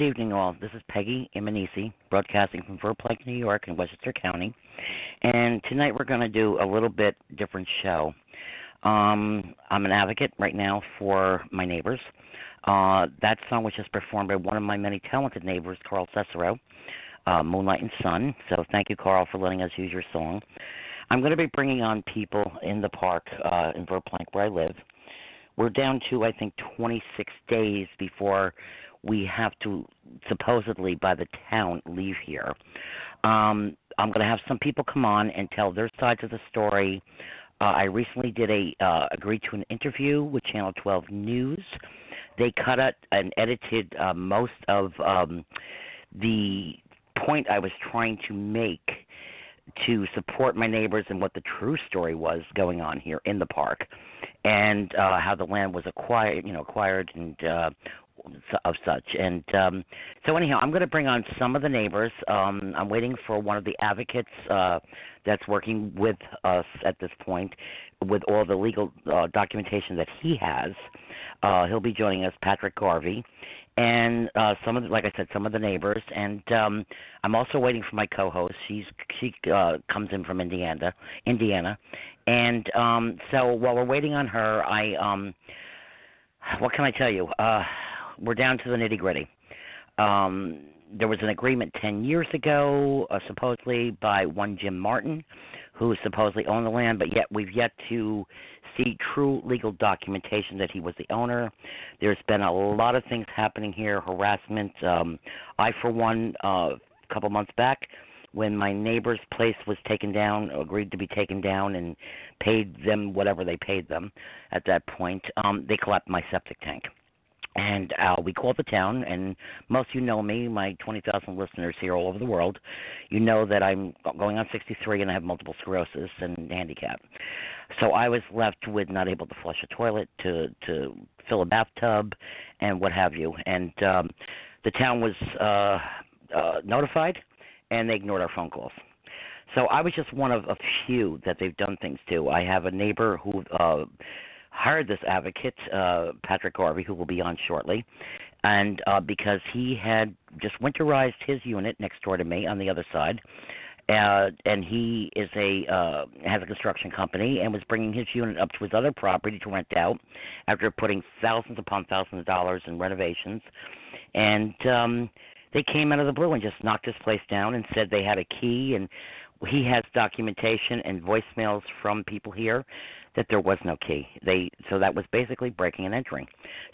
Good 0.00 0.06
evening, 0.06 0.32
all. 0.32 0.56
This 0.62 0.70
is 0.72 0.80
Peggy 0.88 1.28
Imanisi, 1.36 1.92
broadcasting 2.08 2.62
from 2.62 2.78
Verplanck, 2.78 3.26
New 3.26 3.36
York, 3.36 3.68
in 3.68 3.76
Westchester 3.76 4.14
County. 4.14 4.54
And 5.20 5.62
tonight 5.68 5.92
we're 5.94 6.06
going 6.06 6.20
to 6.20 6.28
do 6.28 6.58
a 6.58 6.64
little 6.64 6.88
bit 6.88 7.16
different 7.36 7.68
show. 7.82 8.14
Um, 8.82 9.54
I'm 9.68 9.84
an 9.84 9.92
advocate 9.92 10.32
right 10.38 10.54
now 10.54 10.80
for 10.98 11.44
my 11.52 11.66
neighbors. 11.66 12.00
Uh, 12.64 13.08
that 13.20 13.36
song 13.50 13.62
was 13.62 13.74
just 13.76 13.92
performed 13.92 14.30
by 14.30 14.36
one 14.36 14.56
of 14.56 14.62
my 14.62 14.78
many 14.78 15.02
talented 15.10 15.44
neighbors, 15.44 15.76
Carl 15.86 16.08
Cicero, 16.14 16.58
uh, 17.26 17.42
Moonlight 17.42 17.82
and 17.82 17.90
Sun. 18.02 18.34
So 18.48 18.64
thank 18.72 18.88
you, 18.88 18.96
Carl, 18.96 19.28
for 19.30 19.36
letting 19.36 19.60
us 19.60 19.70
use 19.76 19.92
your 19.92 20.04
song. 20.14 20.40
I'm 21.10 21.20
going 21.20 21.32
to 21.32 21.36
be 21.36 21.50
bringing 21.52 21.82
on 21.82 22.02
people 22.14 22.50
in 22.62 22.80
the 22.80 22.88
park 22.88 23.26
uh, 23.44 23.72
in 23.76 23.84
Verplanck, 23.84 24.28
where 24.32 24.46
I 24.46 24.48
live. 24.48 24.76
We're 25.58 25.68
down 25.68 26.00
to, 26.08 26.24
I 26.24 26.32
think, 26.32 26.54
26 26.78 27.30
days 27.48 27.86
before 27.98 28.54
we 29.02 29.28
have 29.34 29.52
to 29.62 29.86
supposedly 30.28 30.94
by 30.94 31.14
the 31.14 31.26
town 31.48 31.82
leave 31.86 32.16
here. 32.24 32.54
Um, 33.24 33.76
I'm 33.98 34.08
going 34.08 34.20
to 34.20 34.26
have 34.26 34.40
some 34.48 34.58
people 34.58 34.84
come 34.84 35.04
on 35.04 35.30
and 35.30 35.50
tell 35.52 35.72
their 35.72 35.90
sides 35.98 36.20
of 36.22 36.30
the 36.30 36.40
story. 36.50 37.02
Uh, 37.60 37.64
I 37.64 37.82
recently 37.84 38.30
did 38.30 38.50
a 38.50 38.74
uh, 38.80 39.08
agreed 39.12 39.42
to 39.50 39.56
an 39.56 39.64
interview 39.68 40.22
with 40.22 40.42
Channel 40.44 40.72
12 40.82 41.10
News. 41.10 41.62
They 42.38 42.52
cut 42.64 42.80
out 42.80 42.94
and 43.12 43.32
edited 43.36 43.94
uh, 43.98 44.14
most 44.14 44.52
of 44.68 44.92
um, 45.00 45.44
the 46.18 46.72
point 47.26 47.48
I 47.50 47.58
was 47.58 47.70
trying 47.90 48.18
to 48.28 48.34
make 48.34 48.88
to 49.86 50.06
support 50.14 50.56
my 50.56 50.66
neighbors 50.66 51.04
and 51.10 51.20
what 51.20 51.32
the 51.34 51.42
true 51.58 51.76
story 51.86 52.14
was 52.14 52.40
going 52.54 52.80
on 52.80 52.98
here 52.98 53.20
in 53.24 53.38
the 53.38 53.46
park, 53.46 53.86
and 54.44 54.92
uh, 54.94 55.20
how 55.20 55.34
the 55.36 55.44
land 55.44 55.72
was 55.74 55.84
acquired, 55.86 56.46
you 56.46 56.52
know, 56.52 56.62
acquired 56.62 57.10
and 57.14 57.44
uh, 57.44 57.70
of 58.64 58.74
such. 58.84 59.04
And 59.18 59.44
um, 59.54 59.84
so, 60.26 60.36
anyhow, 60.36 60.58
I'm 60.60 60.70
going 60.70 60.80
to 60.80 60.86
bring 60.86 61.06
on 61.06 61.24
some 61.38 61.56
of 61.56 61.62
the 61.62 61.68
neighbors. 61.68 62.12
Um, 62.28 62.74
I'm 62.76 62.88
waiting 62.88 63.14
for 63.26 63.38
one 63.38 63.56
of 63.56 63.64
the 63.64 63.76
advocates 63.80 64.28
uh, 64.50 64.80
that's 65.24 65.46
working 65.48 65.92
with 65.96 66.16
us 66.44 66.64
at 66.84 66.98
this 67.00 67.10
point 67.20 67.52
with 68.06 68.22
all 68.28 68.44
the 68.44 68.54
legal 68.54 68.92
uh, 69.12 69.26
documentation 69.28 69.96
that 69.96 70.08
he 70.22 70.36
has. 70.40 70.72
Uh, 71.42 71.66
he'll 71.66 71.80
be 71.80 71.92
joining 71.92 72.24
us, 72.24 72.32
Patrick 72.42 72.74
Garvey. 72.76 73.24
And 73.76 74.28
uh, 74.34 74.54
some 74.64 74.76
of, 74.76 74.82
the, 74.82 74.88
like 74.88 75.04
I 75.04 75.12
said, 75.16 75.26
some 75.32 75.46
of 75.46 75.52
the 75.52 75.58
neighbors, 75.58 76.02
and 76.14 76.42
um, 76.52 76.84
I'm 77.24 77.34
also 77.34 77.58
waiting 77.58 77.82
for 77.88 77.96
my 77.96 78.04
co-host. 78.04 78.54
She's 78.68 78.84
she 79.20 79.32
uh, 79.50 79.78
comes 79.90 80.10
in 80.12 80.24
from 80.24 80.40
Indiana, 80.40 80.92
Indiana, 81.24 81.78
and 82.26 82.68
um, 82.74 83.16
so 83.30 83.54
while 83.54 83.74
we're 83.74 83.84
waiting 83.84 84.12
on 84.12 84.26
her, 84.26 84.62
I 84.64 84.96
um, 84.96 85.32
what 86.58 86.72
can 86.72 86.84
I 86.84 86.90
tell 86.90 87.08
you? 87.08 87.26
Uh, 87.38 87.62
we're 88.20 88.34
down 88.34 88.58
to 88.58 88.70
the 88.70 88.76
nitty 88.76 88.98
gritty. 88.98 89.28
Um, 89.98 90.60
there 90.98 91.08
was 91.08 91.18
an 91.22 91.28
agreement 91.28 91.72
10 91.80 92.04
years 92.04 92.26
ago, 92.34 93.06
uh, 93.10 93.18
supposedly 93.28 93.92
by 94.02 94.26
one 94.26 94.58
Jim 94.60 94.78
Martin, 94.78 95.24
who 95.72 95.94
supposedly 96.02 96.46
owned 96.46 96.66
the 96.66 96.70
land, 96.70 96.98
but 96.98 97.14
yet 97.14 97.26
we've 97.30 97.52
yet 97.52 97.70
to 97.88 98.24
see 98.76 98.96
true 99.14 99.40
legal 99.44 99.72
documentation 99.72 100.58
that 100.58 100.70
he 100.70 100.80
was 100.80 100.94
the 100.98 101.06
owner. 101.12 101.50
There's 102.00 102.18
been 102.28 102.42
a 102.42 102.52
lot 102.52 102.94
of 102.94 103.04
things 103.08 103.26
happening 103.34 103.72
here, 103.72 104.00
harassment. 104.00 104.72
Um, 104.84 105.18
I, 105.58 105.70
for 105.80 105.90
one, 105.90 106.34
uh, 106.44 106.70
a 106.74 107.14
couple 107.14 107.30
months 107.30 107.52
back, 107.56 107.78
when 108.32 108.56
my 108.56 108.72
neighbor's 108.72 109.20
place 109.34 109.56
was 109.66 109.76
taken 109.88 110.12
down, 110.12 110.50
agreed 110.50 110.90
to 110.92 110.96
be 110.96 111.06
taken 111.08 111.40
down, 111.40 111.74
and 111.74 111.96
paid 112.40 112.76
them 112.84 113.12
whatever 113.12 113.44
they 113.44 113.56
paid 113.56 113.88
them 113.88 114.12
at 114.52 114.62
that 114.66 114.86
point, 114.86 115.22
um, 115.44 115.66
they 115.68 115.76
collapsed 115.76 116.08
my 116.08 116.22
septic 116.30 116.60
tank. 116.60 116.84
And 117.56 117.92
uh, 117.98 118.14
we 118.22 118.32
called 118.32 118.56
the 118.58 118.64
town, 118.64 119.02
and 119.04 119.34
most 119.68 119.88
of 119.88 119.96
you 119.96 120.00
know 120.00 120.22
me, 120.22 120.46
my 120.46 120.76
20,000 120.84 121.36
listeners 121.36 121.74
here 121.80 121.94
all 121.94 122.06
over 122.06 122.18
the 122.18 122.24
world. 122.24 122.58
You 123.08 123.18
know 123.18 123.44
that 123.44 123.60
I'm 123.62 123.92
going 124.18 124.38
on 124.38 124.46
63 124.52 125.02
and 125.02 125.10
I 125.10 125.14
have 125.14 125.24
multiple 125.24 125.54
sclerosis 125.60 126.10
and 126.20 126.50
handicap. 126.50 127.00
So 127.80 127.90
I 127.90 128.08
was 128.08 128.22
left 128.32 128.68
with 128.68 128.88
not 128.88 129.08
able 129.08 129.26
to 129.26 129.34
flush 129.42 129.56
a 129.64 129.74
toilet, 129.74 130.08
to 130.22 130.48
to 130.66 130.94
fill 131.28 131.42
a 131.42 131.44
bathtub, 131.44 132.12
and 132.60 132.80
what 132.80 132.92
have 132.92 133.14
you. 133.14 133.34
And 133.46 133.72
um, 133.82 134.10
the 134.64 134.70
town 134.72 135.00
was 135.00 135.14
uh, 135.40 136.36
uh, 136.36 136.60
notified, 136.64 137.18
and 137.70 137.88
they 137.88 137.94
ignored 137.94 138.22
our 138.22 138.30
phone 138.34 138.50
calls. 138.50 138.72
So 139.54 139.62
I 139.62 139.80
was 139.80 139.92
just 139.94 140.12
one 140.12 140.30
of 140.30 140.44
a 140.44 140.56
few 140.86 141.20
that 141.26 141.36
they've 141.40 141.56
done 141.56 141.76
things 141.80 141.98
to. 142.10 142.28
I 142.28 142.44
have 142.44 142.66
a 142.66 142.70
neighbor 142.70 143.18
who 143.18 143.42
uh, 143.58 143.84
hired 144.50 144.88
this 144.88 144.98
advocate, 145.06 145.54
uh, 145.72 146.12
Patrick 146.22 146.54
Garvey, 146.54 146.82
who 146.82 146.94
will 146.94 147.06
be 147.06 147.20
on 147.20 147.36
shortly, 147.46 147.84
and 148.44 148.82
uh, 148.86 149.00
because 149.00 149.40
he 149.52 149.74
had 149.80 150.14
just 150.40 150.60
winterized 150.60 151.14
his 151.26 151.40
unit 151.44 151.76
next 151.78 152.02
door 152.02 152.16
to 152.16 152.24
me 152.24 152.46
on 152.46 152.58
the 152.58 152.68
other 152.68 152.84
side, 152.92 153.20
uh, 153.88 154.30
and 154.44 154.64
he 154.64 155.10
is 155.16 155.28
a 155.34 155.66
uh, 155.66 156.04
has 156.24 156.42
a 156.42 156.46
construction 156.46 156.90
company 156.90 157.40
and 157.40 157.52
was 157.52 157.62
bringing 157.68 157.92
his 157.92 158.06
unit 158.14 158.38
up 158.38 158.50
to 158.52 158.64
his 158.64 158.72
other 158.74 158.92
property 158.92 159.38
to 159.38 159.50
rent 159.50 159.66
out 159.76 159.98
after 160.48 160.70
putting 160.70 161.02
thousands 161.20 161.58
upon 161.58 161.84
thousands 161.86 162.20
of 162.20 162.26
dollars 162.26 162.62
in 162.66 162.78
renovations, 162.78 163.42
and 164.14 164.54
um, 164.66 165.10
they 165.52 165.62
came 165.62 165.92
out 165.92 165.98
of 165.98 166.06
the 166.06 166.12
blue 166.12 166.32
and 166.32 166.42
just 166.42 166.62
knocked 166.62 166.86
his 166.86 166.94
place 167.02 167.20
down 167.28 167.54
and 167.54 167.64
said 167.74 167.88
they 167.90 168.04
had 168.04 168.18
a 168.18 168.24
key. 168.40 168.74
And 168.74 168.88
he 169.48 169.64
has 169.64 169.82
documentation 169.94 170.80
and 170.84 171.02
voicemails 171.02 171.62
from 171.80 172.04
people 172.04 172.30
here 172.30 172.64
that 173.16 173.26
there 173.28 173.40
was 173.40 173.58
no 173.64 173.76
key. 173.86 174.06
They 174.24 174.50
so 174.68 174.78
that 174.78 174.94
was 174.94 175.04
basically 175.12 175.50
breaking 175.50 175.86
and 175.86 175.94
entering. 175.94 176.26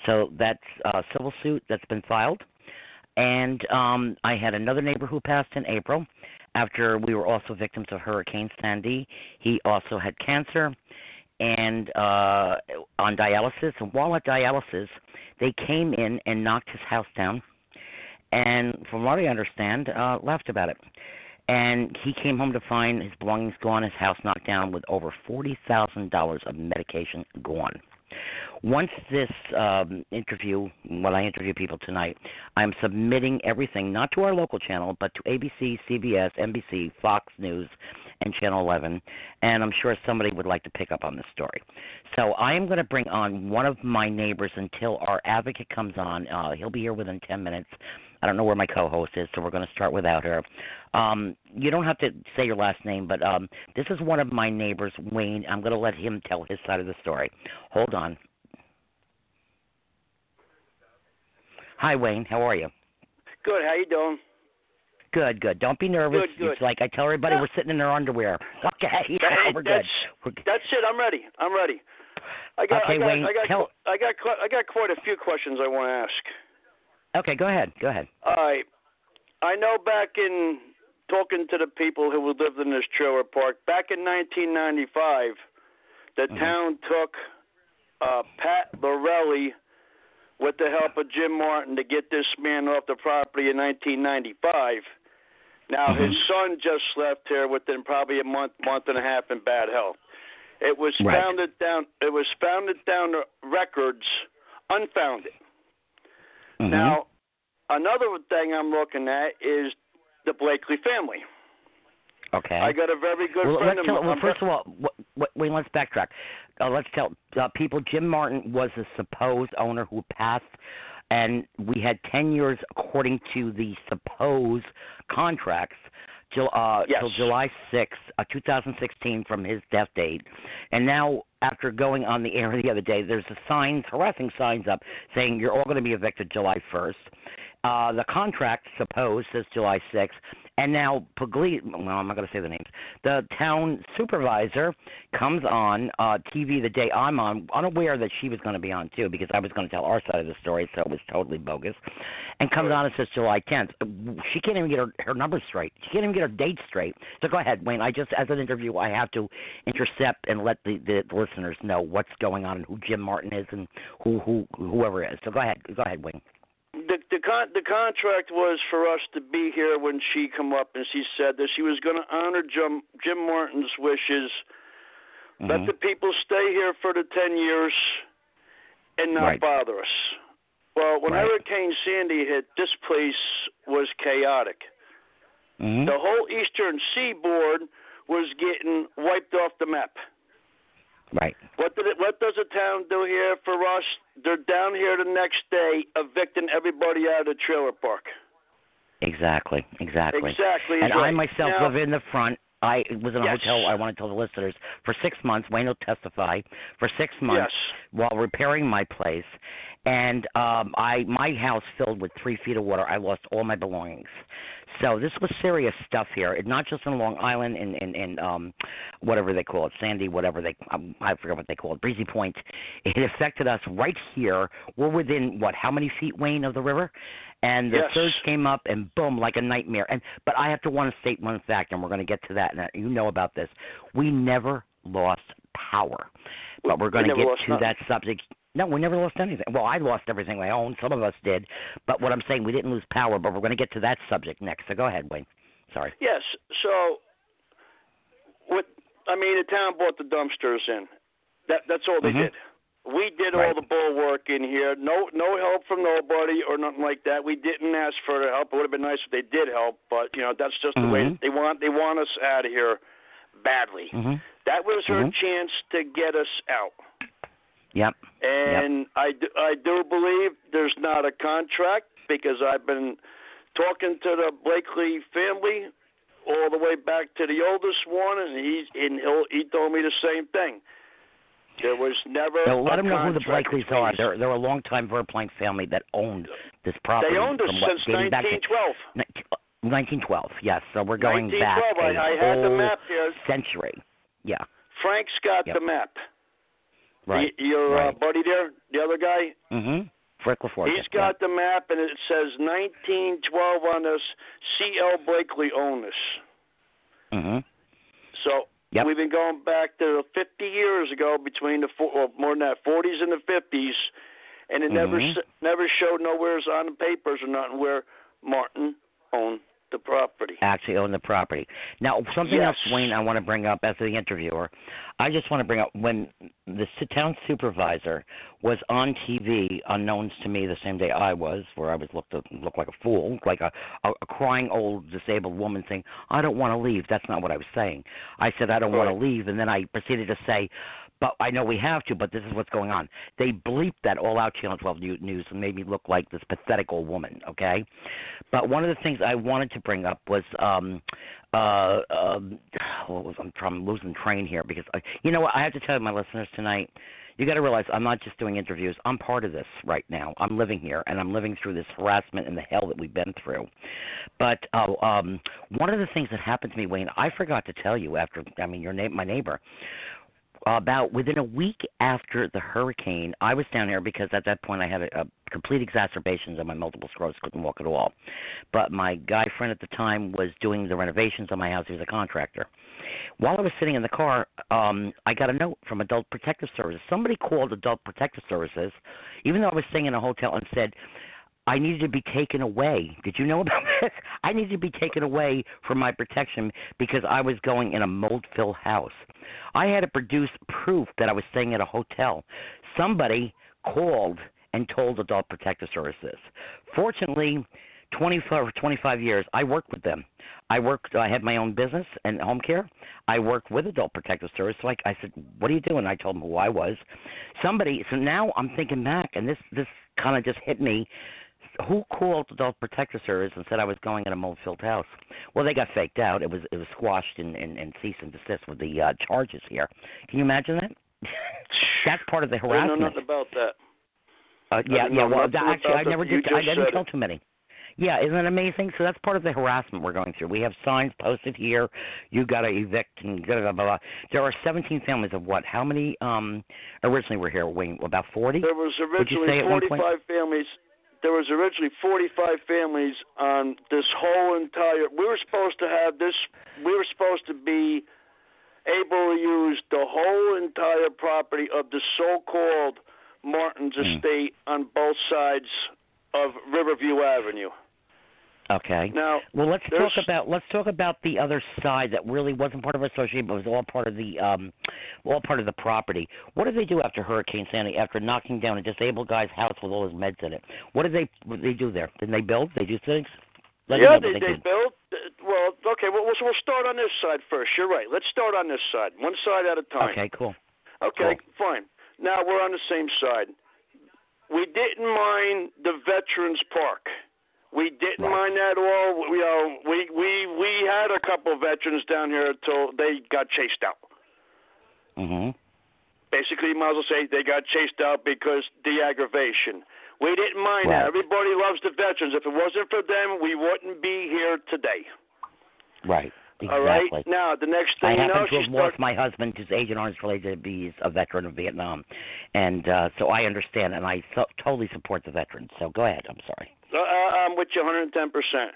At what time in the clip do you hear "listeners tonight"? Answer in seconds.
355.92-356.70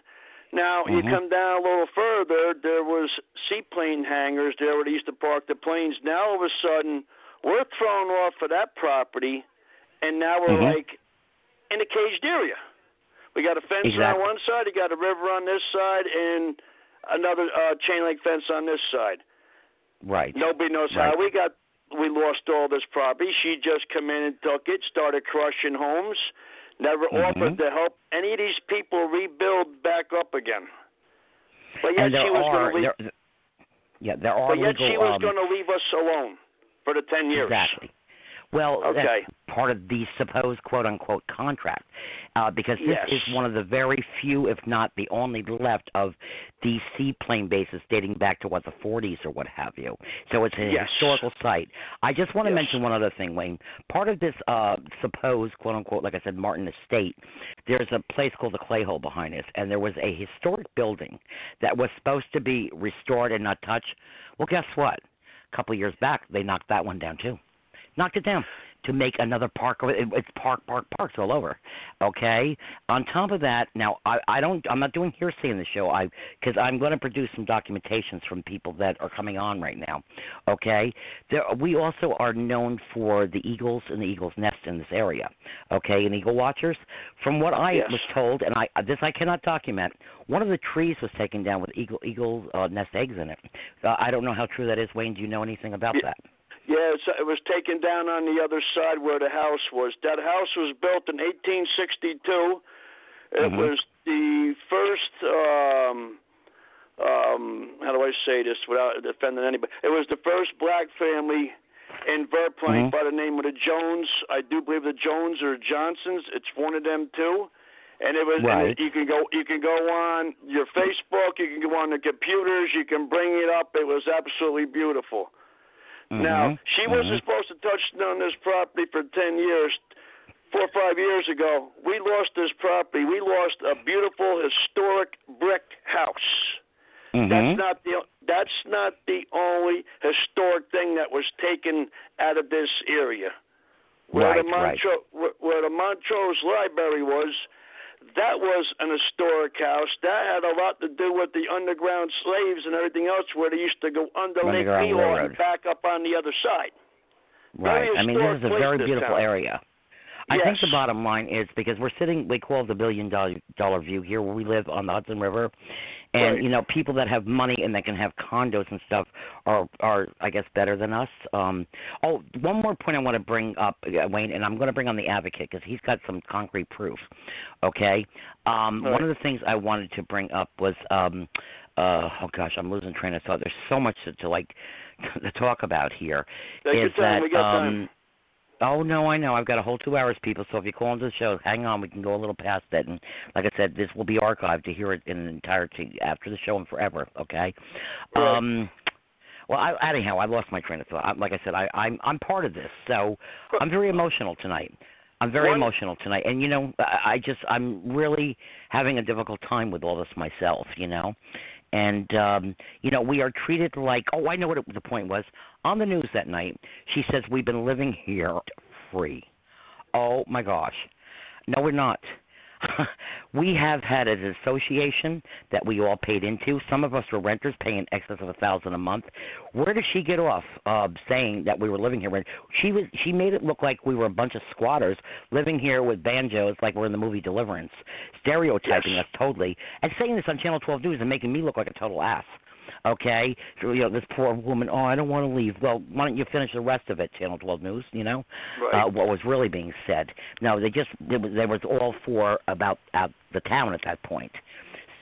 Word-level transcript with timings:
Now 0.52 0.84
you 0.86 1.02
Mhm. 1.02 1.10
come 1.10 1.28
down 1.28 1.60
a 1.60 1.62
little 1.62 1.86
further. 1.94 2.54
There 2.54 2.82
was 2.82 3.08
seaplane 3.48 4.02
hangars 4.04 4.54
there 4.58 4.74
where 4.74 4.84
they 4.84 4.90
used 4.90 5.06
to 5.06 5.12
park 5.12 5.46
the 5.46 5.54
planes. 5.54 5.96
Now 6.02 6.24
all 6.30 6.34
of 6.34 6.42
a 6.42 6.50
sudden, 6.60 7.04
we're 7.44 7.64
thrown 7.78 8.10
off 8.10 8.40
of 8.42 8.50
that 8.50 8.74
property, 8.74 9.44
and 10.02 10.18
now 10.18 10.40
we're 10.40 10.48
Mhm. 10.48 10.74
like 10.74 10.98
in 11.70 11.80
a 11.80 11.86
caged 11.86 12.24
area. 12.24 12.58
We 13.34 13.42
got 13.42 13.56
a 13.56 13.60
fence 13.60 13.94
on 14.16 14.20
one 14.20 14.38
side, 14.40 14.66
you 14.66 14.72
got 14.72 14.90
a 14.90 14.96
river 14.96 15.30
on 15.30 15.44
this 15.44 15.62
side, 15.70 16.06
and 16.06 16.60
another 17.10 17.48
uh, 17.54 17.76
chain 17.76 18.02
link 18.02 18.20
fence 18.22 18.50
on 18.50 18.66
this 18.66 18.80
side. 18.90 19.22
Right. 20.02 20.34
Nobody 20.34 20.72
knows 20.72 20.94
Right. 20.96 21.10
how 21.10 21.16
we 21.16 21.30
got. 21.30 21.52
We 21.92 22.08
lost 22.08 22.48
all 22.48 22.68
this 22.68 22.84
property. 22.86 23.32
She 23.32 23.56
just 23.56 23.88
come 23.88 24.10
in 24.10 24.22
and 24.22 24.42
took 24.42 24.68
it, 24.68 24.82
started 24.84 25.24
crushing 25.24 25.74
homes. 25.74 26.18
Never 26.80 27.06
Mhm. 27.08 27.28
offered 27.28 27.58
to 27.58 27.70
help 27.70 27.98
any 28.10 28.32
of 28.32 28.38
these 28.38 28.58
people 28.66 29.04
rebuild 29.04 29.82
back 29.82 30.12
up 30.12 30.34
again. 30.34 30.66
But 31.82 31.96
yet 31.96 32.10
she 32.10 32.30
was 32.30 32.42
going 32.42 32.68
to 32.70 32.74
leave. 32.74 32.92
there, 32.98 33.10
yeah, 34.00 34.16
there 34.16 34.34
are 34.34 34.48
But 34.48 34.58
yet 34.58 34.68
legal. 34.80 34.88
she 34.88 34.96
was 34.96 35.14
um, 35.16 35.20
going 35.20 35.36
to 35.36 35.54
leave 35.54 35.68
us 35.68 35.82
alone 35.92 36.38
for 36.84 36.94
the 36.94 37.02
ten 37.02 37.30
years. 37.30 37.44
Exactly. 37.44 37.90
Well, 38.52 38.82
Okay. 38.84 39.02
that's 39.26 39.26
part 39.46 39.70
of 39.70 39.86
the 39.88 40.06
supposed 40.16 40.62
quote 40.64 40.86
unquote 40.86 41.24
contract, 41.28 41.84
uh, 42.36 42.50
because 42.50 42.78
this 42.78 42.98
Yes. 43.08 43.08
is 43.08 43.34
one 43.34 43.44
of 43.44 43.54
the 43.54 43.62
very 43.62 44.02
few, 44.20 44.46
if 44.46 44.64
not 44.66 44.92
the 44.96 45.08
only, 45.10 45.42
left 45.42 45.90
of 45.94 46.14
these 46.62 46.80
seaplane 46.96 47.48
bases 47.48 47.80
dating 47.90 48.14
back 48.14 48.38
to 48.40 48.48
what 48.48 48.64
the 48.64 48.72
40s 48.82 49.24
or 49.24 49.30
what 49.30 49.46
have 49.48 49.76
you. 49.76 49.96
So 50.30 50.44
it's 50.44 50.56
a 50.56 50.70
Yes. 50.70 50.88
historical 50.90 51.32
site. 51.42 51.68
I 52.02 52.12
just 52.12 52.34
want 52.34 52.46
to 52.46 52.50
Yes. 52.50 52.56
mention 52.56 52.82
one 52.82 52.92
other 52.92 53.10
thing, 53.10 53.34
Wayne. 53.34 53.58
Part 53.88 54.08
of 54.08 54.20
this 54.20 54.34
uh, 54.46 54.76
supposed 55.00 55.56
quote 55.58 55.74
unquote, 55.74 56.04
like 56.04 56.14
I 56.14 56.20
said, 56.20 56.36
Martin 56.36 56.68
Estate. 56.68 57.16
There's 57.66 57.90
a 57.90 58.00
place 58.12 58.34
called 58.36 58.52
the 58.52 58.58
Clay 58.58 58.82
Hole 58.82 59.00
behind 59.00 59.34
us, 59.34 59.44
and 59.56 59.70
there 59.70 59.80
was 59.80 59.96
a 59.96 60.14
historic 60.14 60.72
building 60.74 61.18
that 61.60 61.76
was 61.76 61.90
supposed 61.96 62.32
to 62.32 62.40
be 62.40 62.70
restored 62.72 63.32
and 63.32 63.42
not 63.42 63.60
touched. 63.62 63.94
Well, 64.38 64.46
guess 64.46 64.66
what? 64.76 65.00
A 65.52 65.56
couple 65.56 65.72
of 65.72 65.78
years 65.78 65.94
back, 65.96 66.28
they 66.28 66.42
knocked 66.42 66.68
that 66.68 66.84
one 66.84 66.98
down 66.98 67.16
too 67.16 67.38
knocked 67.96 68.16
it 68.16 68.24
down 68.24 68.44
to 68.84 68.92
make 68.92 69.14
another 69.18 69.48
park. 69.58 69.78
It- 69.82 70.08
It's 70.12 70.28
park, 70.36 70.64
park, 70.66 70.86
parks 70.98 71.14
all 71.18 71.32
over. 71.32 71.58
Okay. 72.02 72.56
On 72.88 73.04
top 73.06 73.30
of 73.30 73.40
that, 73.40 73.68
now 73.74 73.98
I, 74.06 74.18
I 74.28 74.40
don't. 74.40 74.64
I'm 74.70 74.78
not 74.80 74.92
doing 74.92 75.12
hearsay 75.18 75.50
in 75.50 75.58
the 75.58 75.66
show. 75.74 75.90
I 75.90 76.08
because 76.40 76.56
I'm 76.60 76.78
going 76.78 76.92
to 76.92 76.98
produce 76.98 77.28
some 77.34 77.44
documentations 77.46 78.20
from 78.28 78.42
people 78.44 78.72
that 78.74 78.96
are 79.00 79.10
coming 79.10 79.38
on 79.38 79.60
right 79.60 79.78
now. 79.78 80.02
Okay. 80.48 80.92
There, 81.30 81.42
we 81.58 81.76
also 81.76 82.14
are 82.18 82.32
known 82.32 82.78
for 82.94 83.26
the 83.26 83.40
eagles 83.48 83.82
and 83.90 84.00
the 84.00 84.06
eagles' 84.06 84.32
nest 84.36 84.56
in 84.66 84.78
this 84.78 84.86
area. 84.92 85.28
Okay, 85.72 86.06
and 86.06 86.14
eagle 86.14 86.34
watchers. 86.34 86.76
From 87.22 87.40
what 87.40 87.54
I 87.54 87.72
Yes. 87.72 87.90
was 87.90 88.00
told, 88.14 88.42
and 88.42 88.54
I 88.54 88.68
this 88.82 88.98
I 89.02 89.10
cannot 89.12 89.42
document. 89.42 89.92
One 90.26 90.42
of 90.42 90.48
the 90.48 90.58
trees 90.72 90.96
was 91.02 91.10
taken 91.18 91.42
down 91.42 91.60
with 91.60 91.70
eagle 91.76 91.98
eagle 92.04 92.46
uh, 92.54 92.66
nest 92.68 92.90
eggs 92.94 93.16
in 93.20 93.30
it. 93.30 93.38
Uh, 93.84 93.96
I 93.98 94.10
don't 94.10 94.24
know 94.24 94.34
how 94.34 94.46
true 94.46 94.66
that 94.66 94.78
is. 94.78 94.88
Wayne, 94.94 95.14
do 95.14 95.20
you 95.20 95.26
know 95.28 95.42
anything 95.42 95.74
about 95.74 95.94
Yeah. 95.96 96.00
that? 96.04 96.16
Yeah, 96.70 96.94
it 97.18 97.26
was 97.26 97.42
taken 97.50 97.80
down 97.82 98.06
on 98.06 98.30
the 98.30 98.38
other 98.38 98.62
side 98.74 99.02
where 99.02 99.18
the 99.18 99.28
house 99.28 99.72
was. 99.72 99.92
That 100.06 100.22
house 100.22 100.54
was 100.54 100.70
built 100.78 101.08
in 101.10 101.18
1862. 101.18 102.62
It 103.32 103.50
Mhm. 103.50 103.56
was 103.58 103.82
the 104.06 104.54
first. 104.70 105.10
Um, 105.24 106.18
um, 107.02 107.70
how 107.82 107.90
do 107.90 108.04
I 108.04 108.12
say 108.24 108.44
this 108.44 108.58
without 108.68 109.04
offending 109.04 109.44
anybody? 109.44 109.72
It 109.82 109.88
was 109.88 110.06
the 110.06 110.16
first 110.18 110.56
black 110.58 110.88
family 110.90 111.52
in 112.06 112.28
Verplanck 112.28 112.86
Mhm. 112.86 112.90
by 112.92 113.02
the 113.02 113.10
name 113.10 113.36
of 113.38 113.44
the 113.44 113.52
Jones. 113.52 114.08
I 114.30 114.40
do 114.40 114.60
believe 114.60 114.84
the 114.84 114.92
Jones 114.92 115.42
or 115.42 115.56
Johnsons. 115.56 116.28
It's 116.32 116.54
one 116.54 116.74
of 116.74 116.84
them 116.84 117.10
too. 117.14 117.50
And 118.00 118.16
it 118.16 118.24
was. 118.24 118.42
Right. 118.42 118.70
it- 118.70 118.78
you 118.78 118.90
can 118.90 119.06
go. 119.06 119.28
You 119.32 119.44
can 119.44 119.60
go 119.60 119.90
on 119.90 120.36
your 120.46 120.66
Facebook. 120.66 121.38
You 121.40 121.48
can 121.48 121.60
go 121.60 121.74
on 121.74 121.90
the 121.90 121.98
computers. 121.98 122.72
You 122.74 122.84
can 122.84 123.06
bring 123.06 123.36
it 123.38 123.48
up. 123.48 123.74
It 123.74 123.88
was 123.88 124.06
absolutely 124.06 124.66
beautiful. 124.66 125.32
Now, 126.10 126.48
Mhm. 126.48 126.58
she 126.64 126.86
wasn't 126.88 127.14
Mhm. 127.14 127.20
supposed 127.20 127.48
to 127.48 127.54
touch 127.56 127.94
on 128.00 128.18
this 128.18 128.34
property 128.36 128.86
for 128.86 129.02
10 129.04 129.38
years. 129.38 129.78
Four 130.50 130.62
or 130.62 130.68
five 130.68 130.98
years 130.98 131.28
ago, 131.28 131.70
we 131.84 132.00
lost 132.00 132.34
this 132.34 132.50
property. 132.52 133.04
We 133.04 133.20
lost 133.20 133.62
a 133.62 133.76
beautiful 133.76 134.42
historic 134.42 135.16
brick 135.28 135.78
house. 135.84 136.58
Mhm. 137.14 137.28
That's 137.28 137.58
not 137.58 137.84
the 137.84 138.04
that's 138.22 138.64
not 138.66 138.94
the 139.06 139.26
only 139.32 139.84
historic 140.00 140.70
thing 140.70 140.94
that 140.96 141.10
was 141.10 141.24
taken 141.38 141.90
out 142.18 142.36
of 142.36 142.50
this 142.50 142.70
area. 142.86 143.32
Where 144.08 144.26
Right, 144.26 144.44
the 144.44 144.50
right. 144.50 144.66
Montrose 144.66 145.04
where, 145.12 145.32
where 145.38 145.62
the 145.62 145.70
Montrose 145.70 146.42
Library 146.42 147.02
was, 147.02 147.34
that 148.16 148.36
was 148.40 148.66
an 148.80 148.90
historic 148.90 149.54
house. 149.58 149.88
That 150.02 150.22
had 150.26 150.44
a 150.44 150.54
lot 150.56 150.80
to 150.80 150.88
do 150.88 151.12
with 151.12 151.30
the 151.32 151.44
underground 151.52 152.10
slaves 152.24 152.62
and 152.66 152.74
everything 152.74 153.06
else, 153.06 153.26
where 153.34 153.50
they 153.50 153.56
used 153.56 153.80
to 153.82 153.90
go 153.90 154.08
under 154.16 154.40
Lake 154.44 154.66
Underground 154.66 155.26
and 155.26 155.38
back 155.38 155.66
up 155.68 155.84
on 155.84 156.02
the 156.02 156.16
other 156.16 156.32
side. 156.42 156.72
Right. 157.56 157.86
very 157.86 157.98
I 157.98 158.02
mean, 158.06 158.18
this 158.18 158.38
is 158.38 158.44
a 158.44 158.58
very 158.58 158.78
beautiful 158.78 159.16
town. 159.16 159.20
area. 159.20 159.60
I 160.30 160.38
think 160.44 160.58
the 160.60 160.68
bottom 160.70 161.04
line 161.04 161.26
is 161.26 161.48
because 161.56 161.76
we're 161.80 161.90
sitting, 161.98 162.28
we 162.28 162.38
call 162.38 162.62
it 162.62 162.68
the 162.68 162.74
billion 162.74 163.08
dollar 163.08 163.34
dollar 163.56 163.80
view 163.80 164.00
here, 164.00 164.22
where 164.22 164.34
we 164.34 164.44
live 164.44 164.68
on 164.68 164.86
the 164.86 164.92
Hudson 164.92 165.18
River, 165.18 165.50
and 166.12 166.34
Right. 166.34 166.42
you 166.42 166.48
know, 166.48 166.62
people 166.62 166.92
that 166.94 167.08
have 167.08 167.26
money 167.26 167.56
and 167.62 167.74
that 167.74 167.84
can 167.84 167.94
have 167.94 168.12
condos 168.16 168.68
and 168.70 168.80
stuff 168.86 169.06
are 169.46 169.68
are 169.80 170.08
I 170.20 170.30
guess 170.30 170.44
better 170.54 170.76
than 170.76 170.92
us. 170.92 171.08
Um, 171.32 171.66
oh, 172.02 172.22
one 172.40 172.56
more 172.56 172.74
point 172.74 172.96
I 172.96 173.00
want 173.00 173.14
to 173.14 173.20
bring 173.20 173.56
up, 173.58 173.76
uh, 173.86 174.08
Wayne, 174.08 174.32
and 174.32 174.44
I'm 174.44 174.56
going 174.56 174.66
to 174.66 174.72
bring 174.72 174.88
on 174.88 174.96
the 174.96 175.06
advocate 175.06 175.48
because 175.50 175.64
he's 175.64 175.80
got 175.80 175.98
some 176.06 176.20
concrete 176.28 176.68
proof. 176.70 176.98
Okay. 177.62 178.04
Um, 178.46 178.84
Right. 178.84 178.92
One 178.92 179.02
of 179.02 179.08
the 179.08 179.22
things 179.22 179.40
I 179.46 179.54
wanted 179.54 179.92
to 179.92 180.02
bring 180.04 180.30
up 180.32 180.50
was, 180.58 180.74
um, 180.90 181.28
uh, 181.76 182.08
oh 182.22 182.28
gosh, 182.36 182.52
I'm 182.56 182.70
losing 182.70 182.92
train 182.94 183.14
of 183.14 183.22
thought. 183.22 183.40
There's 183.40 183.52
so 183.68 183.78
much 183.78 183.96
to, 184.04 184.12
to 184.14 184.28
like 184.28 184.48
to 185.22 185.30
talk 185.32 185.62
about 185.62 185.92
here. 185.92 186.26
Take 186.64 186.86
is 186.86 186.92
time, 186.94 187.02
that 187.02 187.22
we 187.22 187.30
got 187.30 187.56
um, 187.56 187.62
time. 187.62 187.88
Oh 188.60 188.82
no, 188.82 189.06
I 189.06 189.16
know. 189.16 189.34
I've 189.34 189.46
got 189.46 189.58
a 189.58 189.62
whole 189.62 189.78
two 189.78 189.96
hours, 189.96 190.16
people. 190.22 190.44
So 190.52 190.58
if 190.58 190.64
you 190.64 190.72
call 190.72 190.92
into 190.92 191.06
the 191.06 191.12
show, 191.18 191.38
hang 191.44 191.64
on. 191.64 191.80
We 191.80 191.88
can 191.88 192.02
go 192.02 192.14
a 192.14 192.18
little 192.18 192.34
past 192.34 192.64
that. 192.72 192.86
And 192.86 193.00
like 193.34 193.44
I 193.46 193.50
said, 193.56 193.74
this 193.74 193.88
will 193.96 194.04
be 194.04 194.18
archived 194.18 194.64
to 194.64 194.72
hear 194.72 194.92
it 194.92 195.02
in 195.06 195.26
entirety 195.26 195.98
after 196.02 196.30
the 196.30 196.36
show 196.44 196.56
and 196.56 196.68
forever. 196.68 197.08
Okay. 197.18 197.54
Right. 198.14 198.36
Um. 198.36 198.68
Well, 199.48 199.58
I, 199.58 199.74
anyhow, 199.88 200.18
I 200.18 200.26
lost 200.26 200.46
my 200.52 200.60
train 200.60 200.80
of 200.80 200.86
thought. 200.86 201.04
I, 201.04 201.12
like 201.14 201.32
I 201.32 201.40
said, 201.42 201.54
I, 201.54 201.68
I'm 201.74 201.98
I'm 202.04 202.18
part 202.20 202.44
of 202.44 202.54
this, 202.54 202.70
so 202.86 203.16
I'm 203.60 203.68
very 203.68 203.88
emotional 203.88 204.36
tonight. 204.36 204.72
I'm 205.20 205.32
very 205.32 205.48
One- 205.48 205.58
emotional 205.58 205.96
tonight, 205.96 206.22
and 206.24 206.40
you 206.40 206.48
know, 206.48 206.72
I, 206.78 207.12
I 207.14 207.18
just 207.18 207.40
I'm 207.48 207.90
really 207.90 208.36
having 208.68 208.98
a 208.98 209.02
difficult 209.02 209.40
time 209.48 209.70
with 209.70 209.82
all 209.82 209.98
this 209.98 210.08
myself. 210.16 210.66
You 210.76 210.86
know, 210.86 211.14
and 211.72 212.14
um, 212.14 212.56
you 212.82 212.90
know, 212.90 213.00
we 213.00 213.20
are 213.22 213.32
treated 213.44 213.76
like 213.76 214.04
oh, 214.12 214.28
I 214.28 214.36
know 214.36 214.48
what 214.48 214.58
it, 214.58 214.74
the 214.74 214.80
point 214.80 215.08
was 215.08 215.24
on 215.64 215.78
the 215.78 215.86
news 215.86 216.08
that 216.14 216.28
night. 216.28 216.58
She 216.94 217.02
says 217.10 217.22
we've 217.30 217.44
been 217.44 217.64
living 217.64 217.96
here 218.04 218.38
free. 218.92 219.22
Oh 219.94 220.24
my 220.26 220.42
gosh, 220.42 220.74
no, 221.46 221.62
we're 221.62 221.72
not. 221.72 221.98
we 223.34 223.54
have 223.54 223.82
had 223.82 224.06
an 224.06 224.34
association 224.42 225.22
that 225.50 225.64
we 225.64 225.80
all 225.80 225.96
paid 225.96 226.24
into. 226.24 226.60
Some 226.68 226.84
of 226.84 226.94
us 226.94 227.04
were 227.12 227.20
renters, 227.20 227.54
paying 227.60 227.86
excess 227.92 228.18
of 228.20 228.28
a 228.28 228.34
thousand 228.34 228.74
a 228.74 228.78
month. 228.78 229.04
Where 229.52 229.72
does 229.72 229.84
she 229.92 230.02
get 230.02 230.18
off 230.18 230.44
uh, 230.66 230.88
saying 231.08 231.44
that 231.46 231.58
we 231.58 231.68
were 231.68 231.78
living 231.78 232.00
here? 232.00 232.10
She 232.60 232.72
was. 232.72 232.84
She 233.04 233.12
made 233.12 233.32
it 233.32 233.42
look 233.42 233.62
like 233.62 233.86
we 233.86 233.94
were 233.94 234.06
a 234.06 234.10
bunch 234.10 234.34
of 234.34 234.42
squatters 234.50 234.96
living 235.30 235.58
here 235.58 235.82
with 235.82 236.02
banjos, 236.02 236.54
like 236.62 236.74
we're 236.74 236.86
in 236.86 236.92
the 236.92 236.98
movie 236.98 237.20
Deliverance, 237.20 237.72
stereotyping 238.20 238.94
Yes. 238.94 239.04
us 239.04 239.18
totally, 239.18 239.56
and 239.82 239.90
saying 239.98 240.16
this 240.16 240.24
on 240.28 240.38
Channel 240.38 240.60
12 240.60 240.82
News 240.82 241.00
and 241.00 241.08
making 241.08 241.32
me 241.32 241.42
look 241.42 241.56
like 241.56 241.68
a 241.68 241.78
total 241.78 242.02
ass. 242.02 242.24
Okay, 242.86 243.36
so, 243.60 243.72
you 243.72 243.82
know 243.82 243.90
this 243.90 244.04
poor 244.16 244.32
woman. 244.34 244.68
Oh, 244.70 244.84
I 244.84 244.94
don't 244.94 245.08
want 245.08 245.28
to 245.28 245.34
leave. 245.36 245.54
Well, 245.60 245.82
why 245.92 246.06
don't 246.06 246.16
you 246.16 246.24
finish 246.32 246.50
the 246.54 246.60
rest 246.60 246.88
of 246.88 246.98
it, 247.00 247.10
Channel 247.18 247.38
12 247.38 247.62
News? 247.62 247.84
You 247.92 248.04
know, 248.04 248.24
Right. 248.60 248.82
uh, 248.82 248.88
what 248.88 249.06
was 249.08 249.18
really 249.24 249.48
being 249.48 249.72
said. 249.86 250.10
No, 250.40 250.58
they 250.58 250.70
just 250.70 250.88
it 251.10 251.20
was, 251.20 251.32
there 251.34 251.48
was 251.48 251.60
all 251.64 251.94
for 252.04 252.38
about 252.48 252.78
uh, 252.94 253.08
the 253.32 253.40
town 253.40 253.74
at 253.74 253.80
that 253.84 254.02
point. 254.02 254.32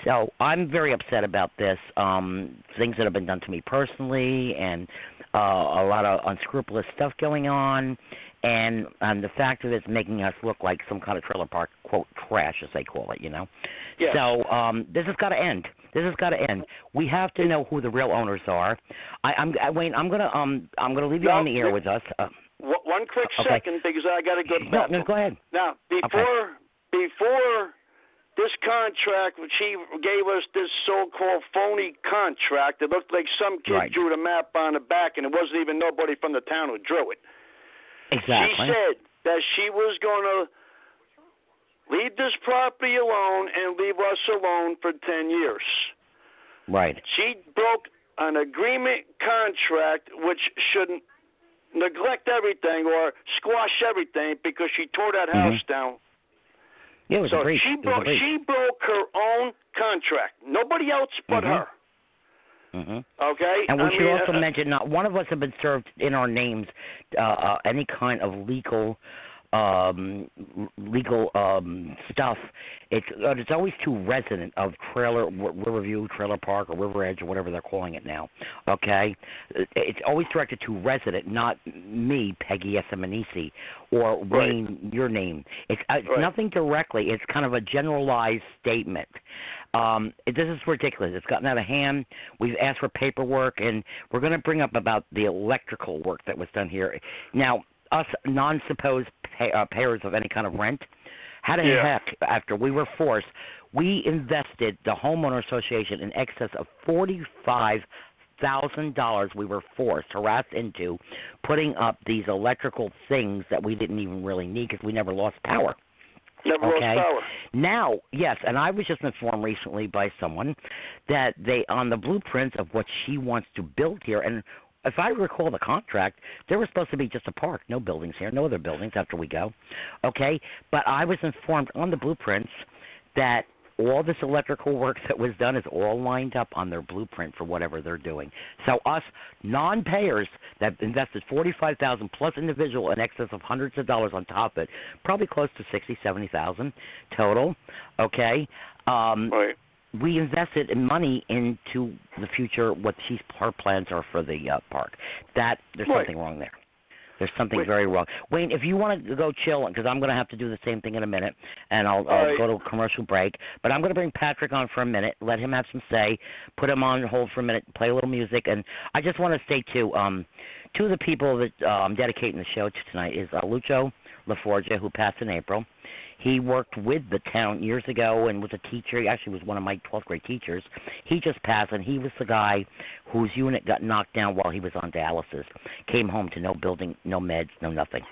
So 0.04 0.32
I'm 0.40 0.70
very 0.70 0.92
upset 0.92 1.24
about 1.24 1.50
this. 1.58 1.78
Um, 1.96 2.56
things 2.78 2.96
that 2.96 3.04
have 3.04 3.12
been 3.12 3.26
done 3.26 3.40
to 3.40 3.50
me 3.50 3.62
personally, 3.66 4.54
and 4.56 4.86
uh, 5.34 5.38
a 5.38 5.84
lot 5.86 6.04
of 6.04 6.20
unscrupulous 6.26 6.86
stuff 6.94 7.12
going 7.20 7.48
on, 7.48 7.96
and 8.44 8.86
and 9.00 9.22
the 9.22 9.28
fact 9.36 9.62
that 9.62 9.72
it's 9.72 9.86
making 9.88 10.22
us 10.22 10.34
look 10.42 10.56
like 10.62 10.80
some 10.88 11.00
kind 11.00 11.18
of 11.18 11.24
trailer 11.24 11.46
park 11.46 11.70
quote 11.82 12.06
trash, 12.28 12.54
as 12.62 12.68
they 12.74 12.84
call 12.84 13.10
it. 13.12 13.20
You 13.20 13.30
know. 13.30 13.48
Yes. 13.98 14.14
So 14.14 14.44
um, 14.50 14.86
this 14.94 15.04
has 15.06 15.16
got 15.16 15.30
to 15.30 15.38
end. 15.38 15.66
This 15.98 16.06
has 16.06 16.14
got 16.16 16.30
to 16.30 16.40
end. 16.50 16.64
We 16.94 17.06
have 17.08 17.34
to 17.34 17.44
know 17.44 17.64
who 17.68 17.80
the 17.80 17.90
real 17.90 18.12
owners 18.12 18.40
are. 18.46 18.78
I, 19.24 19.32
I'm 19.34 19.54
I, 19.61 19.70
Wayne. 19.70 19.94
I'm 19.94 20.08
gonna 20.08 20.30
um 20.32 20.68
I'm 20.78 20.94
gonna 20.94 21.08
leave 21.08 21.22
you 21.22 21.28
No, 21.28 21.37
on 21.37 21.44
the 21.44 21.56
air 21.58 21.72
with 21.72 21.87
us. 21.87 22.02
Uh, 22.18 22.28
One 22.61 23.06
quick 23.06 23.28
Okay. 23.40 23.50
second 23.50 23.80
because 23.82 24.06
I 24.06 24.22
got 24.22 24.37
to 24.37 24.44
go 24.44 24.58
no, 24.70 24.87
no, 24.87 25.02
go 25.04 25.14
ahead. 25.14 25.37
Now, 25.52 25.74
before 25.90 26.54
before 26.92 27.74
this 28.37 28.54
contract, 28.62 29.38
which 29.42 29.50
he 29.58 29.74
gave 29.98 30.22
us 30.30 30.44
this 30.54 30.70
so-called 30.87 31.42
phony 31.52 31.94
contract, 32.08 32.80
it 32.80 32.90
looked 32.90 33.12
like 33.12 33.26
some 33.34 33.58
kid 33.66 33.74
Right. 33.74 33.92
drew 33.92 34.11
the 34.11 34.16
map 34.16 34.54
on 34.54 34.74
the 34.74 34.80
back, 34.80 35.18
and 35.18 35.26
it 35.26 35.32
wasn't 35.34 35.58
even 35.61 35.78
nobody 35.78 36.14
from 36.14 36.32
the 36.32 36.40
town 36.42 36.68
who 36.68 36.78
drew 36.78 37.11
it. 37.11 37.18
Exactly. 38.12 38.54
She 38.54 38.72
said 38.72 38.94
that 39.24 39.42
she 39.56 39.70
was 39.70 39.98
going 40.00 40.22
to 40.22 40.46
leave 41.90 42.16
this 42.16 42.33
property 42.44 42.96
alone 42.96 43.48
and 43.55 43.77
leave 43.79 43.96
us 43.98 44.18
alone 44.29 44.77
for 44.81 44.92
ten 45.07 45.31
years. 45.31 45.62
right. 46.68 46.96
She 47.16 47.35
broke 47.55 47.88
an 48.18 48.37
agreement 48.37 49.07
contract 49.20 50.11
which 50.14 50.40
shouldn't 50.72 51.03
neglect 51.74 52.29
everything 52.29 52.87
or 52.87 53.12
squash 53.37 53.83
everything 53.88 54.35
because 54.42 54.68
she 54.77 54.87
tore 54.94 55.12
that 55.12 55.29
house 55.33 55.62
down. 55.68 55.94
Yeah, 57.09 57.18
it 57.18 57.20
was 57.22 57.31
So 57.31 57.42
she 57.44 57.77
broke 57.83 58.05
she 58.07 58.38
broke 58.46 58.81
her 58.83 59.03
own 59.14 59.53
contract. 59.77 60.35
Nobody 60.46 60.90
else 60.90 61.11
but 61.29 61.44
Mhm. 61.44 61.57
her. 61.57 61.68
Mhm. 62.74 63.05
Okay? 63.20 63.64
And 63.68 63.81
we 63.81 63.87
I 63.87 63.90
should 63.92 64.01
mean, 64.01 64.18
also 64.20 64.33
uh, 64.33 64.40
mention 64.40 64.68
not 64.68 64.88
one 64.88 65.07
of 65.07 65.16
us 65.16 65.27
have 65.29 65.40
been 65.40 65.55
served 65.62 65.88
in 65.98 66.12
our 66.14 66.29
names 66.29 66.66
uh, 67.16 67.20
uh, 67.20 67.59
any 67.64 67.85
kind 67.87 68.20
of 68.20 68.46
legal 68.48 68.98
um 69.54 70.30
legal 70.76 71.30
um 71.34 71.96
stuff 72.12 72.37
it's 72.90 73.06
uh, 73.24 73.30
it's 73.30 73.50
always 73.50 73.72
to 73.82 73.96
resident 74.04 74.52
of 74.58 74.74
trailer 74.92 75.24
R- 75.24 75.52
riverview 75.52 76.06
trailer 76.14 76.37
park 76.37 76.68
or 76.68 76.76
river 76.76 77.02
edge 77.02 77.22
or 77.22 77.24
whatever 77.26 77.50
they're 77.50 77.62
calling 77.62 77.94
it 77.94 78.04
now 78.04 78.28
okay 78.68 79.16
it's 79.74 79.98
always 80.06 80.26
directed 80.34 80.61
to 80.66 80.78
resident 80.80 81.26
not 81.26 81.56
me 81.66 82.37
peggy 82.40 82.74
esamanisi 82.74 83.50
or 83.90 84.18
Right. 84.18 84.30
wayne 84.30 84.90
your 84.92 85.08
name 85.08 85.44
it's, 85.70 85.80
uh, 85.88 85.94
it's 85.94 86.08
Right. 86.08 86.20
nothing 86.20 86.50
directly 86.50 87.08
it's 87.08 87.24
kind 87.32 87.46
of 87.46 87.54
a 87.54 87.61
generalized 87.62 88.42
statement 88.61 89.08
um 89.72 90.12
it, 90.26 90.37
this 90.37 90.46
is 90.46 90.58
ridiculous 90.66 91.12
it's 91.14 91.24
gotten 91.26 91.46
out 91.46 91.56
of 91.56 91.64
hand 91.64 92.04
we've 92.38 92.56
asked 92.61 92.80
for 92.80 92.90
paperwork 92.90 93.61
and 93.62 93.82
we're 94.12 94.20
going 94.20 94.32
to 94.32 94.38
bring 94.38 94.61
up 94.61 94.74
about 94.74 95.06
the 95.12 95.24
electrical 95.24 96.02
work 96.02 96.20
that 96.26 96.37
was 96.37 96.48
done 96.52 96.68
here 96.68 97.00
now 97.32 97.62
us 97.92 98.07
non-supposed 98.27 99.09
pay, 99.38 99.51
uh, 99.53 99.64
payers 99.70 100.01
of 100.05 100.14
any 100.14 100.29
kind 100.29 100.46
of 100.46 100.55
rent 100.55 100.81
how 101.42 101.57
the 101.57 101.62
Yeah. 101.64 101.83
heck 101.83 102.16
after 102.22 102.57
we 102.57 102.70
were 102.70 102.87
forced 102.96 103.27
we 103.72 104.03
invested 104.07 104.79
the 104.85 104.94
homeowner 104.94 105.44
association 105.44 106.01
in 106.01 106.12
excess 106.16 106.51
of 106.59 106.66
forty-five 106.87 107.81
thousand 108.40 108.94
dollars 108.94 109.31
we 109.35 109.44
were 109.44 109.62
forced 109.77 110.09
harassed 110.12 110.53
into 110.53 110.96
putting 111.44 111.74
up 111.77 111.98
these 112.07 112.24
electrical 112.29 112.90
things 113.09 113.44
that 113.51 113.62
we 113.62 113.74
didn't 113.74 113.98
even 113.98 114.24
really 114.24 114.46
need 114.46 114.68
because 114.68 114.85
we 114.85 114.92
never 114.92 115.12
lost 115.12 115.37
power 115.44 115.74
never 116.44 116.66
okay. 116.77 116.94
lost 116.94 116.98
power. 116.98 117.20
now, 117.53 117.98
yes, 118.12 118.37
and 118.46 118.57
I 118.57 118.70
was 118.70 118.87
just 118.87 119.03
informed 119.03 119.42
recently 119.42 119.87
by 119.88 120.11
someone 120.20 120.55
that 121.09 121.35
they 121.37 121.64
on 121.68 121.90
the 121.90 121.96
blueprints 121.96 122.55
of 122.59 122.68
what 122.72 122.87
she 123.05 123.18
wants 123.18 123.48
to 123.57 123.62
build 123.62 124.01
here 124.05 124.20
and 124.20 124.42
if 124.88 124.98
I 124.98 125.09
recall 125.09 125.51
the 125.51 125.59
contract, 125.59 126.18
there 126.48 126.59
was 126.59 126.68
supposed 126.68 126.90
to 126.90 126.96
be 126.96 127.09
just 127.09 127.27
a 127.29 127.33
park, 127.33 127.62
no 127.68 127.79
buildings 127.79 128.14
here, 128.18 128.31
no 128.31 128.46
other 128.46 128.59
buildings 128.59 128.92
after 128.96 129.16
we 129.16 129.27
go. 129.27 129.53
Okay? 130.05 130.40
But 130.70 130.83
I 130.87 131.05
was 131.05 131.18
informed 131.22 131.68
on 131.74 131.90
the 131.90 131.96
blueprints 131.96 132.51
that 133.16 133.42
all 133.79 134.03
this 134.03 134.16
electrical 134.22 134.77
work 134.77 134.96
that 135.09 135.18
was 135.18 135.31
done 135.38 135.57
is 135.57 135.64
all 135.70 136.01
lined 136.01 136.37
up 136.37 136.48
on 136.55 136.68
their 136.68 136.83
blueprint 136.83 137.35
for 137.37 137.44
whatever 137.44 137.81
they're 137.81 137.96
doing. 137.96 138.31
So 138.66 138.79
us 138.87 139.03
non-payers 139.42 140.29
that 140.61 140.74
invested 140.81 141.22
forty-five 141.31 141.79
thousand 141.79 142.11
plus 142.12 142.35
individual 142.37 142.90
in 142.90 142.98
excess 142.98 143.29
of 143.31 143.40
hundreds 143.40 143.79
of 143.79 143.87
dollars 143.87 144.12
on 144.14 144.24
top 144.24 144.57
of 144.57 144.64
it, 144.64 144.68
probably 145.05 145.29
close 145.29 145.48
to 145.59 145.64
sixty, 145.70 145.96
seventy 146.03 146.29
thousand 146.29 146.72
total. 147.16 147.55
Okay, 148.01 148.48
um, 148.87 149.31
Right. 149.31 149.55
We 150.03 150.18
invested 150.18 150.70
in 150.70 150.85
money 150.85 151.24
into 151.29 151.94
the 152.20 152.27
future. 152.37 152.72
What 152.72 152.94
she's 153.09 153.18
her 153.38 153.53
plans 153.53 153.87
are 153.90 154.05
for 154.12 154.22
the 154.22 154.51
uh, 154.51 154.61
park. 154.70 154.92
That 155.35 155.59
there's 155.77 155.88
Right. 155.88 156.07
something 156.07 156.18
wrong 156.18 156.38
there. 156.38 156.53
There's 157.18 157.31
something 157.37 157.59
Wait. 157.59 157.66
very 157.66 157.87
wrong. 157.87 158.07
Wayne, 158.31 158.53
if 158.53 158.62
you 158.62 158.77
want 158.77 159.05
to 159.05 159.16
go 159.16 159.33
chill, 159.44 159.66
because 159.66 159.87
I'm 159.87 159.98
going 159.98 160.09
to 160.09 160.14
have 160.14 160.29
to 160.29 160.37
do 160.37 160.48
the 160.48 160.59
same 160.64 160.81
thing 160.81 160.94
in 160.94 161.03
a 161.03 161.07
minute, 161.07 161.35
and 161.70 161.88
I'll, 161.88 162.09
I'll 162.09 162.27
right. 162.27 162.38
go 162.38 162.46
to 162.46 162.53
a 162.55 162.70
commercial 162.70 163.03
break. 163.03 163.35
But 163.62 163.72
I'm 163.72 163.81
going 163.81 163.90
to 163.90 163.94
bring 163.94 164.12
Patrick 164.12 164.53
on 164.53 164.68
for 164.72 164.83
a 164.83 164.87
minute, 164.87 165.16
let 165.20 165.40
him 165.40 165.53
have 165.53 165.64
some 165.72 165.83
say, 165.90 166.16
put 166.57 166.70
him 166.70 166.85
on 166.85 167.03
hold 167.03 167.31
for 167.35 167.40
a 167.40 167.42
minute, 167.42 167.64
play 167.74 167.88
a 167.88 167.94
little 167.94 168.09
music, 168.09 168.44
and 168.46 168.62
I 168.94 169.01
just 169.01 169.18
want 169.18 169.35
to 169.35 169.40
say 169.53 169.64
too, 169.72 169.92
um, 169.94 170.24
two 170.77 170.85
of 170.85 170.90
the 170.90 170.98
people 170.98 171.37
that 171.38 171.53
uh, 171.62 171.66
I'm 171.66 171.96
dedicating 171.96 172.38
the 172.38 172.46
show 172.55 172.68
to 172.68 172.79
tonight 172.92 173.16
is 173.16 173.29
uh, 173.33 173.40
Lucho 173.40 173.90
LaForgia, 174.29 174.79
who 174.79 174.90
passed 174.90 175.20
in 175.20 175.29
April. 175.29 175.64
He 176.18 176.40
worked 176.40 176.76
with 176.76 177.02
the 177.11 177.20
town 177.33 177.62
years 177.62 177.85
ago 177.87 178.26
and 178.26 178.42
was 178.42 178.50
a 178.52 178.68
teacher. 178.70 179.00
He 179.00 179.09
actually 179.09 179.35
was 179.35 179.42
one 179.44 179.57
of 179.57 179.62
my 179.62 179.81
12th 179.90 180.04
grade 180.04 180.24
teachers. 180.24 180.62
He 181.04 181.20
just 181.20 181.40
passed, 181.44 181.72
and 181.72 181.83
he 181.83 181.98
was 181.98 182.11
the 182.18 182.24
guy 182.24 182.64
whose 183.12 183.31
unit 183.35 183.64
got 183.66 183.83
knocked 183.83 184.14
down 184.14 184.35
while 184.35 184.50
he 184.50 184.61
was 184.61 184.72
on 184.83 184.90
dialysis. 184.90 185.44
Came 185.87 186.09
home 186.09 186.28
to 186.35 186.40
no 186.40 186.54
building, 186.54 186.96
no 187.04 187.20
meds, 187.20 187.50
no 187.62 187.70
nothing. 187.70 188.02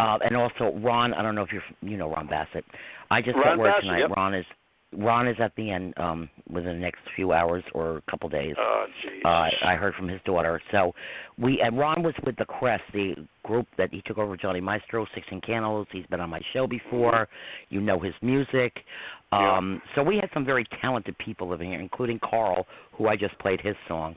Uh, 0.00 0.18
and 0.24 0.36
also 0.36 0.74
Ron, 0.82 1.14
I 1.14 1.22
don't 1.22 1.34
know 1.34 1.42
if 1.42 1.52
you're 1.52 1.62
you 1.82 1.96
know 1.96 2.10
Ron 2.10 2.26
Bassett. 2.26 2.64
I 3.10 3.22
just 3.22 3.36
got 3.36 3.50
Ron 3.50 3.58
word 3.58 3.68
Bassett, 3.68 3.82
tonight. 3.84 3.98
yep. 4.00 4.10
Ron 4.10 4.34
is 4.34 4.44
Ron 4.92 5.28
is 5.28 5.36
at 5.40 5.54
the 5.56 5.70
end 5.70 5.94
um, 5.98 6.28
within 6.48 6.74
the 6.74 6.80
next 6.80 7.00
few 7.14 7.32
hours 7.32 7.62
or 7.74 7.98
a 7.98 8.10
couple 8.10 8.28
days. 8.28 8.54
Oh, 8.58 8.86
jeez. 9.04 9.24
Uh, 9.24 9.28
I 9.28 9.72
I 9.72 9.74
heard 9.76 9.94
from 9.94 10.08
his 10.08 10.20
daughter. 10.24 10.60
So 10.70 10.94
we 11.38 11.60
and 11.60 11.78
Ron 11.78 12.02
was 12.02 12.14
with 12.24 12.36
the 12.36 12.44
Crest, 12.44 12.82
the 12.92 13.14
group 13.42 13.66
that 13.78 13.92
he 13.92 14.02
took 14.06 14.18
over 14.18 14.36
Johnny 14.36 14.60
Maestro, 14.60 15.06
Sixteen 15.14 15.40
Candles. 15.40 15.86
He's 15.92 16.06
been 16.06 16.20
on 16.20 16.30
my 16.30 16.40
show 16.52 16.66
before. 16.66 17.28
You 17.68 17.80
know 17.80 17.98
his 18.00 18.14
music. 18.22 18.72
Um, 19.32 19.82
So 19.94 20.02
we 20.02 20.16
had 20.16 20.30
some 20.32 20.44
very 20.44 20.64
talented 20.80 21.16
people 21.18 21.48
living 21.48 21.70
here, 21.70 21.80
including 21.80 22.20
Carl, 22.20 22.64
who 22.92 23.08
I 23.08 23.16
just 23.16 23.36
played 23.40 23.60
his 23.60 23.74
song. 23.88 24.14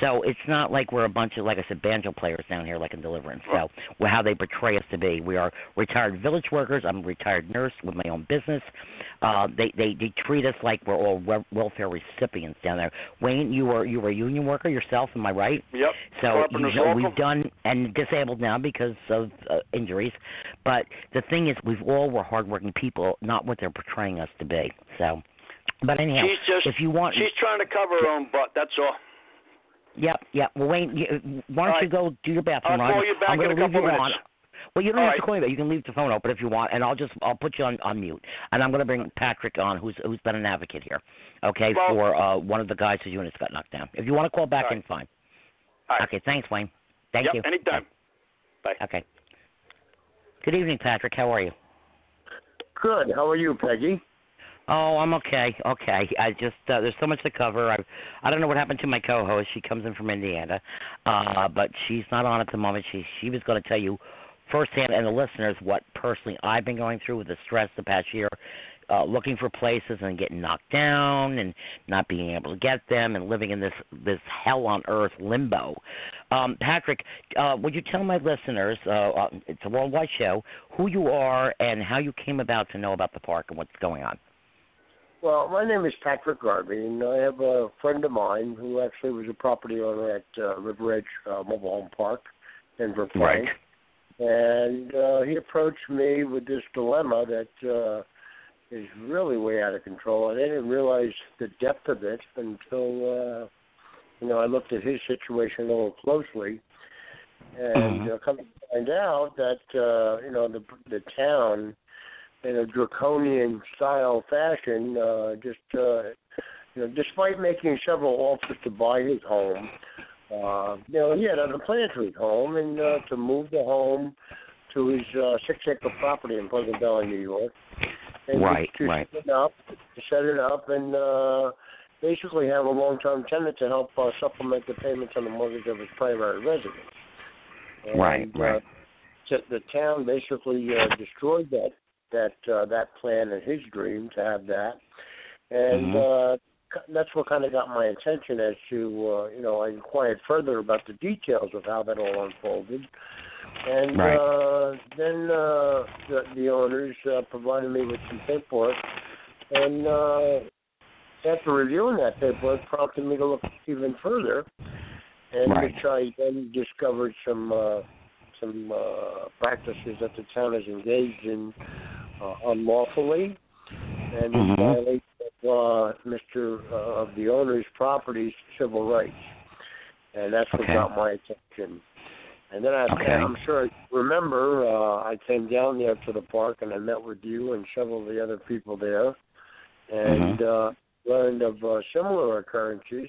So 0.00 0.22
it's 0.22 0.38
not 0.46 0.70
like 0.70 0.92
we're 0.92 1.04
a 1.04 1.08
bunch 1.08 1.36
of, 1.36 1.44
like 1.44 1.58
I 1.58 1.64
said, 1.68 1.82
banjo 1.82 2.12
players 2.12 2.44
down 2.48 2.64
here, 2.64 2.78
like 2.78 2.94
in 2.94 3.02
Deliverance. 3.02 3.42
So 3.52 3.68
well, 3.98 4.10
how 4.10 4.22
they 4.22 4.34
portray 4.34 4.76
us 4.76 4.84
to 4.92 4.98
be. 4.98 5.20
We 5.20 5.36
are 5.36 5.52
retired 5.76 6.22
village 6.22 6.46
workers. 6.52 6.84
I'm 6.86 6.98
a 6.98 7.02
retired 7.02 7.52
nurse 7.52 7.72
with 7.84 7.94
my 7.96 8.08
own 8.08 8.24
business. 8.28 8.62
Uh, 9.20 9.48
they, 9.56 9.72
they 9.76 9.94
they 9.98 10.12
treat 10.26 10.46
us 10.46 10.54
like 10.62 10.80
we're 10.86 10.96
all 10.96 11.20
wel- 11.20 11.44
welfare 11.52 11.88
recipients 11.88 12.58
down 12.64 12.76
there. 12.76 12.90
Wayne, 13.20 13.52
you 13.52 13.66
were 13.66 13.84
you 13.84 14.00
were 14.00 14.08
a 14.10 14.14
union 14.14 14.46
worker 14.46 14.68
yourself, 14.68 15.10
am 15.14 15.26
I 15.26 15.32
right? 15.32 15.64
Yep. 15.72 15.90
So 16.22 16.44
know, 16.62 16.94
we've 16.94 17.14
done 17.16 17.50
and 17.64 17.94
disabled 17.94 18.40
now 18.40 18.58
because 18.58 18.94
of 19.10 19.30
uh, 19.50 19.58
injuries. 19.72 20.12
But 20.64 20.86
the 21.14 21.22
thing 21.30 21.48
is, 21.48 21.56
we've 21.64 21.82
all 21.86 22.10
were 22.10 22.22
hardworking 22.22 22.72
people, 22.74 23.18
not 23.20 23.44
what 23.46 23.58
they're 23.60 23.70
portraying 23.70 24.20
us 24.20 24.28
to 24.38 24.44
be. 24.44 24.70
So, 24.98 25.22
but 25.84 26.00
anyhow, 26.00 26.22
She's 26.26 26.54
just 26.54 26.66
if 26.66 26.80
you 26.80 26.90
want, 26.90 27.14
she's 27.14 27.32
trying 27.38 27.58
to 27.58 27.66
cover 27.66 27.94
her 28.00 28.08
own 28.08 28.26
butt. 28.32 28.50
That's 28.54 28.70
all. 28.78 28.94
yep, 29.96 30.20
yep. 30.32 30.50
Well, 30.56 30.68
Wayne, 30.68 30.96
you, 30.96 31.42
why 31.54 31.66
don't 31.66 31.74
you 31.74 31.80
right. 31.82 31.90
go 31.90 32.16
do 32.24 32.32
your 32.32 32.42
bathroom? 32.42 32.80
I'll 32.80 32.92
call 32.92 33.04
you 33.04 33.14
back 33.20 33.30
I'm 33.30 33.40
in 33.40 33.50
a 33.52 33.56
couple 33.56 33.82
minutes. 33.82 33.98
on. 34.00 34.10
Well, 34.74 34.84
you 34.84 34.92
don't 34.92 35.02
All 35.02 35.08
have 35.08 35.16
to 35.16 35.22
call 35.22 35.34
me 35.34 35.40
back. 35.40 35.50
You 35.50 35.56
can 35.56 35.68
leave 35.68 35.84
the 35.84 35.92
phone 35.92 36.12
open 36.12 36.30
if 36.30 36.40
you 36.40 36.48
want, 36.48 36.70
and 36.72 36.82
I'll 36.82 36.94
just 36.94 37.12
I'll 37.20 37.34
put 37.36 37.58
you 37.58 37.64
on 37.64 37.78
on 37.82 38.00
mute, 38.00 38.24
and 38.52 38.62
I'm 38.62 38.70
going 38.70 38.78
to 38.78 38.84
bring 38.86 39.10
Patrick 39.16 39.58
on, 39.58 39.76
who's 39.76 39.94
who's 40.04 40.20
been 40.24 40.36
an 40.36 40.46
advocate 40.46 40.82
here, 40.82 41.00
okay, 41.44 41.74
Well- 41.76 41.88
for 41.88 42.14
uh, 42.16 42.36
one 42.38 42.60
of 42.60 42.68
the 42.68 42.74
guys 42.74 42.98
whose 43.04 43.12
units 43.12 43.36
got 43.38 43.52
knocked 43.52 43.72
down. 43.72 43.88
If 43.94 44.06
you 44.06 44.14
want 44.14 44.26
to 44.26 44.30
call 44.30 44.46
back 44.46 44.70
right. 44.70 44.76
in, 44.76 44.82
fine. 44.84 45.06
All 45.88 45.96
right. 45.98 46.08
Okay, 46.08 46.20
thanks, 46.24 46.50
Wayne. 46.50 46.70
Thank 47.12 47.26
yep, 47.26 47.34
you. 47.34 47.42
Anytime. 47.44 47.86
Bye. 48.64 48.74
Okay. 48.82 49.04
Good 50.44 50.54
evening, 50.54 50.78
Patrick. 50.80 51.12
How 51.14 51.32
are 51.32 51.40
you? 51.40 51.50
Good. 52.80 53.12
How 53.14 53.28
are 53.28 53.36
you, 53.36 53.54
Peggy? 53.54 54.02
Oh, 54.68 54.96
I'm 54.98 55.12
okay. 55.14 55.54
Okay. 55.66 56.08
I 56.18 56.30
just 56.32 56.54
uh, 56.68 56.80
there's 56.80 56.94
so 57.00 57.06
much 57.06 57.22
to 57.22 57.30
cover. 57.30 57.70
I 57.70 57.78
I 58.22 58.30
don't 58.30 58.40
know 58.40 58.46
what 58.46 58.56
happened 58.56 58.78
to 58.80 58.86
my 58.86 59.00
co-host. 59.00 59.48
She 59.54 59.60
comes 59.60 59.84
in 59.84 59.94
from 59.94 60.10
Indiana, 60.10 60.60
uh, 61.04 61.48
but 61.48 61.70
she's 61.86 62.04
not 62.10 62.26
on 62.26 62.40
at 62.40 62.50
the 62.50 62.58
moment. 62.58 62.84
She 62.92 63.04
she 63.20 63.30
was 63.30 63.40
going 63.44 63.60
to 63.60 63.68
tell 63.68 63.78
you 63.78 63.98
firsthand 64.50 64.92
and 64.92 65.06
the 65.06 65.10
listeners 65.10 65.56
what 65.60 65.82
personally 65.94 66.38
I've 66.42 66.64
been 66.64 66.76
going 66.76 67.00
through 67.04 67.18
with 67.18 67.28
the 67.28 67.36
stress 67.46 67.70
the 67.76 67.82
past 67.82 68.06
year, 68.12 68.28
uh, 68.92 69.04
looking 69.04 69.36
for 69.36 69.48
places 69.48 69.98
and 70.00 70.18
getting 70.18 70.40
knocked 70.40 70.70
down 70.70 71.38
and 71.38 71.54
not 71.88 72.06
being 72.08 72.30
able 72.30 72.52
to 72.52 72.58
get 72.58 72.80
them 72.90 73.16
and 73.16 73.28
living 73.28 73.50
in 73.50 73.60
this 73.60 73.72
this 74.04 74.20
hell 74.44 74.66
on 74.66 74.82
earth 74.88 75.12
limbo. 75.18 75.74
Um, 76.30 76.56
Patrick, 76.60 77.00
uh, 77.36 77.56
would 77.60 77.74
you 77.74 77.82
tell 77.90 78.04
my 78.04 78.18
listeners, 78.18 78.78
uh, 78.86 78.90
uh, 78.90 79.28
it's 79.46 79.60
a 79.64 79.68
worldwide 79.68 80.08
show, 80.18 80.42
who 80.76 80.88
you 80.88 81.08
are 81.08 81.54
and 81.60 81.82
how 81.82 81.98
you 81.98 82.12
came 82.24 82.40
about 82.40 82.68
to 82.70 82.78
know 82.78 82.92
about 82.92 83.12
the 83.12 83.20
park 83.20 83.46
and 83.48 83.58
what's 83.58 83.70
going 83.80 84.02
on? 84.02 84.18
Well, 85.22 85.48
my 85.48 85.64
name 85.64 85.86
is 85.86 85.92
Patrick 86.02 86.40
Garvey, 86.40 86.84
and 86.84 87.02
I 87.04 87.16
have 87.18 87.40
a 87.40 87.68
friend 87.80 88.04
of 88.04 88.10
mine 88.10 88.56
who 88.58 88.80
actually 88.80 89.10
was 89.10 89.26
a 89.30 89.34
property 89.34 89.80
owner 89.80 90.16
at 90.16 90.24
uh, 90.36 90.56
River 90.58 90.94
Edge 90.94 91.04
uh, 91.30 91.44
Mobile 91.44 91.70
Home 91.70 91.90
Park 91.96 92.22
in 92.80 92.92
Verplanck. 92.92 93.46
And 94.18 94.94
uh, 94.94 95.22
he 95.22 95.36
approached 95.36 95.88
me 95.88 96.24
with 96.24 96.46
this 96.46 96.62
dilemma 96.74 97.24
that 97.26 97.68
uh, 97.68 98.02
is 98.72 98.86
really 99.02 99.36
way 99.36 99.62
out 99.62 99.74
of 99.74 99.84
control. 99.84 100.30
And 100.30 100.40
I 100.40 100.44
didn't 100.44 100.68
realize 100.68 101.12
the 101.38 101.48
depth 101.60 101.88
of 101.88 102.02
it 102.02 102.20
until 102.36 102.88
uh, 103.42 103.48
you 104.20 104.28
know 104.28 104.38
I 104.38 104.46
looked 104.46 104.72
at 104.72 104.82
his 104.82 105.00
situation 105.06 105.66
a 105.66 105.68
little 105.68 105.92
closely, 106.02 106.60
and 107.56 108.00
Mhm. 108.00 108.14
uh, 108.14 108.18
come 108.18 108.38
to 108.38 108.44
find 108.72 108.88
out 108.88 109.36
that 109.36 109.60
uh, 109.74 110.24
you 110.24 110.32
know 110.32 110.48
the 110.48 110.62
the 110.88 111.00
town, 111.14 111.76
in 112.44 112.56
a 112.56 112.66
draconian 112.66 113.62
style 113.76 114.24
fashion, 114.30 114.96
uh, 114.96 115.34
just 115.36 115.58
uh, 115.74 116.02
you 116.74 116.82
know, 116.82 116.88
despite 116.88 117.38
making 117.38 117.78
several 117.84 118.14
offers 118.14 118.56
to 118.64 118.70
buy 118.70 119.02
his 119.02 119.22
home, 119.22 119.68
uh, 120.32 120.76
you 120.88 120.98
know, 120.98 121.14
he 121.14 121.24
had 121.24 121.38
other 121.38 121.58
plans 121.58 121.90
for 121.94 122.02
his 122.02 122.14
home 122.14 122.56
and 122.56 122.80
uh, 122.80 122.98
to 123.08 123.16
move 123.16 123.50
the 123.50 123.62
home 123.62 124.16
to 124.72 124.88
his 124.88 125.02
uh, 125.14 125.36
six 125.46 125.58
acre 125.68 125.90
property 126.00 126.38
in 126.38 126.48
Pleasant 126.48 126.80
Valley, 126.80 127.06
New 127.06 127.20
York. 127.20 127.52
And 128.32 128.42
Right, 128.42 128.70
to, 128.78 128.84
to 128.84 128.90
right. 128.90 129.08
Set 129.12 129.26
it 129.26 129.30
up, 129.30 129.52
to 129.68 130.02
set 130.08 130.24
it 130.24 130.38
up, 130.38 130.68
and 130.68 130.94
uh, 130.94 131.52
basically 132.00 132.48
have 132.48 132.64
a 132.64 132.70
long 132.70 132.98
term 132.98 133.24
tenant 133.28 133.58
to 133.58 133.68
help 133.68 133.90
uh, 133.98 134.10
supplement 134.20 134.66
the 134.66 134.74
payments 134.74 135.14
on 135.16 135.24
the 135.24 135.30
mortgage 135.30 135.66
of 135.66 135.78
his 135.78 135.88
primary 135.96 136.44
residence. 136.44 136.76
And, 137.86 138.00
Right, 138.00 138.28
right. 138.34 138.56
Uh, 138.56 138.60
so 139.28 139.36
the 139.50 139.60
town 139.72 140.04
basically 140.04 140.66
uh, 140.76 140.94
destroyed 140.96 141.50
that 141.50 141.70
that 142.10 142.52
uh, 142.52 142.66
that 142.66 142.88
plan 143.00 143.30
and 143.30 143.42
his 143.42 143.60
dream 143.72 144.10
to 144.14 144.22
have 144.22 144.46
that, 144.46 144.74
and 145.50 145.86
Mhm. 145.86 146.34
uh, 146.34 146.36
that's 146.88 147.14
what 147.14 147.26
kind 147.26 147.44
of 147.44 147.52
got 147.52 147.68
my 147.68 147.86
attention 147.86 148.40
as 148.40 148.54
to 148.68 148.78
uh, 149.10 149.26
you 149.28 149.42
know 149.42 149.62
I 149.62 149.68
inquired 149.70 150.20
further 150.26 150.58
about 150.58 150.86
the 150.86 150.94
details 150.94 151.50
of 151.54 151.64
how 151.64 151.82
that 151.84 151.98
all 151.98 152.24
unfolded, 152.24 152.86
and 153.68 153.98
Right. 153.98 154.16
uh, 154.16 154.76
then 154.96 155.30
uh, 155.30 155.84
the, 156.08 156.22
the 156.36 156.48
owners 156.48 156.96
uh, 157.06 157.22
provided 157.30 157.70
me 157.70 157.84
with 157.84 158.00
some 158.08 158.20
paperwork, 158.26 158.76
and 159.50 159.86
uh, 159.86 160.40
after 161.24 161.52
reviewing 161.52 161.96
that 161.98 162.18
paperwork, 162.20 162.64
prompted 162.66 163.04
me 163.04 163.16
to 163.16 163.26
look 163.26 163.42
even 163.66 163.94
further, 164.02 164.44
and 165.32 165.52
Right. 165.52 165.64
which 165.64 165.84
I 165.84 166.14
then 166.18 166.52
discovered 166.52 167.14
some. 167.24 167.52
Uh, 167.52 167.80
some 168.40 168.72
uh, 168.74 169.28
practices 169.40 169.96
that 170.00 170.10
the 170.16 170.24
town 170.34 170.52
is 170.54 170.66
engaged 170.66 171.24
in 171.24 171.54
uh, 172.20 172.34
unlawfully 172.46 173.36
and 174.14 174.34
in 174.34 174.48
Mhm. 174.48 174.56
violation 174.56 175.02
of 175.44 175.48
uh, 175.48 175.92
Mr. 176.04 176.60
Uh, 176.70 177.02
of 177.02 177.14
the 177.14 177.28
owner's 177.28 177.64
property's 177.74 178.34
civil 178.58 178.90
rights, 178.90 179.12
and 180.14 180.32
that's 180.32 180.52
what 180.52 180.62
Okay. 180.62 180.74
got 180.74 180.96
my 180.96 181.12
attention. 181.12 181.80
And 182.52 182.62
then 182.64 182.74
I, 182.74 182.84
Okay. 182.84 183.12
I'm 183.12 183.36
sure 183.46 183.64
I 183.64 183.70
remember 183.90 184.66
uh, 184.66 184.96
I 185.04 185.16
came 185.26 185.48
down 185.48 185.78
there 185.78 185.94
to 185.94 186.12
the 186.12 186.20
park 186.22 186.58
and 186.60 186.72
I 186.72 186.78
met 186.78 187.02
with 187.02 187.18
you 187.22 187.54
and 187.54 187.64
several 187.74 188.02
of 188.02 188.06
the 188.06 188.22
other 188.22 188.36
people 188.36 188.76
there, 188.76 189.14
and 189.90 190.38
Mhm. 190.38 190.42
uh, 190.42 190.72
learned 191.10 191.42
of 191.42 191.62
uh, 191.64 191.80
similar 191.92 192.38
occurrences. 192.38 193.08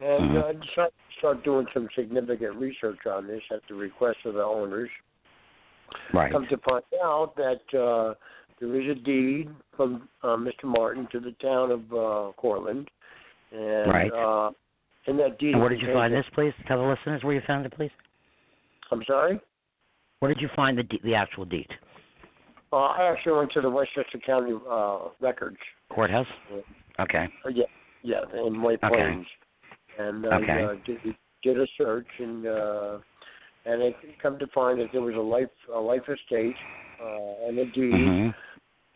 And 0.00 0.32
Mhm. 0.32 0.42
uh, 0.42 0.46
I 0.46 0.52
decided 0.54 0.92
to 0.92 1.18
start 1.18 1.44
doing 1.44 1.66
some 1.72 1.88
significant 1.94 2.56
research 2.56 3.06
on 3.06 3.28
this 3.28 3.42
at 3.52 3.60
the 3.68 3.74
request 3.74 4.18
of 4.24 4.34
the 4.34 4.42
owners. 4.42 4.90
Right. 6.12 6.32
Come 6.32 6.46
to 6.48 6.56
find 6.58 6.82
out 7.02 7.36
that 7.36 7.62
uh, 7.74 8.14
there 8.58 8.74
is 8.80 8.88
a 8.88 8.94
deed 8.94 9.50
from 9.76 10.08
uh, 10.22 10.36
Mr. 10.36 10.64
Martin 10.64 11.06
to 11.12 11.20
the 11.20 11.32
town 11.32 11.70
of 11.70 11.80
uh, 11.92 12.32
Cortlandt, 12.36 12.88
and 13.52 13.92
Right. 13.92 14.12
uh, 14.12 14.50
in 15.06 15.16
that 15.18 15.38
deed. 15.38 15.52
And 15.52 15.60
where 15.60 15.70
did 15.70 15.80
you 15.80 15.92
find 15.92 16.12
this, 16.12 16.26
please? 16.34 16.54
Tell 16.66 16.78
the 16.78 16.88
listeners 16.88 17.22
where 17.22 17.34
you 17.34 17.42
found 17.46 17.66
it, 17.66 17.72
please. 17.72 17.90
I'm 18.92 19.02
sorry. 19.06 19.40
Where 20.20 20.32
did 20.32 20.40
you 20.40 20.48
find 20.54 20.78
the 20.78 20.84
the 21.02 21.14
actual 21.14 21.44
deed? 21.44 21.68
Uh, 22.72 22.76
I 22.76 23.10
actually 23.10 23.32
went 23.38 23.52
to 23.52 23.60
the 23.60 23.70
Westchester 23.70 24.18
County 24.24 24.52
uh, 24.70 25.08
records. 25.20 25.56
Courthouse. 25.90 26.26
Okay. 27.00 27.28
Uh, 27.44 27.48
yeah, 27.48 27.64
yeah, 28.02 28.20
in 28.46 28.62
White 28.62 28.78
Okay. 28.84 28.94
Plains, 28.94 29.26
and 29.98 30.26
I 30.26 30.36
Okay. 30.36 30.64
uh, 30.64 30.74
did, 30.86 30.98
did 31.42 31.60
a 31.60 31.66
search, 31.76 32.06
and 32.18 32.46
uh, 32.46 32.98
and 33.66 33.82
I 33.82 33.94
come 34.22 34.38
to 34.38 34.46
find 34.54 34.78
that 34.80 34.88
there 34.92 35.02
was 35.02 35.14
a 35.16 35.18
life 35.18 35.50
a 35.74 35.78
life 35.78 36.02
estate 36.08 36.54
uh, 37.02 37.48
and 37.48 37.58
a 37.58 37.64
deed. 37.66 37.92
Mhm. 37.92 38.34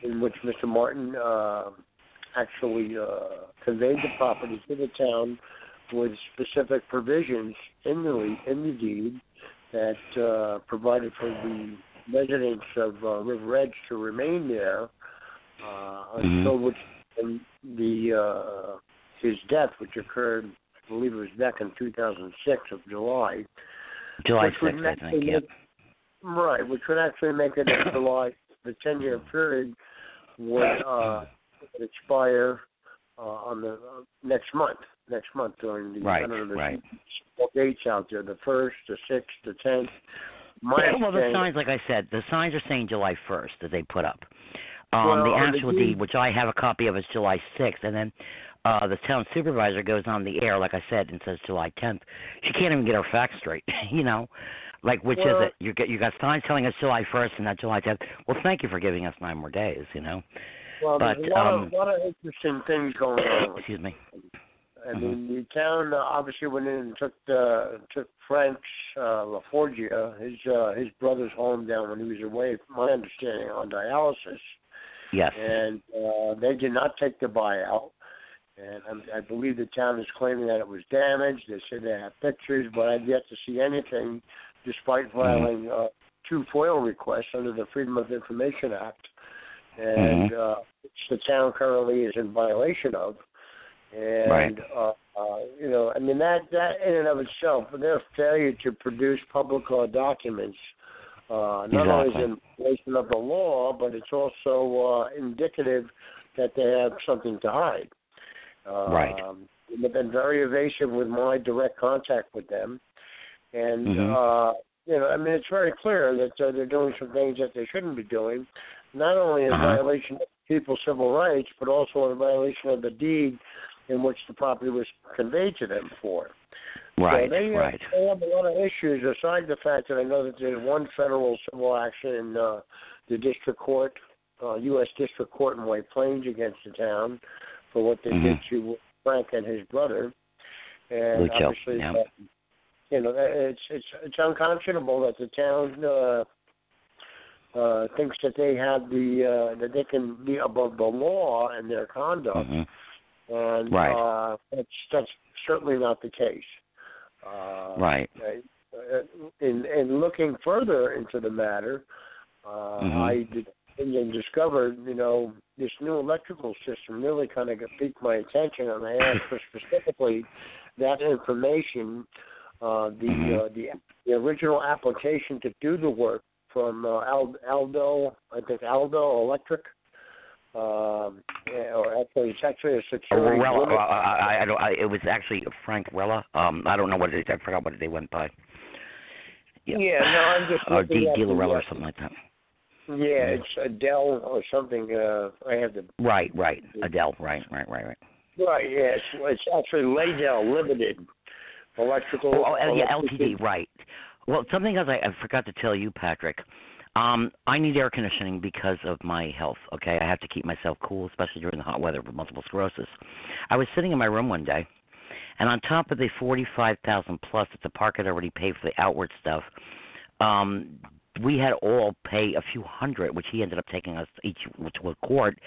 in 0.03 0.21
which 0.21 0.35
Mr. 0.45 0.69
Martin 0.69 1.17
uh, 1.17 1.71
actually 2.37 2.99
uh, 2.99 3.47
conveyed 3.65 3.97
the 3.97 4.11
property 4.19 4.61
to 4.69 4.77
the 4.77 4.89
town 4.89 5.39
with 5.91 6.13
specific 6.35 6.87
provisions 6.89 7.55
in 7.87 8.03
the 8.03 8.37
in 8.47 8.63
the 8.63 8.73
deed 8.73 9.21
that 9.73 10.21
uh, 10.23 10.59
provided 10.67 11.13
for 11.19 11.29
the 11.29 11.77
residents 12.13 12.65
of 12.77 12.95
uh, 13.03 13.17
River 13.21 13.57
Edge 13.57 13.73
to 13.89 13.97
remain 13.97 14.49
there 14.49 14.89
uh, 15.65 16.05
until 16.17 16.59
which 16.59 16.77
the 17.77 18.13
uh, 18.13 18.77
his 19.23 19.35
death, 19.49 19.71
which 19.79 19.97
occurred, 19.97 20.45
I 20.87 20.89
believe 20.89 21.13
it 21.13 21.17
was 21.17 21.29
back 21.39 21.55
in 21.61 21.73
2006 21.79 22.61
of 22.73 22.81
July, 22.89 23.45
July 24.27 24.51
sixth, 24.61 24.79
I 24.85 24.91
actually 24.91 25.11
think. 25.11 25.25
Yep. 25.25 25.43
make- 25.43 25.51
Right, 26.23 26.67
which 26.67 26.81
would 26.89 26.99
actually 26.99 27.33
make 27.33 27.53
it 27.57 27.69
in 27.69 27.77
July. 27.93 28.31
The 28.65 28.75
ten-year 28.83 29.21
period 29.31 29.75
would 30.39 30.83
uh, 30.87 31.25
expire 31.79 32.61
uh, 33.19 33.23
on 33.23 33.61
the 33.61 33.73
uh, 33.75 34.03
next 34.25 34.53
month. 34.55 34.79
Next 35.11 35.29
month 35.35 35.55
during 35.61 35.93
the 35.95 36.01
Right, 36.01 36.25
I 36.25 36.27
don't 36.27 36.49
know, 36.49 36.55
right. 36.55 36.83
dates 37.55 37.81
out 37.89 38.09
there: 38.11 38.23
the 38.23 38.37
first, 38.45 38.77
the 38.89 38.97
sixth, 39.09 39.31
the 39.45 39.55
tenth. 39.63 39.89
My 40.63 40.93
well, 41.01 41.13
the 41.13 41.31
signs, 41.33 41.55
like 41.55 41.69
I 41.69 41.81
said, 41.87 42.09
the 42.11 42.23
signs 42.31 42.55
are 42.55 42.63
saying 42.69 42.89
July 42.89 43.15
1st 43.29 43.51
that 43.61 43.71
they 43.71 43.83
put 43.83 44.05
up. 44.05 44.21
Um, 44.93 45.07
Well, 45.07 45.25
the 45.25 45.31
on 45.31 45.53
the 45.53 45.59
actual 45.59 45.73
deed- 45.73 45.79
deed, 45.79 46.01
which 46.01 46.15
I 46.15 46.31
have 46.33 46.49
a 46.49 46.53
copy 46.55 46.87
of, 46.87 46.97
is 46.97 47.05
July 47.13 47.41
6th, 47.59 47.83
and 47.85 47.95
then 47.95 48.13
uh, 48.65 48.87
the 48.87 48.97
town 49.07 49.25
supervisor 49.35 49.83
goes 49.83 50.05
on 50.07 50.25
the 50.25 50.43
air, 50.43 50.59
like 50.59 50.73
I 50.75 50.83
said, 50.89 51.11
and 51.11 51.21
says 51.25 51.39
July 51.47 51.71
10th. 51.83 52.01
She 52.43 52.53
can't 52.55 52.73
even 52.73 52.85
get 52.87 52.95
her 52.95 53.05
facts 53.13 53.35
straight, 53.39 53.65
you 53.93 54.03
know. 54.03 54.29
Like, 54.83 55.05
which 55.05 55.19
Well- 55.23 55.43
is 55.43 55.49
it? 55.49 55.55
You 55.61 55.73
get 55.75 55.89
you 55.89 55.99
got 55.99 56.15
signs 56.21 56.43
telling 56.47 56.65
us 56.67 56.75
July 56.81 57.05
1st 57.13 57.31
and 57.37 57.45
not 57.45 57.59
July 57.61 57.81
10th. 57.81 58.01
Well, 58.27 58.39
thank 58.43 58.63
you 58.63 58.69
for 58.71 58.81
giving 58.81 59.05
us 59.07 59.15
nine 59.21 59.37
more 59.37 59.51
days, 59.51 59.85
you 59.93 60.01
know. 60.01 60.23
well, 60.83 60.99
there's 60.99 61.19
a 61.19 61.31
lot, 61.35 61.47
um, 61.55 61.63
of, 61.65 61.73
lot 61.73 61.89
of 61.89 62.01
interesting 62.01 62.63
things 62.67 62.95
going 62.95 63.19
on. 63.23 63.59
Excuse 63.59 63.81
me. 63.81 63.95
I 64.89 64.99
mean, 64.99 65.29
the 65.29 65.47
town 65.59 65.93
uh, 65.93 65.97
obviously 65.97 66.49
went 66.49 66.67
in 66.67 66.75
and 66.75 66.97
took 66.99 67.13
the 67.27 67.81
took 67.93 68.09
Frank's 68.29 68.61
uh, 68.97 69.25
LaForgia, 69.25 70.21
his 70.21 70.35
uh, 70.53 70.75
his 70.75 70.89
brother's 71.01 71.33
home 71.37 71.67
down 71.67 71.91
when 71.91 71.99
he 71.99 72.05
was 72.05 72.23
away. 72.23 72.57
From 72.67 72.77
my 72.77 72.93
understanding 72.93 73.49
on 73.49 73.71
dialysis, 73.71 74.39
Yes. 75.13 75.33
and 75.39 75.81
uh, 75.95 76.35
they 76.41 76.55
did 76.55 76.73
not 76.73 76.97
take 76.99 77.19
the 77.21 77.27
buyout. 77.27 77.91
And 78.59 78.83
I'm, 78.91 79.03
I 79.15 79.21
believe 79.21 79.57
the 79.59 79.69
town 79.77 80.01
is 80.01 80.07
claiming 80.17 80.47
that 80.47 80.61
it 80.61 80.69
was 80.69 80.81
damaged. 80.91 81.43
They 81.49 81.61
say 81.71 81.83
they 81.83 81.91
have 81.91 82.19
pictures, 82.21 82.67
but 82.75 82.89
I've 82.89 83.07
yet 83.07 83.23
to 83.29 83.37
see 83.47 83.61
anything, 83.61 84.23
despite 84.65 85.13
filing 85.13 85.71
uh, 85.71 85.89
two 86.29 86.45
FOIL 86.53 86.79
requests 86.81 87.35
under 87.35 87.53
the 87.53 87.67
Freedom 87.73 87.99
of 87.99 88.11
Information 88.11 88.73
Act, 88.73 89.07
and 89.79 90.33
uh, 90.33 90.55
which 90.83 90.93
the 91.11 91.19
town 91.29 91.53
currently 91.53 92.05
is 92.05 92.15
in 92.17 92.33
violation 92.33 92.95
of. 92.95 93.17
And 93.93 94.31
Right. 94.31 94.59
uh, 94.75 94.93
uh, 95.19 95.39
you 95.61 95.71
know, 95.71 95.93
I 95.95 95.99
mean 95.99 96.19
that 96.19 96.41
that 96.51 96.81
in 96.87 96.95
and 96.95 97.09
of 97.09 97.19
itself, 97.19 97.67
their 97.79 98.03
failure 98.17 98.53
to 98.65 98.73
produce 98.73 99.21
public 99.33 99.71
law 99.71 99.87
documents, 99.87 100.59
uh, 101.31 101.67
not 101.71 101.87
only 101.89 102.09
is 102.11 102.15
in 102.17 102.37
violation 102.59 102.97
of 102.97 103.09
the 103.09 103.17
law, 103.17 103.73
but 103.73 103.95
it's 103.95 104.13
also 104.13 105.07
uh, 105.07 105.17
indicative 105.17 105.87
that 106.37 106.53
they 106.57 106.63
have 106.63 106.93
something 107.07 107.39
to 107.43 107.51
hide. 107.51 107.89
Um, 108.67 108.93
Right. 108.93 109.25
They've 109.81 109.93
been 109.93 110.13
very 110.13 110.43
evasive 110.43 110.91
with 110.91 111.09
my 111.09 111.39
direct 111.39 111.79
contact 111.79 112.35
with 112.35 112.49
them, 112.49 112.81
and 113.53 113.87
Mhm. 113.87 114.15
uh, 114.15 114.55
you 114.87 114.99
know, 114.99 115.09
I 115.09 115.17
mean, 115.17 115.35
it's 115.35 115.49
very 115.51 115.73
clear 115.83 116.15
that 116.17 116.45
uh, 116.45 116.53
they're 116.53 116.67
doing 116.67 116.95
some 116.99 117.13
things 117.13 117.39
that 117.39 117.53
they 117.55 117.67
shouldn't 117.67 117.97
be 117.97 118.05
doing, 118.05 118.47
not 118.95 119.17
only 119.17 119.45
in 119.45 119.53
Uh-huh. 119.53 119.67
violation 119.67 120.17
of 120.17 120.29
people's 120.47 120.79
civil 120.87 121.13
rights, 121.13 121.49
but 121.59 121.69
also 121.69 122.13
in 122.13 122.19
violation 122.19 122.71
of 122.71 122.83
the 122.83 122.91
deed 122.91 123.39
in 123.89 124.03
which 124.03 124.19
the 124.29 124.35
property 124.35 124.71
was 124.71 124.87
conveyed 125.15 125.57
to 125.59 125.67
them 125.67 125.91
for. 126.03 126.31
Right. 126.99 127.29
So 127.29 127.37
they, 127.37 127.55
uh, 127.55 127.59
right. 127.59 127.81
they 127.93 128.07
have 128.07 128.23
a 128.23 128.27
lot 128.27 128.47
of 128.47 128.57
issues 128.57 129.03
aside 129.03 129.47
the 129.49 129.57
fact 129.63 129.89
that 129.89 129.99
I 129.99 130.03
know 130.03 130.25
that 130.25 130.35
there's 130.39 130.63
one 130.63 130.89
federal 130.97 131.39
civil 131.51 131.77
action 131.77 132.15
in 132.15 132.37
uh, 132.37 132.61
the 133.09 133.19
district 133.19 133.59
court, 133.59 133.93
uh, 134.43 134.55
U.S. 134.57 134.89
District 134.97 135.31
Court 135.31 135.59
in 135.59 135.65
White 135.65 135.91
Plains 135.91 136.27
against 136.27 136.59
the 136.65 136.73
town 136.73 137.21
for 137.73 137.85
what 137.85 137.99
they 138.03 138.11
did 138.11 138.39
Mhm. 138.39 138.49
to 138.51 138.77
Frank 139.05 139.29
and 139.33 139.47
his 139.47 139.67
brother. 139.69 140.13
And 140.91 141.29
Lucho, 141.29 141.49
obviously, 141.49 141.79
yeah. 141.79 141.93
uh, 141.93 142.05
you 142.91 143.01
know, 143.01 143.15
it's 143.17 143.61
it's 143.71 143.87
it's 144.05 144.19
unconscionable 144.19 145.01
that 145.01 145.19
the 145.19 145.27
town 145.29 145.85
uh, 145.85 146.25
uh, 147.59 147.89
thinks 147.97 148.17
that 148.23 148.35
they 148.37 148.55
have 148.55 148.89
the 148.91 149.53
uh, 149.55 149.61
that 149.61 149.73
they 149.73 149.85
can 149.85 150.25
be 150.25 150.37
above 150.37 150.77
the 150.77 150.85
law 150.85 151.51
in 151.59 151.69
their 151.69 151.87
conduct 151.87 152.49
Mhm. 152.49 152.67
And 153.29 153.73
Right. 153.73 153.93
uh, 153.93 154.37
that's 154.51 154.69
that's 154.93 155.11
certainly 155.47 155.79
not 155.79 156.01
the 156.01 156.11
case. 156.11 156.45
Uh, 157.25 157.75
Right. 157.79 158.11
In 159.41 159.65
in 159.65 160.01
looking 160.01 160.37
further 160.45 160.93
into 160.93 161.19
the 161.21 161.31
matter, 161.31 161.85
uh, 162.45 162.81
Mhm. 162.81 163.03
I 163.03 163.23
de- 163.25 163.47
and 163.79 164.13
discovered, 164.13 164.79
you 164.87 164.95
know, 164.95 165.33
this 165.59 165.71
new 165.81 165.99
electrical 165.99 166.55
system 166.65 167.03
really 167.03 167.27
kind 167.27 167.51
of 167.51 167.61
piqued 167.79 168.01
my 168.01 168.17
attention, 168.17 168.71
and 168.71 168.87
I 168.87 168.97
asked 168.97 169.25
for 169.29 169.39
specifically 169.51 170.25
that 170.79 171.01
information, 171.03 172.07
uh, 172.61 172.91
the 172.91 173.43
uh, 173.45 173.49
the 173.55 173.71
the 174.05 174.13
original 174.15 174.63
application 174.63 175.41
to 175.41 175.53
do 175.61 175.77
the 175.77 175.91
work 175.91 176.23
from 176.49 176.87
uh, 176.87 177.05
Aldo, 177.49 178.17
I 178.33 178.41
think 178.43 178.63
Aldo 178.63 179.23
Electric. 179.23 179.63
Um, 180.57 181.23
yeah, 181.53 181.75
or 181.75 182.01
actually, 182.01 182.31
it's 182.31 182.39
actually 182.43 182.75
a 182.75 182.77
Or 182.79 182.83
security. 182.91 183.41
Rella, 183.41 183.59
limit- 183.61 183.75
uh, 183.75 183.79
I, 183.79 184.37
I, 184.39 184.43
I 184.43 184.45
don't. 184.47 184.61
I, 184.61 184.71
it 184.81 184.87
was 184.87 185.01
actually 185.09 185.43
Frank 185.67 185.87
Rella. 185.93 186.25
Um, 186.35 186.63
I 186.67 186.77
don't 186.77 186.89
know 186.89 186.97
what 186.97 187.13
it 187.13 187.19
is. 187.19 187.25
I 187.29 187.45
forgot 187.45 187.65
what 187.65 187.75
they 187.79 187.89
went 187.89 188.11
by. 188.11 188.31
Yeah. 189.67 189.77
Yeah, 189.79 189.99
no, 190.01 190.19
I'm 190.21 190.49
just 190.49 190.65
Or 190.71 190.81
looking 190.83 191.01
D. 191.01 191.09
at 191.11 191.17
De 191.17 191.25
La 191.27 191.35
Rella 191.39 191.55
uh, 191.55 191.59
or 191.59 191.63
something 191.69 191.85
like 191.85 191.97
that. 191.99 192.13
Yeah, 192.89 193.37
it's 193.37 193.45
Adele 193.63 194.21
or 194.25 194.43
something. 194.51 194.95
Uh, 194.95 195.31
I 195.49 195.55
have 195.57 195.75
the 195.75 195.85
Right, 195.99 196.31
right. 196.35 196.63
Adele. 196.83 197.17
Right, 197.19 197.43
right, 197.51 197.69
right, 197.69 197.85
right. 197.85 197.97
right. 198.39 198.71
Yeah, 198.71 198.95
it's, 198.95 199.03
it's 199.15 199.43
actually 199.57 199.83
Laydell 199.83 200.55
Limited 200.55 201.05
Electrical. 201.77 202.33
Oh, 202.35 202.57
oh 202.59 202.77
yeah, 202.77 202.93
LTD. 202.93 203.41
Right. 203.41 203.69
Well, 204.29 204.45
something 204.51 204.77
else 204.77 204.89
I, 204.89 205.07
I 205.07 205.15
forgot 205.21 205.45
to 205.47 205.53
tell 205.61 205.75
you, 205.75 205.91
Patrick. 205.91 206.39
Um, 206.97 207.31
I 207.47 207.59
need 207.59 207.77
air 207.77 207.91
conditioning 207.91 208.41
because 208.41 208.79
of 208.85 208.97
my 209.05 209.31
health. 209.39 209.59
Okay, 209.75 209.99
I 210.01 210.05
have 210.05 210.19
to 210.21 210.29
keep 210.29 210.47
myself 210.47 210.79
cool, 210.83 211.07
especially 211.09 211.43
during 211.43 211.59
the 211.59 211.63
hot 211.63 211.79
weather 211.79 212.01
with 212.01 212.15
multiple 212.15 212.43
sclerosis. 212.47 212.89
I 213.51 213.57
was 213.57 213.67
sitting 213.75 213.93
in 213.93 213.99
my 213.99 214.07
room 214.07 214.31
one 214.31 214.45
day, 214.45 214.67
and 215.39 215.47
on 215.47 215.61
top 215.61 215.91
of 215.91 215.99
the 215.99 216.09
forty-five 216.19 216.79
thousand 216.87 217.21
plus 217.31 217.47
that 217.53 217.63
the 217.63 217.69
park 217.71 217.99
had 217.99 218.07
already 218.07 218.31
paid 218.31 218.55
for 218.55 218.71
the 218.71 218.83
outward 218.83 219.11
stuff, 219.21 219.43
um, 220.21 220.71
we 221.23 221.37
had 221.37 221.53
all 221.55 221.95
pay 222.11 222.35
a 222.35 222.43
few 222.53 222.63
hundred, 222.63 223.15
which 223.15 223.27
he 223.31 223.43
ended 223.43 223.59
up 223.59 223.67
taking 223.71 223.99
us 223.99 224.09
each 224.25 224.39
to 224.81 224.89
a 224.89 224.95
court 225.07 225.39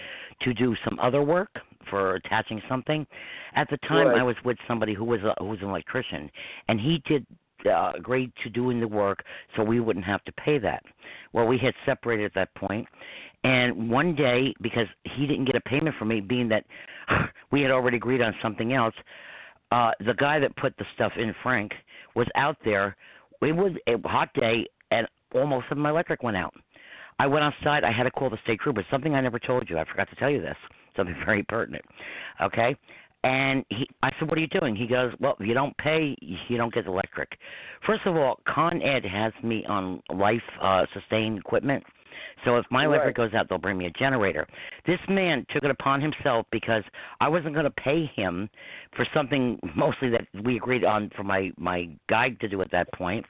to 0.42 0.54
do 0.54 0.76
some 0.88 1.00
other 1.00 1.24
work 1.24 1.50
for 1.90 2.16
attaching 2.16 2.62
something. 2.70 3.08
At 3.56 3.68
the 3.72 3.78
time, 3.88 4.10
Right. 4.10 4.20
I 4.20 4.24
was 4.24 4.36
with 4.46 4.58
somebody 4.68 4.94
who 4.94 5.04
was 5.04 5.22
a, 5.24 5.34
who 5.40 5.46
was 5.46 5.60
an 5.62 5.70
electrician, 5.70 6.30
and 6.68 6.80
he 6.80 7.02
did 7.08 7.26
uh, 7.66 7.94
agreed 7.96 8.32
to 8.44 8.50
doing 8.50 8.80
the 8.80 8.88
work, 8.88 9.24
so 9.56 9.64
we 9.64 9.80
wouldn't 9.80 10.06
have 10.06 10.24
to 10.26 10.32
pay 10.34 10.58
that. 10.60 10.84
Well, 11.34 11.46
we 11.46 11.58
had 11.58 11.74
separated 11.86 12.26
at 12.26 12.34
that 12.36 12.54
point, 12.56 12.88
and 13.44 13.90
one 13.90 14.16
day 14.16 14.54
because 14.62 14.88
he 15.04 15.26
didn't 15.26 15.46
get 15.46 15.56
a 15.56 15.62
payment 15.62 15.96
from 15.98 16.10
me, 16.10 16.20
being 16.22 16.50
that 16.50 16.66
we 17.52 17.62
had 17.62 17.72
already 17.72 17.98
agreed 17.98 18.22
on 18.22 18.34
something 18.42 18.74
else, 18.74 18.96
uh, 19.72 19.92
the 20.06 20.14
guy 20.14 20.40
that 20.40 20.56
put 20.56 20.76
the 20.78 20.86
stuff 20.96 21.12
in, 21.18 21.34
Frank, 21.44 21.72
was 22.16 22.28
out 22.36 22.58
there. 22.66 22.96
It 23.42 23.56
was 23.56 23.74
a 23.88 23.96
hot 24.08 24.30
day, 24.34 24.66
and 24.92 25.08
almost 25.34 25.68
of 25.72 25.78
my 25.78 25.90
electric 25.90 26.24
went 26.24 26.38
out. 26.38 26.54
I 27.20 27.28
went 27.28 27.44
outside. 27.44 27.84
I 27.84 27.92
had 27.92 28.04
to 28.04 28.12
call 28.12 28.30
the 28.30 28.40
state 28.44 28.60
trooper. 28.62 28.86
Something 28.90 29.14
I 29.14 29.22
never 29.22 29.40
told 29.40 29.70
you. 29.70 29.78
I 29.78 29.86
forgot 29.86 30.10
to 30.10 30.16
tell 30.16 30.30
you 30.30 30.42
this. 30.42 30.56
Something 30.96 31.16
very 31.26 31.44
pertinent. 31.44 31.86
Okay. 32.42 32.76
And 33.24 33.66
he, 33.70 33.88
I 34.02 34.12
said, 34.18 34.30
"What 34.30 34.38
are 34.38 34.42
you 34.42 34.48
doing?" 34.48 34.76
He 34.76 34.88
goes, 34.88 35.12
"Well, 35.20 35.36
if 35.40 35.46
you 35.46 35.54
don't 35.54 35.76
pay, 35.78 36.16
you 36.22 36.58
don't 36.58 36.74
get 36.74 36.86
electric." 36.86 37.38
First 37.86 38.06
of 38.06 38.16
all, 38.16 38.40
Con 38.48 38.82
Ed 38.82 39.06
has 39.06 39.34
me 39.44 39.66
on 39.66 40.02
life 40.14 40.42
uh, 40.62 40.86
sustained 40.94 41.40
equipment, 41.40 41.84
so 42.46 42.58
if 42.58 42.66
my 42.70 42.86
electric 42.86 43.16
goes 43.16 43.34
out, 43.34 43.50
they'll 43.50 43.58
bring 43.58 43.78
me 43.78 43.86
a 43.86 43.92
generator. 43.92 44.48
This 44.86 45.00
man 45.10 45.46
took 45.50 45.64
it 45.64 45.72
upon 45.72 46.02
himself 46.02 46.46
because 46.52 46.84
I 47.20 47.28
wasn't 47.28 47.54
going 47.54 47.66
to 47.66 47.72
pay 47.72 48.10
him 48.16 48.50
for 48.96 49.06
something 49.14 49.60
mostly 49.76 50.10
that 50.10 50.26
we 50.44 50.58
agreed 50.58 50.84
on 50.84 51.10
for 51.16 51.24
my 51.24 51.52
my 51.58 51.90
guide 52.08 52.40
to 52.42 52.48
do 52.48 52.62
at 52.62 52.72
that 52.72 52.92
point, 52.94 53.26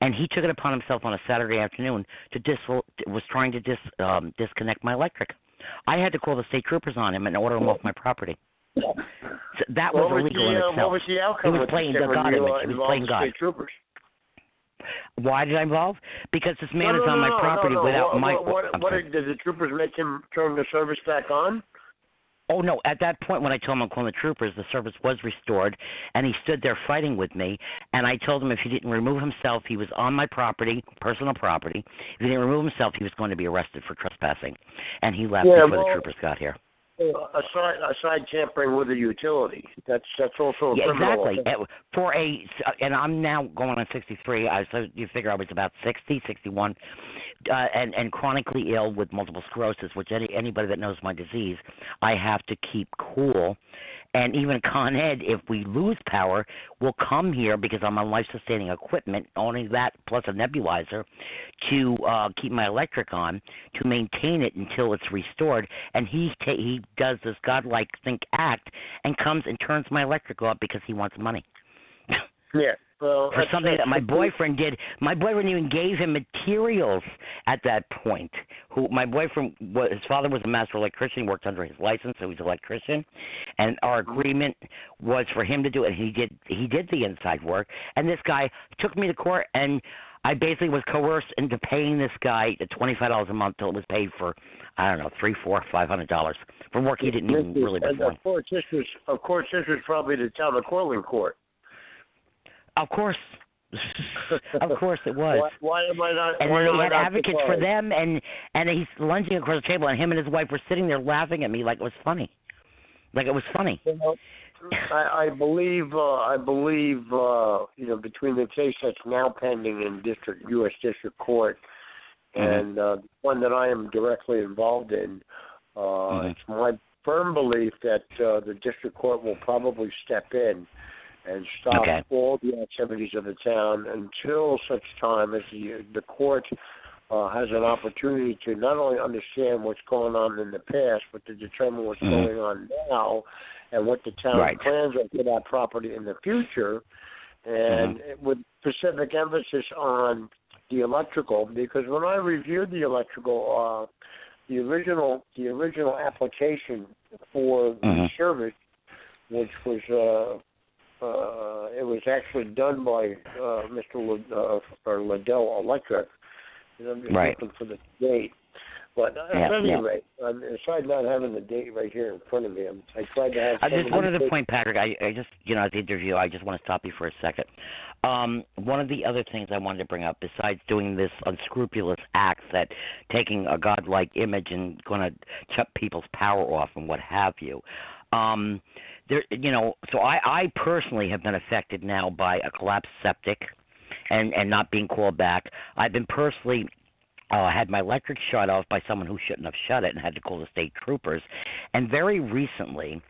and 0.00 0.14
he 0.14 0.28
took 0.32 0.44
it 0.44 0.50
upon 0.50 0.72
himself 0.72 1.04
on 1.04 1.14
a 1.14 1.18
Saturday 1.26 1.58
afternoon 1.58 2.04
to 2.32 2.38
dis 2.40 2.58
was 3.06 3.22
trying 3.30 3.52
to 3.52 3.60
dis 3.60 3.78
um, 3.98 4.32
disconnect 4.38 4.84
my 4.84 4.94
electric. 4.94 5.30
I 5.86 5.96
had 5.96 6.12
to 6.12 6.18
call 6.18 6.36
the 6.36 6.44
state 6.48 6.64
troopers 6.64 6.96
on 6.96 7.14
him 7.14 7.26
and 7.26 7.36
order 7.36 7.56
him 7.56 7.68
off 7.68 7.78
my 7.84 7.92
property. 7.92 8.36
So 8.76 8.94
that 9.68 9.92
was 9.94 10.04
What 10.10 10.10
was 10.10 10.20
illegal 10.24 10.44
the, 10.46 10.50
in 10.50 10.56
uh, 10.56 10.68
itself. 10.70 10.76
What 10.76 10.90
was 10.92 11.02
the 11.06 11.20
outcome? 11.20 11.52
He 11.54 11.58
was 11.60 11.68
playing 11.70 11.92
the 11.92 12.00
God 12.00 12.28
image. 12.34 12.50
uh, 12.50 12.68
He 12.68 12.74
was 12.74 12.86
playing 12.86 13.06
God. 13.06 13.28
Troopers? 13.38 13.70
Why 15.16 15.44
did 15.44 15.56
I 15.56 15.62
involve? 15.62 15.96
Because 16.32 16.56
this 16.60 16.70
man 16.74 16.94
no, 16.96 17.02
is 17.02 17.06
no, 17.06 17.12
on 17.12 17.20
my 17.20 17.28
no, 17.28 17.38
property 17.38 17.74
no, 17.74 17.82
no. 17.82 17.86
without 17.86 18.12
what, 18.14 18.20
my. 18.20 18.32
What, 18.34 18.46
what, 18.46 18.82
what 18.82 18.90
did, 18.92 19.12
did 19.12 19.26
the 19.28 19.34
troopers 19.36 19.70
make 19.74 19.96
him 19.96 20.22
turn 20.34 20.56
the 20.56 20.64
service 20.72 20.98
back 21.06 21.30
on? 21.30 21.62
Oh 22.50 22.60
no! 22.60 22.80
At 22.84 22.98
that 23.00 23.20
point, 23.20 23.42
when 23.42 23.52
I 23.52 23.58
told 23.58 23.76
him 23.76 23.82
I'm 23.82 23.88
calling 23.88 24.06
the 24.06 24.20
troopers, 24.20 24.52
the 24.56 24.64
service 24.72 24.92
was 25.04 25.16
restored, 25.22 25.76
and 26.14 26.26
he 26.26 26.32
stood 26.42 26.60
there 26.62 26.76
fighting 26.88 27.16
with 27.16 27.32
me. 27.36 27.56
And 27.92 28.06
I 28.06 28.16
told 28.26 28.42
him 28.42 28.50
if 28.50 28.58
he 28.64 28.68
didn't 28.68 28.90
remove 28.90 29.20
himself, 29.20 29.62
he 29.68 29.76
was 29.76 29.86
on 29.94 30.12
my 30.12 30.26
property, 30.30 30.82
personal 31.00 31.32
property. 31.34 31.84
If 31.86 32.20
he 32.20 32.26
didn't 32.26 32.40
remove 32.40 32.64
himself, 32.64 32.94
he 32.98 33.04
was 33.04 33.12
going 33.16 33.30
to 33.30 33.36
be 33.36 33.46
arrested 33.46 33.84
for 33.86 33.94
trespassing. 33.94 34.56
And 35.02 35.14
he 35.14 35.26
left 35.28 35.46
Yeah, 35.46 35.64
before 35.64 35.70
well- 35.70 35.86
the 35.86 35.92
troopers 35.92 36.14
got 36.20 36.38
here. 36.38 36.56
Uh, 37.00 37.04
aside 37.38 37.76
aside 37.90 38.20
tampering 38.30 38.76
with 38.76 38.90
a 38.90 38.94
utility, 38.94 39.64
that's 39.86 40.04
that's 40.18 40.34
also 40.38 40.72
a 40.72 40.76
Yeah, 40.76 40.84
criminal 40.84 41.24
exactly. 41.26 41.52
offense. 41.52 41.68
For 41.94 42.14
a, 42.14 42.46
and 42.80 42.94
I'm 42.94 43.22
now 43.22 43.44
going 43.56 43.78
on 43.78 43.86
63. 43.92 44.46
I 44.46 44.66
so 44.70 44.86
you 44.94 45.08
figure 45.12 45.30
I 45.30 45.34
was 45.34 45.48
about 45.50 45.72
60, 45.84 46.22
61, 46.26 46.76
uh, 47.50 47.54
and 47.74 47.94
and 47.94 48.12
chronically 48.12 48.74
ill 48.74 48.92
with 48.92 49.10
multiple 49.10 49.42
sclerosis, 49.50 49.90
which 49.94 50.12
any 50.12 50.28
anybody 50.34 50.68
that 50.68 50.78
knows 50.78 50.96
my 51.02 51.14
disease, 51.14 51.56
I 52.02 52.14
have 52.14 52.44
to 52.46 52.56
keep 52.70 52.88
cool. 52.98 53.56
And 54.14 54.36
even 54.36 54.60
Con 54.70 54.94
Ed, 54.94 55.20
if 55.22 55.40
we 55.48 55.64
lose 55.64 55.96
power, 56.06 56.46
will 56.80 56.94
come 57.08 57.32
here 57.32 57.56
because 57.56 57.80
I'm 57.82 57.96
on 57.98 58.10
life 58.10 58.26
sustaining 58.30 58.68
equipment, 58.68 59.26
only 59.36 59.66
that 59.68 59.94
plus 60.06 60.22
a 60.26 60.32
nebulizer, 60.32 61.04
to 61.70 61.96
uh, 62.06 62.28
keep 62.40 62.52
my 62.52 62.66
electric 62.66 63.14
on, 63.14 63.40
to 63.76 63.86
maintain 63.86 64.42
it 64.42 64.54
until 64.54 64.92
it's 64.92 65.10
restored. 65.10 65.66
And 65.94 66.06
he 66.06 66.30
ta- 66.44 66.56
he 66.56 66.82
does 66.98 67.18
this 67.24 67.36
godlike 67.44 67.88
think 68.04 68.20
act 68.32 68.68
and 69.04 69.16
comes 69.16 69.44
and 69.46 69.58
turns 69.66 69.86
my 69.90 70.02
electric 70.02 70.42
off 70.42 70.58
because 70.60 70.82
he 70.86 70.92
wants 70.92 71.16
money. 71.18 71.44
Yeah. 72.54 72.72
Well, 73.02 73.32
For 73.34 73.44
something 73.52 73.76
that 73.76 73.88
my 73.88 73.98
boyfriend 73.98 74.56
did. 74.56 74.78
My 75.00 75.12
boyfriend 75.12 75.48
even 75.48 75.68
gave 75.68 75.98
him 75.98 76.12
materials 76.12 77.02
at 77.48 77.58
that 77.64 77.90
point. 77.90 78.30
Who 78.70 78.86
my 78.90 79.04
boyfriend 79.04 79.56
was 79.60 79.90
his 79.90 80.00
father 80.06 80.28
was 80.28 80.40
a 80.44 80.48
master 80.48 80.78
electrician, 80.78 81.26
worked 81.26 81.46
under 81.46 81.64
his 81.64 81.76
license, 81.80 82.14
so 82.20 82.30
he's 82.30 82.38
an 82.38 82.46
electrician. 82.46 83.04
And 83.58 83.76
our 83.82 83.98
agreement 83.98 84.56
was 85.00 85.26
for 85.34 85.44
him 85.44 85.64
to 85.64 85.70
do 85.70 85.82
it 85.82 85.88
and 85.88 85.96
he 85.96 86.12
did 86.12 86.30
he 86.46 86.68
did 86.68 86.88
the 86.92 87.02
inside 87.02 87.42
work. 87.42 87.66
And 87.96 88.08
this 88.08 88.20
guy 88.24 88.48
took 88.78 88.96
me 88.96 89.08
to 89.08 89.14
court 89.14 89.46
and 89.54 89.82
I 90.24 90.34
basically 90.34 90.68
was 90.68 90.84
coerced 90.88 91.34
into 91.38 91.58
paying 91.58 91.98
this 91.98 92.12
guy 92.22 92.56
twenty 92.78 92.94
five 93.00 93.08
dollars 93.08 93.26
a 93.30 93.34
month 93.34 93.56
till 93.58 93.70
it 93.70 93.74
was 93.74 93.84
paid 93.90 94.10
for 94.16 94.32
I 94.78 94.90
don't 94.90 94.98
know, 95.00 95.10
three, 95.18 95.34
four, 95.42 95.64
five 95.72 95.88
hundred 95.88 96.08
dollars 96.08 96.36
for 96.70 96.80
work 96.80 97.00
he 97.00 97.10
didn't 97.10 97.30
even 97.30 97.52
really 97.54 97.80
perform. 97.80 98.14
Of 98.14 98.22
course, 98.22 98.44
this 98.48 98.62
was 98.72 98.86
of 99.08 99.20
course 99.22 99.46
this 99.52 99.64
was 99.66 99.78
probably 99.84 100.14
the 100.14 100.30
town 100.36 100.54
of 100.54 100.62
Cortlandt 100.64 101.04
court. 101.04 101.36
Of 102.76 102.88
course. 102.88 103.16
of 104.60 104.70
course 104.78 105.00
it 105.06 105.14
was. 105.14 105.40
Why, 105.40 105.50
why 105.60 105.84
am 105.86 106.02
I 106.02 106.12
not? 106.12 106.34
and 106.40 106.50
why 106.50 106.62
then 106.62 106.74
he 106.74 106.80
had 106.80 106.92
advocates 106.92 107.38
for 107.46 107.58
them 107.58 107.92
and 107.92 108.20
and 108.54 108.68
he's 108.68 108.86
lunging 108.98 109.36
across 109.38 109.62
the 109.62 109.68
table 109.68 109.88
and 109.88 109.98
him 109.98 110.12
and 110.12 110.18
his 110.18 110.28
wife 110.32 110.48
were 110.50 110.60
sitting 110.68 110.86
there 110.86 111.00
laughing 111.00 111.44
at 111.44 111.50
me 111.50 111.64
like 111.64 111.78
it 111.80 111.84
was 111.84 111.92
funny 112.04 112.30
like 113.14 113.26
it 113.26 113.32
was 113.32 113.42
funny 113.54 113.80
You 113.86 113.96
know, 113.96 114.14
I, 114.92 115.24
I 115.26 115.30
believe 115.30 115.92
uh, 115.94 116.16
I 116.16 116.36
believe 116.36 117.02
uh, 117.12 117.64
you 117.76 117.86
know 117.86 117.96
between 117.96 118.36
the 118.36 118.46
case 118.54 118.74
that's 118.82 118.96
now 119.06 119.34
pending 119.40 119.82
in 119.82 120.02
district 120.02 120.44
U.S. 120.50 120.72
District 120.82 121.16
Court 121.18 121.58
Mhm. 122.36 122.60
and 122.60 122.78
uh, 122.78 122.96
one 123.22 123.40
that 123.40 123.52
I 123.52 123.68
am 123.68 123.90
directly 123.90 124.38
involved 124.38 124.92
in, 124.92 125.22
uh, 125.76 125.80
Mhm. 125.80 126.30
it's 126.30 126.48
my 126.48 126.78
firm 127.04 127.34
belief 127.34 127.72
that 127.82 128.04
uh, 128.20 128.40
the 128.40 128.54
district 128.62 128.96
court 128.96 129.22
will 129.22 129.36
probably 129.36 129.90
step 130.04 130.32
in 130.32 130.66
and 131.24 131.46
stop 131.60 131.82
Okay. 131.82 132.02
all 132.10 132.38
the 132.42 132.60
activities 132.60 133.14
of 133.14 133.24
the 133.24 133.34
town 133.44 133.86
until 133.86 134.58
such 134.68 134.82
time 135.00 135.34
as 135.34 135.42
the 135.52 135.84
the 135.94 136.02
court 136.02 136.44
uh, 137.10 137.28
has 137.28 137.48
an 137.50 137.62
opportunity 137.62 138.38
to 138.44 138.54
not 138.54 138.76
only 138.76 138.98
understand 138.98 139.62
what's 139.62 139.80
going 139.88 140.16
on 140.16 140.38
in 140.38 140.50
the 140.50 140.58
past, 140.58 141.02
but 141.12 141.24
to 141.26 141.34
determine 141.34 141.84
what's 141.84 142.00
Mhm. 142.00 142.10
going 142.10 142.38
on 142.38 142.70
now 142.90 143.22
and 143.72 143.86
what 143.86 144.02
the 144.04 144.12
town 144.12 144.38
Right. 144.38 144.58
plans 144.58 144.96
are 144.96 145.08
for 145.08 145.22
that 145.22 145.44
property 145.44 145.94
in 145.94 146.04
the 146.04 146.14
future, 146.22 146.82
and 147.44 147.98
Mm-hmm. 147.98 148.24
with 148.24 148.38
specific 148.60 149.14
emphasis 149.14 149.64
on 149.76 150.30
the 150.70 150.80
electrical. 150.80 151.44
Because 151.46 151.86
when 151.86 152.04
I 152.04 152.16
reviewed 152.16 152.70
the 152.70 152.82
electrical, 152.82 153.38
uh, 153.58 153.86
the 154.48 154.58
original 154.60 155.24
the 155.36 155.48
original 155.48 155.98
application 155.98 156.86
for 157.32 157.74
the 157.74 157.86
Mhm. 157.86 158.16
service, 158.16 158.54
which 159.28 159.50
was 159.64 159.82
uh, 159.90 160.38
uh, 161.02 161.68
it 161.78 161.84
was 161.84 162.00
actually 162.06 162.44
done 162.44 162.84
by 162.84 163.16
uh, 163.38 163.66
Mr. 163.68 163.94
Le, 163.96 164.18
uh, 164.34 164.60
or 164.86 165.00
Liddell 165.02 165.60
Electric. 165.62 166.08
And 166.78 166.88
I'm 166.88 167.02
just 167.02 167.14
Right. 167.14 167.36
looking 167.40 167.54
for 167.58 167.64
the 167.64 167.78
date. 168.00 168.32
But 168.94 169.16
uh, 169.16 169.28
Yeah, 169.32 169.46
at 169.46 169.52
any 169.52 169.70
yeah. 169.70 169.80
rate, 169.80 170.04
um, 170.22 170.42
aside 170.42 170.86
not 170.86 171.04
having 171.06 171.32
the 171.32 171.40
date 171.40 171.72
right 171.74 171.90
here 171.90 172.12
in 172.12 172.20
front 172.28 172.44
of 172.44 172.52
me, 172.52 172.66
I'm- 172.66 172.82
I 172.94 173.04
tried 173.14 173.32
to 173.32 173.40
have. 173.40 173.62
Uh, 173.62 173.70
just 173.70 173.90
one 173.90 174.04
other 174.04 174.28
point, 174.28 174.46
Patrick. 174.48 174.76
I, 174.76 174.94
I 175.04 175.12
just, 175.12 175.30
you 175.44 175.54
know, 175.54 175.62
at 175.62 175.72
the 175.72 175.78
interview, 175.78 176.16
I 176.16 176.28
just 176.28 176.44
want 176.44 176.60
to 176.60 176.64
stop 176.64 176.84
you 176.84 176.92
for 176.98 177.06
a 177.06 177.12
second. 177.22 177.44
Um, 178.04 178.44
one 178.56 178.80
of 178.80 178.88
the 178.88 179.04
other 179.04 179.24
things 179.32 179.48
I 179.50 179.58
wanted 179.58 179.78
to 179.78 179.84
bring 179.86 180.02
up, 180.04 180.18
besides 180.20 180.60
doing 180.68 180.94
this 180.94 181.10
unscrupulous 181.24 182.00
act 182.14 182.42
that 182.52 182.68
taking 183.10 183.46
a 183.46 183.56
godlike 183.56 184.10
image 184.16 184.48
and 184.50 184.82
going 184.84 185.00
to 185.00 185.14
chop 185.54 185.72
people's 185.74 186.04
power 186.12 186.42
off 186.42 186.68
and 186.74 186.86
what 186.86 187.00
have 187.00 187.34
you, 187.40 187.62
um, 188.12 188.60
there, 189.08 189.24
you 189.30 189.50
know, 189.50 189.74
so 189.90 189.98
I, 189.98 190.20
I 190.24 190.52
personally 190.56 191.08
have 191.10 191.22
been 191.22 191.34
affected 191.34 191.82
now 191.82 192.10
by 192.10 192.38
a 192.38 192.50
collapsed 192.50 192.90
septic 193.02 193.38
and 194.10 194.32
and 194.34 194.48
not 194.48 194.70
being 194.70 194.88
called 194.88 195.16
back. 195.16 195.44
I've 195.76 195.92
been 195.92 196.06
personally 196.06 196.68
uh, 197.30 197.50
had 197.50 197.70
my 197.70 197.80
electric 197.80 198.18
shut 198.30 198.50
off 198.50 198.66
by 198.68 198.80
someone 198.86 199.06
who 199.06 199.18
shouldn't 199.26 199.46
have 199.46 199.54
shut 199.66 199.84
it 199.84 199.94
and 199.94 199.98
had 199.98 200.14
to 200.14 200.20
call 200.20 200.38
the 200.38 200.46
state 200.52 200.72
troopers. 200.84 201.22
And 201.72 201.90
very 201.90 202.20
recently, 202.20 203.02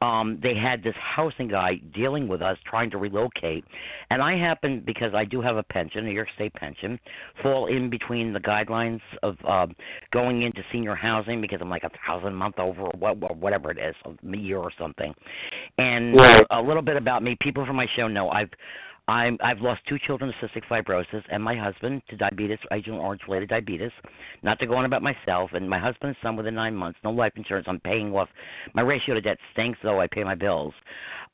um, 0.00 0.38
they 0.42 0.54
had 0.54 0.82
this 0.82 0.94
housing 0.96 1.48
guy 1.48 1.76
dealing 1.94 2.28
with 2.28 2.42
us 2.42 2.58
trying 2.68 2.90
to 2.90 2.98
relocate. 2.98 3.64
And 4.10 4.22
I 4.22 4.36
happen, 4.36 4.82
because 4.84 5.14
I 5.14 5.24
do 5.24 5.40
have 5.40 5.56
a 5.56 5.62
pension, 5.62 6.00
a 6.00 6.08
New 6.08 6.14
York 6.14 6.28
State 6.34 6.52
pension, 6.54 6.98
fall 7.42 7.66
in 7.66 7.88
between 7.88 8.32
the 8.32 8.40
guidelines 8.40 9.00
of 9.22 9.36
uh, 9.46 9.66
going 10.12 10.42
into 10.42 10.62
senior 10.70 10.94
housing 10.94 11.40
because 11.40 11.60
I'm 11.60 11.70
like 11.70 11.84
a 11.84 11.90
thousand 12.06 12.28
a 12.28 12.36
month 12.36 12.58
over 12.58 12.82
or 12.82 12.92
what, 12.98 13.16
or 13.22 13.34
whatever 13.34 13.70
it 13.70 13.78
is, 13.78 13.94
a 14.04 14.36
year 14.36 14.58
or 14.58 14.72
something. 14.78 15.14
And 15.78 16.18
Right. 16.18 16.46
a 16.50 16.60
little 16.60 16.82
bit 16.82 16.96
about 16.96 17.22
me. 17.22 17.36
People 17.40 17.64
from 17.66 17.76
my 17.76 17.86
show 17.96 18.08
know 18.08 18.28
I've 18.30 18.50
I'm 19.08 19.38
I've 19.40 19.60
lost 19.60 19.82
two 19.88 19.98
children 20.04 20.32
to 20.32 20.46
cystic 20.46 20.64
fibrosis 20.68 21.22
and 21.30 21.42
my 21.42 21.56
husband 21.56 22.02
to 22.10 22.16
diabetes, 22.16 22.58
Agent 22.72 22.96
Orange 22.96 23.20
related 23.28 23.48
diabetes. 23.48 23.92
Not 24.42 24.58
to 24.58 24.66
go 24.66 24.74
on 24.74 24.84
about 24.84 25.02
myself 25.02 25.50
and 25.52 25.70
my 25.70 25.78
husband 25.78 26.08
and 26.08 26.16
son 26.22 26.36
within 26.36 26.54
nine 26.54 26.74
months, 26.74 26.98
no 27.04 27.12
life 27.12 27.32
insurance. 27.36 27.66
I'm 27.68 27.78
paying 27.80 28.12
off 28.12 28.28
my 28.74 28.82
ratio 28.82 29.14
to 29.14 29.20
debt 29.20 29.38
stinks 29.52 29.78
though 29.82 30.00
I 30.00 30.08
pay 30.08 30.24
my 30.24 30.34
bills. 30.34 30.74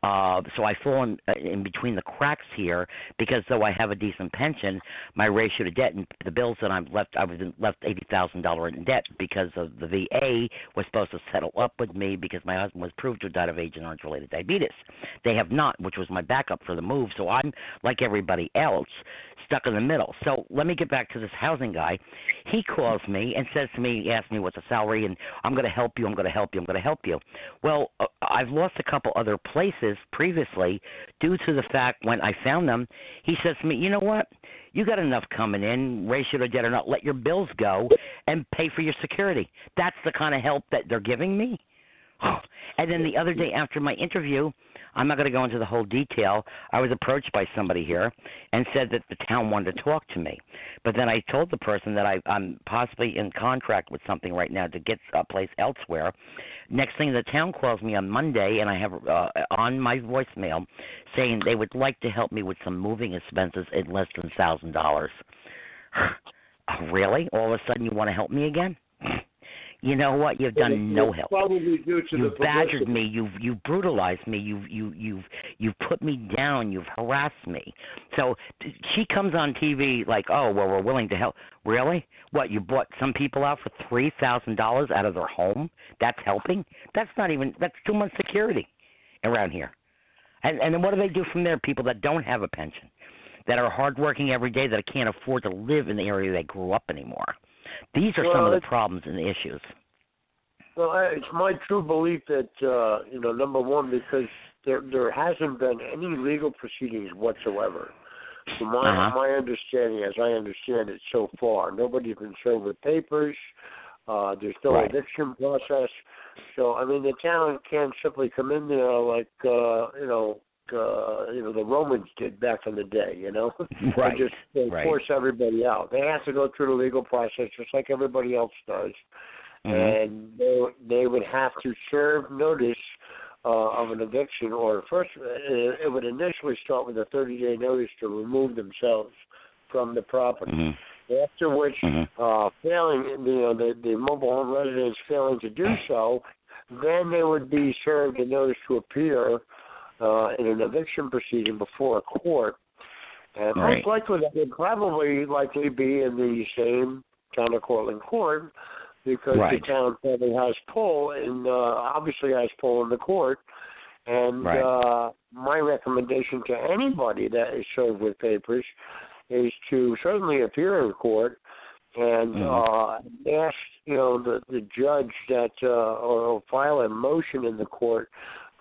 Uh, 0.03 0.43
so 0.57 0.65
I 0.65 0.75
fall 0.83 1.05
in, 1.05 1.17
uh, 1.29 1.33
in 1.39 1.63
between 1.63 1.95
the 1.95 2.03
cracks 2.03 2.45
here 2.57 2.89
because 3.19 3.43
though 3.49 3.63
I 3.63 3.71
have 3.73 3.91
a 3.91 3.95
decent 3.95 4.33
pension, 4.33 4.81
my 5.15 5.27
ratio 5.27 5.65
to 5.65 5.71
debt 5.71 5.95
and 5.95 6.07
the 6.25 6.31
bills 6.31 6.57
that 6.61 6.71
I'm 6.73 6.87
left, 6.93 7.17
I 7.17 7.25
was 7.25 7.41
in, 7.41 7.53
left 7.59 7.79
eighty 7.85 8.03
thousand 8.11 8.43
dollar 8.43 8.69
in 8.69 8.85
debt 8.85 9.05
because 9.19 9.51
of 9.57 9.71
the 9.79 9.87
VA 9.87 10.49
was 10.75 10.85
supposed 10.87 11.13
to 11.13 11.19
settle 11.33 11.53
up 11.57 11.75
with 11.79 11.95
me 11.95 12.17
because 12.17 12.41
my 12.45 12.59
husband 12.59 12.83
was 12.83 12.91
proved 12.99 13.21
to 13.21 13.27
have 13.27 13.35
died 13.35 13.49
of 13.49 13.59
Agent 13.59 13.85
Orange 13.85 14.01
related 14.05 14.31
diabetes. 14.31 14.71
They 15.25 15.35
have 15.35 15.53
not, 15.53 15.81
which 15.81 15.97
was 15.97 16.11
my 16.11 16.23
backup 16.23 16.61
for 16.65 16.75
the 16.75 16.83
move. 16.83 17.11
So 17.17 17.29
I'm 17.29 17.53
like 17.85 18.03
everybody 18.03 18.51
else 18.57 18.89
stuck 19.47 19.67
in 19.67 19.75
the 19.75 19.81
middle. 19.81 20.15
So 20.25 20.45
let 20.51 20.67
me 20.67 20.75
get 20.75 20.89
back 20.89 21.11
to 21.13 21.21
this 21.21 21.31
housing 21.39 21.73
guy. 21.73 21.99
He 22.47 22.63
calls 22.63 23.01
me 23.09 23.35
and 23.37 23.47
says 23.55 23.69
to 23.75 23.81
me, 23.81 24.03
he 24.05 24.11
asks 24.11 24.31
me 24.31 24.39
what's 24.39 24.57
the 24.57 24.63
salary, 24.69 25.07
and 25.07 25.17
I'm 25.45 25.53
going 25.53 25.65
to 25.65 25.71
help 25.71 25.93
you. 25.99 26.07
I'm 26.07 26.15
going 26.15 26.27
to 26.27 26.31
help 26.31 26.51
you. 26.55 26.61
I'm 26.61 26.67
going 26.67 26.77
to 26.77 26.83
help 26.83 27.01
you. 27.05 27.19
Well, 27.63 27.91
uh, 28.01 28.07
I've 28.23 28.49
lost 28.49 28.75
a 28.79 28.91
couple 28.91 29.13
other 29.17 29.37
places 29.37 29.97
previously 30.13 30.81
due 31.21 31.37
to 31.47 31.55
the 31.55 31.63
fact 31.73 32.05
when 32.05 32.21
I 32.21 32.33
found 32.45 32.69
them, 32.69 32.87
he 33.25 33.35
says 33.45 33.57
to 33.61 33.67
me, 33.67 33.77
you 33.77 33.91
know 33.91 34.01
what? 34.01 34.27
You 34.73 34.85
got 34.87 34.99
enough 34.99 35.25
coming 35.37 35.63
in, 35.63 36.09
ratio 36.09 36.39
to 36.39 36.49
debt 36.49 36.65
or 36.65 36.71
not, 36.71 36.89
let 36.89 37.05
your 37.05 37.15
bills 37.15 37.49
go 37.59 37.89
and 38.27 38.47
pay 38.53 38.71
for 38.75 38.81
your 38.81 38.95
security. 39.01 39.51
That's 39.77 39.97
the 40.05 40.13
kind 40.13 40.35
of 40.35 40.41
help 40.41 40.65
that 40.73 40.83
they're 40.89 41.01
giving 41.01 41.37
me. 41.37 41.59
And 42.79 42.91
then 42.91 43.05
the 43.05 43.19
other 43.19 43.35
day 43.35 43.53
after 43.53 43.81
my 43.81 43.93
interview, 43.95 44.51
I'm 44.95 45.09
not 45.09 45.17
going 45.17 45.27
to 45.27 45.31
go 45.31 45.45
into 45.45 45.59
the 45.59 45.65
whole 45.65 45.85
detail. 45.85 46.45
I 46.73 46.81
was 46.81 46.91
approached 46.91 47.31
by 47.33 47.47
somebody 47.57 47.85
here 47.85 48.13
and 48.53 48.67
said 48.75 48.89
that 48.93 49.03
the 49.09 49.17
town 49.27 49.51
wanted 49.51 49.77
to 49.77 49.83
talk 49.83 50.07
to 50.09 50.19
me. 50.19 50.39
But 50.85 50.95
then 50.97 51.09
I 51.09 51.21
told 51.31 51.51
the 51.51 51.57
person 51.59 51.95
that 51.95 52.07
I, 52.07 52.21
I'm 52.27 52.59
possibly 52.67 53.17
in 53.17 53.31
contract 53.33 53.91
with 53.91 54.01
something 54.07 54.33
right 54.33 54.51
now 54.51 54.67
to 54.67 54.79
get 54.79 54.99
a 55.15 55.25
place 55.25 55.49
elsewhere. 55.59 56.13
Next 56.71 56.97
thing, 56.99 57.13
the 57.13 57.23
town 57.25 57.53
calls 57.53 57.81
me 57.83 57.95
on 57.95 58.09
Monday, 58.09 58.59
and 58.61 58.69
I 58.69 58.79
have 58.79 58.93
uh, 59.07 59.29
on 59.51 59.79
my 59.81 59.99
voicemail 59.99 60.67
saying 61.17 61.43
they 61.45 61.55
would 61.55 61.75
like 61.75 61.99
to 62.01 62.09
help 62.09 62.33
me 62.33 62.43
with 62.43 62.57
some 62.65 62.79
moving 62.79 63.15
expenses 63.15 63.67
in 63.73 63.93
less 63.93 64.09
than 64.17 64.31
thousand 64.37 64.73
dollars. 64.73 65.11
really? 66.93 67.29
All 67.33 67.53
of 67.53 67.61
a 67.61 67.63
sudden, 67.67 67.85
you 67.85 67.91
want 67.93 68.09
to 68.09 68.15
help 68.15 68.31
me 68.31 68.47
again? 68.47 68.77
You 69.85 69.97
know 69.97 70.13
what? 70.13 70.41
You've 70.41 70.55
done 70.55 70.95
no 70.95 71.11
help. 71.11 71.31
Probably 71.31 71.79
due 71.79 72.03
to 72.03 72.17
you've 72.17 72.35
the 72.35 72.39
badgered 72.39 72.89
me. 72.89 73.03
you've 73.03 73.33
you've 73.41 73.61
brutalized 73.65 74.25
me. 74.29 74.39
You've 74.39 74.71
you 74.71 74.93
you've 74.97 75.25
you've 75.59 75.75
put 75.89 76.01
me 76.01 76.29
down. 76.37 76.71
You've 76.71 76.87
harassed 76.97 77.47
me. 77.49 77.75
So 78.17 78.37
she 78.95 79.05
comes 79.13 79.35
on 79.35 79.55
tv 79.55 80.07
like 80.07 80.27
oh 80.31 80.53
well 80.53 80.69
we're 80.69 80.83
willing 80.83 81.09
to 81.09 81.17
help. 81.17 81.35
Really? 81.65 82.07
What 82.31 82.49
you 82.49 82.61
bought 82.61 82.87
some 83.01 83.13
people 83.13 83.45
out 83.45 83.59
for 83.61 83.71
three 83.89 84.13
thousand 84.21 84.57
dollars 84.57 84.89
out 84.95 85.05
of 85.05 85.15
their 85.15 85.27
home? 85.27 85.69
That's 86.01 86.19
helping? 86.25 86.65
That's 86.95 87.11
not 87.19 87.33
even 87.33 87.53
that's 87.59 87.75
two 87.85 87.93
months 87.93 88.15
security 88.17 88.69
around 89.25 89.51
here. 89.51 89.73
And 90.45 90.61
and 90.61 90.73
then 90.73 90.81
what 90.81 90.95
do 90.95 91.01
they 91.01 91.09
do 91.09 91.25
from 91.33 91.43
there? 91.43 91.59
People 91.59 91.83
that 91.87 92.01
don't 92.03 92.23
have 92.23 92.43
a 92.43 92.49
pension 92.49 92.89
that 93.49 93.59
are 93.59 93.69
hardworking 93.69 94.31
every 94.31 94.51
day 94.51 94.69
that 94.69 94.87
can't 94.87 95.09
afford 95.09 95.43
to 95.43 95.51
live 95.51 95.89
in 95.89 95.97
the 95.97 96.05
area 96.05 96.33
they 96.33 96.45
grew 96.45 96.71
up 96.71 96.85
anymore 96.89 97.35
these 97.95 98.13
are 98.19 98.25
some 98.33 98.47
of 98.47 98.53
the 98.53 98.61
problems 98.67 99.03
and 99.07 99.17
the 99.17 99.29
issues 99.29 99.61
Well, 100.77 100.91
I- 100.91 101.07
it's 101.17 101.33
my 101.33 101.53
true 101.69 101.83
belief 101.83 102.23
that 102.29 102.51
uh, 102.63 103.05
you 103.11 103.21
know, 103.21 103.33
number 103.33 103.61
one, 103.61 103.91
because 103.91 104.29
there 104.65 104.81
there 104.81 105.11
hasn't 105.11 105.59
been 105.59 105.81
any 105.93 106.07
legal 106.17 106.51
proceedings 106.51 107.11
whatsoever. 107.15 107.93
From 108.59 108.69
my 108.69 108.89
Uh-huh. 108.91 109.15
my 109.21 109.29
understanding, 109.31 110.03
as 110.05 110.15
I 110.19 110.33
understand 110.33 110.89
it 110.89 111.01
so 111.13 111.29
far, 111.39 111.71
nobody's 111.73 112.17
been 112.17 112.35
served 112.43 112.65
with 112.65 112.81
papers. 112.81 113.37
Uh, 114.09 114.35
there's 114.41 114.57
no 114.65 114.73
Right. 114.75 114.91
eviction 114.91 115.35
process. 115.37 115.91
So 116.57 116.75
I 116.75 116.85
mean, 116.85 117.03
the 117.03 117.13
town 117.23 117.59
can't 117.69 117.95
simply 118.03 118.31
come 118.31 118.51
in 118.51 118.67
there 118.69 118.93
like 119.15 119.31
uh, 119.45 119.91
you 120.01 120.07
know. 120.07 120.41
Uh, 120.73 121.31
you 121.33 121.43
know 121.43 121.53
the 121.53 121.65
Romans 121.65 122.07
did 122.19 122.39
back 122.41 122.61
in 122.67 122.75
the 122.75 122.85
day, 122.85 123.17
you 123.17 123.33
know, 123.33 123.53
Right, 123.97 124.17
just 124.17 124.35
uh, 124.57 124.69
right. 124.71 124.85
force 124.85 125.05
everybody 125.11 125.67
out. 125.67 125.91
They 125.91 126.01
have 126.01 126.25
to 126.25 126.33
go 126.33 126.51
through 126.57 126.77
the 126.77 126.83
legal 126.83 127.03
process 127.03 127.49
just 127.57 127.75
like 127.75 127.91
everybody 127.91 128.37
else 128.37 128.53
does 128.67 128.93
Mhm. 129.67 130.03
and 130.03 130.39
they 130.39 130.61
they 130.89 131.07
would 131.07 131.23
have 131.25 131.53
to 131.63 131.73
serve 131.91 132.31
notice 132.31 132.77
uh, 133.45 133.71
of 133.71 133.91
an 133.91 134.01
eviction 134.01 134.53
order. 134.53 134.83
First, 134.89 135.11
it, 135.17 135.81
it 135.85 135.89
would 135.89 136.05
initially 136.05 136.57
start 136.65 136.87
with 136.87 136.97
a 136.99 137.07
30-day 137.07 137.57
notice 137.57 137.91
to 138.01 138.09
remove 138.09 138.55
themselves 138.55 139.13
from 139.69 139.95
the 139.95 140.03
property. 140.03 140.53
Mhm. 140.53 140.77
After 141.25 141.49
which, 141.51 141.77
Mhm. 141.83 142.09
uh, 142.19 142.51
failing, 142.63 143.03
you 143.27 143.41
know, 143.41 143.55
the, 143.55 143.77
the 143.83 143.97
mobile 143.97 144.31
home 144.31 144.53
residents 144.53 144.99
failing 145.09 145.41
to 145.41 145.51
do 145.51 145.67
so, 145.89 146.23
then 146.83 147.11
they 147.11 147.25
would 147.25 147.51
be 147.51 147.77
served 147.85 148.21
a 148.21 148.25
notice 148.25 148.57
to 148.69 148.77
appear 148.77 149.41
uh, 150.01 150.31
in 150.39 150.47
an 150.47 150.61
eviction 150.61 151.11
proceeding 151.11 151.59
before 151.59 151.99
a 151.99 152.03
court. 152.03 152.57
And 153.35 153.57
Right. 153.57 153.77
most 153.77 153.87
likely 153.87 154.21
that 154.21 154.35
would 154.35 154.51
probably 154.51 155.25
likely 155.25 155.69
be 155.69 156.03
in 156.03 156.17
the 156.17 156.45
same 156.57 157.05
town 157.35 157.55
of 157.55 157.63
Cortlandt 157.63 158.03
court 158.03 158.53
because 159.05 159.39
Right. 159.39 159.61
the 159.61 159.67
town 159.67 159.97
probably 160.03 160.33
has 160.35 160.55
pull 160.69 161.13
and 161.13 161.47
uh, 161.47 161.51
obviously 161.51 162.33
has 162.33 162.51
pull 162.59 162.83
in 162.83 162.89
the 162.91 162.99
court. 162.99 163.41
And 164.07 164.45
Right. 164.45 164.61
uh, 164.61 165.13
my 165.33 165.61
recommendation 165.61 166.43
to 166.47 166.57
anybody 166.71 167.29
that 167.29 167.55
is 167.55 167.65
served 167.75 168.01
with 168.01 168.19
papers 168.19 168.65
is 169.31 169.53
to 169.71 169.97
certainly 170.03 170.43
appear 170.43 170.81
in 170.85 170.93
court 170.93 171.41
and 171.95 172.35
Mhm. 172.35 172.43
uh, 172.43 173.01
ask 173.31 173.57
you 173.85 173.95
know 173.95 174.19
the 174.19 174.43
the 174.49 174.63
judge 174.77 175.13
that 175.29 175.53
uh, 175.63 175.95
or 175.97 176.43
file 176.51 176.81
a 176.81 176.89
motion 176.89 177.45
in 177.45 177.57
the 177.57 177.67
court 177.67 178.11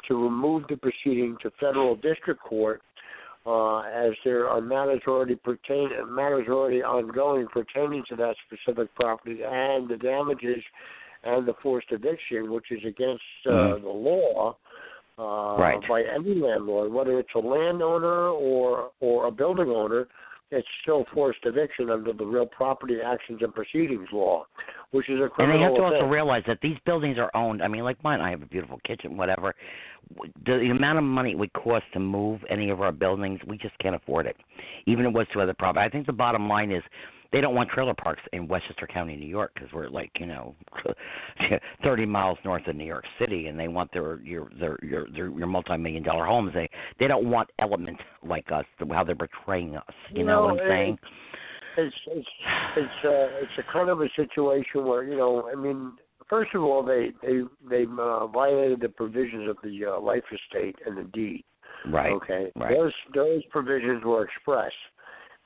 to 0.08 0.24
remove 0.24 0.64
the 0.70 0.78
proceeding 0.78 1.38
to 1.42 1.52
federal 1.60 1.96
district 1.96 2.42
court 2.42 2.82
uh, 3.46 3.80
as 3.80 4.12
there 4.24 4.48
are 4.48 4.62
matters 4.62 5.02
already 5.08 5.36
pertain 5.36 5.90
matters 6.10 6.48
already 6.48 6.84
ongoing 6.84 7.48
pertaining 7.48 8.04
to 8.08 8.16
that 8.16 8.36
specific 8.46 8.94
property 8.96 9.40
and 9.44 9.90
the 9.90 9.98
damages 9.98 10.64
and 11.24 11.48
the 11.48 11.54
forced 11.62 11.88
eviction, 11.92 12.52
which 12.52 12.72
is 12.72 12.84
against 12.86 13.24
uh, 13.46 13.50
Mhm. 13.50 13.82
the 13.82 13.90
law 13.90 14.56
uh, 15.18 15.56
Right. 15.60 15.88
by 15.88 16.04
any 16.04 16.36
landlord, 16.36 16.92
whether 16.92 17.20
it's 17.20 17.34
a 17.36 17.40
landowner 17.40 18.30
or 18.30 18.92
or 19.02 19.28
a 19.28 19.32
building 19.32 19.70
owner. 19.70 20.08
It's 20.52 20.68
still 20.82 21.06
forced 21.14 21.46
eviction 21.46 21.90
under 21.90 22.12
the 22.12 22.26
Real 22.26 22.46
Property 22.46 23.02
Actions 23.02 23.42
and 23.42 23.56
Proceedings 23.56 24.12
Law, 24.12 24.46
which 24.92 25.10
is 25.10 25.20
a 25.20 25.30
And 25.42 25.52
they 25.52 25.60
have 25.60 25.76
to 25.76 25.82
also 25.82 26.06
realize 26.06 26.44
that 26.48 26.60
these 26.62 26.78
buildings 26.86 27.18
are 27.18 27.32
owned. 27.34 27.64
I 27.64 27.68
mean, 27.68 27.84
like 27.84 28.02
mine, 28.04 28.22
I 28.22 28.30
have 28.30 28.42
a 28.42 28.46
beautiful 28.46 28.80
kitchen, 28.86 29.18
whatever. 29.18 29.56
The, 30.46 30.58
the 30.58 30.70
amount 30.70 30.98
of 30.98 31.04
money 31.06 31.32
it 31.32 31.38
would 31.38 31.54
cost 31.54 31.86
to 31.94 32.00
move 32.00 32.42
any 32.50 32.70
of 32.70 32.82
our 32.82 32.92
buildings, 32.92 33.40
we 33.48 33.58
just 33.58 33.78
can't 33.80 33.96
afford 33.96 34.26
it. 34.26 34.36
Even 34.86 35.06
if 35.06 35.10
it 35.10 35.14
was 35.14 35.28
to 35.34 35.42
other 35.42 35.54
property. 35.54 35.86
I 35.86 35.90
think 35.90 36.08
the 36.08 36.14
bottom 36.14 36.50
line 36.50 36.72
is 36.72 36.84
they 37.32 37.40
don't 37.40 37.56
want 37.56 37.70
trailer 37.70 37.94
parks 37.94 38.22
in 38.34 38.48
Westchester 38.48 38.88
County, 38.88 39.16
New 39.16 39.28
York, 39.28 39.52
because 39.54 39.70
we're 39.72 39.88
like 39.88 40.12
you 40.20 40.26
know, 40.26 40.54
thirty 41.84 42.06
miles 42.06 42.38
north 42.44 42.68
of 42.68 42.76
New 42.76 42.86
York 42.86 43.06
City, 43.20 43.48
and 43.48 43.58
they 43.58 43.70
want 43.70 43.92
their 43.94 44.20
your 44.22 44.52
their 44.60 44.78
your 44.84 45.08
their, 45.10 45.30
your 45.30 45.48
multi-million 45.48 46.04
dollar 46.04 46.26
homes. 46.26 46.52
They 46.54 46.70
they 47.00 47.08
don't 47.08 47.30
want 47.30 47.50
elements 47.60 48.02
like 48.28 48.52
us, 48.52 48.66
how 48.92 49.06
they're 49.06 49.16
portraying 49.16 49.78
us. 49.78 49.84
You 50.14 50.26
know 50.26 50.42
what 50.44 50.52
I'm 50.52 50.58
No, 50.58 50.68
saying? 50.68 50.98
It's 51.78 51.96
it's 52.08 52.28
it's 52.78 53.06
uh, 53.06 53.42
it's 53.42 53.52
a 53.58 53.74
kind 53.74 53.90
of 53.90 54.02
a 54.02 54.10
situation 54.16 54.86
where 54.86 55.04
you 55.04 55.18
know, 55.18 55.50
I 55.52 55.56
mean, 55.56 55.94
first 56.30 56.54
of 56.54 56.64
all, 56.64 56.84
they 56.84 57.12
they 57.22 57.42
they 57.70 57.86
uh, 58.00 58.28
violated 58.28 58.82
the 58.82 58.90
provisions 58.90 59.50
of 59.50 59.58
the 59.64 59.86
uh, 59.86 60.00
life 60.00 60.24
estate 60.32 60.76
and 60.86 60.98
the 60.98 61.04
deed. 61.04 61.44
Right. 61.86 62.12
Okay. 62.12 62.52
Right. 62.56 62.76
Those 62.78 62.94
those 63.14 63.44
provisions 63.50 64.04
were 64.04 64.24
express, 64.24 64.72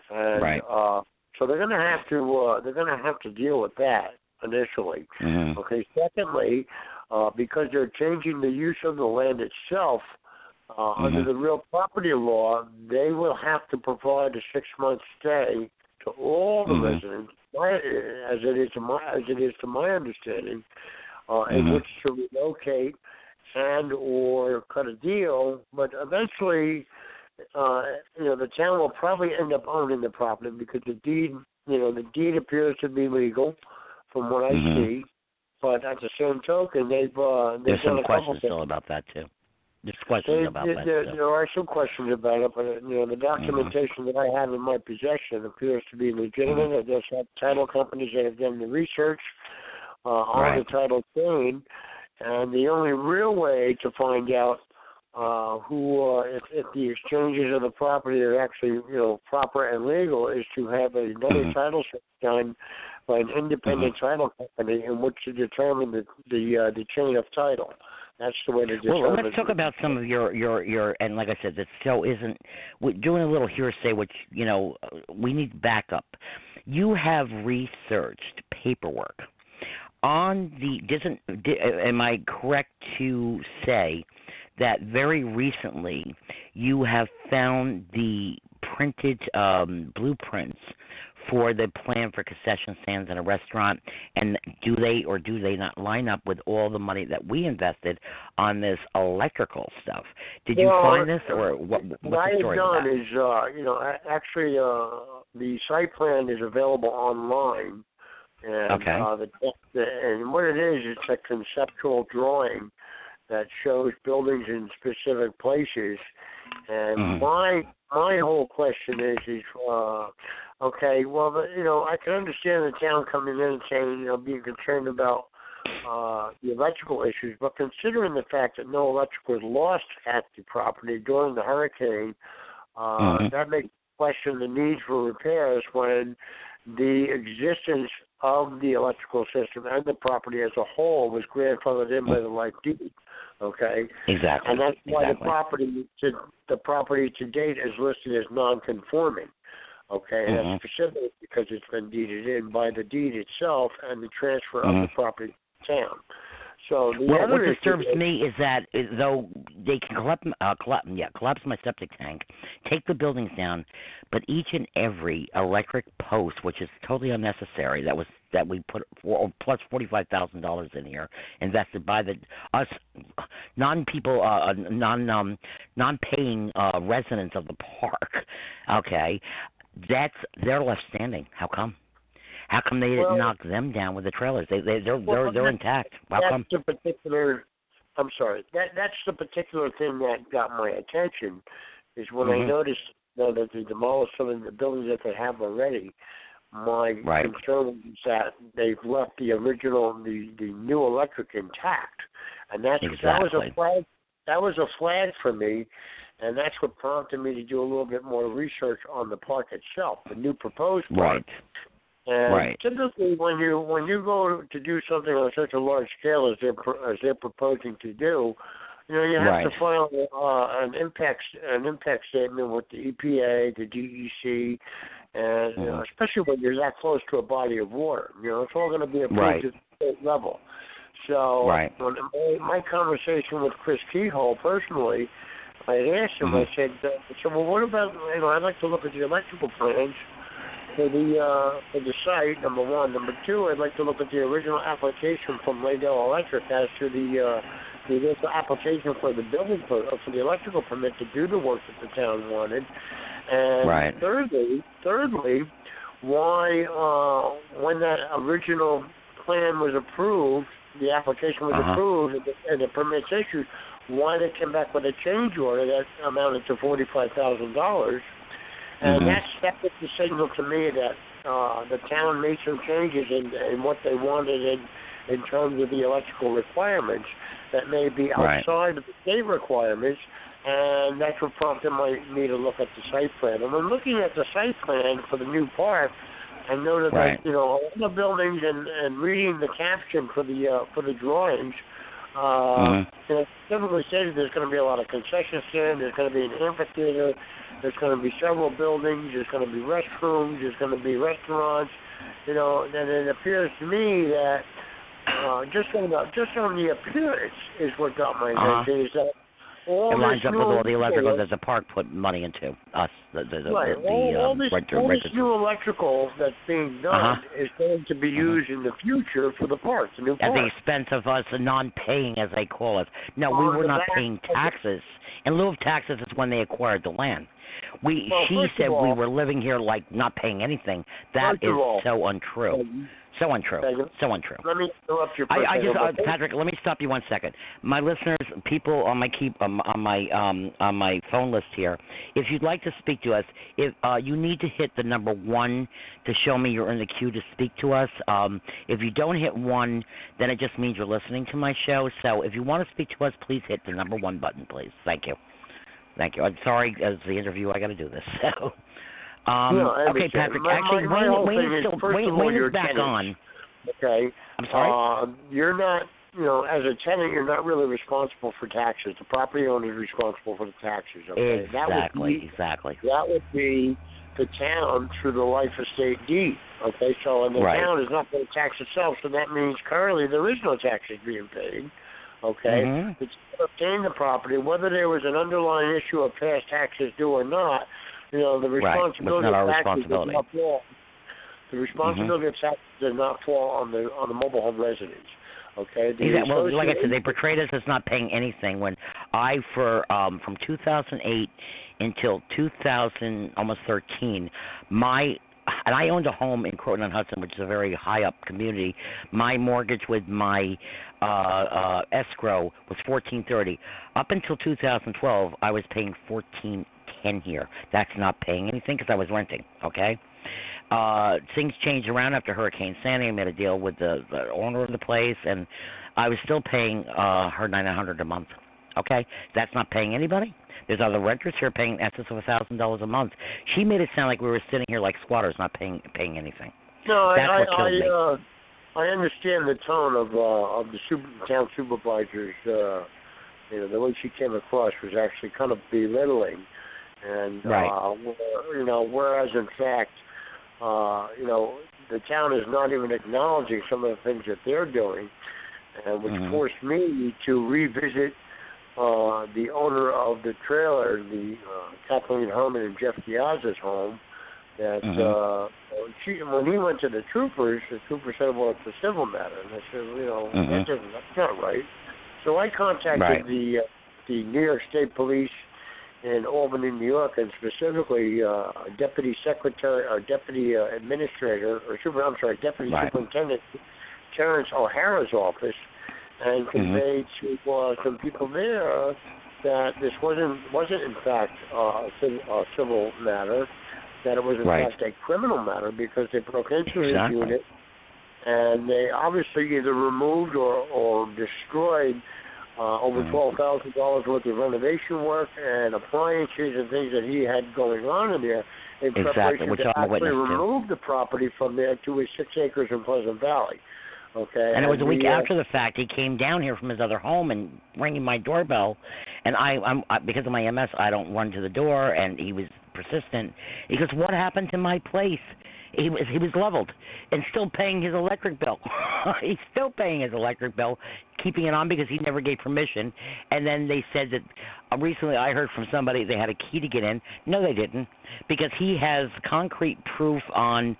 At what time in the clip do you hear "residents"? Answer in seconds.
16.81-17.33, 176.81-177.35, 394.59-395.07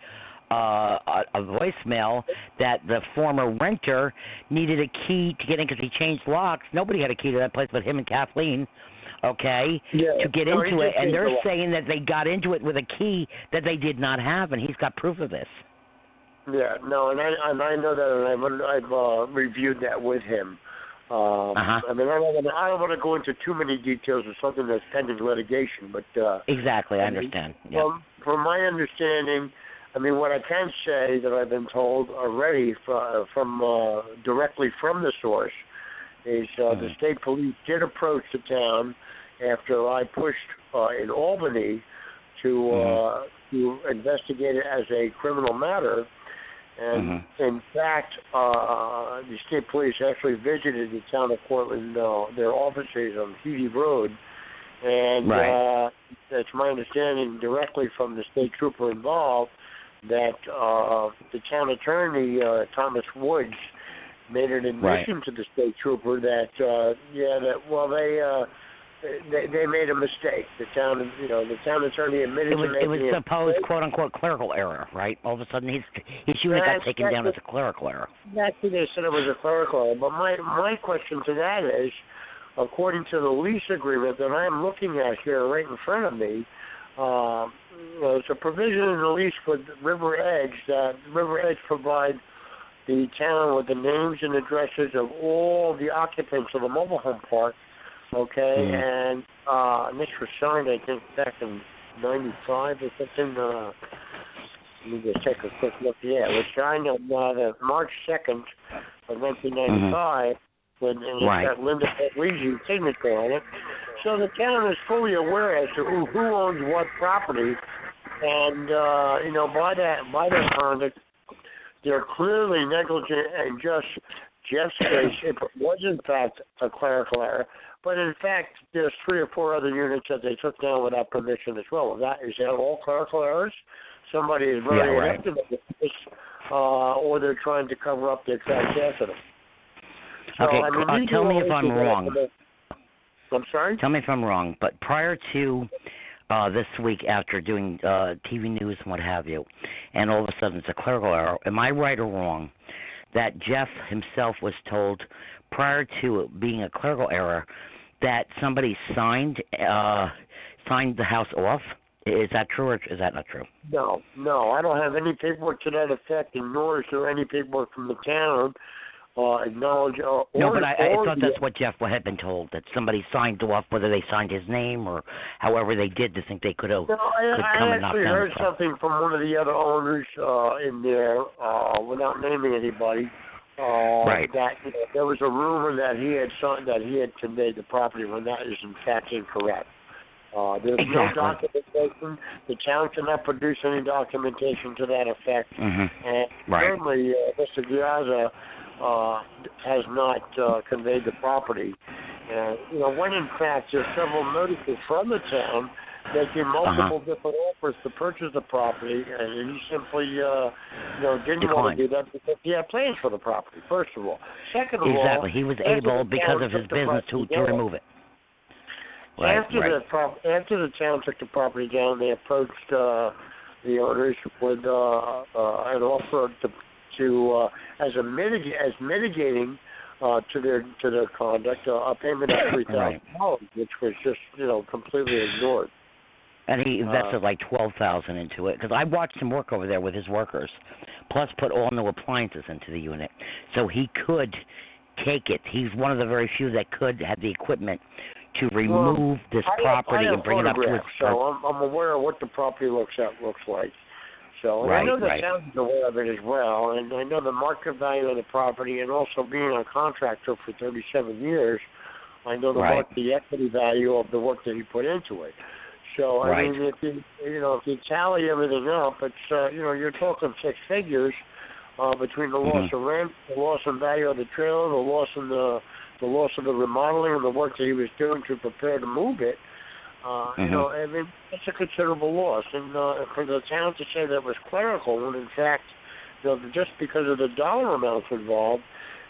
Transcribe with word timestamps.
uh, 0.52 0.98
a, 1.08 1.24
a 1.36 1.42
voicemail 1.42 2.24
that 2.60 2.78
the 2.88 3.00
former 3.14 3.56
renter 3.56 4.14
needed 4.50 4.80
a 4.80 4.88
key 5.08 5.36
to 5.40 5.46
get 5.48 5.60
in 5.60 5.68
because 5.68 5.82
he 5.82 5.90
changed 6.00 6.24
locks. 6.28 6.66
Nobody 6.74 7.02
had 7.02 7.12
a 7.12 7.16
key 7.16 7.32
to 7.32 7.38
that 7.40 7.54
place 7.54 7.70
but 7.72 7.84
him 7.84 7.98
and 7.98 8.08
Kathleen. 8.08 8.68
Okay, 9.24 9.82
Yeah. 9.92 10.14
to 10.22 10.30
get 10.30 10.48
into 10.48 10.82
it, 10.82 10.94
and 10.98 11.14
they're 11.14 11.36
saying 11.44 11.72
that 11.72 11.88
they 11.88 12.00
got 12.00 12.28
into 12.28 12.54
it 12.54 12.62
with 12.62 12.78
a 12.78 12.84
key 12.98 13.28
that 13.52 13.64
they 13.64 13.78
did 13.78 13.98
not 14.00 14.20
have, 14.20 14.52
and 14.52 14.62
he's 14.62 14.76
got 14.78 14.96
proof 14.98 15.20
of 15.20 15.30
this. 15.30 15.48
Yeah, 16.52 16.76
no, 16.86 17.10
and 17.10 17.20
I 17.20 17.32
and 17.50 17.62
I 17.62 17.76
know 17.76 17.96
that, 17.96 18.06
and 18.06 18.28
I've 18.28 18.84
I've 18.84 18.92
uh, 18.92 19.28
reviewed 19.34 19.80
that 19.82 20.00
with 20.00 20.22
him. 20.22 20.60
Um, 21.10 21.56
Uh-huh. 21.58 21.82
I 21.90 21.94
mean, 21.94 22.08
I 22.08 22.16
don't 22.16 22.34
want 22.34 22.46
to 22.46 22.54
I 22.54 22.68
don't 22.70 22.80
want 22.80 22.92
to 22.92 22.98
go 23.02 23.16
into 23.16 23.34
too 23.46 23.54
many 23.54 23.78
details 23.78 24.26
of 24.28 24.36
something 24.42 24.68
that's 24.68 24.84
pending 24.92 25.18
litigation, 25.18 25.92
but 25.92 26.06
uh, 26.22 26.42
Exactly, 26.48 27.00
I 27.00 27.04
Mhm. 27.04 27.08
understand. 27.08 27.56
Yeah. 27.70 27.78
Well, 27.84 28.02
from 28.24 28.42
my 28.42 28.60
understanding, 28.62 29.52
I 29.96 30.00
mean, 30.00 30.18
what 30.18 30.32
I 30.32 30.40
can 30.40 30.72
say 30.86 31.20
that 31.20 31.32
I've 31.34 31.50
been 31.50 31.68
told 31.68 32.10
already 32.10 32.74
from, 32.86 33.26
from 33.34 33.64
uh, 33.64 34.02
directly 34.24 34.70
from 34.82 35.02
the 35.02 35.12
source 35.22 35.54
is 36.26 36.48
uh, 36.60 36.76
the 36.76 36.88
Mhm. 36.90 36.96
state 36.98 37.22
police 37.22 37.56
did 37.66 37.82
approach 37.82 38.24
the 38.32 38.40
town 38.40 38.96
after 39.44 39.90
I 39.90 40.04
pushed 40.04 40.38
uh, 40.74 40.90
in 41.02 41.10
Albany 41.10 41.82
to 42.44 42.72
uh, 42.72 43.24
to 43.52 43.80
investigate 43.90 44.56
it 44.56 44.66
as 44.66 44.86
a 44.92 45.10
criminal 45.20 45.54
matter. 45.54 46.06
And 46.78 47.08
Mm-hmm. 47.08 47.44
in 47.44 47.62
fact, 47.74 48.14
uh, 48.34 49.22
the 49.30 49.38
state 49.48 49.64
police 49.70 49.96
actually 50.06 50.36
visited 50.36 50.92
the 50.92 51.02
town 51.10 51.32
of 51.32 51.40
Cortlandt, 51.50 51.96
uh, 51.96 52.36
their 52.36 52.52
offices 52.52 53.18
on 53.18 53.34
Healy 53.44 53.70
Road, 53.70 54.12
and 54.84 55.30
Right. 55.30 55.86
uh, 55.86 55.90
it's 56.32 56.50
my 56.54 56.68
understanding 56.70 57.40
directly 57.40 57.88
from 57.96 58.18
the 58.18 58.24
state 58.34 58.52
trooper 58.60 58.92
involved 58.92 59.52
that 60.10 60.36
uh, 60.52 61.10
the 61.32 61.40
town 61.50 61.70
attorney 61.70 62.42
uh, 62.42 62.66
Thomas 62.76 63.06
Woods 63.16 63.56
made 64.32 64.52
an 64.52 64.66
admission 64.66 65.22
to 65.26 65.32
the 65.32 65.46
state 65.54 65.76
trooper 65.82 66.20
that 66.20 66.50
uh, 66.60 66.94
yeah 67.14 67.40
that 67.40 67.56
well 67.70 67.88
they 67.88 68.20
uh, 68.22 68.46
they 69.02 69.48
they 69.48 69.66
made 69.66 69.90
a 69.90 69.96
mistake. 69.96 70.46
The 70.60 70.66
town 70.74 71.12
you 71.22 71.28
know 71.28 71.48
the 71.48 71.56
town 71.64 71.84
attorney 71.84 72.24
admitted 72.24 72.54
It 72.54 72.56
was 72.56 72.70
to 72.74 72.84
it 72.84 72.88
was 72.88 73.14
supposed 73.14 73.58
quote 73.64 73.84
unquote 73.84 74.14
clerical 74.14 74.54
error, 74.54 74.88
right? 74.94 75.18
All 75.24 75.34
of 75.34 75.42
a 75.42 75.46
sudden 75.52 75.70
his 75.70 75.84
his 76.26 76.36
unit 76.44 76.64
got 76.66 76.86
taken 76.86 77.12
down 77.12 77.28
as 77.28 77.34
a 77.38 77.52
clerical 77.52 77.90
error. 77.90 78.10
Actually, 78.40 78.70
they 78.70 78.88
said 78.96 79.04
it 79.04 79.12
was 79.12 79.28
a 79.30 79.40
clerical 79.42 79.84
error. 79.84 79.96
But 80.00 80.12
my 80.12 80.38
my 80.38 80.76
question 80.82 81.22
to 81.26 81.34
that 81.36 81.64
is, 81.64 81.92
according 82.58 83.06
to 83.12 83.20
the 83.20 83.30
lease 83.30 83.68
agreement 83.70 84.18
that 84.18 84.32
I'm 84.32 84.64
looking 84.64 85.00
at 85.00 85.18
here 85.24 85.48
right 85.48 85.66
in 85.66 85.78
front 85.86 86.06
of 86.06 86.20
me, 86.20 86.46
uh, 86.98 87.48
you 87.96 88.02
know, 88.02 88.16
it's 88.18 88.30
a 88.30 88.36
provision 88.36 88.90
in 88.90 89.00
the 89.00 89.08
lease 89.08 89.34
with 89.48 89.62
River 89.84 90.18
Edge 90.18 90.56
that 90.68 90.94
River 91.14 91.46
Edge 91.46 91.58
provide 91.68 92.16
the 92.88 93.08
town 93.18 93.56
with 93.56 93.68
the 93.68 93.76
names 93.76 94.18
and 94.22 94.36
addresses 94.36 94.92
of 94.94 95.10
all 95.22 95.76
the 95.78 95.90
occupants 95.90 96.50
of 96.54 96.62
the 96.62 96.70
mobile 96.70 97.00
home 97.00 97.20
park. 97.30 97.56
Okay, 98.16 98.58
Mhm. 98.72 98.74
and 98.74 99.24
uh, 99.48 99.90
was 99.94 100.30
signed, 100.40 100.70
I 100.70 100.78
think, 100.86 101.04
back 101.18 101.34
in 101.42 101.62
'95 102.02 102.82
or 102.82 102.90
something. 102.98 103.38
Uh, 103.38 103.72
let 104.86 105.04
me 105.04 105.14
just 105.14 105.26
take 105.26 105.38
a 105.44 105.50
quick 105.60 105.74
look. 105.82 105.96
Yeah, 106.02 106.30
it 106.30 106.36
was 106.36 106.46
signed 106.56 106.88
on 106.88 107.02
uh, 107.12 107.34
the 107.34 107.56
March 107.62 107.92
2nd 108.08 108.44
of 109.10 109.20
1995 109.20 110.36
when 110.80 110.98
and 110.98 111.04
it's 111.04 111.10
Mm-hmm. 111.16 111.26
Right. 111.26 111.46
got 111.46 111.60
Linda 111.64 111.88
Puglisi 112.00 112.58
signature 112.68 113.18
on 113.18 113.32
it. 113.32 113.44
So 114.04 114.18
the 114.18 114.28
town 114.38 114.70
is 114.72 114.78
fully 114.88 115.16
aware 115.16 115.58
as 115.58 115.68
to 115.76 115.84
who, 115.84 116.06
who 116.06 116.20
owns 116.34 116.62
what 116.72 116.86
property, 117.00 117.54
and 118.22 118.72
uh, 118.72 119.18
you 119.26 119.32
know 119.32 119.48
by 119.48 119.74
that 119.74 120.00
by 120.14 120.30
their 120.30 120.48
conduct, 120.60 120.98
they're 121.84 122.06
clearly 122.16 122.64
negligent 122.66 123.28
and 123.36 123.60
just 123.62 123.88
Jeff's 124.52 124.78
case. 124.78 125.14
It 125.24 125.36
was 125.60 125.80
in 125.82 125.98
fact 126.06 126.42
a 126.62 126.70
clerical 126.70 127.22
error, 127.24 127.48
but 127.86 127.98
in 127.98 128.14
fact 128.22 128.56
there's 128.74 128.92
three 129.08 129.22
or 129.22 129.28
four 129.28 129.56
other 129.56 129.70
units 129.70 130.08
that 130.10 130.22
they 130.22 130.36
took 130.42 130.60
down 130.60 130.84
without 130.84 131.10
permission 131.12 131.58
as 131.58 131.64
well. 131.72 131.96
That 131.96 132.18
is 132.28 132.34
that 132.40 132.50
all 132.50 132.80
clerical 132.84 133.24
errors? 133.24 133.54
Somebody 134.12 134.46
is 134.46 134.64
very 134.68 134.94
Yeah, 134.94 135.10
right. 135.10 135.24
this, 135.80 135.92
uh, 136.52 136.94
or 136.96 137.20
they're 137.20 137.40
trying 137.42 137.68
to 137.70 137.76
cover 137.76 138.10
up 138.10 138.26
their 138.26 138.40
tracks 138.40 138.78
after 138.78 139.06
them. 139.08 139.16
So, 140.38 140.44
Okay, 140.46 140.62
I 140.62 140.70
mean, 140.70 140.90
uh, 140.90 141.12
tell 141.12 141.24
me 141.24 141.38
if 141.38 141.50
I'm 141.50 141.72
wrong. 141.72 142.10
I'm 143.32 143.46
sorry. 143.52 143.78
Tell 143.78 143.90
me 143.90 144.00
if 144.00 144.10
I'm 144.10 144.24
wrong, 144.24 144.56
but 144.60 144.80
prior 144.82 145.18
to 145.34 145.68
uh, 146.30 146.50
this 146.50 146.66
week, 146.84 147.04
after 147.06 147.40
doing 147.42 147.80
uh, 147.84 148.16
TV 148.32 148.60
news 148.60 148.78
and 148.82 148.92
what 148.92 149.00
have 149.00 149.28
you, 149.28 149.46
and 149.94 150.10
all 150.10 150.24
of 150.24 150.30
a 150.30 150.34
sudden 150.40 150.58
it's 150.58 150.68
a 150.70 150.74
clerical 150.74 151.14
error, 151.14 151.38
am 151.46 151.60
I 151.60 151.72
right 151.72 152.00
or 152.00 152.06
wrong 152.06 152.52
that 153.14 153.40
Jeff 153.40 153.70
himself 153.90 154.36
was 154.42 154.54
told 154.70 155.02
prior 155.52 155.88
to 156.02 156.20
it 156.22 156.40
being 156.40 156.64
a 156.64 156.70
clerical 156.70 157.10
error 157.12 157.46
that 158.02 158.26
somebody 158.42 158.78
signed 158.96 159.42
uh, 159.60 160.10
signed 160.68 160.98
the 160.98 161.04
house 161.04 161.32
off? 161.38 161.62
Is 162.06 162.30
that 162.34 162.48
true 162.50 162.70
or 162.70 162.76
is 162.76 163.00
that 163.00 163.16
not 163.16 163.26
true? 163.26 163.46
No, 163.72 164.02
no, 164.16 164.52
I 164.52 164.62
don't 164.62 164.78
have 164.78 164.96
any 164.96 165.14
paperwork 165.14 165.62
to 165.62 165.72
that 165.72 165.90
effect, 165.90 166.36
and 166.36 166.54
nor 166.54 166.82
is 166.82 166.86
there 166.92 167.10
any 167.10 167.26
paperwork 167.26 167.74
from 167.74 167.88
the 167.88 167.96
town 168.06 168.54
uh, 169.18 169.38
acknowledge. 169.38 169.96
Uh, 170.00 170.24
No, 170.36 170.52
but 170.54 170.64
I, 170.64 170.74
I 170.74 170.96
thought 170.96 171.18
that's 171.22 171.40
what 171.40 171.56
Jeff 171.56 171.76
had 171.80 172.04
been 172.04 172.18
told 172.18 172.50
that 172.52 172.64
somebody 172.74 173.06
signed 173.14 173.42
off, 173.44 173.66
whether 173.70 173.90
they 173.90 174.04
signed 174.12 174.32
his 174.32 174.44
name 174.50 174.88
or 174.88 175.04
however 175.40 175.76
they 175.76 175.88
did 175.88 176.14
to 176.16 176.22
think 176.28 176.42
they 176.42 176.54
could 176.54 176.70
have 176.70 176.88
No, 176.88 176.96
I, 176.96 177.36
could 177.36 177.46
I 177.46 177.58
come 177.58 177.72
and 177.72 177.82
knock 177.82 177.90
actually 177.92 178.06
heard 178.06 178.32
something 178.42 178.76
from 178.80 179.02
one 179.02 179.14
of 179.14 179.22
the 179.22 179.38
other 179.38 179.54
owners 179.54 180.06
uh, 180.20 180.58
in 180.68 180.82
there, 180.82 181.20
uh, 181.42 181.82
without 181.82 182.20
naming 182.22 182.54
anybody. 182.56 183.10
Uh, 183.58 184.06
Right. 184.06 184.30
That 184.34 184.54
you 184.66 184.72
know, 184.72 184.78
there 184.94 185.06
was 185.06 185.18
a 185.22 185.30
rumor 185.30 185.76
that 185.76 185.98
he 186.02 186.12
had 186.12 186.30
signed, 186.42 186.68
that 186.68 186.82
he 186.82 187.00
had 187.00 187.16
conveyed 187.18 187.56
the 187.56 187.64
property 187.64 188.06
when 188.06 188.24
that 188.26 188.42
is 188.42 188.58
in 188.64 188.76
fact 188.86 189.12
incorrect. 189.12 189.68
Uh, 190.36 190.60
there's 190.64 190.80
no 190.92 191.08
documentation. 191.16 192.18
The 192.50 192.56
town 192.66 192.90
cannot 192.94 193.24
produce 193.24 193.58
any 193.64 193.82
documentation 193.82 194.76
to 194.78 194.86
that 194.86 195.08
effect. 195.08 195.54
hmm 195.56 195.86
And 196.06 196.28
Right. 196.48 196.68
certainly, 196.68 197.14
uh, 197.16 197.42
Mr. 197.42 197.64
Giazza 197.64 198.32
uh, 198.82 199.24
has 199.64 199.86
not 199.90 200.38
uh, 200.38 200.62
conveyed 200.68 201.06
the 201.06 201.14
property. 201.22 201.74
And 202.30 202.58
you 202.74 202.80
know, 202.80 202.90
when 202.90 203.14
in 203.14 203.30
fact 203.40 203.72
there's 203.72 203.86
several 203.96 204.26
notices 204.34 204.78
from 204.88 205.10
the 205.10 205.20
town 205.32 205.70
making 206.14 206.44
Uh-huh. 206.44 206.72
multiple 206.72 207.00
different 207.00 207.36
offers 207.50 207.76
to 207.84 207.90
purchase 207.92 208.32
the 208.34 208.42
property, 208.42 209.04
and 209.08 209.50
you 209.50 209.58
simply, 209.70 210.22
uh, 210.22 210.52
you 210.98 211.04
know, 211.04 211.18
didn't 211.26 211.54
want 211.54 211.78
to 211.78 211.88
do 211.88 211.94
that 211.94 212.12
because 212.12 212.36
he 212.44 212.52
had 212.52 212.68
plans 212.70 212.98
for 213.02 213.10
the 213.10 213.18
property. 213.18 213.58
First 213.68 213.92
of 213.98 214.06
all, 214.06 214.20
second 214.54 214.82
of 214.82 214.88
all, 214.88 215.00
Exactly. 215.02 215.32
He 215.32 215.44
was 215.44 215.58
able 215.66 216.04
because 216.04 216.42
of 216.42 216.52
his 216.52 216.68
business 216.68 217.04
to 217.10 217.26
to 217.26 217.40
remove 217.42 217.74
it. 217.74 217.84
Right, 219.18 219.38
after 219.38 219.60
right. 219.60 219.72
the 219.72 219.80
prop- 219.88 220.26
after 220.26 220.58
the 220.62 220.70
town 220.78 221.02
took 221.06 221.18
the 221.20 221.26
property 221.28 221.68
down, 221.70 222.00
they 222.00 222.12
approached 222.12 222.52
uh, 222.74 223.12
the 223.64 223.80
owners 223.80 224.16
with 224.42 224.60
uh, 224.66 224.70
uh, 224.72 225.24
an 225.76 225.82
offer 225.82 226.34
to 226.42 226.50
to 226.98 227.32
uh, 227.34 227.50
as 227.86 227.96
a 227.96 228.04
mitig- 228.04 228.56
as 228.56 228.74
mitigating 228.82 229.58
uh, 230.02 230.20
to 230.34 230.42
their 230.42 230.64
to 230.82 230.90
their 230.92 231.08
conduct 231.18 231.66
uh, 231.68 231.74
a 231.76 231.96
payment 231.96 232.32
of 232.32 232.38
three 232.54 232.66
thousand 232.66 232.80
Right. 232.80 233.02
dollars, 233.18 233.42
which 233.56 233.70
was 233.82 233.94
just 234.04 234.20
you 234.38 234.48
know 234.48 234.66
completely 234.70 235.16
ignored. 235.36 235.70
And 236.48 236.62
he 236.62 236.80
invested 236.80 237.16
Uh, 237.16 237.20
like 237.22 237.40
twelve 237.40 237.74
thousand 237.80 238.18
into 238.18 238.48
it 238.48 238.60
because 238.60 238.72
I 238.72 238.84
watched 238.84 239.18
him 239.18 239.30
work 239.32 239.52
over 239.52 239.66
there 239.66 239.82
with 239.82 239.96
his 239.96 240.08
workers, 240.08 240.52
plus 241.12 241.30
put 241.40 241.52
all 241.52 241.70
new 241.72 241.88
appliances 241.88 242.44
into 242.48 242.72
the 242.72 242.80
unit, 242.80 243.10
so 243.56 243.68
he 243.68 243.90
could 244.06 244.36
take 245.04 245.30
it. 245.30 245.42
He's 245.50 245.74
one 245.76 245.92
of 245.92 245.98
the 245.98 246.06
very 246.06 246.30
few 246.38 246.52
that 246.52 246.70
could 246.72 247.02
have 247.02 247.20
the 247.20 247.30
equipment 247.30 247.82
to 248.40 248.48
remove 248.50 249.20
this 249.32 249.44
I 249.48 249.62
property 249.62 250.06
have 250.06 250.14
and 250.16 250.24
bring 250.24 250.40
it 250.40 250.48
up 250.48 250.56
to 250.56 250.76
its. 250.76 250.86
so 251.00 251.22
I'm, 251.24 251.44
I'm 251.46 251.62
aware 251.62 251.94
of 251.94 252.02
what 252.02 252.20
the 252.20 252.28
property 252.28 252.70
looks 252.70 252.94
at 253.00 253.22
looks 253.26 253.42
like. 253.48 253.72
So 254.42 254.64
and 254.66 254.74
I 254.74 254.84
know 254.84 255.00
the 255.00 255.08
right. 255.08 255.22
town 255.22 255.50
is 255.50 255.58
aware 255.58 255.88
of 255.88 255.98
it 255.98 256.08
as 256.08 256.24
well, 256.24 256.72
and 256.72 256.94
I 256.94 257.04
know 257.04 257.22
the 257.22 257.32
market 257.32 257.78
value 257.78 258.08
of 258.08 258.18
the 258.18 258.24
property, 258.24 258.82
and 258.82 258.92
also 258.92 259.24
being 259.24 259.52
a 259.52 259.64
contractor 259.72 260.36
for 260.46 260.54
37 260.60 261.20
years, 261.20 261.60
I 262.26 262.36
know 262.36 262.54
the 262.54 262.60
Right. 262.60 262.76
mark, 262.76 262.94
the 262.96 263.14
equity 263.14 263.50
value 263.50 263.96
of 263.96 264.12
the 264.12 264.20
work 264.20 264.44
that 264.46 264.56
he 264.56 264.64
put 264.64 264.86
into 264.86 265.24
it. 265.24 265.34
So 265.98 266.24
I 266.24 266.30
Right. 266.30 266.52
mean, 266.52 266.62
if 266.62 266.76
you 266.82 267.04
you 267.24 267.40
know 267.42 267.56
if 267.56 267.66
you 267.66 267.78
tally 267.88 268.30
everything 268.30 268.68
up, 268.68 268.98
it's 269.02 269.16
uh, 269.32 269.50
you 269.50 269.62
know 269.62 269.72
you're 269.74 269.92
talking 269.92 270.34
six 270.44 270.58
figures 270.68 271.14
uh, 271.80 271.96
between 271.96 272.32
the 272.32 272.38
loss 272.38 272.66
Mhm. 272.66 272.74
of 272.74 272.82
rent, 272.82 273.12
the 273.28 273.40
loss 273.40 273.60
in 273.66 273.80
value 273.80 274.10
of 274.10 274.18
the 274.18 274.26
trailer, 274.36 274.70
the 274.70 274.76
loss 274.76 275.08
in 275.16 275.30
the 275.30 275.62
the 276.02 276.06
loss 276.06 276.32
of 276.38 276.44
the 276.46 276.54
remodeling 276.54 277.14
and 277.16 277.24
the 277.24 277.30
work 277.30 277.58
that 277.58 277.64
he 277.66 277.74
was 277.74 277.90
doing 277.98 278.22
to 278.28 278.36
prepare 278.38 278.80
to 278.80 278.86
move 278.86 279.22
it. 279.22 279.38
Uh, 280.04 280.34
You 280.40 280.50
Mhm. 280.50 280.52
know, 280.52 280.70
I 280.70 280.86
mean, 280.86 281.08
it's 281.32 281.48
a 281.48 281.52
considerable 281.54 282.14
loss, 282.14 282.46
and 282.54 282.76
uh, 282.76 283.06
for 283.14 283.26
the 283.26 283.42
town 283.50 283.74
to 283.76 283.84
say 283.94 284.06
that 284.06 284.24
was 284.24 284.36
clerical, 284.50 284.98
when 285.06 285.16
in 285.16 285.30
fact, 285.36 285.64
you 286.24 286.30
know, 286.30 286.52
just 286.54 286.72
because 286.80 287.08
of 287.08 287.18
the 287.18 287.30
dollar 287.30 287.76
amounts 287.76 288.08
involved, 288.12 288.64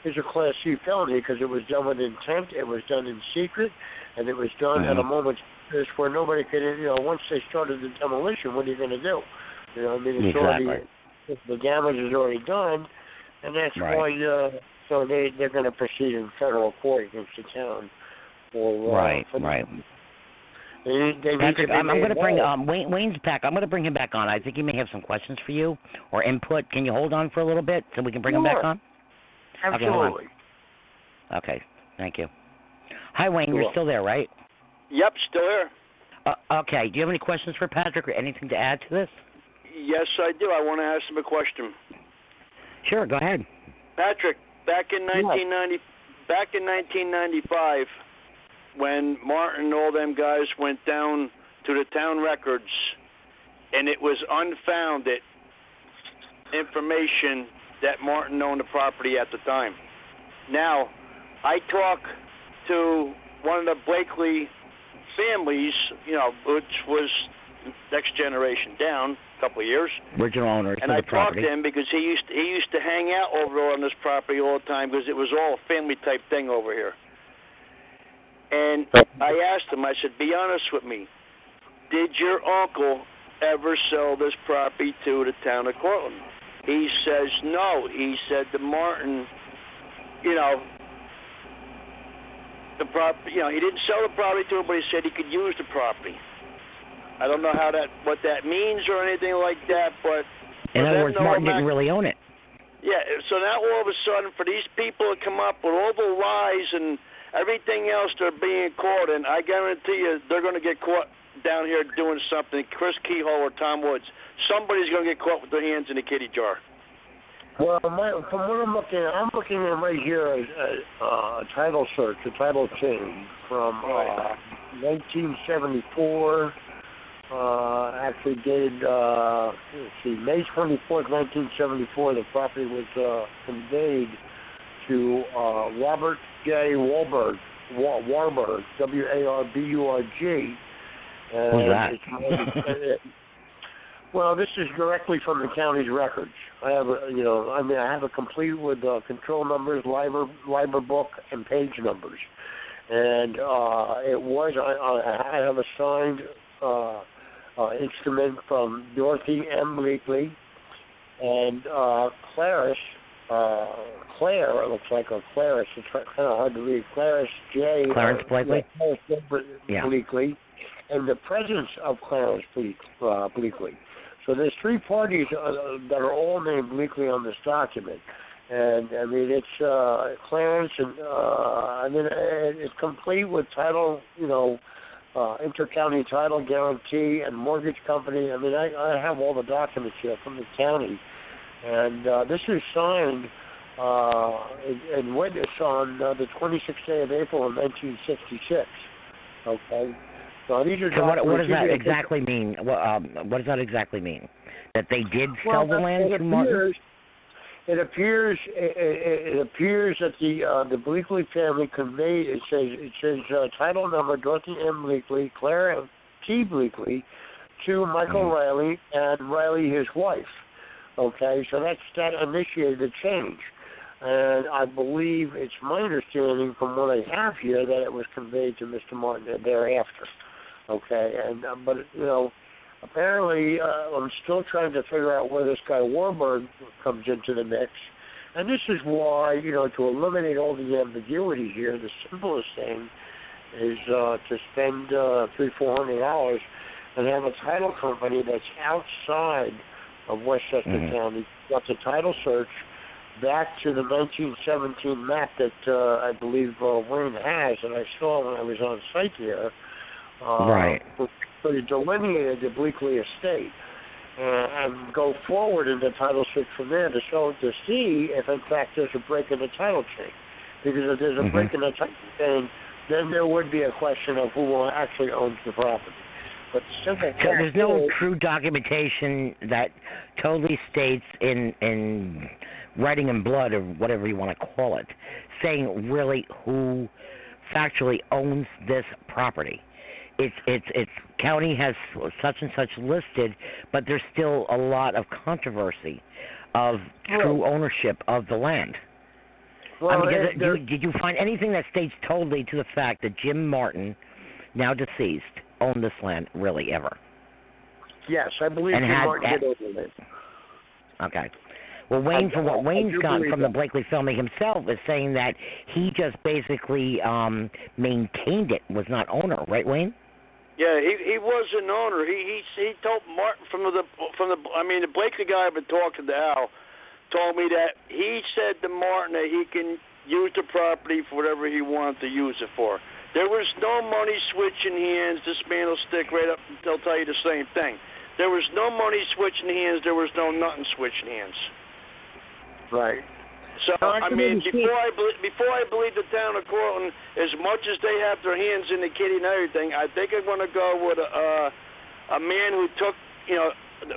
is 0.05 0.15
a 0.17 0.23
Class 0.31 0.53
C 0.63 0.75
felony 0.85 1.19
because 1.19 1.37
it 1.41 1.45
was 1.45 1.61
done 1.69 1.85
with 1.85 1.99
intent, 1.99 2.53
it 2.55 2.65
was 2.65 2.81
done 2.87 3.07
in 3.07 3.19
secret, 3.33 3.71
and 4.17 4.29
it 4.29 4.33
was 4.33 4.49
done 4.59 4.85
at 4.85 4.97
a 4.97 5.03
moment's 5.03 5.41
notice 5.71 5.87
where 5.97 6.09
nobody 6.09 6.43
could, 6.43 6.61
you 6.61 6.85
know, 6.85 6.97
once 6.99 7.21
they 7.29 7.41
started 7.49 7.81
the 7.81 7.89
demolition, 7.99 8.53
what 8.55 8.65
are 8.65 8.71
you 8.71 8.77
going 8.77 8.91
to 8.91 9.01
do? 9.01 9.21
You 9.75 9.81
know, 9.83 9.95
I 9.95 9.99
mean, 9.99 10.15
it's 10.15 10.35
Exactly. 10.35 10.67
already 10.67 10.83
the 11.47 11.57
damage 11.57 11.95
is 11.95 12.13
already 12.13 12.39
done, 12.45 12.85
and 13.43 13.55
that's 13.55 13.75
Right. 13.77 13.97
why 13.97 14.25
uh, 14.25 14.51
so 14.89 15.05
they 15.05 15.29
they're 15.37 15.49
going 15.49 15.65
to 15.65 15.71
proceed 15.71 16.13
in 16.13 16.31
federal 16.39 16.73
court 16.81 17.07
against 17.07 17.31
the 17.35 17.43
town 17.53 17.89
for 18.51 18.91
uh, 18.91 18.95
Right, 18.95 19.25
for, 19.31 19.39
right. 19.39 19.65
They, 20.85 21.13
they 21.23 21.35
Patrick, 21.37 21.71
I'm, 21.71 21.89
I'm 21.89 21.97
going 21.97 22.09
to 22.09 22.15
bring 22.15 22.39
um, 22.39 22.67
Wayne, 22.67 22.91
Wayne's 22.91 23.17
back. 23.25 23.41
I'm 23.43 23.53
going 23.53 23.61
to 23.61 23.67
bring 23.67 23.85
him 23.85 23.95
back 23.95 24.13
on. 24.13 24.29
I 24.29 24.37
think 24.37 24.55
he 24.55 24.61
may 24.61 24.75
have 24.77 24.87
some 24.91 25.01
questions 25.01 25.39
for 25.43 25.51
you 25.51 25.75
or 26.11 26.21
input. 26.21 26.69
Can 26.69 26.85
you 26.85 26.91
hold 26.91 27.11
on 27.11 27.31
for 27.31 27.39
a 27.39 27.45
little 27.45 27.63
bit 27.63 27.83
so 27.95 28.03
we 28.03 28.11
can 28.11 28.21
bring 28.21 28.35
him 28.35 28.43
back 28.43 28.63
on? 28.63 28.79
Okay. 29.65 29.85
Absolutely. 29.85 30.25
Okay, 31.35 31.61
thank 31.97 32.17
you. 32.17 32.27
Hi, 33.13 33.29
Wayne. 33.29 33.49
You're 33.49 33.63
You're 33.63 33.71
still 33.71 33.85
there, 33.85 34.03
right? 34.03 34.29
Yep, 34.91 35.13
still 35.29 35.41
here. 35.41 35.69
Uh, 36.25 36.59
okay. 36.61 36.89
Do 36.89 36.95
you 36.95 37.01
have 37.01 37.09
any 37.09 37.19
questions 37.19 37.55
for 37.57 37.67
Patrick 37.67 38.07
or 38.07 38.11
anything 38.11 38.49
to 38.49 38.55
add 38.55 38.79
to 38.81 38.95
this? 38.95 39.09
Yes, 39.75 40.07
I 40.19 40.31
do. 40.39 40.45
I 40.45 40.61
want 40.61 40.79
to 40.79 40.85
ask 40.85 41.03
him 41.09 41.17
a 41.17 41.23
question. 41.23 41.73
Sure. 42.89 43.05
Go 43.05 43.17
ahead. 43.17 43.45
Patrick, 43.95 44.37
back 44.65 44.87
in 44.91 45.05
1990, 45.05 45.77
back 46.27 46.49
in 46.53 46.65
1995, 46.65 47.87
when 48.77 49.17
Martin 49.25 49.65
and 49.65 49.73
all 49.73 49.91
them 49.91 50.15
guys 50.15 50.47
went 50.59 50.79
down 50.85 51.29
to 51.65 51.73
the 51.73 51.85
town 51.93 52.21
records, 52.21 52.69
and 53.73 53.87
it 53.87 54.01
was 54.01 54.17
unfounded 54.29 55.21
information 56.53 57.47
that 57.81 58.01
Martin 58.03 58.41
owned 58.41 58.59
the 58.59 58.65
property 58.65 59.17
at 59.17 59.27
the 59.31 59.37
time. 59.39 59.73
Now, 60.51 60.89
I 61.43 61.59
talked 61.71 62.07
to 62.67 63.13
one 63.43 63.59
of 63.59 63.65
the 63.65 63.75
Blakely 63.85 64.47
families, 65.15 65.73
you 66.05 66.13
know, 66.13 66.31
which 66.45 66.63
was 66.87 67.09
next 67.91 68.15
generation 68.17 68.75
down, 68.79 69.17
a 69.37 69.41
couple 69.41 69.61
of 69.61 69.67
years. 69.67 69.89
Original 70.19 70.47
owners 70.47 70.77
And 70.81 70.91
of 70.91 70.97
I 70.97 71.01
talked 71.01 71.35
to 71.35 71.41
him 71.41 71.61
because 71.61 71.85
he 71.91 71.97
used 71.97 72.27
to, 72.27 72.33
he 72.33 72.47
used 72.49 72.71
to 72.71 72.79
hang 72.79 73.13
out 73.13 73.33
over 73.33 73.71
on 73.71 73.81
this 73.81 73.93
property 74.01 74.39
all 74.39 74.59
the 74.59 74.65
time 74.65 74.91
because 74.91 75.07
it 75.07 75.15
was 75.15 75.29
all 75.33 75.55
a 75.55 75.67
family 75.67 75.95
type 76.03 76.21
thing 76.29 76.49
over 76.49 76.73
here. 76.73 76.93
And 78.51 78.85
I 79.19 79.33
asked 79.55 79.73
him, 79.73 79.83
I 79.83 79.93
said, 80.01 80.17
"Be 80.17 80.33
honest 80.33 80.65
with 80.71 80.83
me. 80.83 81.07
Did 81.91 82.11
your 82.19 82.45
uncle 82.45 83.01
ever 83.41 83.77
sell 83.89 84.15
this 84.15 84.33
property 84.45 84.93
to 85.05 85.25
the 85.25 85.33
town 85.43 85.67
of 85.67 85.75
Cortlandt?" 85.75 86.34
He 86.65 86.89
says, 87.05 87.29
"No." 87.43 87.87
He 87.91 88.15
said 88.27 88.45
to 88.51 88.59
Martin, 88.59 89.27
"You 90.23 90.35
know, 90.35 90.61
the 92.79 92.85
prop, 92.85 93.15
you 93.31 93.39
know, 93.41 93.49
he 93.49 93.59
didn't 93.59 93.79
sell 93.87 94.01
the 94.03 94.13
property 94.15 94.43
to 94.49 94.59
him, 94.59 94.67
but 94.67 94.75
he 94.75 94.83
said 94.91 95.03
he 95.03 95.11
could 95.11 95.31
use 95.31 95.55
the 95.57 95.63
property." 95.71 96.15
I 97.19 97.27
don't 97.27 97.41
know 97.41 97.53
how 97.53 97.71
that 97.71 97.87
what 98.03 98.19
that 98.23 98.43
means 98.45 98.81
or 98.89 99.03
anything 99.05 99.35
like 99.35 99.57
that, 99.67 99.93
but 100.03 100.25
In 100.73 100.85
other 100.85 101.03
words, 101.03 101.15
Martin 101.17 101.45
didn't 101.45 101.63
really 101.65 101.89
own 101.89 102.05
it. 102.05 102.17
yeah, 102.83 102.99
so 103.29 103.39
now 103.39 103.63
all 103.63 103.81
of 103.81 103.87
a 103.87 103.95
sudden, 104.03 104.31
for 104.35 104.43
these 104.43 104.67
people 104.75 105.15
to 105.15 105.17
come 105.23 105.39
up 105.39 105.63
with 105.63 105.73
all 105.73 105.93
the 105.95 106.11
lies 106.19 106.67
and 106.73 106.99
everything 107.33 107.87
else 107.89 108.11
they're 108.19 108.31
being 108.35 108.71
caught 108.75 109.09
in, 109.09 109.25
I 109.25 109.41
guarantee 109.41 109.95
you 110.03 110.19
they're 110.27 110.41
going 110.41 110.55
to 110.55 110.59
get 110.59 110.81
caught 110.81 111.07
down 111.43 111.67
here 111.67 111.83
doing 111.95 112.19
something. 112.29 112.65
Chris 112.71 112.95
Kehoe 113.07 113.47
or 113.47 113.49
Tom 113.51 113.81
Woods, 113.81 114.05
somebody's 114.49 114.89
going 114.89 115.05
to 115.05 115.09
get 115.13 115.19
caught 115.19 115.41
with 115.41 115.51
their 115.51 115.63
hands 115.63 115.87
in 115.89 115.95
the 115.95 116.01
kitty 116.01 116.29
jar. 116.33 116.57
Well, 117.59 117.79
my, 117.83 118.11
from 118.29 118.49
what 118.49 118.67
I'm 118.67 118.73
looking 118.73 118.99
at, 118.99 119.13
I'm 119.15 119.29
looking 119.33 119.57
at 119.57 119.79
right 119.79 119.99
here 120.03 120.27
a, 120.27 120.41
a, 120.41 121.05
a 121.05 121.43
title 121.55 121.87
search, 121.95 122.17
a 122.25 122.37
title 122.37 122.67
change 122.81 123.27
from 123.47 123.79
uh, 123.85 124.35
1974. 124.83 126.53
Uh, 127.31 127.91
actually 127.95 128.35
dated, 128.45 128.83
uh, 128.83 129.51
let's 129.73 129.91
see, 130.03 130.11
May 130.11 130.43
24th, 130.55 131.09
1974. 131.09 132.13
The 132.13 132.21
property 132.31 132.65
was 132.65 132.85
uh, 132.97 133.25
conveyed 133.45 134.09
to 134.89 135.23
uh, 135.35 135.71
Robert 135.79 136.17
J. 136.45 136.75
Warburg, 136.75 137.37
Wa- 137.73 138.01
Warburg, 138.05 138.63
W-A-R-B-U-R-G. 138.77 140.55
And 141.33 141.53
Who's 141.53 141.69
that? 141.69 142.99
Well, 144.15 144.33
this 144.33 144.47
is 144.55 144.67
directly 144.77 145.19
from 145.25 145.39
the 145.39 145.49
county's 145.53 145.89
records. 145.91 146.31
I 146.63 146.71
have, 146.71 146.87
a, 146.87 147.09
you 147.09 147.21
know, 147.21 147.51
I 147.51 147.61
mean, 147.61 147.77
I 147.77 147.91
have 147.91 148.03
it 148.03 148.13
complete 148.15 148.53
with 148.53 148.81
uh, 148.81 149.01
control 149.05 149.43
numbers, 149.43 149.83
liber, 149.85 150.25
liber 150.47 150.79
book, 150.79 151.09
and 151.33 151.45
page 151.45 151.71
numbers. 151.83 152.17
And 152.89 153.37
uh, 153.37 153.95
it 154.05 154.21
was, 154.21 154.53
I, 154.57 155.35
I 155.35 155.45
have 155.45 155.57
a 155.57 155.63
signed 155.77 156.21
uh, 156.61 157.01
uh, 157.61 157.73
instrument 157.77 158.39
from 158.47 158.87
Dorothy 158.95 159.41
M. 159.51 159.75
Bleakley 159.75 160.31
and 161.21 161.67
uh, 161.67 162.09
Clarice, 162.33 162.77
uh, 163.29 163.67
Claire, 164.17 164.63
it 164.63 164.69
looks 164.69 164.83
like, 164.91 165.11
or 165.11 165.21
Clarice, 165.33 165.67
it's 165.75 165.87
kind 165.91 166.05
of 166.19 166.37
hard 166.37 166.53
to 166.53 166.61
read, 166.61 166.85
Clarice 166.93 167.27
J. 167.53 167.83
Clarence 167.91 168.21
uh, 168.25 168.29
Blakely? 168.29 168.63
Clarence 168.77 169.01
Ble- 169.29 169.39
Yeah. 169.67 169.83
Bleakley, 169.83 170.37
and 170.89 171.09
the 171.09 171.15
presence 171.15 171.67
of 171.83 171.97
Clarence 172.07 172.45
Bleak, 172.55 172.77
uh, 173.01 173.27
Bleakley. 173.35 173.73
So 174.25 174.33
there's 174.33 174.53
three 174.61 174.79
parties 174.79 175.27
uh, 175.31 175.51
that 175.89 175.99
are 175.99 176.11
all 176.11 176.41
named 176.41 176.71
Bleakley 176.71 177.13
on 177.13 177.23
this 177.23 177.35
document. 177.43 177.99
And 178.49 178.89
I 178.93 179.05
mean, 179.05 179.31
it's 179.31 179.61
uh, 179.63 180.15
Clarence, 180.29 180.71
and 180.77 180.99
uh, 180.99 181.03
I 181.05 181.89
mean, 181.89 182.07
it's 182.11 182.73
complete 182.79 183.23
with 183.25 183.45
title, 183.55 184.01
you 184.17 184.27
know, 184.27 184.59
uh, 185.15 185.37
intercounty 185.37 186.07
title 186.09 186.45
guarantee 186.45 187.23
and 187.25 187.35
mortgage 187.35 187.77
company. 187.87 188.31
I 188.31 188.37
mean, 188.37 188.53
I, 188.53 188.71
I 188.75 189.01
have 189.01 189.17
all 189.17 189.33
the 189.33 189.43
documents 189.43 189.95
here 190.01 190.17
from 190.23 190.37
the 190.37 190.43
county, 190.57 190.99
and 191.65 192.07
uh, 192.07 192.25
this 192.25 192.41
is 192.47 192.61
signed 192.73 193.25
uh, 193.79 194.39
and, 194.67 194.81
and 194.97 195.15
witness 195.15 195.47
on 195.59 196.01
uh, 196.01 196.13
the 196.13 196.25
26th 196.39 196.85
day 196.85 197.01
of 197.01 197.11
April 197.11 197.47
in 197.47 197.55
1966. 197.55 198.67
Okay, 199.47 199.95
so 200.47 200.63
these 200.63 200.81
are 200.81 200.91
So 200.95 201.05
what, 201.05 201.25
what 201.25 201.37
does 201.37 201.49
that 201.49 201.69
exactly 201.69 202.21
mean? 202.21 202.55
What, 202.59 202.79
um, 202.85 203.05
what 203.29 203.37
does 203.39 203.47
that 203.47 203.59
exactly 203.59 203.99
mean? 203.99 204.27
That 204.73 204.87
they 204.89 205.03
did 205.03 205.29
Well, 205.45 205.61
sell 205.61 205.67
the 205.67 205.79
land 205.79 206.11
to 206.11 206.19
Martin? 206.19 206.53
appears, 206.53 206.75
it 207.67 207.79
appears 207.79 208.37
it, 208.47 208.73
it, 208.77 209.35
it 209.37 209.41
appears 209.41 209.97
that 209.99 210.13
the 210.19 210.43
uh, 210.43 210.63
the 210.65 210.75
Bleakley 210.75 211.25
family 211.33 211.69
conveyed 211.73 212.27
it 212.27 212.39
says 212.49 212.67
it 212.67 212.91
says 213.01 213.19
uh, 213.35 213.47
title 213.57 213.89
number 213.89 214.17
Dorothy 214.17 214.55
M. 214.61 214.83
Bleakley, 214.85 215.31
Clara 215.33 215.87
T. 216.27 216.43
Bleakley, 216.43 217.03
to 217.65 217.85
Michael 217.87 218.25
Mhm. 218.25 218.33
Riley 218.33 218.79
and 218.93 219.31
Riley 219.31 219.69
his 219.69 219.87
wife. 219.95 220.25
Okay, 220.97 221.45
so 221.51 221.59
that's 221.59 221.79
that 221.95 222.13
initiated 222.13 222.79
the 222.79 222.91
change. 223.01 223.39
And 224.01 224.47
I 224.49 224.65
believe 224.65 225.31
it's 225.35 225.53
my 225.63 225.81
understanding 225.81 226.55
from 226.59 226.75
what 226.75 226.91
I 226.91 227.01
have 227.15 227.33
here 227.41 227.65
that 227.65 227.81
it 227.81 227.91
was 227.91 228.05
conveyed 228.13 228.57
to 228.59 228.65
Mr. 228.65 228.93
Martin 228.93 229.25
thereafter. 229.43 230.05
Okay, 230.69 231.13
and 231.27 231.45
uh, 231.45 231.55
but 231.63 231.77
you 231.93 232.05
know, 232.05 232.31
apparently 232.81 233.59
uh, 233.59 233.95
I'm 233.95 234.09
still 234.23 234.43
trying 234.49 234.73
to 234.73 234.83
figure 234.83 235.17
out 235.17 235.31
where 235.31 235.45
this 235.45 235.59
guy 235.67 235.81
Warburg 235.81 236.43
comes 236.83 237.03
into 237.07 237.33
the 237.33 237.43
mix. 237.43 237.71
And 238.37 238.49
this 238.49 238.59
is 238.67 238.79
why, 238.83 239.33
you 239.35 239.53
know, 239.53 239.69
to 239.69 239.87
eliminate 239.87 240.35
all 240.37 240.57
the 240.57 240.77
ambiguity 240.77 241.51
here, 241.55 241.77
the 241.77 241.89
simplest 242.09 242.47
thing 242.57 242.89
is 243.61 243.77
uh, 243.87 244.17
to 244.27 244.37
spend 244.51 244.93
uh, 244.93 245.27
three, 245.37 245.51
four 245.57 245.77
hundred 245.77 245.99
dollars 245.99 246.41
and 246.97 247.07
have 247.07 247.23
a 247.23 247.31
title 247.43 247.73
company 247.79 248.23
that's 248.25 248.43
outside 248.61 249.53
of 250.09 250.21
Westchester 250.21 250.69
Mhm. 250.69 250.91
County, 250.91 251.25
got 251.49 251.65
the 251.67 251.75
title 251.75 252.13
search 252.23 252.49
back 253.21 253.47
to 253.63 253.73
the 253.73 253.83
1917 253.83 255.05
map 255.05 255.29
that 255.37 255.67
uh, 255.67 256.05
I 256.05 256.11
believe 256.11 256.53
uh, 256.61 256.79
Wayne 256.89 257.13
has, 257.13 257.57
and 257.63 257.73
I 257.73 257.85
saw 257.99 258.25
when 258.25 258.39
I 258.39 258.43
was 258.43 258.59
on 258.59 258.81
site 258.91 259.13
there. 259.17 259.51
Uh, 260.21 260.45
Right. 260.45 260.81
So 261.43 261.51
he 261.51 261.61
delineated 261.61 262.39
the 262.41 262.47
Bleakley 262.47 262.99
estate 262.99 263.51
uh, 264.17 264.21
and 264.21 264.93
go 264.93 265.13
forward 265.27 265.67
in 265.67 265.79
the 265.79 265.91
title 265.99 266.25
search 266.33 266.47
from 266.57 266.69
there 266.69 266.89
to 266.89 266.99
show 267.11 267.33
to 267.39 267.51
see 267.67 268.09
if 268.11 268.27
in 268.27 268.41
fact 268.49 268.71
there's 268.75 268.89
a 268.95 268.99
break 269.07 269.29
in 269.29 269.39
the 269.39 269.49
title 269.57 269.83
chain. 269.97 270.09
Because 270.63 270.81
if 270.93 270.99
there's 270.99 271.19
a 271.19 271.21
Mhm. 271.21 271.31
break 271.31 271.53
in 271.53 271.59
the 271.59 271.71
title 271.71 271.93
chain, 272.17 272.49
then 272.89 273.11
there 273.11 273.27
would 273.27 273.51
be 273.51 273.63
a 273.63 273.71
question 273.73 274.17
of 274.17 274.31
who 274.31 274.65
actually 274.69 275.11
owns 275.11 275.37
the 275.45 275.51
property. 275.51 275.95
But 276.51 276.63
the 276.63 276.83
simple 276.85 277.13
So 277.21 277.27
there's 277.27 277.53
no 277.55 277.77
is- 277.83 277.91
true 277.99 278.15
documentation 278.15 279.35
that 279.43 279.69
totally 280.17 280.59
states 280.71 281.05
in 281.19 281.53
in 281.61 282.27
writing 282.77 283.09
in 283.09 283.21
blood 283.21 283.53
or 283.53 283.61
whatever 283.61 284.07
you 284.07 284.15
want 284.15 284.37
to 284.37 284.45
call 284.47 284.77
it, 284.77 284.87
saying 285.41 285.91
really 285.91 286.25
who 286.43 286.89
factually 287.53 287.99
owns 288.11 288.47
this 288.67 288.85
property. 289.07 289.61
It's 290.17 290.35
it's 290.47 290.65
it's 290.73 290.91
county 291.19 291.55
has 291.55 291.75
such 292.21 292.35
and 292.41 292.49
such 292.55 292.69
listed, 292.77 293.35
but 293.71 293.83
there's 293.85 294.01
still 294.13 294.45
a 294.49 294.57
lot 294.57 294.95
of 294.95 295.05
controversy 295.25 296.01
of 296.53 296.75
true 297.07 297.45
ownership 297.45 298.01
of 298.07 298.25
the 298.27 298.35
land. 298.37 298.75
well, 299.81 299.91
I 299.91 300.05
mean, 300.05 300.13
it- 300.13 300.41
it, 300.41 300.65
did 300.67 300.81
you 300.81 300.93
find 301.01 301.17
anything 301.17 301.51
that 301.51 301.65
states 301.71 301.93
totally 302.07 302.45
to 302.45 302.55
the 302.55 302.63
fact 302.73 303.01
that 303.01 303.17
Jim 303.17 303.45
Martin, 303.45 303.93
now 304.53 304.73
deceased, 304.73 305.25
owned 305.59 305.83
this 305.83 305.91
land 306.01 306.27
really 306.33 306.71
ever? 306.71 306.95
yes, 308.07 308.29
I 308.39 308.47
believe 308.49 308.75
and 308.75 308.85
Jim 308.85 308.95
had- 308.95 309.05
Martin 309.05 309.29
had- 309.29 309.39
did 309.41 309.55
own 309.61 309.77
it. 309.83 309.91
Okay. 311.01 311.29
Well, 311.89 312.01
Wayne, 312.01 312.27
I- 312.27 312.29
from 312.29 312.45
what 312.45 312.63
Wayne's 312.63 312.97
gotten 312.99 313.29
from 313.29 313.41
the. 313.41 313.49
Blakely 313.49 313.83
family 313.89 314.15
himself, 314.15 314.67
is 314.69 314.79
saying 314.87 315.13
that 315.13 315.35
he 315.67 315.91
just 315.91 316.21
basically 316.23 317.01
um 317.01 317.49
maintained 317.77 318.51
it, 318.51 318.61
was 318.69 318.87
not 318.87 319.07
owner, 319.09 319.43
right, 319.49 319.65
Wayne? 319.67 319.93
Yeah, 320.57 320.79
he 320.79 320.95
he 321.03 321.17
was 321.19 321.51
an 321.51 321.69
owner. 321.69 322.07
He 322.07 322.15
he 322.23 322.39
he 322.55 322.71
told 322.79 323.03
Martin 323.11 323.43
from 323.51 323.63
the 323.67 323.83
from 324.15 324.31
the 324.31 324.39
I 324.55 324.63
mean 324.63 324.81
the 324.81 324.91
Blakely 324.91 325.25
guy 325.25 325.47
I've 325.47 325.53
been 325.53 325.67
talking 325.67 326.07
to 326.07 326.15
Al 326.15 326.47
told 327.11 327.35
me 327.35 327.47
that 327.51 327.75
he 327.89 328.21
said 328.33 328.61
to 328.61 328.69
Martin 328.69 329.13
that 329.13 329.27
he 329.27 329.43
can 329.51 329.77
use 330.07 330.31
the 330.35 330.43
property 330.43 331.01
for 331.09 331.15
whatever 331.15 331.47
he 331.47 331.61
wanted 331.61 331.99
to 332.01 332.07
use 332.07 332.35
it 332.41 332.49
for. 332.55 332.79
There 333.13 333.27
was 333.27 333.47
no 333.61 333.81
money 333.81 334.19
switching 334.31 334.79
hands. 334.79 335.19
This 335.25 335.39
man 335.49 335.67
will 335.67 335.79
stick 335.87 336.11
right 336.11 336.29
up 336.29 336.39
they'll 336.63 336.79
tell 336.79 336.99
you 336.99 337.05
the 337.05 337.19
same 337.23 337.47
thing. 337.53 337.77
There 338.17 338.29
was 338.29 338.43
no 338.53 338.71
money 338.71 339.03
switching 339.15 339.49
hands. 339.49 339.81
There 339.83 339.95
was 339.95 340.09
no 340.15 340.31
nothing 340.31 340.65
switching 340.75 341.07
hands. 341.07 341.35
Right. 342.71 343.03
So 343.63 343.73
I 343.81 344.03
I 344.05 344.09
mean, 344.11 344.43
before 344.43 344.75
I 344.75 344.91
believe, 344.91 345.17
before 345.23 345.49
I 345.49 345.63
believe 345.69 345.95
the 345.95 346.03
town 346.11 346.35
of 346.35 346.43
Cortlandt, 346.45 346.91
as 347.15 347.31
much 347.39 347.63
as 347.71 347.79
they 347.81 347.95
have 348.03 348.19
their 348.21 348.35
hands 348.35 348.67
in 348.69 348.81
the 348.83 348.91
kitty 348.91 349.15
and 349.17 349.25
everything, 349.25 349.71
I 349.73 349.87
think 349.95 350.11
I'm 350.11 350.27
going 350.27 350.43
to 350.43 350.51
go 350.51 350.75
with 350.83 350.99
a 350.99 351.07
uh, 351.07 352.17
a 352.17 352.19
man 352.19 352.51
who 352.53 352.67
took 352.77 352.93
you 353.25 353.35
know, 353.39 353.49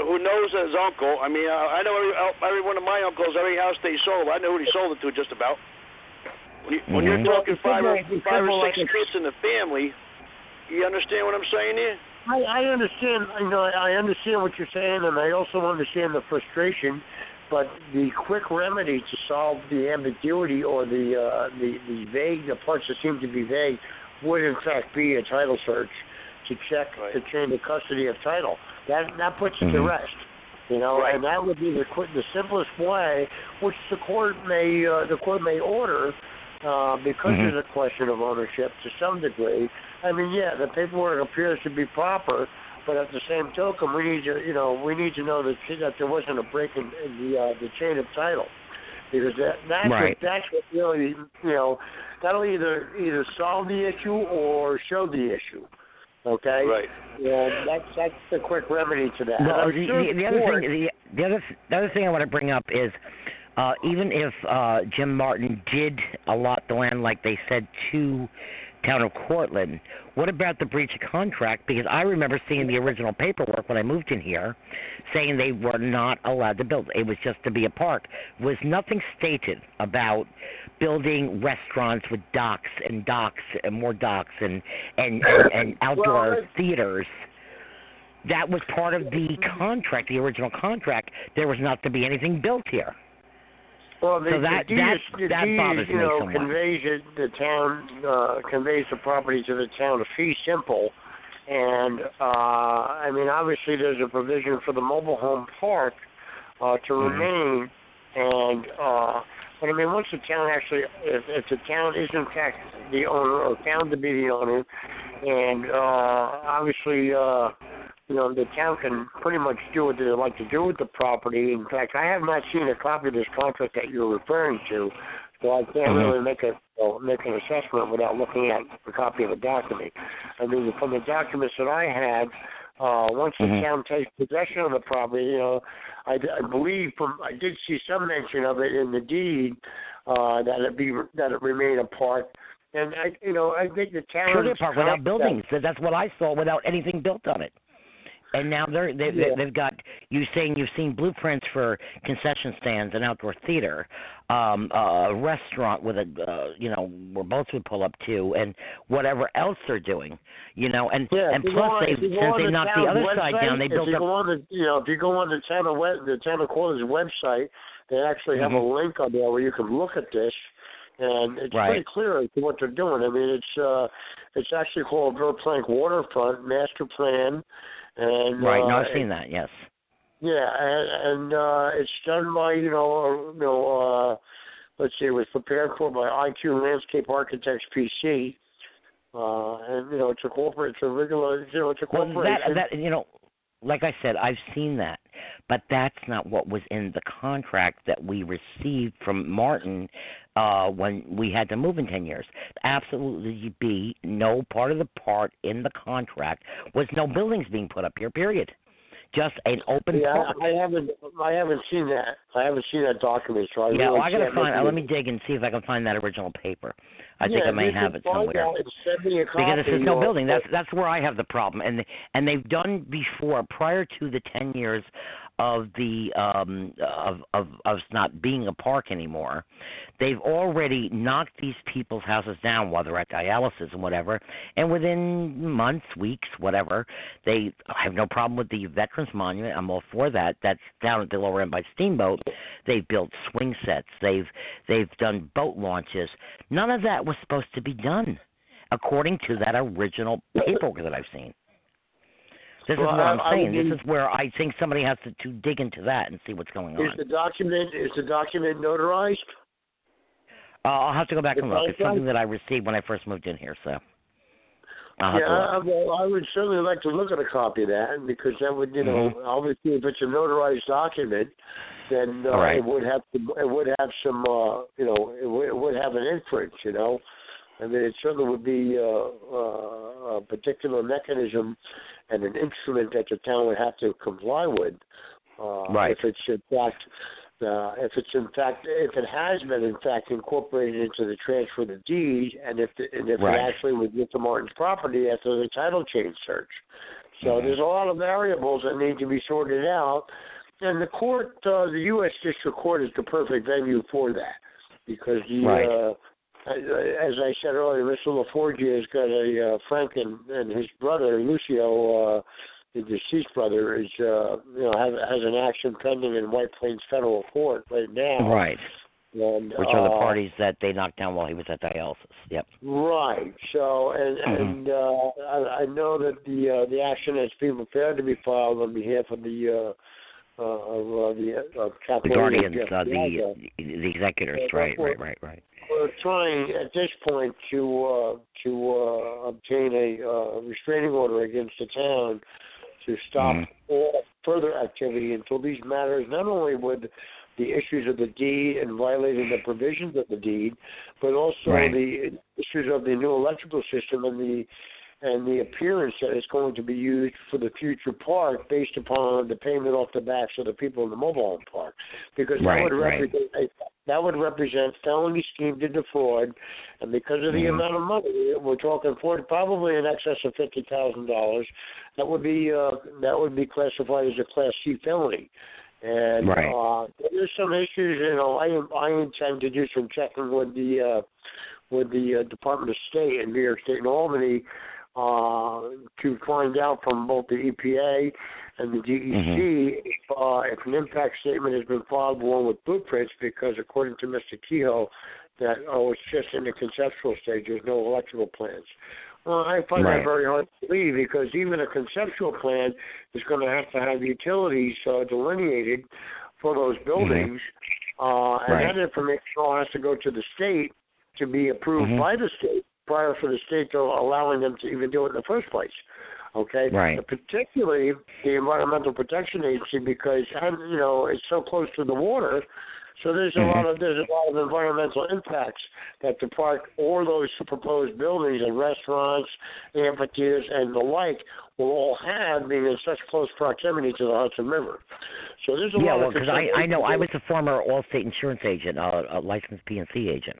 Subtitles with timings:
[0.06, 1.18] who knows his uncle.
[1.20, 2.14] I mean, uh, I know every,
[2.48, 5.00] every one of my uncles, every house they sold, I know who he sold it
[5.04, 5.58] to just about.
[6.64, 7.28] When, you, when you're Mhm.
[7.28, 9.92] talking Well, five or it's simple- five or six like it's- streets in the family,
[10.70, 11.98] you understand what I'm saying here?
[12.28, 13.28] I, I understand.
[13.40, 17.02] You know, I understand what you're saying, and I also understand the frustration.
[17.50, 22.56] But the quick remedy to solve the ambiguity or the uh, the the vague, the
[22.66, 23.78] parts that seem to be vague,
[24.22, 25.90] would in fact be a title search
[26.48, 27.14] to check Right.
[27.14, 28.56] the chain of custody of title.
[28.88, 29.88] That that puts it to Mhm.
[29.88, 30.16] rest.
[30.68, 31.14] You know, Right.
[31.14, 33.26] and that would be the quick, the simplest way,
[33.60, 36.12] which the court may uh, the court may order
[36.64, 37.52] uh, because Mhm.
[37.52, 39.70] there's a question of ownership to some degree.
[40.02, 42.48] I mean, yeah, the paperwork appears to be proper,
[42.88, 45.56] but at the same token, we need to, you know, we need to know that
[45.78, 48.46] that there wasn't a break in, in the uh, the chain of title,
[49.12, 50.16] because that that's Right.
[50.16, 51.14] what, that's what really,
[51.44, 51.78] you know,
[52.22, 55.66] that'll either either solve the issue or show the issue.
[56.24, 56.64] Okay.
[56.66, 56.88] Right.
[57.20, 59.40] Yeah, that's that's the quick remedy to that.
[59.40, 62.22] Well, the, sure the, the other thing, the, the other the other thing I want
[62.22, 62.90] to bring up is,
[63.58, 68.28] uh, even if uh, Jim Martin did allot the land like they said to
[68.84, 69.80] town of Cortlandt,
[70.14, 71.66] what about the breach of contract?
[71.66, 74.56] Because I remember seeing the original paperwork when I moved in here,
[75.12, 76.90] saying they were not allowed to build.
[76.94, 78.06] It was just to be a park.
[78.40, 80.26] Was nothing stated about
[80.80, 84.62] building restaurants with docks and docks and more docks and
[84.96, 87.06] and and, and outdoor Well, theaters
[88.28, 91.10] that was part of the contract, the original contract.
[91.36, 92.94] There was not to be anything built here.
[94.00, 96.34] Well, the, So that- the deed, that- the that deed, bothers you me know, somewhat.
[96.36, 100.92] conveys it, the town uh, conveys the property to the town of fee simple,
[101.48, 105.94] and uh, I mean, obviously, there's a provision for the mobile home park
[106.60, 107.10] uh, to Mhm.
[107.10, 107.70] remain,
[108.14, 109.20] and uh,
[109.60, 112.58] but I mean, once the town actually, if, if the town is in fact
[112.92, 114.64] the owner or found to be the owner,
[115.22, 115.74] and uh,
[116.46, 117.12] obviously.
[117.14, 117.50] Uh,
[118.08, 120.86] you know, the town can pretty much do what they like to do with the
[120.86, 121.52] property.
[121.52, 124.90] In fact, I have not seen a copy of this contract that you're referring to,
[125.42, 126.04] so I can't Mhm.
[126.04, 129.92] really make a well, make an assessment without looking at a copy of the document.
[130.38, 132.28] I mean, from the documents that I had,
[132.78, 133.62] uh, once the Mhm.
[133.62, 135.60] town takes possession of the property, you know,
[136.06, 139.56] I, I believe from I did see some mention of it in the deed
[140.06, 142.28] uh, that it be that it remain a park.
[142.74, 145.44] And I, you know, I think the town Sugar Park without buildings.
[145.50, 147.52] That- That's what I saw without anything built on it.
[148.34, 149.30] And now they're they, Yeah.
[149.36, 149.74] they they've got
[150.10, 153.86] you saying you've seen blueprints for concession stands and outdoor theater,
[154.28, 158.54] um, a restaurant with a uh, you know where boats would pull up to, and
[158.88, 160.18] whatever else they're doing,
[160.54, 162.76] you know, and Yeah, and plus on- they if you go since they the knocked
[162.76, 164.02] the other side down, they built up.
[164.02, 167.48] On the, you know, if you go on the of web, the of Cortlandt's website,
[167.88, 168.60] they actually have Mhm.
[168.60, 170.34] a link on there where you can look at this,
[170.98, 171.68] and it's Right.
[171.70, 173.02] pretty clear as to what they're doing.
[173.02, 173.88] I mean, it's uh,
[174.34, 177.42] it's actually called Verplanck Waterfront Master Plan,
[177.98, 179.30] and Right, uh, no, I've seen that.
[179.30, 179.48] Yes.
[180.20, 184.16] yeah, and, and uh, it's done by you know, uh, you know, uh,
[184.82, 188.36] let's see, it was prepared for by IQ Landscape Architects PC.
[189.14, 192.14] Uh, and you know it's a corporate, it's a regular, you know, it's a corporate.
[192.14, 192.54] Well, corporation.
[192.54, 193.06] that that you know,
[193.62, 195.00] like I said, I've seen that,
[195.48, 199.88] but that's not what was in the contract that we received from Martin
[200.36, 202.26] uh when we had to move in 10 years.
[202.64, 206.42] Absolutely be no part of the part in the contract
[206.74, 208.50] was no buildings being put up here period.
[209.14, 210.32] Just an open Yeah.
[210.40, 210.90] I, I haven't.
[211.22, 212.18] I haven't seen that.
[212.34, 213.48] I haven't seen that document.
[213.54, 214.54] So I yeah, really well, I gotta find.
[214.54, 216.74] Uh, let me dig and see if I can find that original paper.
[217.18, 218.32] I think Yeah, I may have it somewhere.
[218.34, 220.26] that and send me a copy, because is no building.
[220.26, 224.20] That's that's where I have the problem, and and they've done before prior to the
[224.36, 224.84] ten years
[225.38, 229.44] of the um of of of not being a park anymore.
[230.00, 234.20] They've already knocked these people's houses down while they're at dialysis and whatever,
[234.56, 236.86] and within months, weeks, whatever,
[237.24, 239.56] they have no problem with the Veterans Monument.
[239.56, 240.36] I'm all for that.
[240.42, 242.20] That's down at the lower end by Steamboat.
[242.66, 243.88] They've built swing sets.
[244.00, 244.26] They've
[244.68, 246.08] they've done boat launches.
[246.50, 248.18] None of that was supposed to be done
[248.70, 251.32] according to that original paperwork that I've seen.
[252.68, 253.52] This Well, is what I'm I saying.
[253.52, 256.50] This is where I think somebody has to, to dig into that and see what's
[256.50, 256.96] going Is on.
[256.98, 259.16] the document is the document notarized?
[260.66, 261.70] Uh, I'll have to go back The and look.
[261.70, 263.78] It's something that I received when I first moved in here, so
[265.00, 265.26] I'll yeah.
[265.26, 268.54] I, well, I would certainly like to look at a copy of that because that
[268.54, 269.24] would, you know, Mhm.
[269.24, 271.30] obviously if it's a notarized document,
[271.88, 272.58] then uh, right.
[272.58, 275.74] it would have to, it would have some, uh, you know, it would, it would
[275.76, 277.00] have an inference, you know.
[277.60, 281.56] I mean, it certainly would be uh, uh, a particular mechanism
[282.10, 284.74] and an instrument that the town would have to comply with.
[285.38, 285.92] Uh, Right.
[285.92, 286.82] If it's in fact,
[287.40, 291.62] uh, if it's in fact, if it has been in fact incorporated into the transfer
[291.62, 293.34] of the deed, and if the, and if Right.
[293.34, 294.18] it actually was Mr.
[294.18, 296.50] Martin's property after the title change search.
[297.22, 300.06] So there's a lot of variables that need to be sorted out,
[300.60, 302.12] and the court, uh, the U.S.
[302.22, 304.36] District Court, is the perfect venue for that
[304.86, 305.44] because the.
[305.44, 305.68] Right.
[305.68, 305.94] Uh,
[306.50, 308.08] as I said earlier, Mr.
[308.24, 312.22] LaForgia has got a uh, Frank and, and his brother Lucio, uh,
[312.74, 316.80] the deceased brother, is uh, you know have, has an action pending in White Plains
[316.90, 318.32] Federal Court right now.
[318.32, 318.58] Right.
[319.14, 321.96] And, Which are the uh, parties that they knocked down while he was at dialysis.
[322.30, 322.46] Yep.
[322.62, 323.34] Right.
[323.54, 324.40] So, and Mhm.
[324.40, 328.16] and uh, I, I know that the uh, the action has been prepared to be
[328.24, 329.72] filed on behalf of the uh,
[330.38, 334.40] uh, of uh, the uh, The guardians, uh, the the executors.
[334.52, 334.78] Yeah, Right.
[334.78, 334.98] Right.
[334.98, 335.18] Right.
[335.22, 335.42] Right.
[335.70, 341.54] We're trying at this point to uh, to uh, obtain a uh, restraining order against
[341.58, 342.20] the town
[342.86, 343.48] to stop Mhm.
[343.68, 346.84] all further activity until these matters not only with
[347.36, 350.56] the issues of the deed and violating the provisions of the deed,
[351.00, 351.72] but also Right.
[351.72, 354.46] the issues of the new electrical system and the
[355.00, 359.28] and the appearance that it's going to be used for the future park based upon
[359.28, 361.74] the payment off the backs of the people in the mobile home park,
[362.16, 363.00] because Right, that would right.
[363.00, 363.48] represent a,
[363.86, 366.32] that would represent felony scheme to defraud,
[366.80, 367.54] and because of the Mhm.
[367.54, 371.46] amount of money we're talking for, probably in excess of fifty thousand dollars,
[371.96, 375.30] that would be uh, that would be classified as a Class C felony.
[375.80, 376.52] And Right.
[376.52, 378.36] uh, there's some issues, you know.
[378.38, 381.02] I I intend to do some checking with the uh,
[381.70, 384.42] with the uh, Department of State in New York State and Albany
[384.98, 385.60] uh,
[386.02, 388.10] to find out from both the EPA
[388.58, 393.12] and the DEC if, uh, if an impact statement has been filed along with blueprints,
[393.20, 394.36] because according to Mr.
[394.48, 394.88] Kehoe,
[395.38, 397.44] that oh, it's just in the conceptual stage.
[397.46, 398.64] There's no electrical plans.
[399.24, 399.98] Well, I find Right.
[399.98, 402.74] that very hard to believe because even a conceptual plan
[403.14, 405.84] is going to have to have utilities uh, delineated
[406.40, 407.40] for those buildings,
[408.00, 408.74] uh, and Right.
[408.74, 410.72] that information all has to go to the state
[411.18, 411.98] to be approved Mhm.
[411.98, 415.14] by the state prior for the state to allowing them to even do it in
[415.14, 415.70] the first place.
[416.34, 417.06] Okay, Right.
[417.06, 417.92] particularly
[418.24, 422.42] the Environmental Protection Agency because and you know it's so close to the water.
[423.02, 423.48] So there's a Mhm.
[423.48, 425.62] lot of there's a lot of environmental impacts
[426.02, 429.30] that the park or those proposed buildings and restaurants,
[429.74, 431.22] amphitheaters, and the like
[431.58, 434.80] will all have being in such close proximity to the Hudson River.
[435.46, 437.62] So there's a Yeah, lot well, of because I I know I was a former
[437.62, 440.38] Allstate insurance agent, uh, a licensed P&C agent,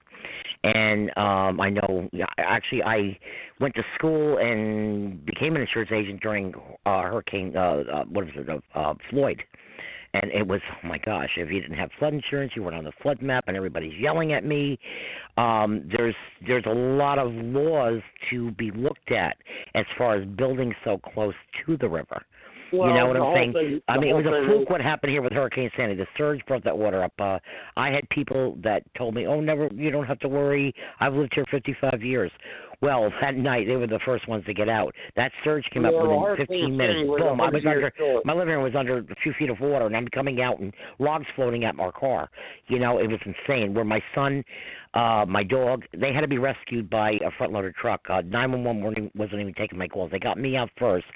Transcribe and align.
and 0.65 1.11
um 1.17 1.61
I 1.61 1.71
know 1.71 2.11
actually 2.39 2.83
I 2.83 3.19
went 3.61 3.75
to 3.77 3.85
school 3.95 4.39
and 4.39 5.25
became 5.25 5.55
an 5.55 5.63
insurance 5.63 5.93
agent 5.93 6.21
during 6.21 6.55
uh, 6.87 7.03
Hurricane 7.03 7.57
uh, 7.57 7.61
uh 7.61 8.05
what 8.07 8.25
was 8.27 8.35
it 8.37 8.49
uh, 8.49 8.79
uh, 8.79 8.95
Floyd. 9.11 9.43
And 10.21 10.33
it 10.33 10.47
was 10.47 10.61
oh 10.73 10.87
my 10.89 10.99
gosh! 10.99 11.31
If 11.37 11.51
you 11.51 11.61
didn't 11.61 11.77
have 11.77 11.91
flood 11.99 12.13
insurance, 12.15 12.53
you 12.57 12.63
weren't 12.63 12.77
on 12.77 12.85
the 12.85 12.93
flood 13.03 13.23
map, 13.23 13.45
and 13.47 13.57
everybody's 13.57 13.95
yelling 13.99 14.33
at 14.33 14.45
me. 14.45 14.79
Um, 15.37 15.89
there's 15.97 16.15
there's 16.47 16.65
a 16.67 16.75
lot 16.75 17.19
of 17.19 17.33
laws 17.33 18.01
to 18.31 18.51
be 18.53 18.71
looked 18.73 19.13
at 19.13 19.37
as 19.75 19.85
far 19.97 20.17
as 20.17 20.27
building 20.27 20.75
so 20.85 20.99
close 20.99 21.35
to 21.67 21.77
the 21.77 21.89
river. 21.89 22.23
Well, 22.73 22.89
you 22.89 22.95
know 22.95 23.07
what 23.07 23.17
I'm 23.17 23.35
saying? 23.35 23.53
thing- 23.55 23.83
I 23.89 23.97
mean, 23.99 24.11
it 24.11 24.13
was 24.13 24.27
a 24.27 24.45
fluke 24.47 24.63
is- 24.63 24.69
what 24.69 24.81
happened 24.81 25.13
here 25.13 25.23
with 25.23 25.33
Hurricane 25.33 25.71
Sandy. 25.77 25.95
The 25.95 26.07
surge 26.19 26.45
brought 26.47 26.65
that 26.65 26.77
water 26.77 27.03
up. 27.03 27.13
Uh, 27.19 27.39
I 27.77 27.91
had 27.91 28.07
people 28.11 28.57
that 28.63 28.83
told 28.95 29.15
me, 29.15 29.27
"Oh, 29.27 29.41
never, 29.41 29.69
you 29.73 29.91
don't 29.91 30.07
have 30.07 30.19
to 30.21 30.29
worry. 30.29 30.75
I've 31.01 31.15
lived 31.15 31.35
here 31.35 31.47
55 31.51 32.03
years." 32.03 32.31
Well, 32.81 33.11
that 33.21 33.35
night 33.35 33.67
they 33.67 33.75
were 33.75 33.89
the 33.89 33.99
first 34.05 34.29
ones 34.29 34.45
to 34.47 34.55
get 34.55 34.69
out. 34.69 34.95
That 35.17 35.33
surge 35.43 35.65
came 35.73 35.85
up 35.85 35.95
within 35.95 36.37
15 36.37 36.77
minutes. 36.77 36.97
Sandy 36.97 37.09
was 37.09 37.21
a 37.21 37.25
Boom! 37.25 37.41
I 37.41 37.51
was 37.51 37.67
under. 37.67 37.93
storm. 37.97 38.23
My 38.25 38.35
living 38.35 38.55
room 38.55 38.63
was 38.63 38.77
under 38.77 38.99
a 38.99 39.05
few 39.23 39.33
feet 39.37 39.51
of 39.51 39.59
water, 39.59 39.87
and 39.87 39.97
I'm 39.97 40.07
coming 40.09 40.41
out 40.41 40.61
and 40.61 40.73
logs 41.01 41.27
floating 41.35 41.65
at 41.65 41.75
my 41.75 41.91
car. 41.91 42.31
You 42.69 42.79
know, 42.79 42.99
it 42.99 43.09
was 43.09 43.19
insane. 43.27 43.75
Where 43.75 43.85
my 43.85 44.01
son, 44.15 44.45
uh, 44.95 45.25
my 45.27 45.43
dog, 45.43 45.85
they 45.93 46.13
had 46.13 46.21
to 46.21 46.29
be 46.29 46.39
rescued 46.39 46.89
by 46.89 47.13
a 47.27 47.33
front 47.37 47.53
loader 47.53 47.73
truck. 47.81 48.03
Uh, 48.09 48.21
911 48.21 48.83
weren't 48.83 49.17
wasn't 49.17 49.41
even 49.41 49.55
taking 49.55 49.77
my 49.77 49.89
calls. 49.89 50.13
They 50.13 50.21
got 50.21 50.39
me 50.39 50.57
out 50.57 50.71
first, 50.79 51.07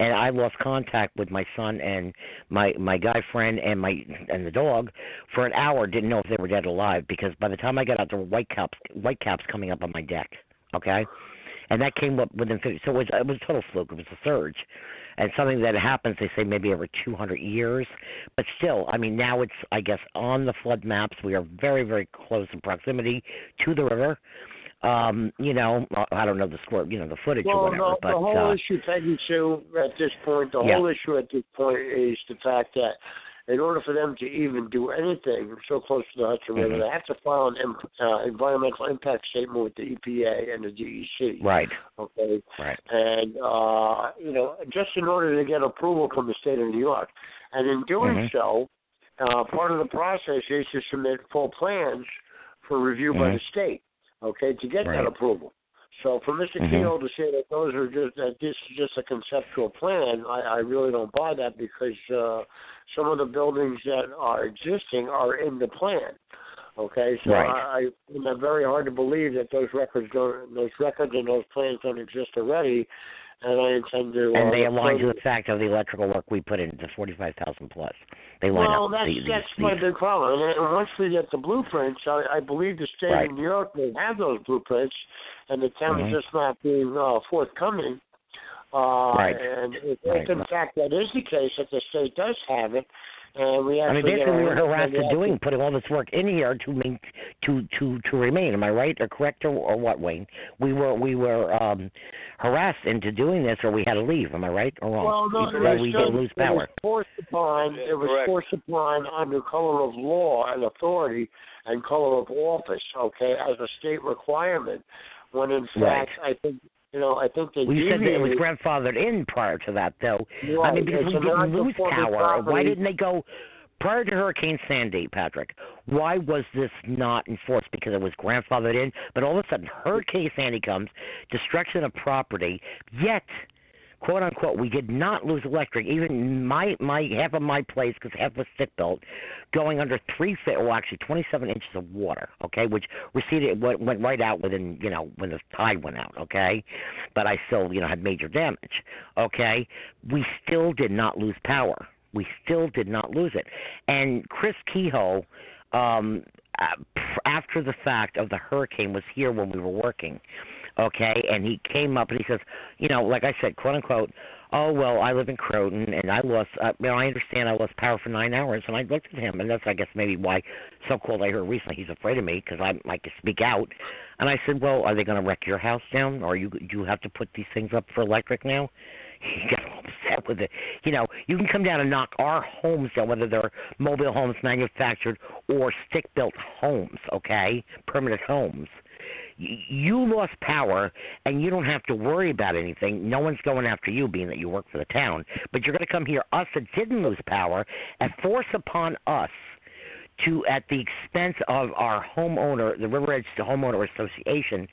and 0.00 0.12
I 0.12 0.30
lost 0.30 0.58
contact 0.58 1.16
with 1.16 1.30
my 1.30 1.46
son 1.54 1.80
and 1.80 2.12
my 2.48 2.72
my 2.76 2.98
guy 2.98 3.22
friend 3.30 3.60
and 3.60 3.80
my 3.80 4.04
and 4.28 4.44
the 4.44 4.50
dog 4.50 4.90
for 5.32 5.46
an 5.46 5.52
hour. 5.52 5.86
Didn't 5.86 6.10
know 6.10 6.18
if 6.18 6.26
they 6.28 6.36
were 6.40 6.48
dead 6.48 6.66
or 6.66 6.70
alive 6.70 7.04
because 7.06 7.30
by 7.40 7.46
the 7.46 7.56
time 7.56 7.78
I 7.78 7.84
got 7.84 8.00
out, 8.00 8.10
there 8.10 8.18
were 8.18 8.24
white 8.24 8.48
caps 8.48 8.76
white 8.94 9.20
caps 9.20 9.44
coming 9.50 9.70
up 9.70 9.84
on 9.84 9.92
my 9.94 10.02
deck. 10.02 10.28
Okay, 10.74 11.06
and 11.70 11.80
that 11.80 11.94
came 11.96 12.18
up 12.20 12.34
within 12.34 12.58
50. 12.58 12.80
So 12.84 12.90
it 12.92 12.94
was 12.94 13.06
it 13.12 13.26
was 13.26 13.38
a 13.42 13.46
total 13.46 13.62
fluke. 13.72 13.92
It 13.92 13.96
was 13.96 14.06
a 14.10 14.18
surge. 14.24 14.56
And 15.16 15.30
something 15.36 15.62
that 15.62 15.76
happens, 15.76 16.16
they 16.18 16.28
say 16.34 16.42
maybe 16.42 16.72
every 16.72 16.90
200 17.04 17.36
years, 17.36 17.86
but 18.36 18.44
still, 18.58 18.86
I 18.88 18.96
mean, 18.96 19.14
now 19.14 19.42
it's 19.42 19.52
I 19.70 19.80
guess 19.80 20.00
on 20.16 20.44
the 20.44 20.52
flood 20.62 20.84
maps. 20.84 21.16
We 21.22 21.34
are 21.34 21.46
very, 21.60 21.84
very 21.84 22.08
close 22.26 22.48
in 22.52 22.60
proximity 22.60 23.22
to 23.64 23.74
the 23.74 23.84
river. 23.84 24.18
Um, 24.82 25.32
you 25.38 25.54
know, 25.54 25.86
I 26.12 26.26
don't 26.26 26.36
know 26.36 26.46
the 26.46 26.58
square, 26.64 26.84
you 26.84 26.98
know, 26.98 27.08
the 27.08 27.16
footage 27.24 27.46
Well, 27.46 27.56
or 27.56 27.70
whatever, 27.70 27.90
the, 27.90 27.96
but 28.02 28.08
the 28.10 28.18
whole 28.18 28.50
uh, 28.50 28.54
issue, 28.54 28.78
Peggy 28.84 29.18
Sue, 29.26 29.62
at 29.82 29.96
this 29.98 30.10
point, 30.26 30.52
the 30.52 30.62
Yeah. 30.62 30.74
whole 30.76 30.86
issue 30.88 31.16
at 31.16 31.30
this 31.30 31.44
point 31.54 31.78
is 31.80 32.18
the 32.28 32.34
fact 32.42 32.74
that 32.74 32.92
in 33.48 33.60
order 33.60 33.80
for 33.84 33.92
them 33.92 34.16
to 34.18 34.24
even 34.24 34.68
do 34.70 34.90
anything 34.90 35.54
so 35.68 35.78
close 35.80 36.02
to 36.14 36.22
the 36.22 36.26
Hudson 36.26 36.54
River, 36.54 36.76
Mhm. 36.76 36.80
they 36.80 36.88
have 36.88 37.04
to 37.06 37.14
file 37.16 37.48
an 37.48 37.76
uh, 38.00 38.18
environmental 38.24 38.86
impact 38.86 39.26
statement 39.26 39.62
with 39.64 39.74
the 39.74 39.94
EPA 39.94 40.54
and 40.54 40.64
the 40.64 40.70
DEC. 40.70 41.38
right, 41.42 41.68
Okay. 41.98 42.42
right, 42.58 42.78
And 42.88 43.36
uh, 43.36 44.12
you 44.18 44.32
know, 44.32 44.56
just 44.70 44.96
in 44.96 45.06
order 45.06 45.36
to 45.36 45.44
get 45.44 45.62
approval 45.62 46.08
from 46.14 46.26
the 46.26 46.34
state 46.34 46.58
of 46.58 46.68
New 46.68 46.78
York, 46.78 47.10
and 47.52 47.68
in 47.68 47.82
doing 47.82 48.14
Mhm. 48.14 48.32
so, 48.32 48.70
uh, 49.18 49.44
part 49.44 49.70
of 49.70 49.78
the 49.78 49.86
process 49.86 50.42
is 50.48 50.66
to 50.68 50.80
submit 50.90 51.20
full 51.30 51.50
plans 51.50 52.06
for 52.62 52.78
review 52.78 53.12
by 53.12 53.30
Mhm. 53.30 53.34
the 53.34 53.40
state. 53.50 53.82
Okay, 54.22 54.54
to 54.54 54.66
get 54.68 54.86
Right. 54.86 54.96
that 54.96 55.06
approval. 55.06 55.52
So 56.04 56.20
for 56.24 56.34
mister 56.34 56.60
Mhm. 56.60 56.70
Kehoe 56.70 56.98
to 56.98 57.08
say 57.16 57.30
that 57.32 57.48
those 57.50 57.74
are 57.74 57.88
just 57.88 58.14
that 58.16 58.36
this 58.38 58.54
is 58.70 58.76
just 58.76 58.96
a 58.98 59.02
conceptual 59.02 59.70
plan, 59.70 60.24
I, 60.28 60.40
I 60.40 60.58
really 60.58 60.92
don't 60.92 61.10
buy 61.12 61.32
that 61.34 61.56
because 61.56 61.98
uh, 62.14 62.42
some 62.94 63.08
of 63.08 63.18
the 63.18 63.24
buildings 63.24 63.80
that 63.86 64.12
are 64.16 64.44
existing 64.44 65.08
are 65.08 65.36
in 65.36 65.58
the 65.58 65.66
plan. 65.68 66.12
Okay, 66.76 67.18
so 67.24 67.30
Right. 67.30 67.48
I, 67.48 67.88
I 67.88 68.22
find 68.22 68.40
very 68.40 68.64
hard 68.64 68.84
to 68.84 68.90
believe 68.90 69.34
that 69.34 69.50
those 69.50 69.68
records 69.72 70.08
don't, 70.12 70.54
those 70.54 70.70
records 70.78 71.12
and 71.14 71.26
those 71.26 71.44
plans 71.54 71.78
don't 71.82 71.98
exist 71.98 72.30
already, 72.36 72.86
and 73.42 73.60
I 73.60 73.70
intend 73.74 74.12
to. 74.14 74.34
and 74.34 74.48
uh, 74.48 74.50
they 74.50 74.66
align 74.66 74.98
to 74.98 75.06
the 75.06 75.20
fact 75.22 75.48
of 75.48 75.60
the 75.60 75.66
electrical 75.66 76.08
work 76.08 76.24
we 76.30 76.40
put 76.40 76.58
in, 76.58 76.70
the 76.80 76.88
45,000 76.96 77.70
plus. 77.70 77.92
They 78.42 78.50
line 78.50 78.68
well, 78.68 78.86
up. 78.86 78.90
that's 78.90 79.06
the, 79.06 79.20
the, 79.20 79.28
that's 79.28 79.46
the, 79.56 79.62
my 79.62 79.74
big 79.80 79.94
problem. 79.94 80.40
And, 80.40 80.58
and 80.58 80.74
once 80.74 80.88
we 80.98 81.10
get 81.10 81.30
the 81.30 81.38
blueprints, 81.38 82.00
I, 82.06 82.24
I 82.34 82.40
believe 82.40 82.78
the 82.78 82.88
state 82.96 83.12
Right. 83.12 83.30
of 83.30 83.36
New 83.36 83.42
York 83.42 83.74
will 83.74 83.92
have 83.96 84.18
those 84.18 84.40
blueprints, 84.44 84.94
and 85.48 85.62
the 85.62 85.70
town 85.80 85.98
Mhm. 86.00 86.06
is 86.08 86.22
just 86.22 86.32
not 86.34 86.60
being 86.62 86.96
uh, 86.96 87.20
forthcoming. 87.30 88.00
Uh, 88.72 89.14
Right. 89.16 89.36
And 89.40 89.74
if, 89.76 89.98
Right. 90.04 90.28
in 90.28 90.44
fact 90.44 90.74
that 90.76 90.92
is 90.92 91.10
the 91.12 91.22
case, 91.22 91.52
that 91.58 91.70
the 91.70 91.80
state 91.90 92.14
does 92.16 92.36
have 92.48 92.74
it, 92.74 92.84
and 93.36 93.66
we 93.66 93.80
I 93.80 93.86
actually 93.86 94.02
mean, 94.02 94.12
basically, 94.16 94.32
get 94.32 94.38
we 94.38 94.44
were 94.44 94.54
harassed 94.56 94.92
we 94.92 94.98
to 94.98 95.08
doing 95.10 95.38
putting 95.38 95.60
all 95.60 95.70
this 95.70 95.88
work 95.90 96.08
in 96.12 96.26
here 96.26 96.54
to 96.56 96.72
main, 96.72 96.98
to 97.44 97.62
to 97.78 98.00
to 98.10 98.16
remain. 98.16 98.52
Am 98.52 98.64
I 98.64 98.70
right 98.70 98.96
or 99.00 99.06
correct 99.08 99.44
or, 99.44 99.50
or 99.54 99.76
what, 99.76 100.00
Wayne? 100.00 100.26
We 100.58 100.72
were 100.72 100.94
we 100.94 101.14
were 101.14 101.52
um 101.62 101.90
harassed 102.38 102.84
into 102.84 103.12
doing 103.12 103.44
this, 103.44 103.58
or 103.62 103.70
we 103.70 103.84
had 103.86 103.94
to 103.94 104.02
leave. 104.02 104.34
Am 104.34 104.42
I 104.44 104.48
right 104.48 104.74
or 104.82 104.90
wrong? 104.90 105.04
Well, 105.04 105.30
no, 105.30 105.50
we, 105.60 105.66
it 105.66 105.70
was 105.72 105.80
we 105.80 105.92
done- 105.92 106.00
didn't 106.06 106.16
lose 106.16 106.30
It 106.32 106.36
was 106.40 106.46
power. 106.48 106.68
forced 106.82 107.10
upon. 107.20 107.78
It 107.78 107.94
was 107.96 108.08
Correct. 108.08 108.26
forced 108.26 108.52
upon 108.52 109.06
under 109.06 109.40
color 109.40 109.82
of 109.82 109.94
law 109.94 110.46
and 110.52 110.64
authority 110.64 111.28
and 111.66 111.82
color 111.84 112.18
of 112.18 112.30
office. 112.30 112.82
Okay, 112.96 113.34
as 113.34 113.58
a 113.60 113.68
state 113.78 114.02
requirement. 114.02 114.84
When 115.34 115.50
in 115.50 115.68
Right. 115.76 116.08
fact, 116.08 116.10
I 116.22 116.34
think 116.34 116.56
you 116.92 117.00
know, 117.00 117.16
I 117.16 117.26
think 117.26 117.52
they 117.54 117.66
said 117.66 118.00
that 118.00 118.06
it 118.06 118.20
was 118.20 118.30
grandfathered 118.32 118.96
in 118.96 119.26
prior 119.26 119.58
to 119.58 119.72
that, 119.72 119.94
though. 120.00 120.24
I 120.62 120.70
mean, 120.70 120.84
because 120.84 121.00
it's 121.00 121.14
we 121.14 121.20
didn't 121.20 121.52
lose 121.52 121.74
power. 121.74 122.40
Why 122.40 122.62
didn't 122.62 122.84
they 122.84 122.92
go 122.92 123.24
prior 123.80 124.04
to 124.04 124.12
Hurricane 124.12 124.60
Sandy, 124.68 125.08
Patrick? 125.08 125.56
Why 125.86 126.18
was 126.18 126.44
this 126.54 126.70
not 126.86 127.26
enforced? 127.26 127.68
Because 127.72 127.94
it 127.94 128.00
was 128.00 128.12
grandfathered 128.14 128.80
in, 128.80 128.92
but 129.12 129.24
all 129.24 129.36
of 129.36 129.44
a 129.44 129.48
sudden 129.50 129.66
Hurricane 129.66 130.30
Sandy 130.36 130.60
comes, 130.60 130.88
destruction 131.32 131.82
of 131.82 131.92
property, 131.94 132.62
yet. 132.92 133.24
"Quote 134.04 134.22
unquote," 134.22 134.58
we 134.58 134.68
did 134.68 134.90
not 134.90 135.24
lose 135.24 135.42
electric. 135.46 135.86
Even 135.86 136.44
my 136.44 136.76
my 136.78 137.08
half 137.16 137.32
of 137.32 137.40
my 137.40 137.62
place, 137.62 137.94
because 137.94 138.12
half 138.18 138.36
was 138.36 138.46
stick 138.54 138.70
built, 138.76 139.00
going 139.54 139.80
under 139.80 139.98
three 140.14 140.36
feet, 140.44 140.58
well, 140.58 140.72
actually 140.72 140.98
27 140.98 141.48
inches 141.48 141.70
of 141.74 141.90
water. 141.90 142.28
Okay, 142.44 142.66
which 142.66 142.84
receded, 143.14 143.62
went, 143.62 143.80
went 143.80 144.02
right 144.02 144.20
out 144.20 144.42
within, 144.42 144.78
you 144.82 144.90
know, 144.90 145.10
when 145.16 145.30
the 145.30 145.38
tide 145.56 145.82
went 145.82 145.96
out. 145.96 146.14
Okay, 146.20 146.62
but 147.14 147.26
I 147.26 147.40
still, 147.46 147.72
you 147.72 147.80
know, 147.80 147.88
had 147.88 148.02
major 148.02 148.28
damage. 148.28 148.82
Okay, 149.16 149.66
we 150.10 150.26
still 150.46 150.74
did 150.74 150.90
not 150.90 151.16
lose 151.16 151.36
power. 151.44 151.88
We 152.12 152.26
still 152.44 152.68
did 152.68 152.88
not 152.88 153.10
lose 153.10 153.32
it. 153.34 153.46
And 153.88 154.28
Chris 154.28 154.54
Kehoe, 154.70 155.24
um, 155.72 156.24
uh, 156.58 156.66
after 157.24 157.62
the 157.62 157.74
fact 157.82 158.18
of 158.18 158.28
the 158.28 158.36
hurricane, 158.36 158.92
was 158.92 159.02
here 159.14 159.32
when 159.32 159.50
we 159.50 159.58
were 159.58 159.70
working. 159.70 160.20
Okay, 160.78 161.24
and 161.30 161.44
he 161.44 161.60
came 161.72 161.96
up 161.96 162.10
and 162.10 162.18
he 162.18 162.24
says, 162.28 162.40
you 162.78 162.88
know, 162.88 163.04
like 163.04 163.22
I 163.22 163.32
said, 163.40 163.54
quote 163.54 163.76
unquote, 163.76 164.10
oh 164.52 164.72
well, 164.72 165.00
I 165.00 165.12
live 165.12 165.28
in 165.28 165.36
Croton 165.36 165.92
and 165.92 166.10
I 166.10 166.20
lost. 166.24 166.50
Uh, 166.62 166.72
you 166.80 166.88
know, 166.88 166.94
I 166.94 167.06
understand 167.06 167.48
I 167.48 167.52
lost 167.52 167.76
power 167.76 167.98
for 168.02 168.08
nine 168.08 168.34
hours, 168.34 168.62
and 168.66 168.76
I 168.76 168.82
looked 168.82 169.08
at 169.12 169.18
him, 169.20 169.40
and 169.40 169.50
that's 169.50 169.62
I 169.66 169.74
guess 169.74 169.88
maybe 169.94 170.16
why 170.16 170.42
so-called 170.88 171.22
I 171.22 171.30
heard 171.30 171.44
recently 171.44 171.76
he's 171.76 171.88
afraid 171.90 172.18
of 172.18 172.24
me 172.24 172.42
because 172.44 172.60
I 172.60 172.70
I 172.88 172.98
can 172.98 173.12
speak 173.18 173.40
out. 173.40 173.70
And 174.20 174.28
I 174.28 174.40
said, 174.46 174.60
well, 174.60 174.84
are 174.84 174.94
they 174.94 175.02
going 175.02 175.20
to 175.20 175.26
wreck 175.26 175.46
your 175.46 175.58
house 175.58 175.82
down, 175.92 176.22
or 176.22 176.36
you 176.36 176.50
you 176.70 176.84
have 176.84 177.00
to 177.02 177.08
put 177.08 177.28
these 177.34 177.46
things 177.52 177.70
up 177.74 177.84
for 177.94 178.02
electric 178.02 178.44
now? 178.44 178.70
He 179.24 179.48
got 179.48 179.64
all 179.64 179.78
upset 179.78 180.28
with 180.28 180.40
it. 180.40 180.50
You 180.84 180.92
know, 180.92 181.06
you 181.28 181.38
can 181.38 181.46
come 181.46 181.62
down 181.62 181.80
and 181.80 181.88
knock 181.88 182.10
our 182.18 182.42
homes 182.42 182.90
down, 182.94 183.08
whether 183.08 183.26
they're 183.26 183.52
mobile 183.78 184.12
homes 184.12 184.36
manufactured 184.42 185.18
or 185.48 185.72
stick-built 185.88 186.34
homes, 186.60 186.98
okay, 187.10 187.64
permanent 187.86 188.20
homes. 188.20 188.68
You 189.36 190.14
lost 190.14 190.32
power, 190.40 190.92
and 191.26 191.42
you 191.42 191.50
don't 191.50 191.64
have 191.64 191.82
to 191.84 191.94
worry 191.94 192.30
about 192.30 192.56
anything. 192.56 193.08
No 193.08 193.18
one's 193.18 193.40
going 193.44 193.66
after 193.66 193.90
you, 193.90 194.06
being 194.06 194.28
that 194.28 194.38
you 194.38 194.48
work 194.48 194.66
for 194.70 194.78
the 194.78 194.84
town. 194.86 195.24
But 195.52 195.62
you're 195.62 195.72
going 195.72 195.86
to 195.86 195.92
come 195.92 196.06
here, 196.06 196.22
us 196.32 196.46
that 196.54 196.64
didn't 196.76 197.02
lose 197.02 197.18
power, 197.26 197.66
and 198.00 198.12
force 198.22 198.46
upon 198.54 198.96
us 199.06 199.30
to, 200.24 200.44
at 200.46 200.64
the 200.70 200.80
expense 200.80 201.34
of 201.48 201.70
our 201.76 202.04
homeowner, 202.16 202.78
the 202.78 202.88
River 202.88 203.12
Edge 203.12 203.24
Homeowner 203.38 203.86
Association, 203.94 204.68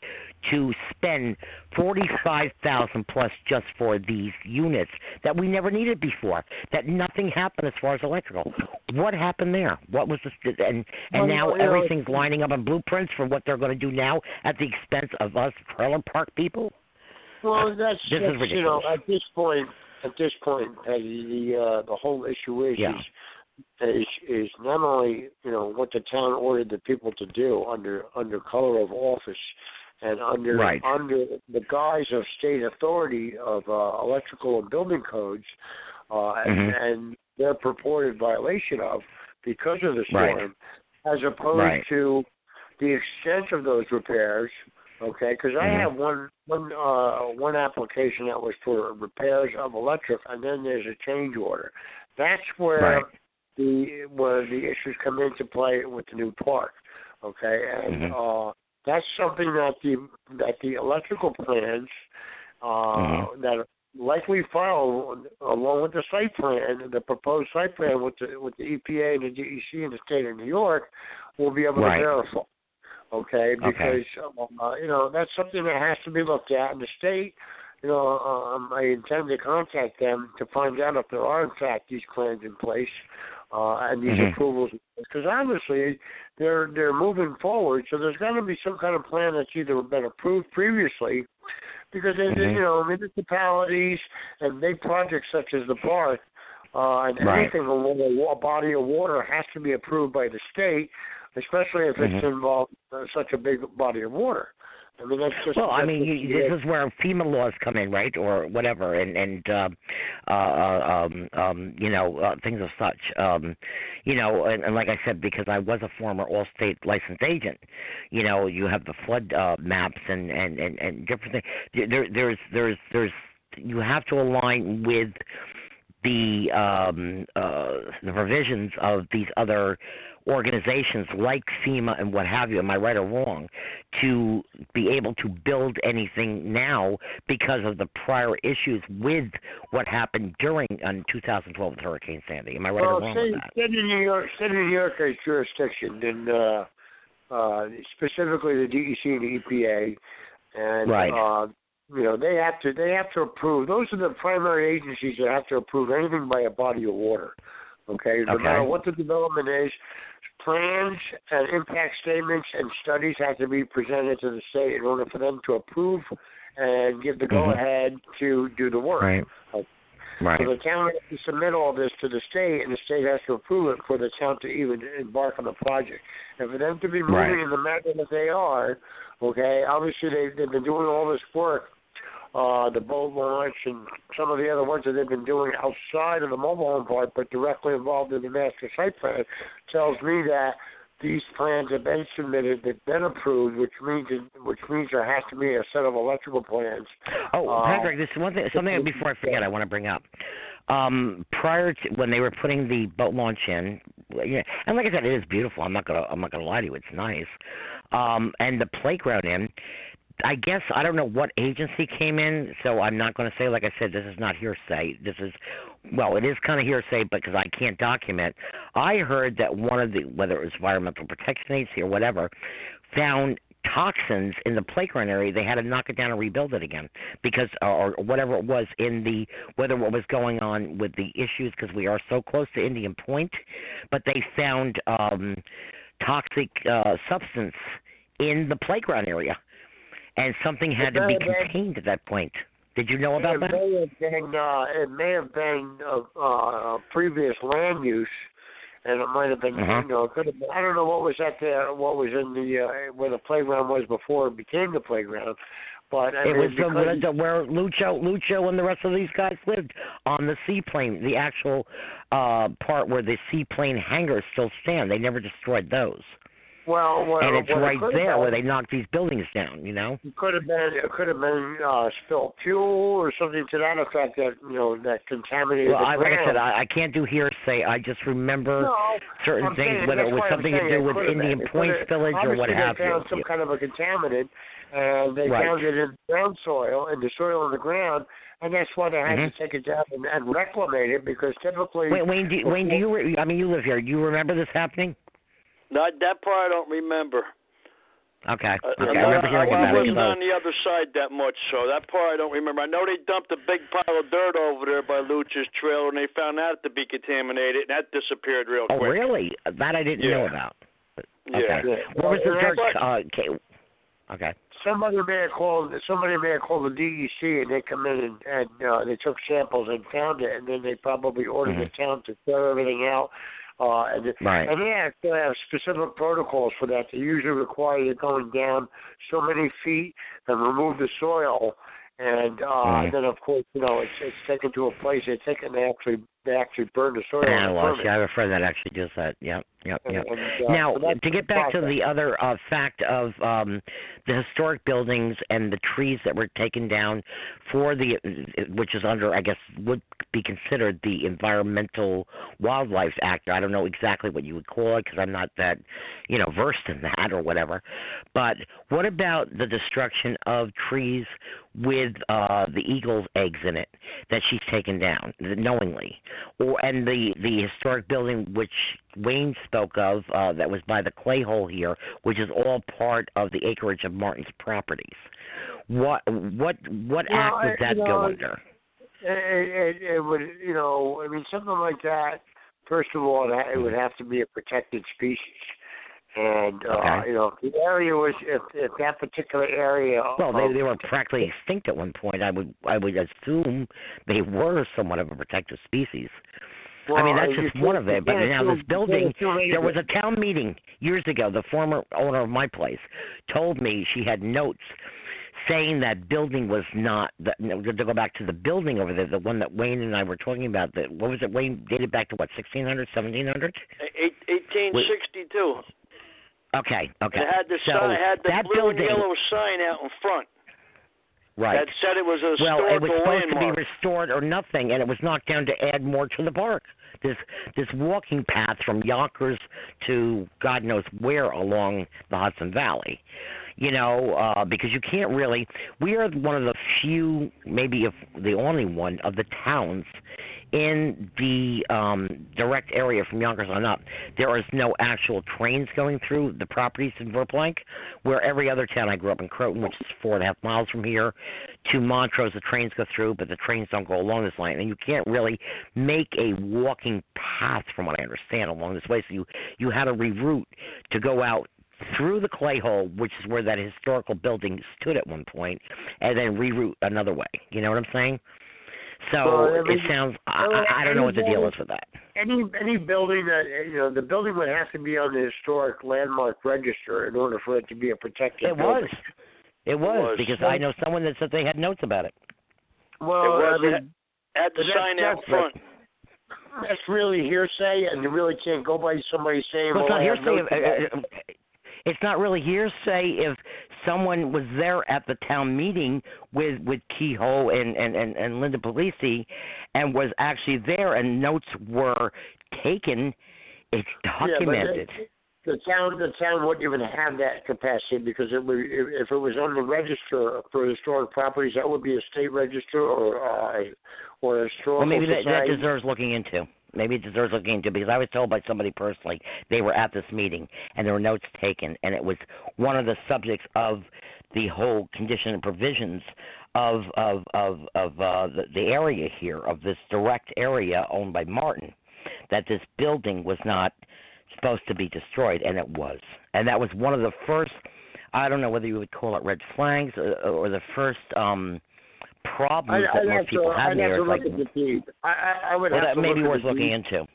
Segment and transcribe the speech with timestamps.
[0.52, 1.36] to spend
[1.76, 4.92] forty-five thousand plus just for these units
[5.24, 6.44] that we never needed before.
[6.72, 8.54] That nothing happened as far as electrical.
[8.94, 9.80] What happened there?
[9.90, 10.34] What was this?
[10.46, 13.86] And and Well, now know, everything's lining up in blueprints for what they're going to
[13.86, 16.72] do now at the expense of us trailer park people.
[17.44, 19.68] Well, that's, is that's you know at this point.
[20.04, 22.90] At this point, the uh, the whole issue is Yeah.
[22.90, 23.06] is
[23.82, 28.04] is is not only you know what the town ordered the people to do under
[28.16, 29.38] under color of office
[30.02, 30.84] and under Right.
[30.84, 35.46] under the guise of state authority of uh, electrical and building codes,
[36.10, 36.82] uh, and, Mhm.
[36.82, 39.04] and their purported violation of
[39.44, 40.32] because of the Right.
[40.32, 40.56] storm,
[41.06, 41.86] as opposed Right.
[41.88, 42.24] to
[42.80, 44.52] the extent of those repairs.
[45.02, 45.80] Okay, because I Mhm.
[45.80, 50.86] have one one uh, one application that was for repairs of electric, and then there's
[50.86, 51.72] a change order.
[52.18, 53.06] That's where Right.
[53.58, 56.72] The where the issues come into play with the new park.
[57.24, 58.12] Okay, and Mhm.
[58.50, 58.54] uh,
[58.86, 60.08] that's something that the
[60.38, 61.90] that the electrical plans
[62.62, 63.42] uh, Mhm.
[63.42, 63.68] that
[63.98, 68.64] likely filed along with the site plan, the proposed site plan with the with the
[68.64, 70.92] EPA and the DEC in the state of New York,
[71.38, 71.98] will be able Right.
[71.98, 72.42] to verify.
[73.14, 74.06] Okay, because
[74.62, 77.36] uh, you know that's something that has to be looked at in the state.
[77.84, 81.52] You know, um, I intend to contact them to find out if there are in
[81.60, 82.88] fact these plans in place
[83.54, 84.32] uh, and these Mhm.
[84.32, 86.00] approvals, because obviously
[86.38, 87.86] they're they're moving forward.
[87.90, 91.26] So there's got to be some kind of plan that's either been approved previously,
[91.92, 92.54] because they, Mhm.
[92.54, 94.00] you know municipalities
[94.40, 96.22] and big projects such as the park
[96.74, 97.40] uh, and Right.
[97.42, 100.90] anything along a wa- body of water has to be approved by the state,
[101.36, 102.24] especially if it's Mhm.
[102.24, 104.54] involved uh, such a big body of water.
[105.02, 105.58] I mean, that's just.
[105.58, 109.18] Well, I mean, you, this is where FEMA laws come in, right, or whatever, and
[109.18, 109.70] and uh,
[110.28, 113.00] uh, uh, um, um, you know uh, things of such.
[113.18, 113.56] Um,
[114.04, 117.60] you know, and, and like I said, because I was a former Allstate licensed agent,
[118.10, 121.90] you know, you have the flood uh, maps and and and and different things.
[121.90, 123.12] There, there's there's there's
[123.58, 125.10] you have to align with
[126.04, 129.78] the um, uh, the provisions of these other
[130.28, 132.60] organizations like FEMA and what have you.
[132.60, 133.48] Am I right or wrong?
[134.02, 134.44] To
[134.74, 139.30] be able to build anything now because of the prior issues with
[139.72, 142.56] what happened during um, 2012 with Hurricane Sandy.
[142.56, 143.64] Am I right well, or wrong state, with that?
[143.66, 146.66] of New York, state of New York has jurisdiction, and uh,
[147.32, 149.96] uh, specifically the DEC and the EPA,
[150.56, 151.12] and Right.
[151.14, 151.48] uh,
[151.96, 153.68] you know they have to they have to approve.
[153.68, 157.34] Those are the primary agencies that have to approve anything by a body of water.
[157.92, 158.44] Okay, no Okay.
[158.44, 159.72] matter what the development is,
[160.44, 160.98] plans
[161.30, 165.18] and impact statements and studies have to be presented to the state in order for
[165.18, 166.02] them to approve
[166.58, 167.30] and give the Mhm.
[167.30, 169.02] go ahead to do the work.
[169.02, 169.26] Right.
[170.20, 170.38] Right.
[170.38, 173.20] So the town has to submit all this to the state, and the state has
[173.26, 176.04] to approve it for the town to even embark on the project.
[176.38, 177.40] And for them to be moving Right.
[177.40, 178.78] in the manner that they are,
[179.22, 181.72] okay, obviously they, they've been doing all this work
[182.34, 183.86] uh, the boat launch and
[184.18, 187.12] some of the other ones that they've been doing outside of the mobile home park,
[187.16, 189.24] but directly involved in the master site plan,
[189.72, 190.54] tells me that
[191.02, 194.08] these plans have been submitted, they've been approved, which means
[194.44, 196.86] which means there has to be a set of electrical plans.
[197.34, 198.48] Oh, Uh, Patrick, this is one thing.
[198.54, 200.04] Something before I forget, I want to bring up.
[200.70, 203.82] Um, prior to when they were putting the boat launch in,
[204.26, 205.64] yeah, and like I said, it is beautiful.
[205.64, 207.26] I'm not gonna I'm not gonna lie to you, it's nice.
[207.92, 209.50] Um, and the playground in.
[210.24, 213.50] I guess I don't know what agency came in, so I'm not going to say.
[213.50, 214.98] Like I said, this is not hearsay.
[215.04, 215.32] This is,
[215.94, 218.36] well, it is kind of hearsay because I can't document.
[218.76, 222.30] I heard that one of the, whether it was Environmental Protection Agency or whatever,
[222.96, 223.40] found
[223.74, 225.32] toxins in the playground area.
[225.32, 226.90] They had to knock it down and rebuild it again
[227.22, 229.26] because, or whatever it was in the,
[229.56, 232.96] whether what was going on with the issues because we are so close to Indian
[233.06, 233.32] Point,
[233.92, 235.36] but they found um,
[236.06, 237.54] toxic uh, substance
[238.20, 239.38] in the playground area
[240.18, 242.32] and something had to be contained at that point.
[242.76, 243.52] Did you know about that?
[243.52, 248.08] May have been, uh, it may have been uh, uh, previous land use,
[248.86, 249.82] and it might have been, Uh-huh.
[249.82, 252.10] you know, it could have been, I don't know what was at the, what was
[252.10, 255.36] in the, uh, where the playground was before it became the playground.
[255.92, 259.10] But I It mean, was the, the, where Lucho, Lucho, and the rest of these
[259.18, 259.74] guys lived
[260.06, 261.68] on the seaplane, the actual
[262.14, 264.90] uh part where the seaplane hangars still stand.
[264.90, 266.02] They never destroyed those,
[266.72, 269.66] well, well, and it's it right have there been- where they knocked these buildings down.
[269.66, 270.00] You know.
[270.04, 272.64] It could have been it could have been uh spilled fuel
[272.98, 276.36] or something to that effect that you know that contaminated Well, I, like I said,
[276.38, 277.64] I, I can't do hearsay.
[277.68, 278.76] I just remember no,
[279.26, 281.20] certain I'm things, saying, whether it was something to do with been.
[281.20, 283.10] Indian Point Village or what have they found you.
[283.10, 284.30] some kind of a contaminant,
[284.74, 285.46] and they Right.
[285.46, 288.06] found it in ground soil, in the soil in the ground,
[288.42, 289.32] and that's why they had Mhm.
[289.34, 291.90] to take it down and, and reclamate it because typically.
[291.90, 292.94] Wait, Wayne, do, Wayne, do you?
[292.96, 293.80] Re- I mean, you live here.
[293.82, 294.96] Do you remember this happening?
[295.72, 297.24] Not that part I don't remember.
[298.30, 298.54] Okay.
[298.64, 298.92] Uh, Okay.
[298.92, 299.78] I'm I remember hearing I, about it.
[299.80, 302.62] wasn't so- on the other side that much, so that part I don't remember.
[302.62, 305.98] I know they dumped a big pile of dirt over there by Lucha's Trail, and
[305.98, 308.82] they found that to be contaminated, and that disappeared real Oh, quick.
[308.82, 309.32] Oh, really?
[309.46, 310.18] That I didn't Yeah.
[310.18, 310.56] know about.
[311.26, 311.38] Yeah.
[311.38, 311.62] Okay.
[311.66, 311.76] Yeah.
[312.04, 312.58] What was the dirt?
[312.58, 313.40] that's- Uh, ca-
[314.14, 314.34] okay.
[314.64, 315.74] Somebody may have called.
[315.88, 319.18] Somebody may have called the DEC, and they come in and, and uh, they took
[319.28, 323.10] samples and found it, and then they probably ordered the town to throw everything out.
[323.60, 324.14] Uh, and.
[324.22, 324.50] Right.
[324.50, 326.88] and they actually have specific protocols for that.
[326.92, 328.68] They usually require you going down
[329.10, 329.94] so many feet
[330.28, 331.56] and remove the soil,
[332.00, 332.92] and uh, Mhm.
[332.92, 335.04] then of course you know it's it's taken to a place.
[335.06, 337.24] They take and they actually they actually burn the soil.
[337.26, 339.16] Yeah, well, see, I have a friend that actually does that.
[339.22, 340.06] Yep, yep, yep.
[340.08, 343.62] And, uh, Now, so to get back to the other uh, fact of um,
[344.06, 347.02] the historic buildings and the trees that were taken down
[347.52, 347.98] for the,
[348.56, 349.82] which is under, I guess, would
[350.14, 352.08] be considered the Environmental
[352.40, 353.30] Wildlife Act.
[353.30, 355.58] I don't know exactly what you would call it because I'm not that,
[356.08, 357.64] you know, versed in that or whatever.
[358.14, 358.38] But
[358.70, 361.06] what about the destruction of trees
[361.56, 363.68] with uh, the eagle's eggs in it
[364.10, 366.02] that she's taken down knowingly,
[366.40, 368.52] or and the the historic building which
[368.98, 373.10] Wayne spoke of uh, that was by the clay hole here, which is all part
[373.16, 374.88] of the acreage of Martin's properties.
[375.68, 378.42] What what what Well, act would that you go know, under?
[379.04, 382.22] It, it, it would, you know, I mean, something like that.
[382.68, 385.18] First of all, it, would have to be a protected species,
[386.16, 387.10] and uh, Okay.
[387.10, 390.02] you know, the area was, if if that particular area.
[390.20, 392.22] Well, they they were practically extinct at one point.
[392.22, 393.68] I would I would assume
[394.08, 396.10] they were somewhat of a protected species.
[396.90, 398.04] I mean, that's just one of it.
[398.04, 401.30] But now this building, you can't assume there was a town meeting years ago.
[401.32, 402.80] The former owner of my place
[403.34, 404.60] told me she had notes
[405.50, 409.08] saying that building was not that no, to go back to the building over there,
[409.08, 410.74] the one that Wayne and I were talking about.
[410.76, 411.32] That what was it?
[411.32, 413.56] Wayne dated back to what, sixteen hundred, seventeen hundred?
[413.82, 415.62] Eight, 1862.
[416.56, 417.20] Okay, okay.
[417.20, 420.28] It had the so sign, had the that blue and yellow sign out in front
[421.38, 421.60] right?
[421.60, 424.82] that said it was a Well, it was supposed to be restored or nothing, and
[424.82, 426.64] it was knocked down to add more to the park.
[427.04, 427.16] This
[427.56, 429.40] this walking path from Yonkers
[429.88, 433.00] to God knows where along the Hudson Valley.
[433.56, 435.48] You know, uh, because you can't really.
[435.80, 439.86] We are one of the few, maybe if the only one of the towns
[440.52, 443.80] in the um, direct area from Yonkers on up.
[444.18, 447.56] There is no actual trains going through the properties in Verplanck,
[448.04, 450.38] where every other town I grew up in Croton, which is four and a half
[450.44, 451.14] miles from here,
[451.72, 454.68] to Montrose, the trains go through, but the trains don't go along this line, and
[454.68, 455.40] you can't really
[455.76, 459.04] make a walking path, from what I understand, along this way.
[459.08, 459.26] So you
[459.58, 460.44] you had to reroute
[460.92, 461.48] to go out
[461.98, 465.62] through the clay hole, which is where that historical building stood at one point,
[466.02, 467.26] and then reroute another way.
[467.50, 468.20] You know what I'm saying?
[469.12, 470.16] So Well, I it sounds.
[470.28, 471.88] I, well, I I don't know what the deal is with that.
[472.16, 475.84] any any building that you know the building would have to be on the historic
[475.84, 478.84] landmark register in order for it to be a protected It building.
[478.84, 478.90] was.
[479.66, 480.18] It was, was.
[480.18, 482.14] because I know someone that said they had notes about it.
[483.00, 483.92] Well, It was I mean,
[484.36, 485.56] Had the But sign out that's- front.
[486.68, 490.02] that's really hearsay, and you really can't go by somebody saying, Well, it's "Well, not
[490.02, 490.92] I have hearsay.
[490.92, 491.34] Uh, uh, uh,
[491.86, 493.38] notes If, about it." it's not really hearsay if
[493.86, 496.02] someone was there at the town meeting
[496.34, 499.26] with with Kehoe and and and, and Linda Puglisi,
[499.76, 502.12] and was actually there, and notes were
[502.64, 503.14] taken.
[503.72, 504.90] It's documented.
[504.98, 505.08] the-
[505.46, 509.18] the town, the town wouldn't even have that capacity because it would, if if it
[509.18, 513.64] was on the register for historic properties, that would be a state register or uh,
[514.22, 516.48] or a historical well, maybe that, that deserves looking into.
[516.74, 519.20] Maybe it deserves looking into because I was told by somebody personally
[519.50, 522.18] they were at this meeting and there were notes taken, and it was
[522.58, 523.82] one of the subjects of
[524.34, 526.02] the whole condition and provisions
[526.56, 531.24] of of of of uh, the, the area here of this direct area owned by
[531.24, 531.74] Martin
[532.30, 533.74] that this building was not
[534.36, 536.00] supposed to be destroyed, and it was,
[536.34, 537.52] and that was one of the first.
[538.14, 541.62] I don't know whether you would call it red flags or, or the first um
[542.24, 543.90] problems I, that I'd most have people to, had I'd there.
[543.90, 544.82] have to look like, at the.
[545.04, 547.06] I, I, I would well, have that to may be worth looking into.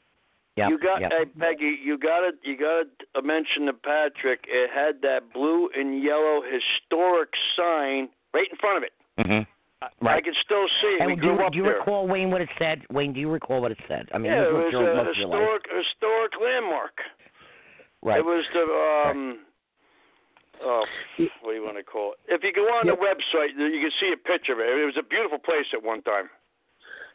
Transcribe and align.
Yeah, 0.57 0.69
you 0.69 0.78
got, 0.78 1.03
yeah. 1.03 1.09
hey 1.11 1.27
Peggy, 1.39 1.77
you 1.85 1.99
got 1.99 2.20
to 2.20 2.33
you 2.43 2.57
got 2.57 2.87
to 3.15 3.23
mention 3.23 3.66
to 3.66 3.74
Patrick. 3.74 4.45
It 4.49 4.70
had 4.73 5.03
that 5.03 5.33
blue 5.35 5.69
and 5.77 6.03
yellow 6.03 6.41
historic 6.41 7.28
sign 7.57 8.09
right 8.33 8.49
in 8.51 8.57
front 8.59 8.78
of 8.78 8.83
it. 8.83 8.93
Mm-hmm. 9.19 10.05
Right. 10.05 10.16
I 10.16 10.20
can 10.23 10.33
still 10.43 10.65
see. 10.81 10.97
And 11.01 11.09
we 11.09 11.15
do 11.16 11.20
grew 11.20 11.35
you, 11.35 11.45
up 11.45 11.53
do 11.53 11.59
you 11.59 11.65
there. 11.65 11.78
recall 11.78 12.09
Wayne 12.09 12.31
what 12.31 12.41
it 12.41 12.49
said? 12.59 12.81
Wayne, 12.91 13.12
do 13.12 13.20
you 13.20 13.31
recall 13.31 13.61
what 13.61 13.70
it 13.70 13.78
said? 13.87 14.09
I 14.15 14.19
mean, 14.19 14.33
yeah, 14.33 14.49
it 14.49 14.53
was 14.53 14.73
a 14.73 14.97
most 14.97 15.11
of 15.11 15.16
your 15.16 15.28
life. 15.28 15.39
historic 15.39 15.62
historic 15.69 16.33
landmark. 16.41 16.97
Right. 18.03 18.19
It 18.19 18.24
was 18.24 18.45
the 18.55 19.11
um. 19.11 19.39
Oh, 20.62 20.85
what 21.43 21.53
do 21.53 21.57
you 21.57 21.65
want 21.65 21.77
to 21.77 21.83
call 21.85 22.12
it? 22.15 22.19
If 22.35 22.43
you 22.43 22.53
go 22.53 22.62
on 22.62 22.87
the 22.87 22.97
website, 22.97 23.53
you 23.57 23.81
can 23.81 23.91
see 24.01 24.12
a 24.12 24.16
picture 24.16 24.53
of 24.55 24.61
it. 24.61 24.69
It 24.69 24.85
was 24.87 24.97
a 24.99 25.07
beautiful 25.07 25.39
place 25.39 25.66
at 25.73 25.83
one 25.83 26.03
time. 26.03 26.28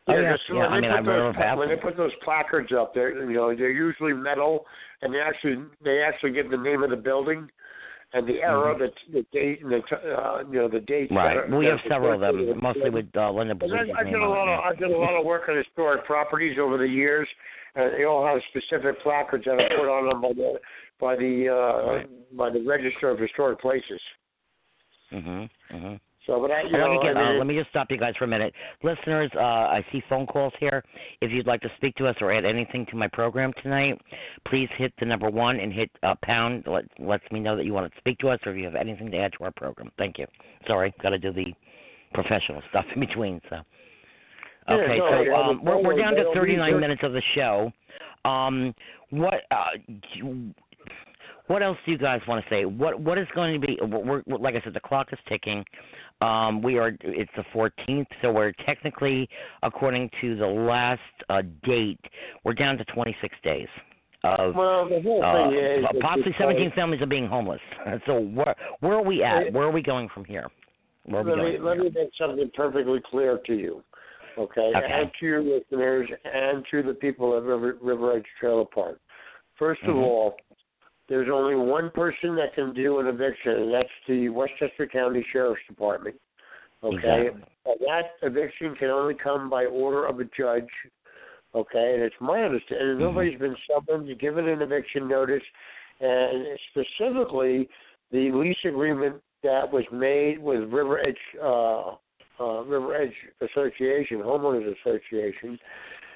Oh, 0.08 0.14
Yeah, 0.14 0.22
yeah, 0.22 0.36
yeah, 0.50 0.56
when 0.72 0.72
I 0.72 0.76
they 0.76 0.82
mean, 0.82 0.92
put 0.92 0.98
I 0.98 1.02
those 1.02 1.08
remember 1.08 1.34
pla- 1.38 1.56
when 1.58 1.70
they 1.70 1.76
put 1.76 1.98
those 1.98 2.12
placards 2.24 2.72
up 2.72 2.94
there, 2.94 3.10
you 3.30 3.36
know, 3.38 3.56
they're 3.56 3.70
usually 3.72 4.14
metal, 4.14 4.66
and 5.02 5.14
they 5.14 5.20
actually 5.20 5.58
they 5.84 6.02
actually 6.02 6.32
give 6.32 6.50
the 6.50 6.58
name 6.58 6.82
of 6.84 6.90
the 6.90 6.96
building 6.98 7.48
and 8.14 8.28
the 8.28 8.42
era, 8.42 8.76
the 8.78 8.90
the 9.14 9.26
date, 9.32 9.62
and 9.64 9.72
the 9.72 9.82
uh, 9.96 10.44
you 10.50 10.58
know 10.60 10.68
the 10.68 10.80
dates. 10.82 11.12
Mm-hmm. 11.12 11.18
Right. 11.18 11.36
that 11.48 11.54
are- 11.54 11.58
we 11.58 11.66
have 11.68 11.80
several 11.88 12.14
of 12.16 12.22
them, 12.22 12.60
mostly 12.62 12.90
with 12.90 13.08
uh, 13.16 13.32
Linda 13.32 13.54
But 13.56 13.70
Puglisi's 13.70 13.94
I, 13.96 14.02
I 14.02 14.04
did 14.04 14.16
a 14.16 14.26
lot 14.28 14.48
on 14.48 14.50
of 14.50 14.60
it. 14.60 14.84
I 14.84 14.88
did 14.88 14.92
a 14.96 14.98
lot 15.00 15.18
of 15.20 15.24
work 15.26 15.44
on 15.50 15.56
historic 15.58 16.04
properties 16.06 16.58
over 16.60 16.78
the 16.80 16.88
years, 16.88 17.28
and 17.76 17.94
they 17.94 18.04
all 18.06 18.26
have 18.26 18.42
specific 18.50 19.02
placards 19.04 19.46
that 19.46 19.54
are 19.60 19.70
put 19.78 19.88
on 19.88 20.10
them 20.10 20.22
by 20.22 20.34
the 20.34 20.60
by 21.02 21.16
the 21.16 21.50
uh, 21.50 21.92
Right. 21.92 22.38
by 22.38 22.50
the 22.50 22.62
Register 22.62 23.10
of 23.10 23.20
Historic 23.20 23.60
Places. 23.60 24.02
Mhm. 25.12 25.50
Mhm. 25.72 26.00
So, 26.28 26.40
but 26.40 26.52
I, 26.52 26.62
you 26.62 26.72
know, 26.72 26.88
let 26.88 26.92
me 26.92 27.00
get. 27.02 27.18
I 27.18 27.20
mean, 27.20 27.36
Uh, 27.36 27.38
let 27.40 27.48
me 27.48 27.56
just 27.58 27.70
stop 27.72 27.92
you 27.92 27.98
guys 27.98 28.16
for 28.16 28.26
a 28.26 28.28
minute, 28.28 28.54
listeners. 28.84 29.32
Uh, 29.36 29.40
I 29.42 29.84
see 29.92 30.02
phone 30.02 30.28
calls 30.28 30.54
here. 30.60 30.84
If 31.20 31.32
you'd 31.32 31.48
like 31.48 31.62
to 31.62 31.72
speak 31.78 31.96
to 31.96 32.08
us 32.08 32.16
or 32.22 32.32
add 32.32 32.46
anything 32.46 32.86
to 32.86 32.96
my 32.96 33.08
program 33.08 33.52
tonight, 33.54 34.00
please 34.46 34.70
hit 34.78 34.94
the 34.98 35.06
number 35.06 35.30
one 35.30 35.60
and 35.60 35.74
hit 35.74 35.90
uh, 36.04 36.14
pound. 36.22 36.68
Let 36.68 36.86
lets 37.00 37.30
me 37.32 37.40
know 37.40 37.56
that 37.56 37.66
you 37.66 37.74
want 37.74 37.92
to 37.92 37.98
speak 38.00 38.20
to 38.20 38.30
us 38.30 38.40
or 38.46 38.52
if 38.52 38.58
you 38.60 38.66
have 38.66 38.76
anything 38.76 39.10
to 39.12 39.18
add 39.18 39.34
to 39.34 39.44
our 39.46 39.52
program. 39.52 39.92
Thank 39.98 40.20
you. 40.20 40.28
Sorry, 40.68 40.94
got 41.02 41.10
to 41.10 41.18
do 41.18 41.34
the 41.34 41.54
professional 42.14 42.62
stuff 42.70 42.86
in 42.94 43.00
between. 43.00 43.42
So. 43.50 43.58
Yeah, 44.70 44.76
Okay, 44.76 44.98
no, 45.00 45.24
so 45.26 45.36
um, 45.36 45.64
we're 45.64 45.82
we're 45.82 45.98
down 45.98 46.14
to 46.16 46.32
39 46.36 46.80
minutes 46.80 47.02
of 47.04 47.14
the 47.14 47.22
show. 47.34 47.74
Um, 48.26 48.76
what 49.10 49.42
uh, 49.50 49.66
what 51.52 51.62
else 51.62 51.78
do 51.86 51.92
you 51.92 51.98
guys 51.98 52.22
want 52.28 52.44
to 52.44 52.50
say? 52.50 52.66
What 52.66 53.00
what 53.00 53.18
is 53.18 53.28
going 53.36 53.60
to 53.60 53.68
be? 53.68 53.78
We're, 53.82 54.24
we're 54.26 54.38
like 54.38 54.56
I 54.56 54.62
said, 54.64 54.74
the 54.74 54.80
clock 54.80 55.08
is 55.12 55.20
ticking. 55.28 55.66
Um, 56.22 56.62
we 56.62 56.78
are 56.78 56.94
it's 57.02 57.32
the 57.36 57.44
14th, 57.54 58.06
so 58.22 58.32
we're 58.32 58.54
technically, 58.66 59.28
according 59.64 60.10
to 60.22 60.38
the 60.38 60.46
last 60.46 61.02
uh, 61.30 61.42
date, 61.64 62.00
we're 62.46 62.54
down 62.54 62.78
to 62.78 62.86
26 62.86 63.36
days 63.44 63.68
of 64.24 64.56
well, 64.56 64.88
the 64.88 65.02
whole 65.02 65.24
uh, 65.24 65.50
thing 65.50 65.60
is 65.60 65.86
possibly 66.00 66.32
because- 66.32 66.40
17 66.40 66.72
families 66.74 67.02
are 67.02 67.08
being 67.08 67.28
homeless. 67.28 67.62
So 68.06 68.20
where 68.20 68.56
where 68.80 68.94
are 68.94 69.04
we 69.04 69.24
at? 69.24 69.52
Where 69.52 69.66
are 69.66 69.72
we 69.72 69.82
going 69.82 70.08
from 70.14 70.26
here? 70.26 70.48
Where 71.06 71.24
let 71.24 71.38
me 71.38 71.58
let 71.60 71.76
here? 71.76 71.84
me 71.86 71.92
make 71.94 72.12
something 72.18 72.50
perfectly 72.56 73.02
clear 73.10 73.40
to 73.48 73.54
you, 73.54 73.84
okay? 74.38 74.72
Okay. 74.76 74.88
And 74.90 75.12
to 75.20 75.26
your 75.26 75.42
listeners 75.42 76.08
and 76.24 76.64
to 76.72 76.84
the 76.84 76.94
people 76.94 77.36
at 77.36 77.44
River, 77.44 77.78
River 77.82 78.16
Edge 78.16 78.26
Trailer 78.40 78.66
Park. 78.66 79.00
1st 79.60 79.84
of 79.84 79.96
Mhm. 79.96 80.04
all, 80.04 80.36
there's 81.12 81.28
only 81.30 81.56
one 81.56 81.92
person 81.92 82.38
that 82.38 82.56
can 82.56 82.74
do 82.74 83.00
an 83.00 83.08
eviction, 83.08 83.52
and 83.52 83.74
that's 83.74 83.90
the 84.08 84.30
Westchester 84.30 84.88
County 84.88 85.26
Sheriff's 85.34 85.60
Department. 85.68 86.16
Okay, 86.82 87.28
Exactly. 87.28 87.44
and 87.66 87.80
that 87.86 88.06
eviction 88.22 88.74
can 88.76 88.90
only 88.90 89.14
come 89.14 89.50
by 89.50 89.66
order 89.66 90.06
of 90.06 90.22
a 90.22 90.24
judge. 90.24 90.70
Okay, 91.54 91.96
and 91.96 92.02
it's 92.02 92.16
my 92.22 92.42
understanding 92.44 92.96
Mhm. 92.96 93.00
nobody's 93.00 93.38
been 93.38 93.58
summoned, 93.68 94.18
given 94.20 94.48
an 94.48 94.62
eviction 94.62 95.10
notice, 95.10 95.44
and 96.00 96.58
specifically 96.70 97.68
the 98.12 98.32
lease 98.32 98.64
agreement 98.64 99.22
that 99.44 99.70
was 99.70 99.84
made 99.92 100.40
with 100.40 100.72
River 100.72 101.00
Edge 101.00 101.20
uh, 101.42 101.96
uh, 102.40 102.64
River 102.64 102.96
Edge 102.96 103.16
Association, 103.42 104.22
homeowners 104.22 104.66
association, 104.80 105.60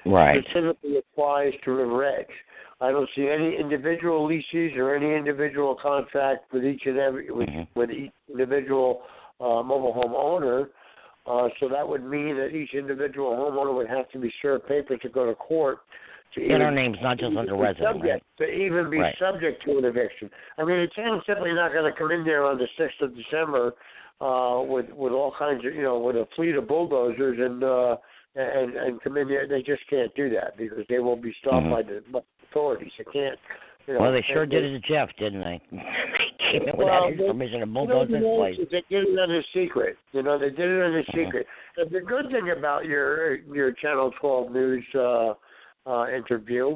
Right. 0.06 0.42
specifically 0.42 0.96
applies 0.96 1.52
to 1.64 1.72
River 1.72 2.02
Edge. 2.04 2.32
I 2.80 2.90
don't 2.90 3.08
see 3.16 3.28
any 3.28 3.56
individual 3.56 4.26
leases 4.26 4.76
or 4.76 4.94
any 4.94 5.14
individual 5.14 5.74
contract 5.80 6.52
with 6.52 6.64
each 6.64 6.82
and 6.86 6.98
every 6.98 7.30
with, 7.30 7.48
Mhm. 7.48 7.66
with 7.74 7.90
each 7.90 8.12
individual 8.30 9.02
uh, 9.40 9.62
mobile 9.62 9.92
home 9.92 10.14
owner. 10.14 10.68
Uh, 11.26 11.48
so 11.58 11.68
that 11.68 11.86
would 11.86 12.04
mean 12.04 12.36
that 12.36 12.54
each 12.54 12.74
individual 12.74 13.32
homeowner 13.34 13.74
would 13.74 13.88
have 13.88 14.08
to 14.10 14.18
be 14.18 14.32
served 14.40 14.66
paper 14.66 14.96
to 14.96 15.08
go 15.08 15.26
to 15.26 15.34
court 15.34 15.78
to 16.34 16.40
our 16.52 16.56
even 16.60 16.74
names, 16.74 16.98
not 17.02 17.18
just 17.18 17.36
under 17.36 17.56
resident. 17.56 17.96
subject, 17.96 18.24
to 18.38 18.44
even 18.48 18.90
be 18.90 19.00
Right. 19.00 19.16
subject 19.18 19.62
to 19.64 19.78
an 19.78 19.84
eviction. 19.86 20.30
I 20.58 20.64
mean, 20.64 20.78
the 20.80 20.88
town's 20.88 21.24
simply 21.26 21.52
not 21.52 21.72
going 21.72 21.90
to 21.90 21.96
come 21.98 22.10
in 22.12 22.24
there 22.24 22.44
on 22.44 22.58
the 22.58 22.68
sixth 22.76 23.00
of 23.00 23.16
December 23.16 23.74
uh, 24.20 24.62
with 24.66 24.88
with 24.90 25.12
all 25.12 25.32
kinds 25.32 25.64
of 25.64 25.74
you 25.74 25.82
know 25.82 25.98
with 25.98 26.16
a 26.16 26.26
fleet 26.36 26.54
of 26.56 26.66
bulldozers 26.68 27.38
and 27.38 27.64
uh, 27.64 27.96
and 28.36 28.74
and 28.76 29.00
come 29.02 29.16
in 29.16 29.28
there. 29.28 29.46
They 29.46 29.62
just 29.62 29.86
can't 29.88 30.14
do 30.14 30.30
that 30.30 30.56
because 30.56 30.86
they 30.88 30.98
will 31.00 31.16
be 31.16 31.32
stopped 31.40 31.66
Mhm. 31.66 31.86
the 31.86 32.00
by 32.12 32.20
the 32.20 32.22
authorities. 32.56 32.92
They 32.98 33.04
can't. 33.04 33.38
You 33.86 33.94
know, 33.94 34.00
Well, 34.00 34.12
they 34.12 34.24
sure 34.32 34.46
did 34.46 34.64
it 34.64 34.80
to 34.80 34.88
Jeff, 34.88 35.08
didn't 35.18 35.40
they? 35.42 35.60
they 35.70 36.58
came 36.58 36.68
in 36.68 36.76
without 36.76 37.02
Well, 37.02 37.08
his 37.10 37.18
they- 37.18 37.26
permission 37.28 37.62
and 37.62 37.72
bulldozed 37.72 38.10
his 38.10 38.22
place. 38.22 38.56
They 38.70 38.82
did 38.90 39.06
it 39.08 39.18
in 39.18 39.30
a 39.30 39.42
secret. 39.54 39.96
You 40.12 40.22
know, 40.22 40.38
they 40.38 40.50
did 40.50 40.58
it 40.60 40.82
in 40.82 40.94
a 40.96 41.02
Mhm. 41.04 41.14
secret. 41.14 41.46
And 41.76 41.90
the 41.90 42.00
good 42.00 42.30
thing 42.30 42.50
about 42.50 42.86
your 42.86 43.34
your 43.54 43.70
Channel 43.72 44.10
12 44.20 44.50
News 44.50 44.84
uh, 44.94 45.34
uh, 45.86 46.06
interview 46.08 46.72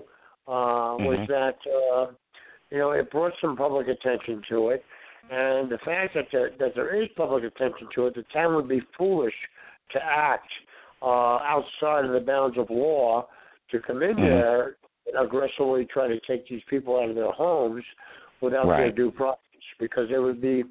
uh, 0.47 0.97
was 1.01 1.19
Mhm. 1.19 1.27
that 1.29 1.57
uh, 1.67 2.07
you 2.71 2.79
know 2.79 2.93
it 2.93 3.11
brought 3.11 3.33
some 3.41 3.57
public 3.57 3.89
attention 3.89 4.43
to 4.49 4.69
it, 4.71 4.85
and 5.31 5.69
the 5.69 5.79
fact 5.79 6.15
that 6.15 6.29
there, 6.31 6.51
that 6.59 6.75
there 6.77 6.95
is 6.95 7.09
public 7.17 7.43
attention 7.45 7.89
to 7.95 8.07
it, 8.07 8.15
the 8.15 8.23
town 8.33 8.55
would 8.55 8.69
be 8.69 8.81
foolish 8.97 9.35
to 9.91 10.05
act 10.05 10.51
uh, 11.03 11.39
outside 11.55 12.05
of 12.05 12.13
the 12.13 12.21
bounds 12.21 12.57
of 12.59 12.69
law 12.71 13.27
to 13.71 13.81
come 13.81 14.03
in 14.03 14.15
Mhm. 14.17 14.29
there 14.29 14.77
aggressively 15.19 15.87
try 15.87 16.09
to 16.09 16.21
take 16.27 16.49
these 16.49 16.63
people 16.69 16.99
out 16.99 17.09
of 17.09 17.15
their 17.15 17.33
homes 17.33 17.85
without 18.41 18.67
their 18.67 18.93
due 18.93 19.11
process, 19.11 19.39
because 19.79 20.09
they 20.11 20.19
would 20.19 20.41
be 20.41 20.65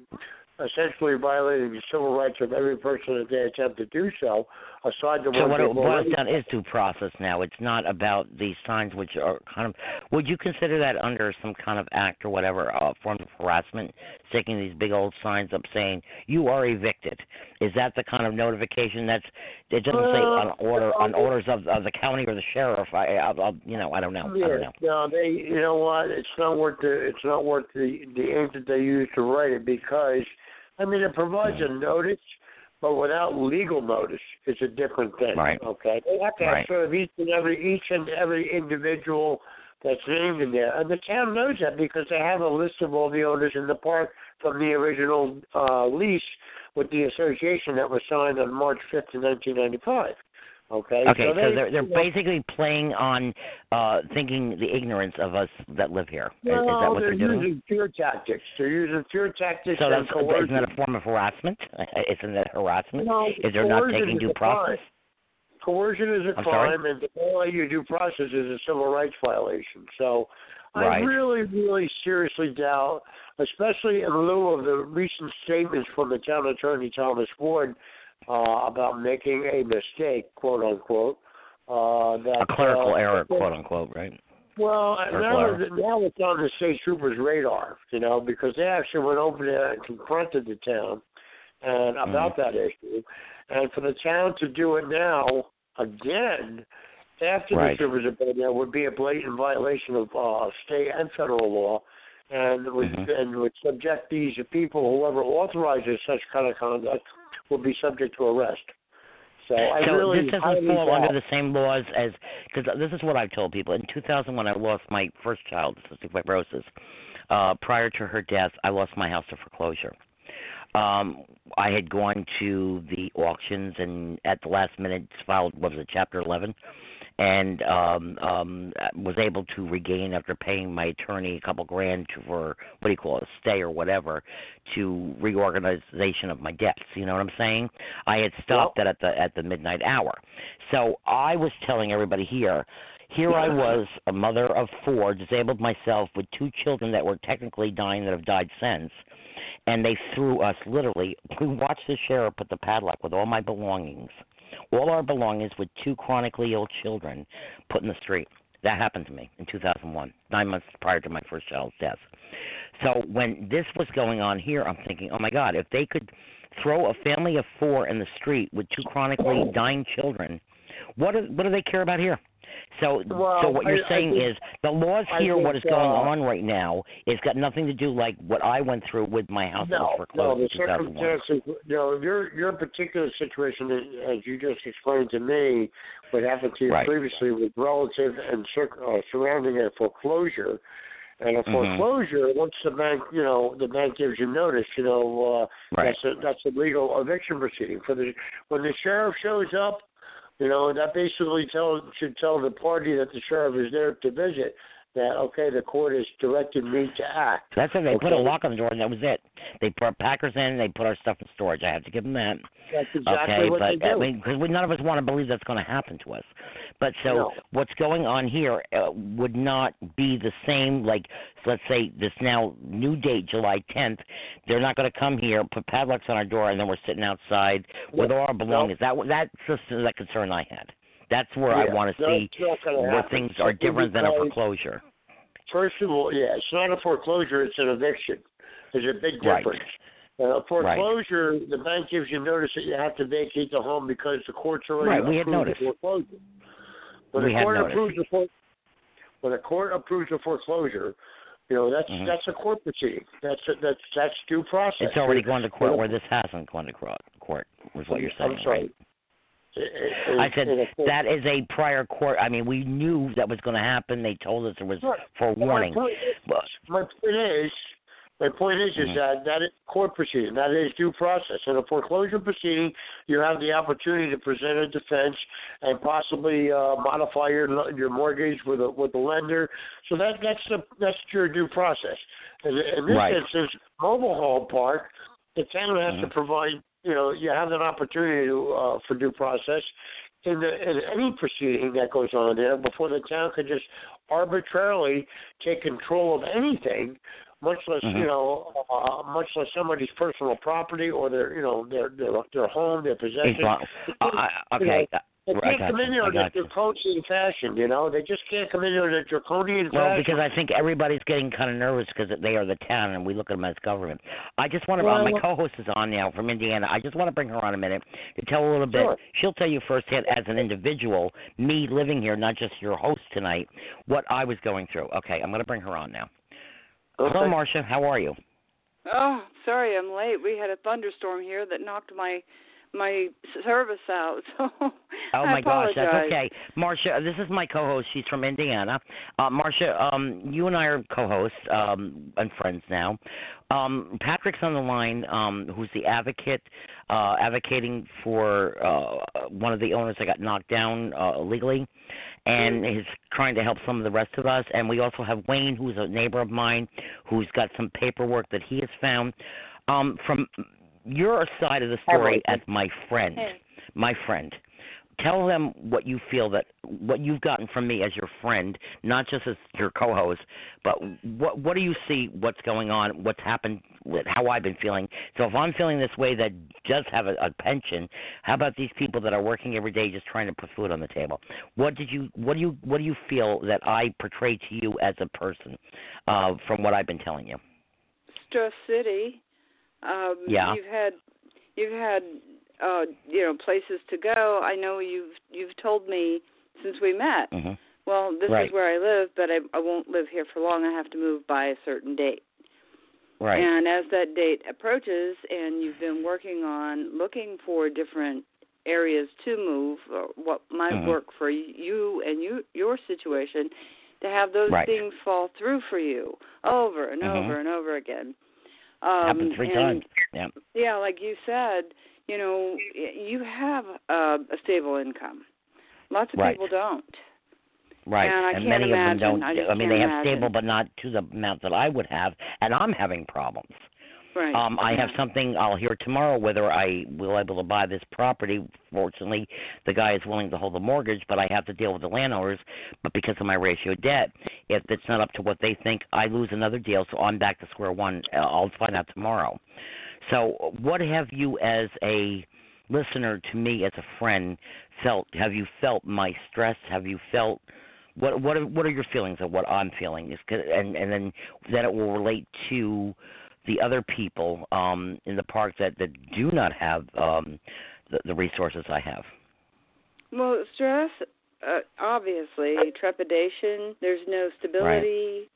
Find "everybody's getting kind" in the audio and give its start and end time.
310.50-311.50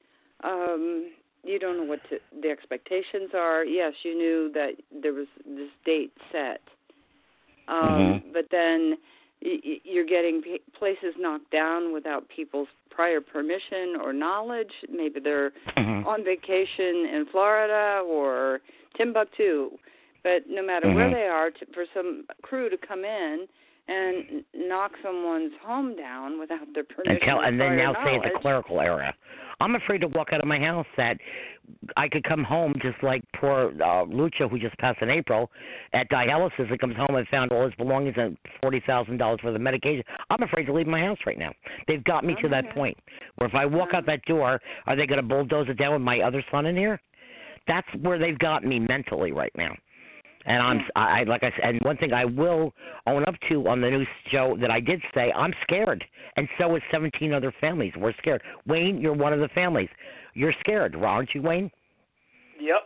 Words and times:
Um, 0.43 1.11
you 1.45 1.59
don't 1.59 1.77
know 1.77 1.85
what 1.85 2.01
to, 2.11 2.19
the 2.43 2.49
expectations 2.49 3.31
are. 3.35 3.65
Yes, 3.65 3.93
you 4.03 4.16
knew 4.16 4.51
that 4.55 4.73
there 5.03 5.12
was 5.12 5.27
this 5.47 5.71
date 5.85 6.12
set, 6.33 6.61
um, 7.69 8.23
Mhm. 8.25 8.33
but 8.33 8.47
then 8.51 8.99
y- 9.43 9.81
you're 9.85 10.05
getting 10.05 10.43
p- 10.43 10.61
places 10.73 11.15
knocked 11.19 11.51
down 11.51 11.93
without 11.93 12.29
people's 12.29 12.69
prior 12.91 13.21
permission 13.21 13.97
or 14.01 14.12
knowledge. 14.12 14.73
Maybe 14.89 15.21
they're 15.21 15.53
Mhm. 15.77 16.07
on 16.07 16.25
vacation 16.25 17.07
in 17.07 17.27
Florida 17.27 18.03
or 18.07 18.61
Timbuktu. 18.97 19.77
But 20.23 20.49
no 20.49 20.62
matter 20.62 20.89
where 20.95 21.09
Mhm. 21.09 21.12
they 21.12 21.27
are, 21.29 21.51
to, 21.51 21.66
for 21.75 21.85
some 21.93 22.25
crew 22.41 22.71
to 22.71 22.79
come 22.79 23.05
in 23.05 23.47
and 23.89 24.43
knock 24.55 24.93
someone's 25.03 25.53
home 25.61 25.95
down 25.95 26.39
without 26.39 26.73
their 26.73 26.85
permission 26.85 27.12
And 27.12 27.21
tell 27.23 27.41
and 27.41 27.61
then 27.61 27.77
now 27.77 27.93
say 28.03 28.16
it's 28.16 28.35
a 28.35 28.39
clerical 28.39 28.81
error. 28.81 29.12
I'm 29.60 29.74
afraid 29.74 29.98
to 29.98 30.09
walk 30.09 30.28
out 30.32 30.40
of 30.40 30.47
my 30.47 30.59
house 30.59 30.86
that 30.97 31.18
I 31.97 32.09
could 32.09 32.24
come 32.24 32.44
home 32.44 32.74
just 32.82 33.02
like 33.02 33.22
poor 33.40 33.72
uh, 33.76 34.05
Lucha, 34.05 34.51
who 34.51 34.59
just 34.59 34.76
passed 34.78 35.01
in 35.02 35.10
April, 35.10 35.51
at 35.93 36.09
dialysis 36.10 36.70
and 36.70 36.78
comes 36.78 36.97
home 36.97 37.16
and 37.16 37.26
found 37.28 37.52
all 37.52 37.64
his 37.64 37.74
belongings 37.74 38.14
and 38.18 38.36
forty 38.60 38.82
thousand 38.86 39.18
dollars 39.18 39.40
worth 39.43 39.55
of 39.55 39.60
medication. 39.60 40.05
I'm 40.31 40.43
afraid 40.43 40.64
to 40.66 40.72
leave 40.72 40.86
my 40.86 41.01
house 41.01 41.18
right 41.26 41.39
now. 41.39 41.52
They've 41.86 42.05
got 42.05 42.24
me 42.24 42.36
to 42.43 42.48
that 42.48 42.70
point 42.74 42.97
where 43.36 43.48
if 43.48 43.55
I 43.55 43.66
walk 43.66 43.94
out 43.94 44.06
that 44.06 44.24
door, 44.24 44.60
are 44.86 44.97
they 44.97 45.06
going 45.06 45.20
to 45.20 45.26
bulldoze 45.26 45.68
it 45.68 45.78
down 45.78 45.93
with 45.93 46.02
my 46.02 46.20
other 46.20 46.44
son 46.51 46.66
in 46.66 46.76
here? 46.76 47.01
That's 47.66 47.89
where 48.02 48.18
they've 48.18 48.39
got 48.39 48.64
me 48.64 48.78
mentally 48.78 49.32
right 49.32 49.52
now. 49.56 49.74
And 50.47 50.62
I'm, 50.62 50.81
I 50.95 51.25
like 51.25 51.43
I 51.43 51.51
said, 51.57 51.75
and 51.75 51.81
one 51.83 51.97
thing 51.97 52.12
I 52.12 52.25
will 52.25 52.75
own 53.07 53.25
up 53.25 53.35
to 53.49 53.66
on 53.66 53.81
the 53.81 53.91
news 53.91 54.09
show 54.31 54.57
that 54.61 54.71
I 54.71 54.81
did 54.81 55.01
say, 55.15 55.33
I'm 55.33 55.55
scared, 55.62 56.05
and 56.37 56.47
so 56.59 56.77
is 56.77 56.83
17 56.91 57.33
other 57.33 57.53
families. 57.61 57.93
We're 57.97 58.15
scared. 58.19 58.43
Wayne, 58.66 59.01
you're 59.01 59.15
one 59.15 59.33
of 59.33 59.41
the 59.41 59.49
families. 59.49 59.89
You're 60.35 60.55
scared, 60.61 60.97
aren't 60.97 61.35
you, 61.35 61.43
Wayne? 61.43 61.71
Yep. 62.61 62.83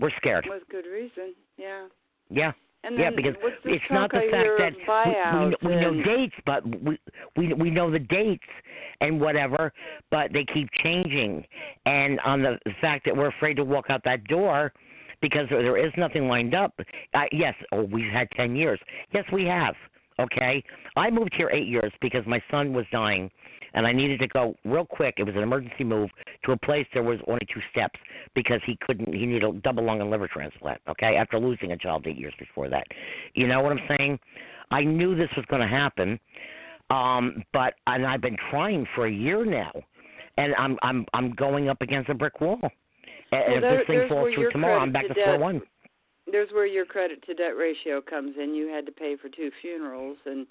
We're 0.00 0.10
scared. 0.18 0.46
with 0.48 0.62
good 0.70 0.86
reason. 0.86 1.34
Yeah. 1.56 1.86
Yeah, 2.30 2.52
And 2.82 2.98
yeah, 2.98 3.10
because 3.14 3.34
it's 3.64 3.84
not 3.90 4.10
the 4.10 4.22
fact 4.30 4.48
that 4.58 5.62
we, 5.62 5.68
we, 5.68 5.74
we 5.74 5.80
know 5.80 6.02
dates, 6.02 6.34
but 6.46 6.64
we 6.66 6.98
we 7.36 7.52
we 7.52 7.70
know 7.70 7.90
the 7.90 7.98
dates 7.98 8.42
and 9.00 9.20
whatever, 9.20 9.72
but 10.10 10.32
they 10.32 10.44
keep 10.44 10.68
changing. 10.82 11.44
And 11.86 12.18
on 12.20 12.42
the 12.42 12.58
fact 12.80 13.04
that 13.04 13.16
we're 13.16 13.28
afraid 13.28 13.54
to 13.54 13.64
walk 13.64 13.86
out 13.90 14.00
that 14.04 14.24
door 14.24 14.72
because 15.24 15.48
there 15.48 15.78
is 15.78 15.90
nothing 15.96 16.28
lined 16.28 16.54
up. 16.54 16.78
Yes, 17.32 17.54
oh, 17.72 17.84
we've 17.84 18.12
had 18.12 18.28
ten 18.36 18.54
years. 18.54 18.78
Yes, 19.14 19.24
we 19.32 19.46
have. 19.46 19.74
Okay, 20.20 20.62
I 20.96 21.10
moved 21.10 21.32
here 21.34 21.48
eight 21.48 21.66
years 21.66 21.90
because 22.02 22.22
my 22.26 22.42
son 22.50 22.74
was 22.74 22.84
dying, 22.92 23.30
and 23.72 23.86
I 23.86 23.92
needed 23.92 24.20
to 24.20 24.28
go 24.28 24.54
real 24.66 24.84
quick. 24.84 25.14
It 25.16 25.24
was 25.24 25.34
an 25.34 25.42
emergency 25.42 25.82
move 25.82 26.10
to 26.44 26.52
a 26.52 26.58
place 26.58 26.86
there 26.92 27.02
was 27.02 27.18
only 27.26 27.40
two 27.52 27.62
steps 27.70 27.98
because 28.34 28.60
he 28.66 28.76
couldn't. 28.82 29.14
He 29.14 29.24
needed 29.24 29.44
a 29.44 29.52
double 29.60 29.82
lung 29.82 30.02
and 30.02 30.10
liver 30.10 30.28
transplant. 30.28 30.82
Okay, 30.90 31.16
after 31.16 31.38
losing 31.38 31.72
a 31.72 31.76
child 31.78 32.06
eight 32.06 32.18
years 32.18 32.34
before 32.38 32.68
that. 32.68 32.86
You 33.32 33.48
know 33.48 33.62
what 33.62 33.72
I'm 33.72 33.96
saying? 33.96 34.18
I 34.70 34.84
knew 34.84 35.16
this 35.16 35.30
was 35.38 35.46
going 35.46 35.62
to 35.62 35.68
happen, 35.68 36.20
um, 36.90 37.42
but 37.54 37.74
and 37.86 38.06
I've 38.06 38.20
been 38.20 38.36
trying 38.50 38.86
for 38.94 39.06
a 39.06 39.12
year 39.12 39.46
now, 39.46 39.72
and 40.36 40.54
I'm 40.56 40.76
I'm 40.82 41.06
I'm 41.14 41.32
going 41.32 41.70
up 41.70 41.80
against 41.80 42.10
a 42.10 42.14
brick 42.14 42.42
wall. 42.42 42.60
And 43.32 43.40
Well, 43.46 43.54
if 43.56 43.60
there- 43.62 43.76
this 43.78 43.86
thing 43.86 43.96
there's 43.98 44.08
falls 44.08 44.22
where 44.24 44.32
through 44.34 44.42
your 44.42 44.52
tomorrow, 44.52 44.78
I'm 44.78 44.92
back 44.92 45.06
credit 45.06 45.14
to 45.14 45.20
to 45.20 45.26
square 45.36 45.38
one. 45.40 45.62
There's 46.26 46.50
where 46.52 46.66
your 46.66 46.84
credit 46.86 47.22
to 47.22 47.34
debt 47.34 47.56
ratio 47.56 48.00
comes 48.00 48.36
in. 48.38 48.54
You 48.54 48.68
had 48.68 48.86
to 48.86 48.92
pay 48.92 49.16
for 49.16 49.28
two 49.28 49.50
funerals 49.60 50.18
and 50.24 50.46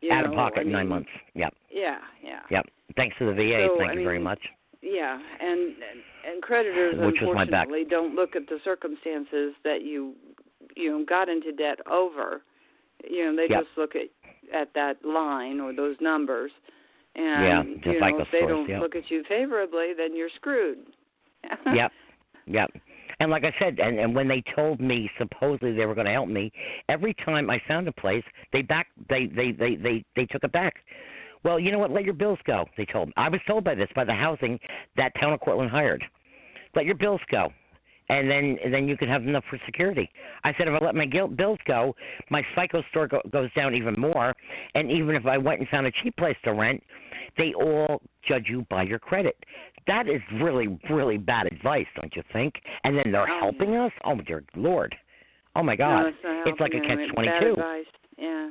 you 0.00 0.12
Out 0.12 0.24
know, 0.24 0.30
of 0.30 0.36
pocket, 0.36 0.60
I 0.60 0.62
mean, 0.64 0.72
nine 0.72 0.88
months. 0.88 1.10
Yep, 1.34 1.54
Yeah, 1.70 1.98
yeah. 2.22 2.42
yep. 2.50 2.66
Thanks 2.94 3.16
to 3.18 3.24
the 3.26 3.32
VA. 3.34 3.66
So, 3.66 3.78
Thank 3.78 3.90
I 3.90 3.94
you 3.94 4.04
very 4.04 4.20
much. 4.20 4.38
Yeah, 4.80 5.20
and 5.40 5.74
and, 6.24 6.40
creditors 6.42 6.94
Which 6.98 7.20
was 7.20 7.34
my 7.34 7.44
back. 7.44 7.64
unfortunately 7.66 7.84
don't 7.84 8.14
look 8.14 8.36
at 8.36 8.46
the 8.46 8.60
circumstances 8.60 9.54
that 9.64 9.82
you 9.82 10.14
you 10.76 10.90
know 10.96 11.04
got 11.04 11.28
into 11.28 11.50
debt 11.50 11.80
over. 11.90 12.42
You 13.08 13.24
know, 13.24 13.34
they 13.36 13.48
Yep. 13.48 13.64
just 13.64 13.76
look 13.76 13.96
at 13.96 14.08
at 14.52 14.72
that 14.74 15.04
line 15.04 15.58
or 15.58 15.72
those 15.72 16.00
numbers. 16.00 16.52
And 17.16 17.44
Yeah, 17.84 17.92
you 17.92 17.92
know, 17.94 17.98
like 18.06 18.14
if 18.20 18.30
they 18.30 18.40
source, 18.40 18.50
don't 18.50 18.68
yeah. 18.68 18.78
look 18.80 18.94
at 18.94 19.10
you 19.10 19.24
favorably, 19.24 19.94
then 19.94 20.14
you're 20.14 20.30
screwed. 20.30 20.78
yep, 21.74 21.90
yep. 22.50 22.70
And 23.20 23.30
like 23.30 23.44
I 23.44 23.52
said, 23.58 23.78
and 23.80 23.98
and 23.98 24.14
when 24.14 24.28
they 24.28 24.42
told 24.54 24.80
me 24.80 25.10
supposedly 25.18 25.74
they 25.74 25.86
were 25.86 25.94
going 25.94 26.06
to 26.06 26.12
help 26.12 26.28
me, 26.28 26.52
every 26.88 27.14
time 27.24 27.50
I 27.50 27.60
found 27.66 27.88
a 27.88 27.92
place, 27.92 28.24
they 28.52 28.62
back 28.62 28.88
they 29.08 29.26
they 29.26 29.52
they 29.52 29.76
they 29.76 30.04
they 30.16 30.26
took 30.26 30.44
it 30.44 30.52
back. 30.52 30.74
Well, 31.44 31.58
you 31.58 31.70
know 31.72 31.78
what? 31.78 31.90
Let 31.90 32.04
your 32.04 32.14
bills 32.14 32.38
go. 32.46 32.66
They 32.76 32.84
told 32.84 33.08
me. 33.08 33.14
I 33.16 33.28
was 33.28 33.40
told 33.46 33.64
by 33.64 33.74
this 33.74 33.88
by 33.94 34.04
the 34.04 34.14
housing 34.14 34.58
that 34.96 35.12
town 35.20 35.32
of 35.32 35.40
Cortlandt 35.40 35.70
hired. 35.70 36.04
Let 36.74 36.84
your 36.84 36.96
bills 36.96 37.20
go. 37.30 37.52
and 38.08 38.30
then 38.30 38.56
and 38.64 38.72
then 38.72 38.88
you 38.88 38.96
can 38.96 39.08
have 39.08 39.22
enough 39.22 39.44
for 39.50 39.58
security. 39.66 40.08
I 40.44 40.52
said 40.56 40.68
if 40.68 40.80
I 40.80 40.84
let 40.84 40.94
my 40.94 41.06
gil- 41.06 41.28
bills 41.28 41.58
go, 41.66 41.94
my 42.30 42.42
FICO 42.54 42.82
score 42.90 43.06
go, 43.06 43.20
goes 43.30 43.52
down 43.54 43.74
even 43.74 43.94
more, 43.98 44.34
and 44.74 44.90
even 44.90 45.14
if 45.14 45.26
I 45.26 45.38
went 45.38 45.60
and 45.60 45.68
found 45.68 45.86
a 45.86 45.92
cheap 46.02 46.16
place 46.16 46.36
to 46.44 46.52
rent, 46.52 46.82
they 47.36 47.52
all 47.54 48.00
judge 48.26 48.46
you 48.48 48.66
by 48.70 48.82
your 48.82 48.98
credit. 48.98 49.36
That 49.86 50.08
is 50.08 50.20
really 50.40 50.78
really 50.90 51.16
bad 51.18 51.46
advice, 51.46 51.86
don't 52.00 52.14
you 52.14 52.22
think? 52.32 52.54
And 52.84 52.96
then 52.96 53.10
they're 53.12 53.30
Oh, 53.30 53.38
helping 53.40 53.76
us. 53.76 53.92
Oh 54.04 54.16
dear 54.16 54.44
lord. 54.56 54.94
Oh 55.56 55.62
my 55.62 55.76
God. 55.76 56.02
No, 56.02 56.06
it's, 56.08 56.18
It's 56.46 56.60
like 56.60 56.74
a 56.74 56.80
catch 56.80 56.98
twenty 57.14 57.28
bad 57.28 57.40
two. 57.40 57.54
Yeah. 58.18 58.50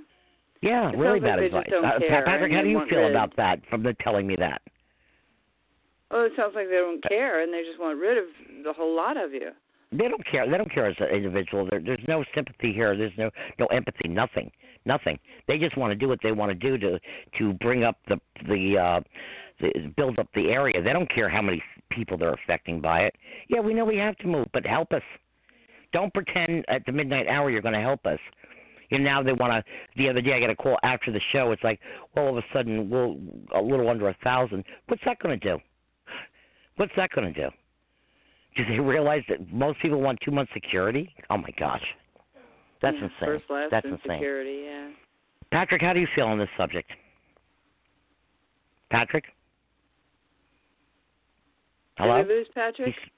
Yeah, 0.62 0.90
It 0.90 0.98
really 0.98 1.20
sounds 1.20 1.40
like 1.54 1.70
bad 1.70 1.74
advice. 1.74 1.96
Uh, 1.96 2.00
care 2.00 2.26
Patrick, 2.26 2.52
how 2.52 2.62
do 2.64 2.70
you 2.70 2.82
feel 2.90 3.00
rid. 3.02 3.12
about 3.12 3.36
that 3.38 3.60
from 3.70 3.84
the 3.84 3.94
telling 4.02 4.26
me 4.26 4.36
that? 4.40 4.62
Oh, 6.10 6.24
it 6.26 6.32
sounds 6.36 6.54
like 6.56 6.68
they 6.68 6.78
don't 6.78 7.04
care 7.08 7.44
and 7.44 7.54
they 7.54 7.62
just 7.64 7.80
want 7.80 8.00
rid 8.00 8.18
of 8.18 8.26
the 8.64 8.74
whole 8.74 8.96
lot 8.96 9.18
of 9.18 9.34
you. 9.34 9.52
They 9.92 10.10
don't 10.10 10.26
care. 10.30 10.50
They 10.50 10.58
don't 10.58 10.72
care 10.72 10.88
as 10.88 10.96
an 11.00 11.08
individual. 11.08 11.68
There, 11.70 11.80
there's 11.80 12.04
no 12.08 12.24
sympathy 12.36 12.74
here. 12.74 12.98
There's 12.98 13.18
no 13.18 13.30
no 13.58 13.68
empathy. 13.68 14.10
Nothing. 14.10 14.52
Nothing. 14.86 15.18
They 15.48 15.58
just 15.58 15.78
want 15.78 15.92
to 15.92 15.96
do 15.96 16.08
what 16.08 16.20
they 16.22 16.32
want 16.32 16.50
to 16.52 16.56
do 16.56 16.78
to 16.78 17.00
to 17.38 17.54
bring 17.54 17.84
up 17.84 17.98
the 18.08 18.20
the 18.48 18.78
uh 18.78 19.00
build 19.96 20.20
up 20.20 20.28
the 20.36 20.50
area. 20.50 20.82
They 20.82 20.94
don't 20.94 21.10
care 21.14 21.30
how 21.30 21.42
many 21.42 21.62
people 21.90 22.18
they're 22.18 22.34
affecting 22.34 22.82
by 22.82 23.02
it. 23.02 23.16
Yeah, 23.48 23.60
we 23.60 23.74
know 23.74 23.86
we 23.86 23.98
have 23.98 24.18
to 24.18 24.28
move, 24.28 24.48
but 24.54 24.66
help 24.66 24.92
us. 24.92 25.02
Don't 25.94 26.14
pretend 26.14 26.66
at 26.68 26.86
the 26.86 26.92
midnight 26.92 27.28
hour 27.28 27.50
you're 27.50 27.62
going 27.62 27.74
to 27.74 27.82
help 27.82 28.06
us. 28.06 28.20
And 28.92 29.04
now 29.04 29.22
they 29.22 29.34
want 29.34 29.52
to. 29.52 29.64
The 29.98 30.10
other 30.10 30.22
day, 30.22 30.34
I 30.34 30.40
got 30.40 30.50
a 30.50 30.56
call 30.56 30.78
after 30.84 31.12
the 31.12 31.20
show. 31.34 31.52
It's 31.52 31.64
like, 31.64 31.80
well, 32.16 32.26
all 32.26 32.38
of 32.38 32.44
a 32.44 32.48
sudden, 32.54 32.90
we'll 32.90 33.18
a 33.54 33.62
little 33.62 33.90
under 33.90 34.08
a 34.10 34.16
thousand. 34.24 34.64
What's 34.88 35.02
that 35.06 35.20
going 35.20 35.38
to 35.38 35.50
do? 35.50 35.58
What's 36.78 36.94
that 36.96 37.10
going 37.12 37.34
to 37.34 37.42
do? 37.42 37.50
Do 38.58 38.64
they 38.66 38.80
realize 38.80 39.22
that 39.30 39.54
most 39.54 39.80
people 39.82 40.02
want 40.02 40.20
two 40.26 40.32
months 40.32 40.52
security? 40.54 41.14
Oh 41.30 41.38
my 41.38 41.50
gosh, 41.60 41.84
that's 42.82 42.98
yeah. 43.00 43.04
insane. 43.04 43.18
First, 43.20 43.46
last, 43.50 43.72
that's 43.72 43.86
insane. 43.86 44.00
security. 44.18 44.64
Yeah. 44.66 44.90
Patrick, 45.52 45.82
how 45.82 45.94
do 45.94 46.00
you 46.00 46.08
feel 46.16 46.26
on 46.26 46.40
this 46.40 46.50
subject? 46.58 46.90
Patrick? 48.90 49.26
Hello? 51.98 52.18
Did 52.18 52.28
we 52.28 52.34
lose 52.34 52.48
Patrick? 52.54 52.88
He's, 52.88 53.12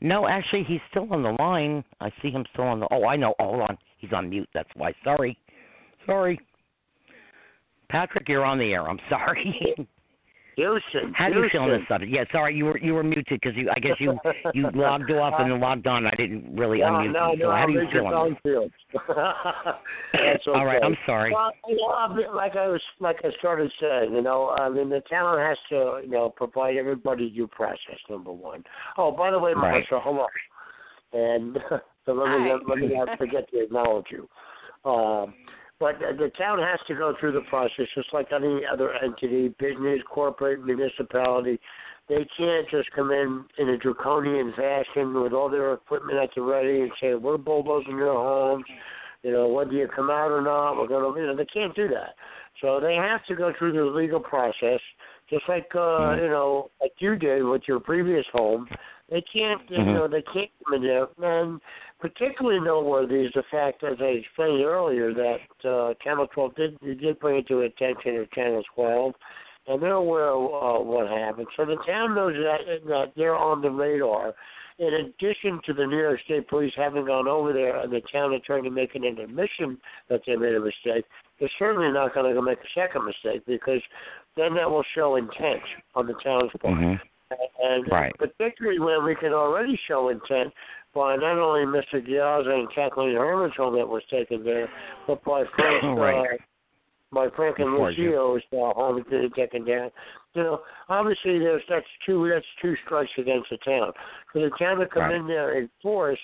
no, 0.00 0.26
actually, 0.26 0.64
he's 0.64 0.80
still 0.90 1.06
on 1.12 1.22
the 1.22 1.32
line. 1.32 1.84
I 2.00 2.10
see 2.22 2.30
him 2.30 2.44
still 2.52 2.64
on 2.64 2.80
the. 2.80 2.88
Oh, 2.90 3.06
I 3.06 3.16
know. 3.16 3.34
Oh, 3.38 3.50
hold 3.50 3.62
on. 3.62 3.78
He's 3.98 4.12
on 4.12 4.28
mute. 4.28 4.48
That's 4.54 4.68
why. 4.74 4.94
Sorry. 5.04 5.38
Sorry. 6.04 6.38
Patrick, 7.88 8.28
you're 8.28 8.44
on 8.44 8.58
the 8.58 8.72
air. 8.72 8.88
I'm 8.88 8.98
sorry. 9.10 9.88
Houston. 10.56 11.12
How 11.14 11.28
do 11.28 11.40
you 11.40 11.48
feel 11.52 11.62
on 11.62 11.70
this 11.70 11.82
subject? 11.86 12.10
Yeah, 12.10 12.24
sorry, 12.32 12.56
you 12.56 12.64
were 12.64 12.78
you 12.78 12.94
were 12.94 13.02
muted 13.02 13.26
because 13.28 13.52
you. 13.54 13.70
I 13.74 13.78
guess 13.78 13.92
you 14.00 14.18
you 14.54 14.68
logged 14.74 15.10
off 15.10 15.34
and 15.38 15.50
then 15.50 15.60
logged 15.60 15.86
on. 15.86 16.06
I 16.06 16.14
didn't 16.16 16.56
really 16.56 16.78
no, 16.78 16.86
unmute 16.86 17.12
no, 17.12 17.32
you. 17.32 17.38
So 17.42 17.48
no, 17.48 17.52
how 17.52 17.66
do 17.66 17.72
you 17.72 17.86
feel 17.92 18.06
on 18.06 18.36
this? 18.42 18.70
That's 19.06 20.48
okay. 20.48 20.58
All 20.58 20.64
right, 20.64 20.82
I'm 20.82 20.96
sorry. 21.04 21.30
Well, 21.32 21.52
you 21.68 21.76
know, 21.76 22.32
like 22.34 22.56
I 22.56 22.68
was, 22.68 22.80
like 23.00 23.16
I 23.22 23.28
started 23.38 23.70
saying, 23.80 24.14
you 24.14 24.22
know, 24.22 24.56
I 24.58 24.70
mean, 24.70 24.88
the 24.88 25.02
town 25.10 25.38
has 25.38 25.58
to, 25.68 26.00
you 26.02 26.10
know, 26.10 26.30
provide 26.30 26.76
everybody 26.76 27.28
due 27.28 27.46
process. 27.48 27.98
Number 28.08 28.32
one. 28.32 28.64
Oh, 28.96 29.12
by 29.12 29.30
the 29.30 29.38
way, 29.38 29.52
Right. 29.52 29.84
Marshall, 29.90 30.00
hello. 30.02 30.26
And 31.12 31.58
so 32.06 32.12
let 32.12 32.28
me 32.28 32.50
Hi. 32.50 32.58
let 32.66 32.78
me 32.78 32.94
not 32.94 33.18
forget 33.18 33.50
to 33.50 33.62
acknowledge 33.62 34.06
you. 34.10 34.26
Um, 34.90 35.34
but 35.78 35.98
the, 35.98 36.30
town 36.38 36.58
has 36.58 36.78
to 36.88 36.94
go 36.94 37.14
through 37.18 37.32
the 37.32 37.42
process 37.42 37.86
just 37.94 38.12
like 38.12 38.28
any 38.32 38.62
other 38.70 38.94
entity, 38.94 39.48
business, 39.58 40.00
corporate, 40.08 40.64
municipality. 40.64 41.60
They 42.08 42.26
can't 42.36 42.68
just 42.70 42.90
come 42.92 43.10
in 43.10 43.44
in 43.58 43.70
a 43.70 43.76
draconian 43.76 44.52
fashion 44.56 45.20
with 45.20 45.32
all 45.32 45.50
their 45.50 45.74
equipment 45.74 46.18
at 46.18 46.30
the 46.34 46.42
ready 46.42 46.82
and 46.82 46.92
say 47.00 47.14
we're 47.14 47.36
bulldozing 47.36 47.98
your 47.98 48.14
homes. 48.14 48.64
You 49.22 49.32
know 49.32 49.48
whether 49.48 49.72
you 49.72 49.88
come 49.88 50.08
out 50.08 50.30
or 50.30 50.40
not, 50.40 50.76
we're 50.76 50.86
going 50.86 51.12
to. 51.12 51.20
You 51.20 51.26
know 51.26 51.36
they 51.36 51.46
can't 51.46 51.74
do 51.74 51.88
that. 51.88 52.14
So 52.62 52.80
they 52.80 52.94
have 52.94 53.24
to 53.26 53.34
go 53.34 53.52
through 53.58 53.72
the 53.72 53.84
legal 53.84 54.20
process, 54.20 54.80
just 55.28 55.42
like 55.48 55.66
uh, 55.74 56.14
you 56.14 56.28
know, 56.28 56.70
like 56.80 56.92
you 56.98 57.16
did 57.16 57.42
with 57.42 57.62
your 57.66 57.80
previous 57.80 58.24
home. 58.32 58.68
They 59.10 59.22
can't, 59.22 59.62
you 59.70 59.78
Mhm. 59.78 59.94
know, 59.94 60.08
they 60.08 60.22
can't 60.22 60.50
come 60.64 60.74
in 60.74 60.82
there. 60.82 61.08
And 61.22 61.60
particularly 61.98 62.60
noteworthy 62.60 63.22
is 63.22 63.32
the 63.34 63.42
fact, 63.50 63.82
as 63.84 63.96
I 64.00 64.20
explained 64.22 64.64
earlier, 64.64 65.12
that 65.14 65.68
uh, 65.68 65.94
Channel 66.02 66.26
12 66.28 66.54
did 66.54 66.80
did 67.00 67.18
bring 67.20 67.38
it 67.38 67.48
to 67.48 67.62
attention 67.62 68.16
of 68.16 68.30
Channel 68.32 68.62
12, 68.74 69.14
and 69.68 69.82
they're 69.82 69.92
aware 69.92 70.30
of 70.30 70.80
uh, 70.80 70.84
what 70.84 71.08
happened. 71.08 71.46
So 71.56 71.64
the 71.64 71.76
town 71.86 72.14
knows 72.14 72.34
that 72.34 72.86
that 72.86 73.12
they're 73.16 73.36
on 73.36 73.62
the 73.62 73.70
radar. 73.70 74.34
In 74.78 74.92
addition 74.92 75.58
to 75.64 75.72
the 75.72 75.86
New 75.86 75.96
York 75.98 76.20
State 76.26 76.48
Police 76.48 76.74
having 76.76 77.06
gone 77.06 77.26
over 77.26 77.54
there 77.54 77.80
and 77.80 77.90
the 77.90 78.02
town 78.12 78.34
attorney 78.34 78.68
making 78.68 79.06
an 79.06 79.18
admission 79.18 79.78
that 80.10 80.20
they 80.26 80.36
made 80.36 80.54
a 80.54 80.60
mistake, 80.60 81.06
they're 81.40 81.48
certainly 81.58 81.90
not 81.90 82.12
going 82.12 82.28
to 82.28 82.34
go 82.34 82.42
make 82.42 82.58
a 82.58 82.78
second 82.78 83.06
mistake 83.06 83.40
because 83.46 83.80
then 84.36 84.54
that 84.54 84.70
will 84.70 84.84
show 84.94 85.16
intent 85.16 85.62
on 85.94 86.06
the 86.06 86.12
town's 86.22 86.52
part. 86.60 86.74
Mhm. 86.74 87.00
And 87.62 87.90
Right. 87.90 88.14
particularly 88.18 88.78
when 88.78 89.02
we 89.02 89.14
can 89.14 89.32
already 89.32 89.76
show 89.88 90.10
intent 90.10 90.52
by 90.96 91.14
not 91.16 91.38
only 91.38 91.66
Mr. 91.66 92.04
Diaz 92.04 92.44
and 92.48 92.66
Kathleen 92.74 93.14
Herman's 93.14 93.54
home 93.54 93.76
that 93.76 93.86
was 93.86 94.02
taken 94.10 94.42
there, 94.42 94.68
but 95.06 95.22
by 95.24 95.44
Frank, 95.54 95.82
Right. 95.98 96.24
uh, 96.32 96.36
by 97.12 97.28
Frank 97.36 97.58
and. 97.58 97.74
Lucio's 97.76 98.42
uh, 98.52 98.72
home 98.72 98.96
that 98.96 99.10
they 99.10 99.28
taken 99.40 99.64
down. 99.66 99.90
You 100.34 100.42
know, 100.42 100.60
obviously 100.88 101.38
there's 101.38 101.62
that's 101.68 101.86
two 102.06 102.28
that's 102.32 102.46
two 102.62 102.74
strikes 102.84 103.10
against 103.18 103.50
the 103.50 103.58
town. 103.58 103.92
For 104.32 104.40
the 104.40 104.50
town 104.58 104.78
to 104.78 104.86
come 104.86 105.02
Right. 105.02 105.14
in 105.16 105.26
there 105.26 105.58
and 105.58 105.68
force, 105.82 106.18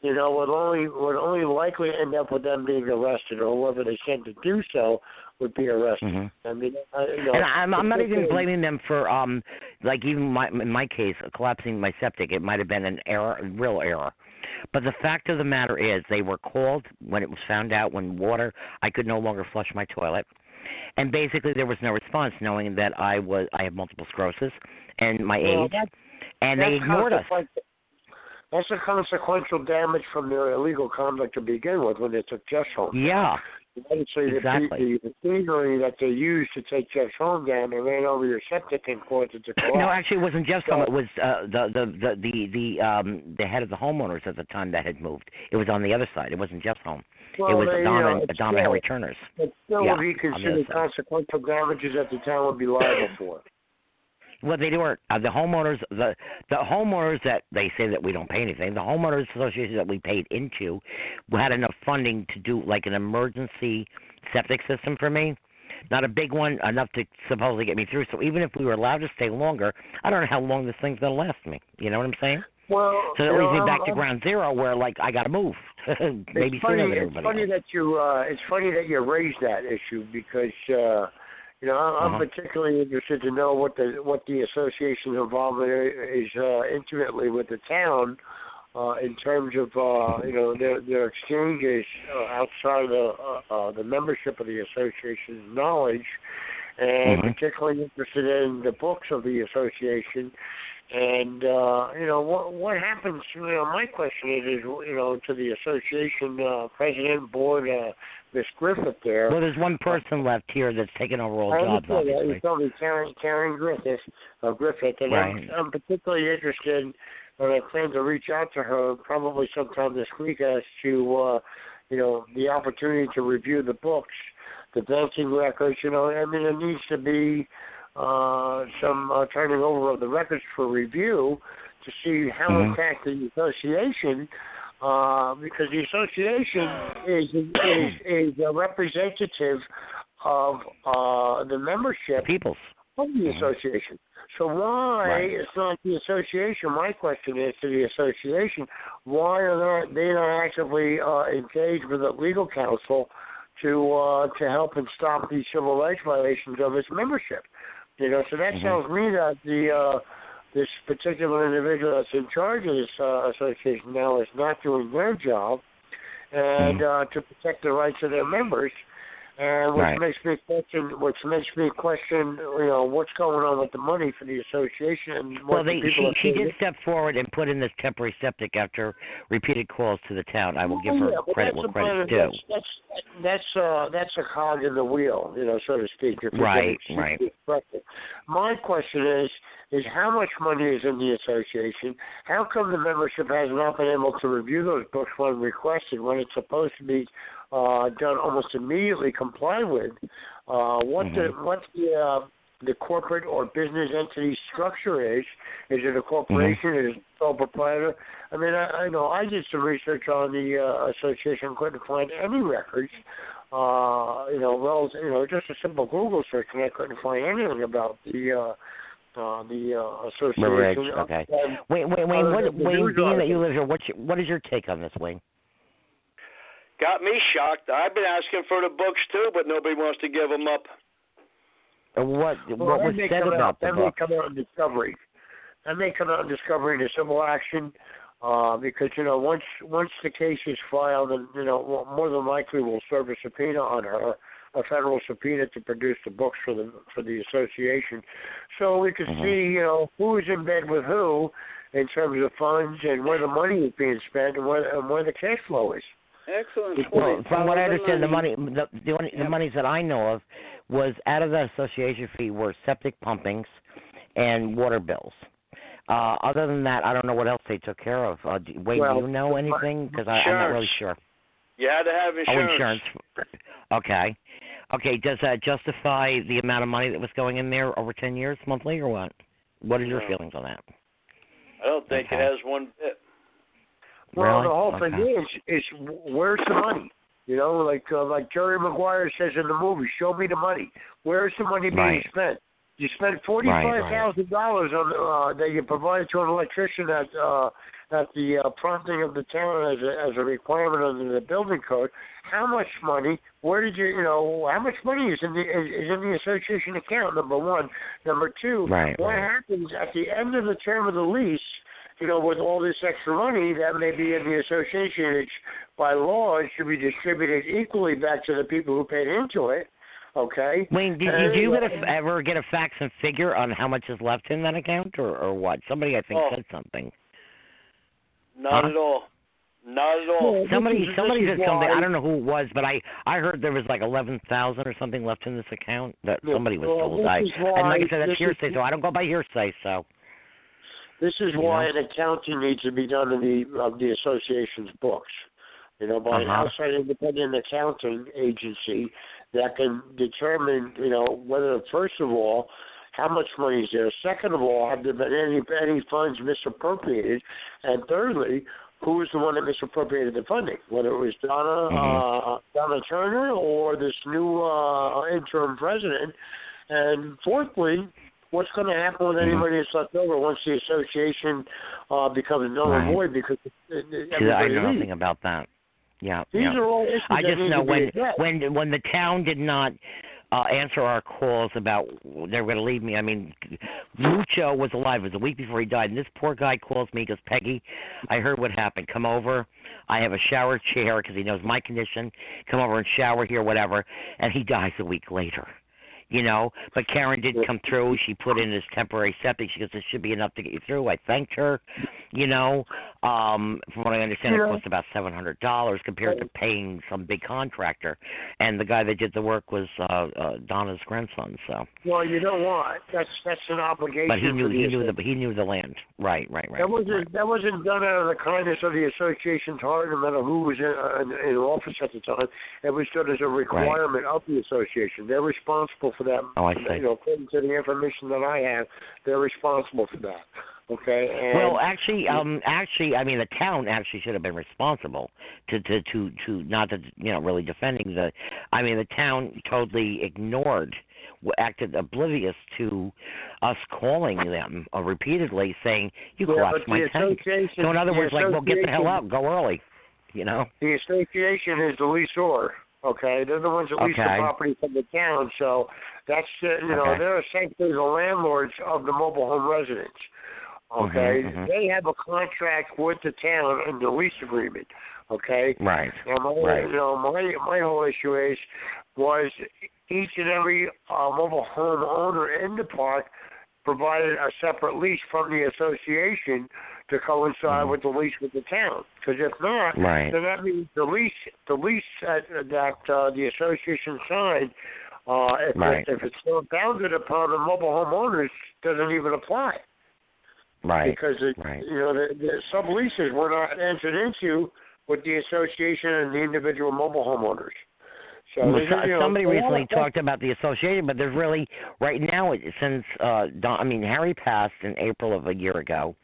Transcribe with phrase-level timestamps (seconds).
[0.00, 3.84] you know, would only would only likely end up with them being arrested, or whoever
[3.84, 5.00] they sent to do so
[5.38, 6.08] would be arrested.
[6.08, 6.30] Mhm.
[6.44, 9.42] I mean, I, you know, And I'm I'm not even blaming them for um
[9.82, 12.32] like even my in my case collapsing my septic.
[12.32, 14.12] It might have been an error, a real error.
[14.72, 17.92] But the fact of the matter is, they were called when it was found out
[17.92, 20.26] when water I could no longer flush my toilet,
[20.96, 24.52] and basically there was no response, knowing that I was I have multiple sclerosis
[24.98, 25.88] and my Well, age, that-
[26.40, 27.24] and they ignored us.
[28.52, 32.70] That's a consequential damage from their illegal conduct to begin with when they took Jeff's
[32.76, 32.96] home.
[32.96, 33.36] Yeah,
[33.76, 34.98] The, Exactly.
[35.02, 38.40] the, the machinery that they used to take Jeff's home down, they ran over your
[38.50, 39.76] septic and caused it to collapse.
[39.76, 40.82] no, actually, it wasn't Jeff's home.
[40.82, 44.36] It was uh, the the the the the um the head of the homeowners at
[44.36, 45.30] the time that had moved.
[45.52, 46.32] It was on the other side.
[46.32, 47.02] It wasn't Jeff's home.
[47.38, 49.16] well, it was they, you Donna know, it's Donna still, Henry Turner's.
[49.36, 52.58] It's still Yeah, would be on the other considered consequential damages that the town would
[52.58, 53.42] be liable for.
[54.42, 55.80] Well, they were uh, the homeowners.
[55.90, 56.14] The
[56.50, 58.74] the homeowners that they say that we don't pay anything.
[58.74, 60.80] The homeowners association that we paid into
[61.32, 63.86] had enough funding to do like an emergency
[64.32, 65.36] septic system for me.
[65.90, 68.06] Not a big one, enough to supposedly get me through.
[68.10, 69.72] So even if we were allowed to stay longer,
[70.02, 71.60] I don't know how long this thing's gonna last me.
[71.78, 72.42] You know what I'm saying?
[72.68, 75.54] Well, So that leaves me back to ground zero, where like I gotta move.
[75.86, 77.50] Maybe it's funny, sooner than it's funny else.
[77.50, 81.06] that you uh, it's funny that you raised that issue because uh,
[81.60, 82.18] you know I'm Uh-huh.
[82.18, 87.58] particularly interested to know what the what the association's involvement is uh, intimately with the
[87.68, 88.16] town
[88.74, 91.84] uh, in terms of uh, you know their their exchanges
[92.14, 93.12] uh, outside the
[93.50, 96.06] uh, uh, the membership of the association's knowledge,
[96.78, 97.34] and Mhm.
[97.34, 100.30] particularly interested in the books of the association
[100.92, 103.22] and uh, you know what what happens?
[103.34, 107.92] You know, my question is, is you know, to the association uh, president board, uh,
[108.36, 109.30] Miss Griffith there.
[109.30, 112.38] Well, there's one person left here that's taken over all I jobs, obviously.
[112.40, 113.98] Told me Karen, Karen Griffith,
[114.42, 115.48] uh, Griffith, and Right.
[115.56, 116.94] I'm, I'm particularly interested
[117.38, 121.38] and I plan to reach out to her probably sometime this week as to, uh,
[121.88, 124.14] you know, the opportunity to review the books,
[124.74, 125.78] the banking records.
[125.82, 127.48] You know, I mean, there needs to be
[127.94, 131.38] uh, some uh, turning over of the records for review
[131.86, 132.70] to see how, Mhm.
[132.70, 134.28] in fact, the association.
[134.82, 136.68] Uh, because the association
[137.08, 139.58] is is, is a representative
[140.24, 142.58] of uh, the membership Peoples.
[142.98, 143.98] of the association.
[144.36, 145.30] So why Right.
[145.30, 146.72] it's not the association?
[146.72, 148.66] My question is to the association:
[149.04, 153.08] Why are not they not actively uh, engaged with the legal counsel
[153.62, 157.44] to uh, to help and stop these civil rights violations of its membership?
[157.98, 158.62] You know, so that Mhm.
[158.62, 160.00] tells me that the uh,
[160.56, 165.14] this particular individual that's in charge of this uh, association now is not doing their
[165.14, 165.60] job,
[166.32, 168.72] and uh, to protect the rights of their members.
[169.38, 170.00] And which Right.
[170.00, 174.10] makes me question, which makes me question, you know, what's going on with the money
[174.18, 177.60] for the association and Well, they, people she she did step forward and put in
[177.60, 178.94] this temporary septic after
[179.28, 180.56] repeated calls to the town.
[180.56, 182.16] I will give her yeah, credit that's where a credit's due.
[182.16, 186.18] That's that's that's uh that's a cog in the wheel, you know, so to speak.
[186.22, 187.20] If Right, right.
[187.20, 187.62] express.
[188.26, 189.30] My question is
[189.72, 191.94] is how much money is in the association?
[192.24, 196.18] How come the membership has not been able to review those books when requested when
[196.18, 197.06] it's supposed to be
[197.52, 199.92] uh done almost immediately comply with?
[200.48, 201.44] Uh what the Mhm.
[201.44, 202.26] what the uh
[202.64, 205.24] the corporate or business entity structure is.
[205.68, 206.70] Is it a corporation?
[206.70, 206.88] Mm-hmm.
[206.88, 207.94] Is it a sole proprietor?
[208.32, 212.10] I mean, I, I know I did some research on the uh, association, couldn't find
[212.10, 212.90] any records.
[213.52, 217.24] Uh, you know, well, you know, just a simple Google search, and I couldn't find
[217.24, 220.90] anything about the uh, uh, the uh, association.
[220.96, 221.26] Uh, okay.
[221.32, 224.26] um, Wayne, Wayne, Wayne, what, Wayne being that you live here, what's your, what is
[224.26, 225.20] your take on this, Wayne?
[226.80, 227.70] Got me shocked.
[227.70, 230.64] I've been asking for the books too, but nobody wants to give them up.
[231.96, 233.94] Or what well, what was said about out, the that book?
[233.98, 234.94] may come out in discovery.
[235.64, 237.72] That may come out in discovery in a civil action,
[238.22, 242.26] uh, because you know once once the case is filed, and you know more than
[242.26, 244.14] likely we'll serve a subpoena on her,
[244.54, 248.02] a federal subpoena to produce the books for the for the association,
[248.58, 249.22] so we can Mhm.
[249.22, 251.32] see you know who's in bed with who
[251.72, 255.04] in terms of funds and where the money is being spent and where and where
[255.04, 255.82] the cash flow is.
[256.28, 257.28] Excellent Well, point.
[257.28, 258.34] from what I understand, the money.
[258.34, 259.22] the the, only, Yep.
[259.24, 260.22] the monies that I know of
[260.68, 263.46] was out of the association fee were septic pumpings
[264.16, 265.12] and water bills.
[265.88, 268.18] Uh, other than that, I don't know what else they took care of.
[268.24, 269.86] Uh, do, Wayne, Well, do you know anything?
[269.86, 270.96] Because I'm not really sure.
[271.58, 272.48] You had to have insurance.
[272.48, 272.82] Oh, insurance.
[273.14, 273.30] insurance.
[273.72, 274.16] Okay.
[274.74, 274.96] Okay.
[274.96, 278.36] Does that justify the amount of money that was going in there over ten years
[278.46, 279.12] monthly, or what?
[279.60, 280.62] What are your feelings on that?
[281.62, 282.16] I don't think Okay.
[282.16, 282.98] it has one bit.
[284.16, 284.48] Well, Really?
[284.48, 285.62] the whole thing is is
[286.08, 286.90] where's the money?
[287.26, 290.70] You know, like uh, like Jerry Maguire says in the movie, "Show me the money."
[291.02, 292.06] Where's the money being Right.
[292.10, 292.38] spent?
[292.78, 297.08] You spent forty five thousand dollars on uh, that you provided to an electrician at
[297.16, 297.50] uh,
[297.90, 301.60] at the uh, prompting of the town as a, as a requirement under the building
[301.66, 301.90] code.
[302.24, 303.18] How much money?
[303.42, 304.48] Where did you you know?
[304.52, 307.14] How much money is in the is, is in the association account?
[307.16, 307.68] Number one.
[308.04, 308.66] Number two.
[308.68, 309.30] Right, What right.
[309.30, 311.40] happens at the end of the term of the lease?
[312.00, 315.30] You know, with all this extra money that may be in the association, which
[315.78, 319.68] by law it should be distributed equally back to the people who paid into it.
[320.14, 320.66] Okay.
[320.70, 323.68] Wayne, did, Uh, did you get a, ever get a fax and figure on how
[323.68, 325.60] much is left in that account, or or what?
[325.68, 326.30] Somebody I think Oh.
[326.34, 326.90] said something.
[328.38, 328.70] Not Huh?
[328.70, 329.08] at all.
[329.66, 330.32] Not at all.
[330.32, 331.68] Well, Somebody is- somebody said something.
[331.68, 334.66] I don't know who it was, but I I heard there was like eleven thousand
[334.66, 337.00] or something left in this account that Yeah, somebody was well, told.
[337.00, 338.90] this I is and like I said, that's this is- hearsay, so I don't go
[338.90, 339.52] by hearsay.
[339.62, 339.84] So
[341.00, 341.78] This is You why know?
[341.78, 345.12] an accounting needs to be done in the of the association's books.
[345.78, 346.44] You know, by an Uh-huh.
[346.44, 348.90] outside independent accounting agency
[349.32, 352.48] that can determine, you know, whether first of all
[352.92, 353.90] how much money is there.
[354.02, 357.22] Second of all, have there been any any funds misappropriated?
[357.62, 358.46] And thirdly,
[358.80, 360.56] who is the one that misappropriated the funding?
[360.70, 362.36] Whether it was Donna Mhm.
[362.36, 366.14] uh, Donna Turner or this new uh, interim president.
[366.70, 367.86] And fourthly,
[368.30, 369.38] what's going to happen with any Mhm.
[369.38, 371.44] money that's left over once the association
[371.90, 373.38] uh, becomes null and void because
[373.70, 374.74] See, I know leaves?
[374.74, 375.48] nothing about that.
[376.00, 376.56] Yeah, These yeah.
[376.58, 379.72] are all issues I just know when when when the town did not
[380.32, 382.96] uh answer our calls about they were going to leave me.
[382.96, 383.32] I mean,
[383.96, 385.00] Mucho was alive.
[385.00, 387.62] It was a week before he died, and this poor guy calls me goes, Peggy,
[388.10, 388.88] I heard what happened.
[388.88, 389.46] Come over.
[389.88, 392.10] I have a shower chair because he knows my condition.
[392.50, 393.84] Come over and shower here, whatever.
[394.18, 395.46] And he dies a week later.
[396.08, 396.52] You know.
[396.74, 397.96] But Karen did come through.
[398.06, 399.50] She put in this temporary septic.
[399.52, 401.60] She goes, "This should be enough to get you through." I thanked her,
[402.12, 402.64] you know.
[403.02, 407.04] Um, from what I understand, it cost about seven hundred dollars compared to paying some
[407.04, 407.98] big contractor.
[408.40, 411.36] And the guy that did the work was uh, uh Donna's grandson.
[411.46, 412.78] So, Well, you know what?
[412.92, 414.08] That's that's an obligation.
[414.08, 415.74] but he knew he knew the he knew the land.
[415.98, 416.58] Right, right, right.
[416.58, 417.12] That wasn't right.
[417.12, 420.58] that wasn't done out of the kindness of the association's heart, no matter who was
[420.58, 422.26] in, uh, in, in office at the time.
[422.62, 425.06] It was done as a requirement of the association.
[425.06, 426.20] They're responsible for that.
[426.36, 426.60] Oh, I see.
[426.76, 428.66] You know, according to the information that I have,
[429.04, 430.24] they're responsible for that.
[430.68, 431.08] Okay.
[431.08, 435.10] And Well, actually, um, actually, I mean, the town actually should have been responsible
[435.48, 438.10] to to to to not to you know really defending the.
[438.52, 440.74] I mean, the town totally ignored,
[441.38, 442.90] acted oblivious to
[443.42, 447.20] us calling them uh, repeatedly, saying you yeah, collapsed my tank.
[447.20, 447.62] association.
[447.62, 449.62] So in other words, like, well, get the hell out, go early.
[450.14, 450.46] You know.
[450.60, 452.54] The association is the lessor.
[452.84, 455.30] Okay, they're the ones that lease the property from the town.
[455.38, 455.68] So
[456.06, 456.98] that's uh, you know Okay.
[456.98, 459.98] they're essentially the landlords of the mobile home residents.
[460.76, 461.46] Okay, Mhm, mhm.
[461.46, 464.66] they have a contract with the town in the lease agreement.
[465.10, 465.92] Okay, Right.
[466.06, 466.66] now my Right.
[466.66, 468.38] you know my my whole issue is
[468.96, 469.30] was
[469.88, 473.06] each and every uh, mobile home owner in the park
[473.64, 476.48] provided a separate lease from the association
[476.88, 477.70] to coincide Mhm.
[477.70, 478.84] with the lease with the town.
[479.00, 480.12] Because if not, Right.
[480.12, 481.12] then that means the lease
[481.46, 484.54] the lease that, that uh, the association signed,
[485.06, 485.86] uh, if, Right.
[485.86, 488.30] it, if it's not bounded upon the mobile home owners,
[488.62, 489.58] doesn't even apply
[490.62, 490.90] Right.
[490.90, 491.64] because it, Right.
[491.64, 494.52] you know the, the subleases were not entered into
[494.86, 497.54] with the association and the individual mobile homeowners.
[498.36, 501.48] So Well, so- you know, somebody recently talked about the association, but there's really
[501.80, 505.96] right now since uh Don, I mean Harry passed in April of a year ago.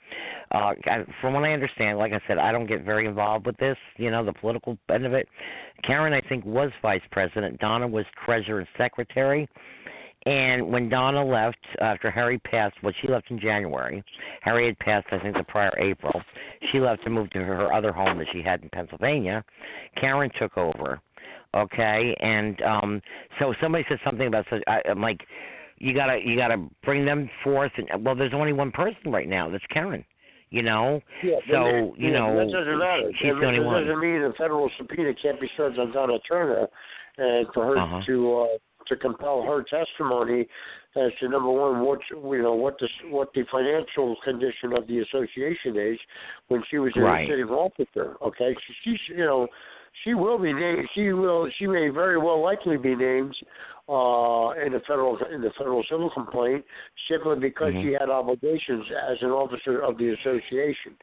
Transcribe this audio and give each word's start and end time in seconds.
Uh 0.50 0.74
I- 0.86 1.04
from 1.20 1.34
what 1.34 1.44
I 1.44 1.52
understand, 1.52 1.98
like 1.98 2.12
I 2.12 2.20
said, 2.26 2.38
I 2.38 2.50
don't 2.50 2.66
get 2.66 2.82
very 2.82 3.06
involved 3.06 3.46
with 3.46 3.56
this, 3.58 3.76
you 3.96 4.10
know, 4.10 4.24
the 4.24 4.32
political 4.32 4.78
end 4.90 5.04
of 5.04 5.12
it. 5.12 5.28
Karen 5.84 6.12
I 6.12 6.20
think 6.22 6.44
was 6.44 6.70
vice 6.80 7.02
president, 7.10 7.58
Donna 7.60 7.86
was 7.86 8.06
treasurer 8.24 8.60
and 8.60 8.68
secretary. 8.78 9.48
And 10.24 10.70
when 10.70 10.88
Donna 10.88 11.24
left 11.24 11.58
after 11.80 12.08
Harry 12.08 12.38
passed, 12.38 12.76
well, 12.82 12.92
she 13.02 13.08
left 13.08 13.28
in 13.32 13.40
January. 13.40 14.04
Harry 14.42 14.66
had 14.66 14.78
passed, 14.78 15.08
I 15.10 15.18
think, 15.18 15.36
the 15.36 15.42
prior 15.42 15.72
April. 15.78 16.22
She 16.70 16.78
left 16.78 17.02
to 17.02 17.10
move 17.10 17.28
to 17.30 17.40
her 17.42 17.72
other 17.72 17.90
home 17.92 18.18
that 18.18 18.28
she 18.32 18.40
had 18.40 18.62
in 18.62 18.68
Pennsylvania. 18.68 19.44
Karen 19.96 20.30
took 20.38 20.56
over 20.56 21.00
okay 21.54 22.14
and 22.20 22.60
um 22.62 23.02
so 23.38 23.54
somebody 23.60 23.84
said 23.88 23.98
something 24.04 24.26
about 24.26 24.44
such 24.50 24.62
I, 24.66 24.80
i'm 24.88 25.00
like 25.00 25.20
you 25.78 25.94
gotta 25.94 26.20
you 26.24 26.36
gotta 26.36 26.56
bring 26.84 27.04
them 27.04 27.28
forth 27.42 27.72
and 27.76 28.04
well 28.04 28.14
there's 28.14 28.34
only 28.34 28.52
one 28.52 28.70
person 28.70 29.10
right 29.10 29.28
now 29.28 29.50
that's 29.50 29.64
karen 29.72 30.04
you 30.50 30.62
know 30.62 31.00
Yeah, 31.22 31.36
so 31.50 31.94
you 31.98 32.10
yeah, 32.10 32.18
know 32.18 32.36
that 32.36 32.52
doesn't 32.52 32.78
matter. 32.78 33.10
she's 33.20 33.28
that, 33.28 33.40
the 33.40 33.46
only 33.46 33.58
that 33.58 33.64
one 33.66 33.84
doesn't 33.84 34.00
mean 34.00 34.22
the 34.22 34.32
federal 34.38 34.70
subpoena 34.78 35.12
can't 35.20 35.40
be 35.40 35.48
served 35.56 35.78
on 35.78 35.92
Donna 35.92 36.18
Turner, 36.28 36.68
and 37.18 37.46
for 37.52 37.66
her 37.66 37.76
Uh-huh. 37.78 38.00
to 38.06 38.40
uh, 38.40 38.46
to 38.88 38.96
compel 38.96 39.42
her 39.42 39.62
testimony 39.64 40.46
as 40.96 41.10
to 41.20 41.28
number 41.28 41.50
one, 41.50 41.80
what 41.84 42.00
you 42.10 42.42
know, 42.42 42.54
what 42.54 42.78
the 42.78 42.88
what 43.08 43.32
the 43.34 43.44
financial 43.50 44.16
condition 44.24 44.72
of 44.76 44.86
the 44.86 45.00
association 45.00 45.76
is 45.76 45.98
when 46.48 46.62
she 46.70 46.78
was 46.78 46.92
a 46.96 47.00
Right. 47.00 47.28
sitting 47.28 47.46
officer. 47.48 48.16
Okay, 48.22 48.54
she, 48.66 48.74
she's 48.90 49.00
you 49.08 49.24
know. 49.24 49.48
She 50.04 50.14
will 50.14 50.38
be 50.38 50.52
named. 50.52 50.88
She 50.94 51.12
will. 51.12 51.48
She 51.58 51.66
may 51.66 51.88
very 51.88 52.18
well 52.18 52.42
likely 52.42 52.76
be 52.76 52.94
named 52.96 53.36
uh, 53.88 54.50
in 54.64 54.72
the 54.72 54.80
federal 54.86 55.18
in 55.32 55.42
the 55.42 55.50
federal 55.58 55.82
civil 55.88 56.10
complaint 56.10 56.64
simply 57.08 57.36
because 57.38 57.72
Mhm. 57.74 57.82
she 57.82 57.92
had 57.92 58.08
obligations 58.08 58.90
as 58.90 59.22
an 59.22 59.30
officer 59.30 59.80
of 59.80 59.98
the 59.98 60.10
association. 60.10 60.96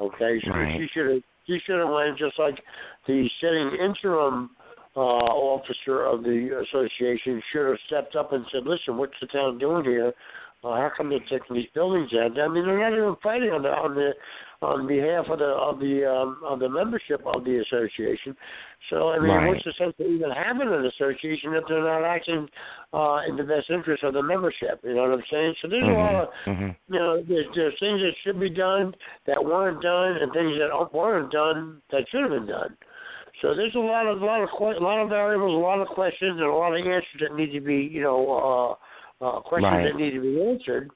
Okay, 0.00 0.40
so 0.40 0.50
Right. 0.50 0.76
she 0.76 0.88
should 0.88 1.10
have 1.10 1.22
she 1.46 1.58
should 1.60 1.78
have 1.78 1.90
went 1.90 2.18
just 2.18 2.38
like 2.38 2.62
the 3.06 3.28
sitting 3.40 3.76
interim 3.76 4.50
uh, 4.96 5.00
officer 5.00 6.04
of 6.04 6.22
the 6.22 6.56
association 6.68 7.42
should 7.50 7.66
have 7.68 7.80
stepped 7.86 8.14
up 8.16 8.32
and 8.32 8.46
said, 8.52 8.66
"Listen, 8.66 8.96
what's 8.96 9.18
the 9.20 9.26
town 9.26 9.58
doing 9.58 9.84
here? 9.84 10.12
Uh, 10.62 10.76
how 10.76 10.88
come 10.96 11.10
they're 11.10 11.18
taking 11.20 11.56
these 11.56 11.68
buildings 11.74 12.10
down?" 12.10 12.38
I 12.38 12.48
mean, 12.48 12.64
they're 12.64 12.78
not 12.78 12.92
even 12.96 13.16
fighting 13.16 13.50
on 13.50 13.62
the 13.62 13.72
on 13.76 13.94
the 13.94 14.14
on 14.64 14.86
behalf 14.86 15.26
of 15.28 15.38
the 15.38 15.44
of 15.44 15.78
the 15.78 16.08
um, 16.08 16.40
of 16.44 16.58
the 16.58 16.68
membership 16.68 17.20
of 17.26 17.44
the 17.44 17.60
association. 17.60 18.36
So 18.90 19.10
I 19.10 19.18
mean, 19.18 19.28
Right. 19.30 19.48
what's 19.48 19.64
the 19.64 19.72
sense 19.78 19.94
of 19.98 20.06
even 20.06 20.30
having 20.30 20.68
an 20.68 20.86
association 20.86 21.54
if 21.54 21.64
they're 21.68 21.84
not 21.84 22.04
acting 22.04 22.48
uh, 22.92 23.20
in 23.28 23.36
the 23.36 23.44
best 23.44 23.70
interest 23.70 24.02
of 24.02 24.14
the 24.14 24.22
membership? 24.22 24.80
You 24.82 24.94
know 24.94 25.02
what 25.02 25.18
I'm 25.18 25.24
saying? 25.30 25.54
So 25.62 25.68
there's 25.68 25.84
a 25.84 25.92
lot 25.92 26.14
of 26.14 26.28
hmm 26.44 26.70
you 26.88 26.98
know, 26.98 27.22
there's, 27.26 27.46
there's 27.54 27.74
things 27.80 28.00
that 28.00 28.12
should 28.22 28.38
be 28.38 28.50
done 28.50 28.94
that 29.26 29.42
weren't 29.42 29.80
done, 29.80 30.18
and 30.20 30.30
things 30.32 30.52
that 30.58 30.68
weren't 30.92 31.32
done 31.32 31.80
that 31.90 32.04
should 32.10 32.20
have 32.22 32.30
been 32.30 32.46
done. 32.46 32.76
So 33.40 33.54
there's 33.54 33.74
a 33.74 33.78
lot 33.78 34.06
of 34.06 34.20
lot 34.20 34.42
of 34.42 34.48
que- 34.50 34.80
lot 34.80 35.00
of 35.00 35.08
variables, 35.08 35.54
a 35.54 35.58
lot 35.58 35.80
of 35.80 35.88
questions, 35.88 36.40
and 36.40 36.48
a 36.48 36.52
lot 36.52 36.74
of 36.74 36.86
answers 36.86 37.20
that 37.20 37.34
need 37.34 37.52
to 37.52 37.60
be, 37.60 37.76
you 37.76 38.02
know, 38.02 38.76
uh, 39.20 39.24
uh, 39.24 39.40
questions 39.40 39.72
Right. 39.72 39.84
that 39.84 39.96
need 39.96 40.12
to 40.12 40.20
be 40.20 40.42
answered. 40.42 40.90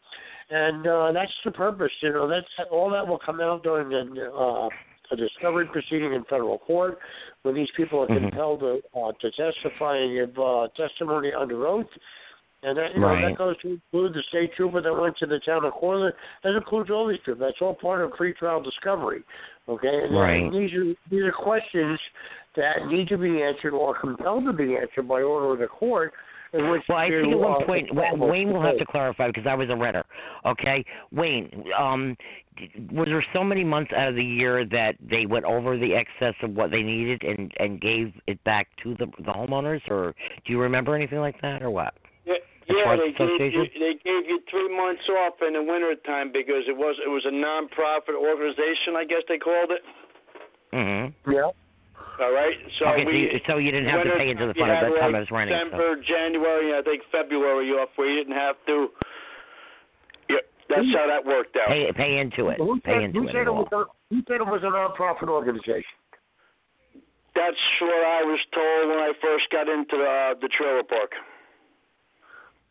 And 0.50 0.86
uh, 0.86 1.12
that's 1.12 1.32
the 1.44 1.50
purpose. 1.50 1.92
You 2.02 2.12
know, 2.12 2.28
that's 2.28 2.46
all 2.70 2.90
that 2.90 3.06
will 3.06 3.18
come 3.18 3.40
out 3.40 3.62
during 3.62 3.90
the 3.90 4.30
uh, 4.32 4.68
a 5.10 5.16
discovery 5.16 5.66
proceeding 5.66 6.12
in 6.12 6.24
federal 6.24 6.58
court 6.58 6.98
when 7.42 7.54
these 7.54 7.68
people 7.76 8.00
are 8.02 8.06
Mhm. 8.06 8.30
compelled 8.30 8.60
to 8.60 8.82
uh, 8.94 9.12
to 9.20 9.30
testify 9.32 9.96
and 9.96 10.14
give 10.14 10.38
uh, 10.38 10.68
testimony 10.76 11.32
under 11.32 11.66
oath. 11.66 11.86
And 12.62 12.76
that 12.76 12.94
you 12.94 13.00
know 13.00 13.08
Right. 13.08 13.28
that 13.28 13.38
goes 13.38 13.56
to 13.58 13.68
include 13.68 14.14
the 14.14 14.22
state 14.28 14.52
trooper 14.54 14.80
that 14.80 14.92
went 14.94 15.16
to 15.18 15.26
the 15.26 15.38
town 15.40 15.64
of 15.64 15.74
Cortlandt. 15.74 16.14
That 16.42 16.56
includes 16.56 16.90
all 16.90 17.06
these 17.06 17.20
people. 17.20 17.36
That's 17.36 17.60
all 17.60 17.74
part 17.74 18.00
of 18.02 18.10
pretrial 18.12 18.62
discovery. 18.64 19.22
Okay, 19.68 20.02
and, 20.04 20.14
Right. 20.14 20.50
these 20.52 20.72
are 20.74 20.94
these 21.10 21.22
are 21.24 21.32
questions 21.32 22.00
that 22.56 22.86
need 22.86 23.08
to 23.08 23.16
be 23.18 23.42
answered 23.42 23.74
or 23.74 23.94
compelled 23.94 24.44
to 24.46 24.52
be 24.52 24.76
answered 24.76 25.06
by 25.06 25.22
order 25.22 25.52
of 25.52 25.58
the 25.60 25.68
court. 25.68 26.12
In 26.52 26.70
which 26.70 26.82
Well, 26.88 26.98
I 26.98 27.08
think 27.08 27.32
at 27.32 27.38
one 27.38 27.66
point 27.66 27.88
Wayne 27.94 28.52
will 28.52 28.62
have 28.62 28.78
to 28.78 28.86
clarify 28.86 29.26
because 29.26 29.46
I 29.46 29.54
was 29.54 29.68
a 29.70 29.76
renter. 29.76 30.04
Okay, 30.46 30.84
Wayne, 31.12 31.64
um, 31.78 32.16
was 32.90 33.06
there 33.06 33.24
so 33.32 33.44
many 33.44 33.64
months 33.64 33.92
out 33.94 34.08
of 34.08 34.14
the 34.14 34.24
year 34.24 34.64
that 34.64 34.96
they 35.00 35.26
went 35.26 35.44
over 35.44 35.76
the 35.76 35.94
excess 35.94 36.34
of 36.42 36.54
what 36.54 36.70
they 36.70 36.82
needed 36.82 37.22
and 37.22 37.52
and 37.58 37.80
gave 37.80 38.12
it 38.26 38.42
back 38.44 38.68
to 38.82 38.94
the 38.94 39.06
the 39.18 39.32
homeowners, 39.32 39.80
or 39.90 40.14
do 40.46 40.52
you 40.52 40.60
remember 40.60 40.94
anything 40.94 41.18
like 41.20 41.40
that, 41.42 41.62
or 41.62 41.70
what? 41.70 41.94
Yeah, 42.24 42.34
yeah 42.68 42.96
they 42.96 43.12
gave 43.12 43.52
you 43.52 43.64
they 43.78 43.94
gave 44.02 44.24
you 44.26 44.40
three 44.50 44.74
months 44.74 45.02
off 45.10 45.34
in 45.46 45.52
the 45.52 45.62
winter 45.62 45.94
time 46.06 46.32
because 46.32 46.64
it 46.66 46.76
was 46.76 46.96
it 47.04 47.08
was 47.08 47.24
a 47.26 47.30
non-profit 47.30 48.14
organization, 48.14 48.96
I 48.96 49.04
guess 49.04 49.22
they 49.28 49.38
called 49.38 49.70
it. 49.70 49.82
Mm-hmm. 50.72 51.30
Yeah. 51.30 51.50
All 52.18 52.32
right, 52.34 52.56
so 52.78 52.86
okay, 52.90 53.04
so 53.04 53.10
you, 53.10 53.28
so 53.46 53.56
you 53.58 53.70
didn't 53.70 53.88
have 53.90 54.02
to 54.02 54.10
pay 54.18 54.30
into 54.30 54.46
the 54.48 54.54
fund 54.54 54.72
at 54.72 54.82
had 54.82 54.90
that 54.90 54.98
time 54.98 55.12
like 55.12 55.22
I 55.22 55.22
was 55.22 55.30
renting. 55.30 55.54
so- 55.54 55.64
December, 55.70 56.02
January, 56.02 56.66
and 56.74 56.76
I 56.78 56.82
think 56.82 57.02
February 57.12 57.70
off 57.78 57.90
where 57.94 58.10
you 58.10 58.18
didn't 58.18 58.34
have 58.34 58.56
to. 58.66 58.88
Yeah, 60.28 60.42
that's 60.68 60.90
how 60.98 61.06
that 61.06 61.22
worked 61.24 61.54
out. 61.56 61.68
Pay 61.68 61.86
pay 61.94 62.18
into 62.18 62.48
it. 62.48 62.58
Who 62.58 62.80
Pay 62.80 62.92
said, 62.98 63.02
into 63.14 63.20
who 63.22 63.28
it. 63.28 63.32
said 63.32 63.46
it 63.46 63.54
was 63.54 63.68
a, 63.70 63.84
who 64.10 64.22
said 64.26 64.42
it 64.42 64.50
was 64.50 64.60
a 64.64 64.70
non-profit 64.70 65.28
organization? 65.28 65.94
That's 67.38 67.62
what 67.80 68.02
I 68.02 68.26
was 68.26 68.40
told 68.50 68.90
when 68.90 68.98
I 68.98 69.12
first 69.22 69.46
got 69.52 69.68
into 69.68 69.94
the, 69.94 70.34
the 70.42 70.48
trailer 70.48 70.82
park. 70.82 71.12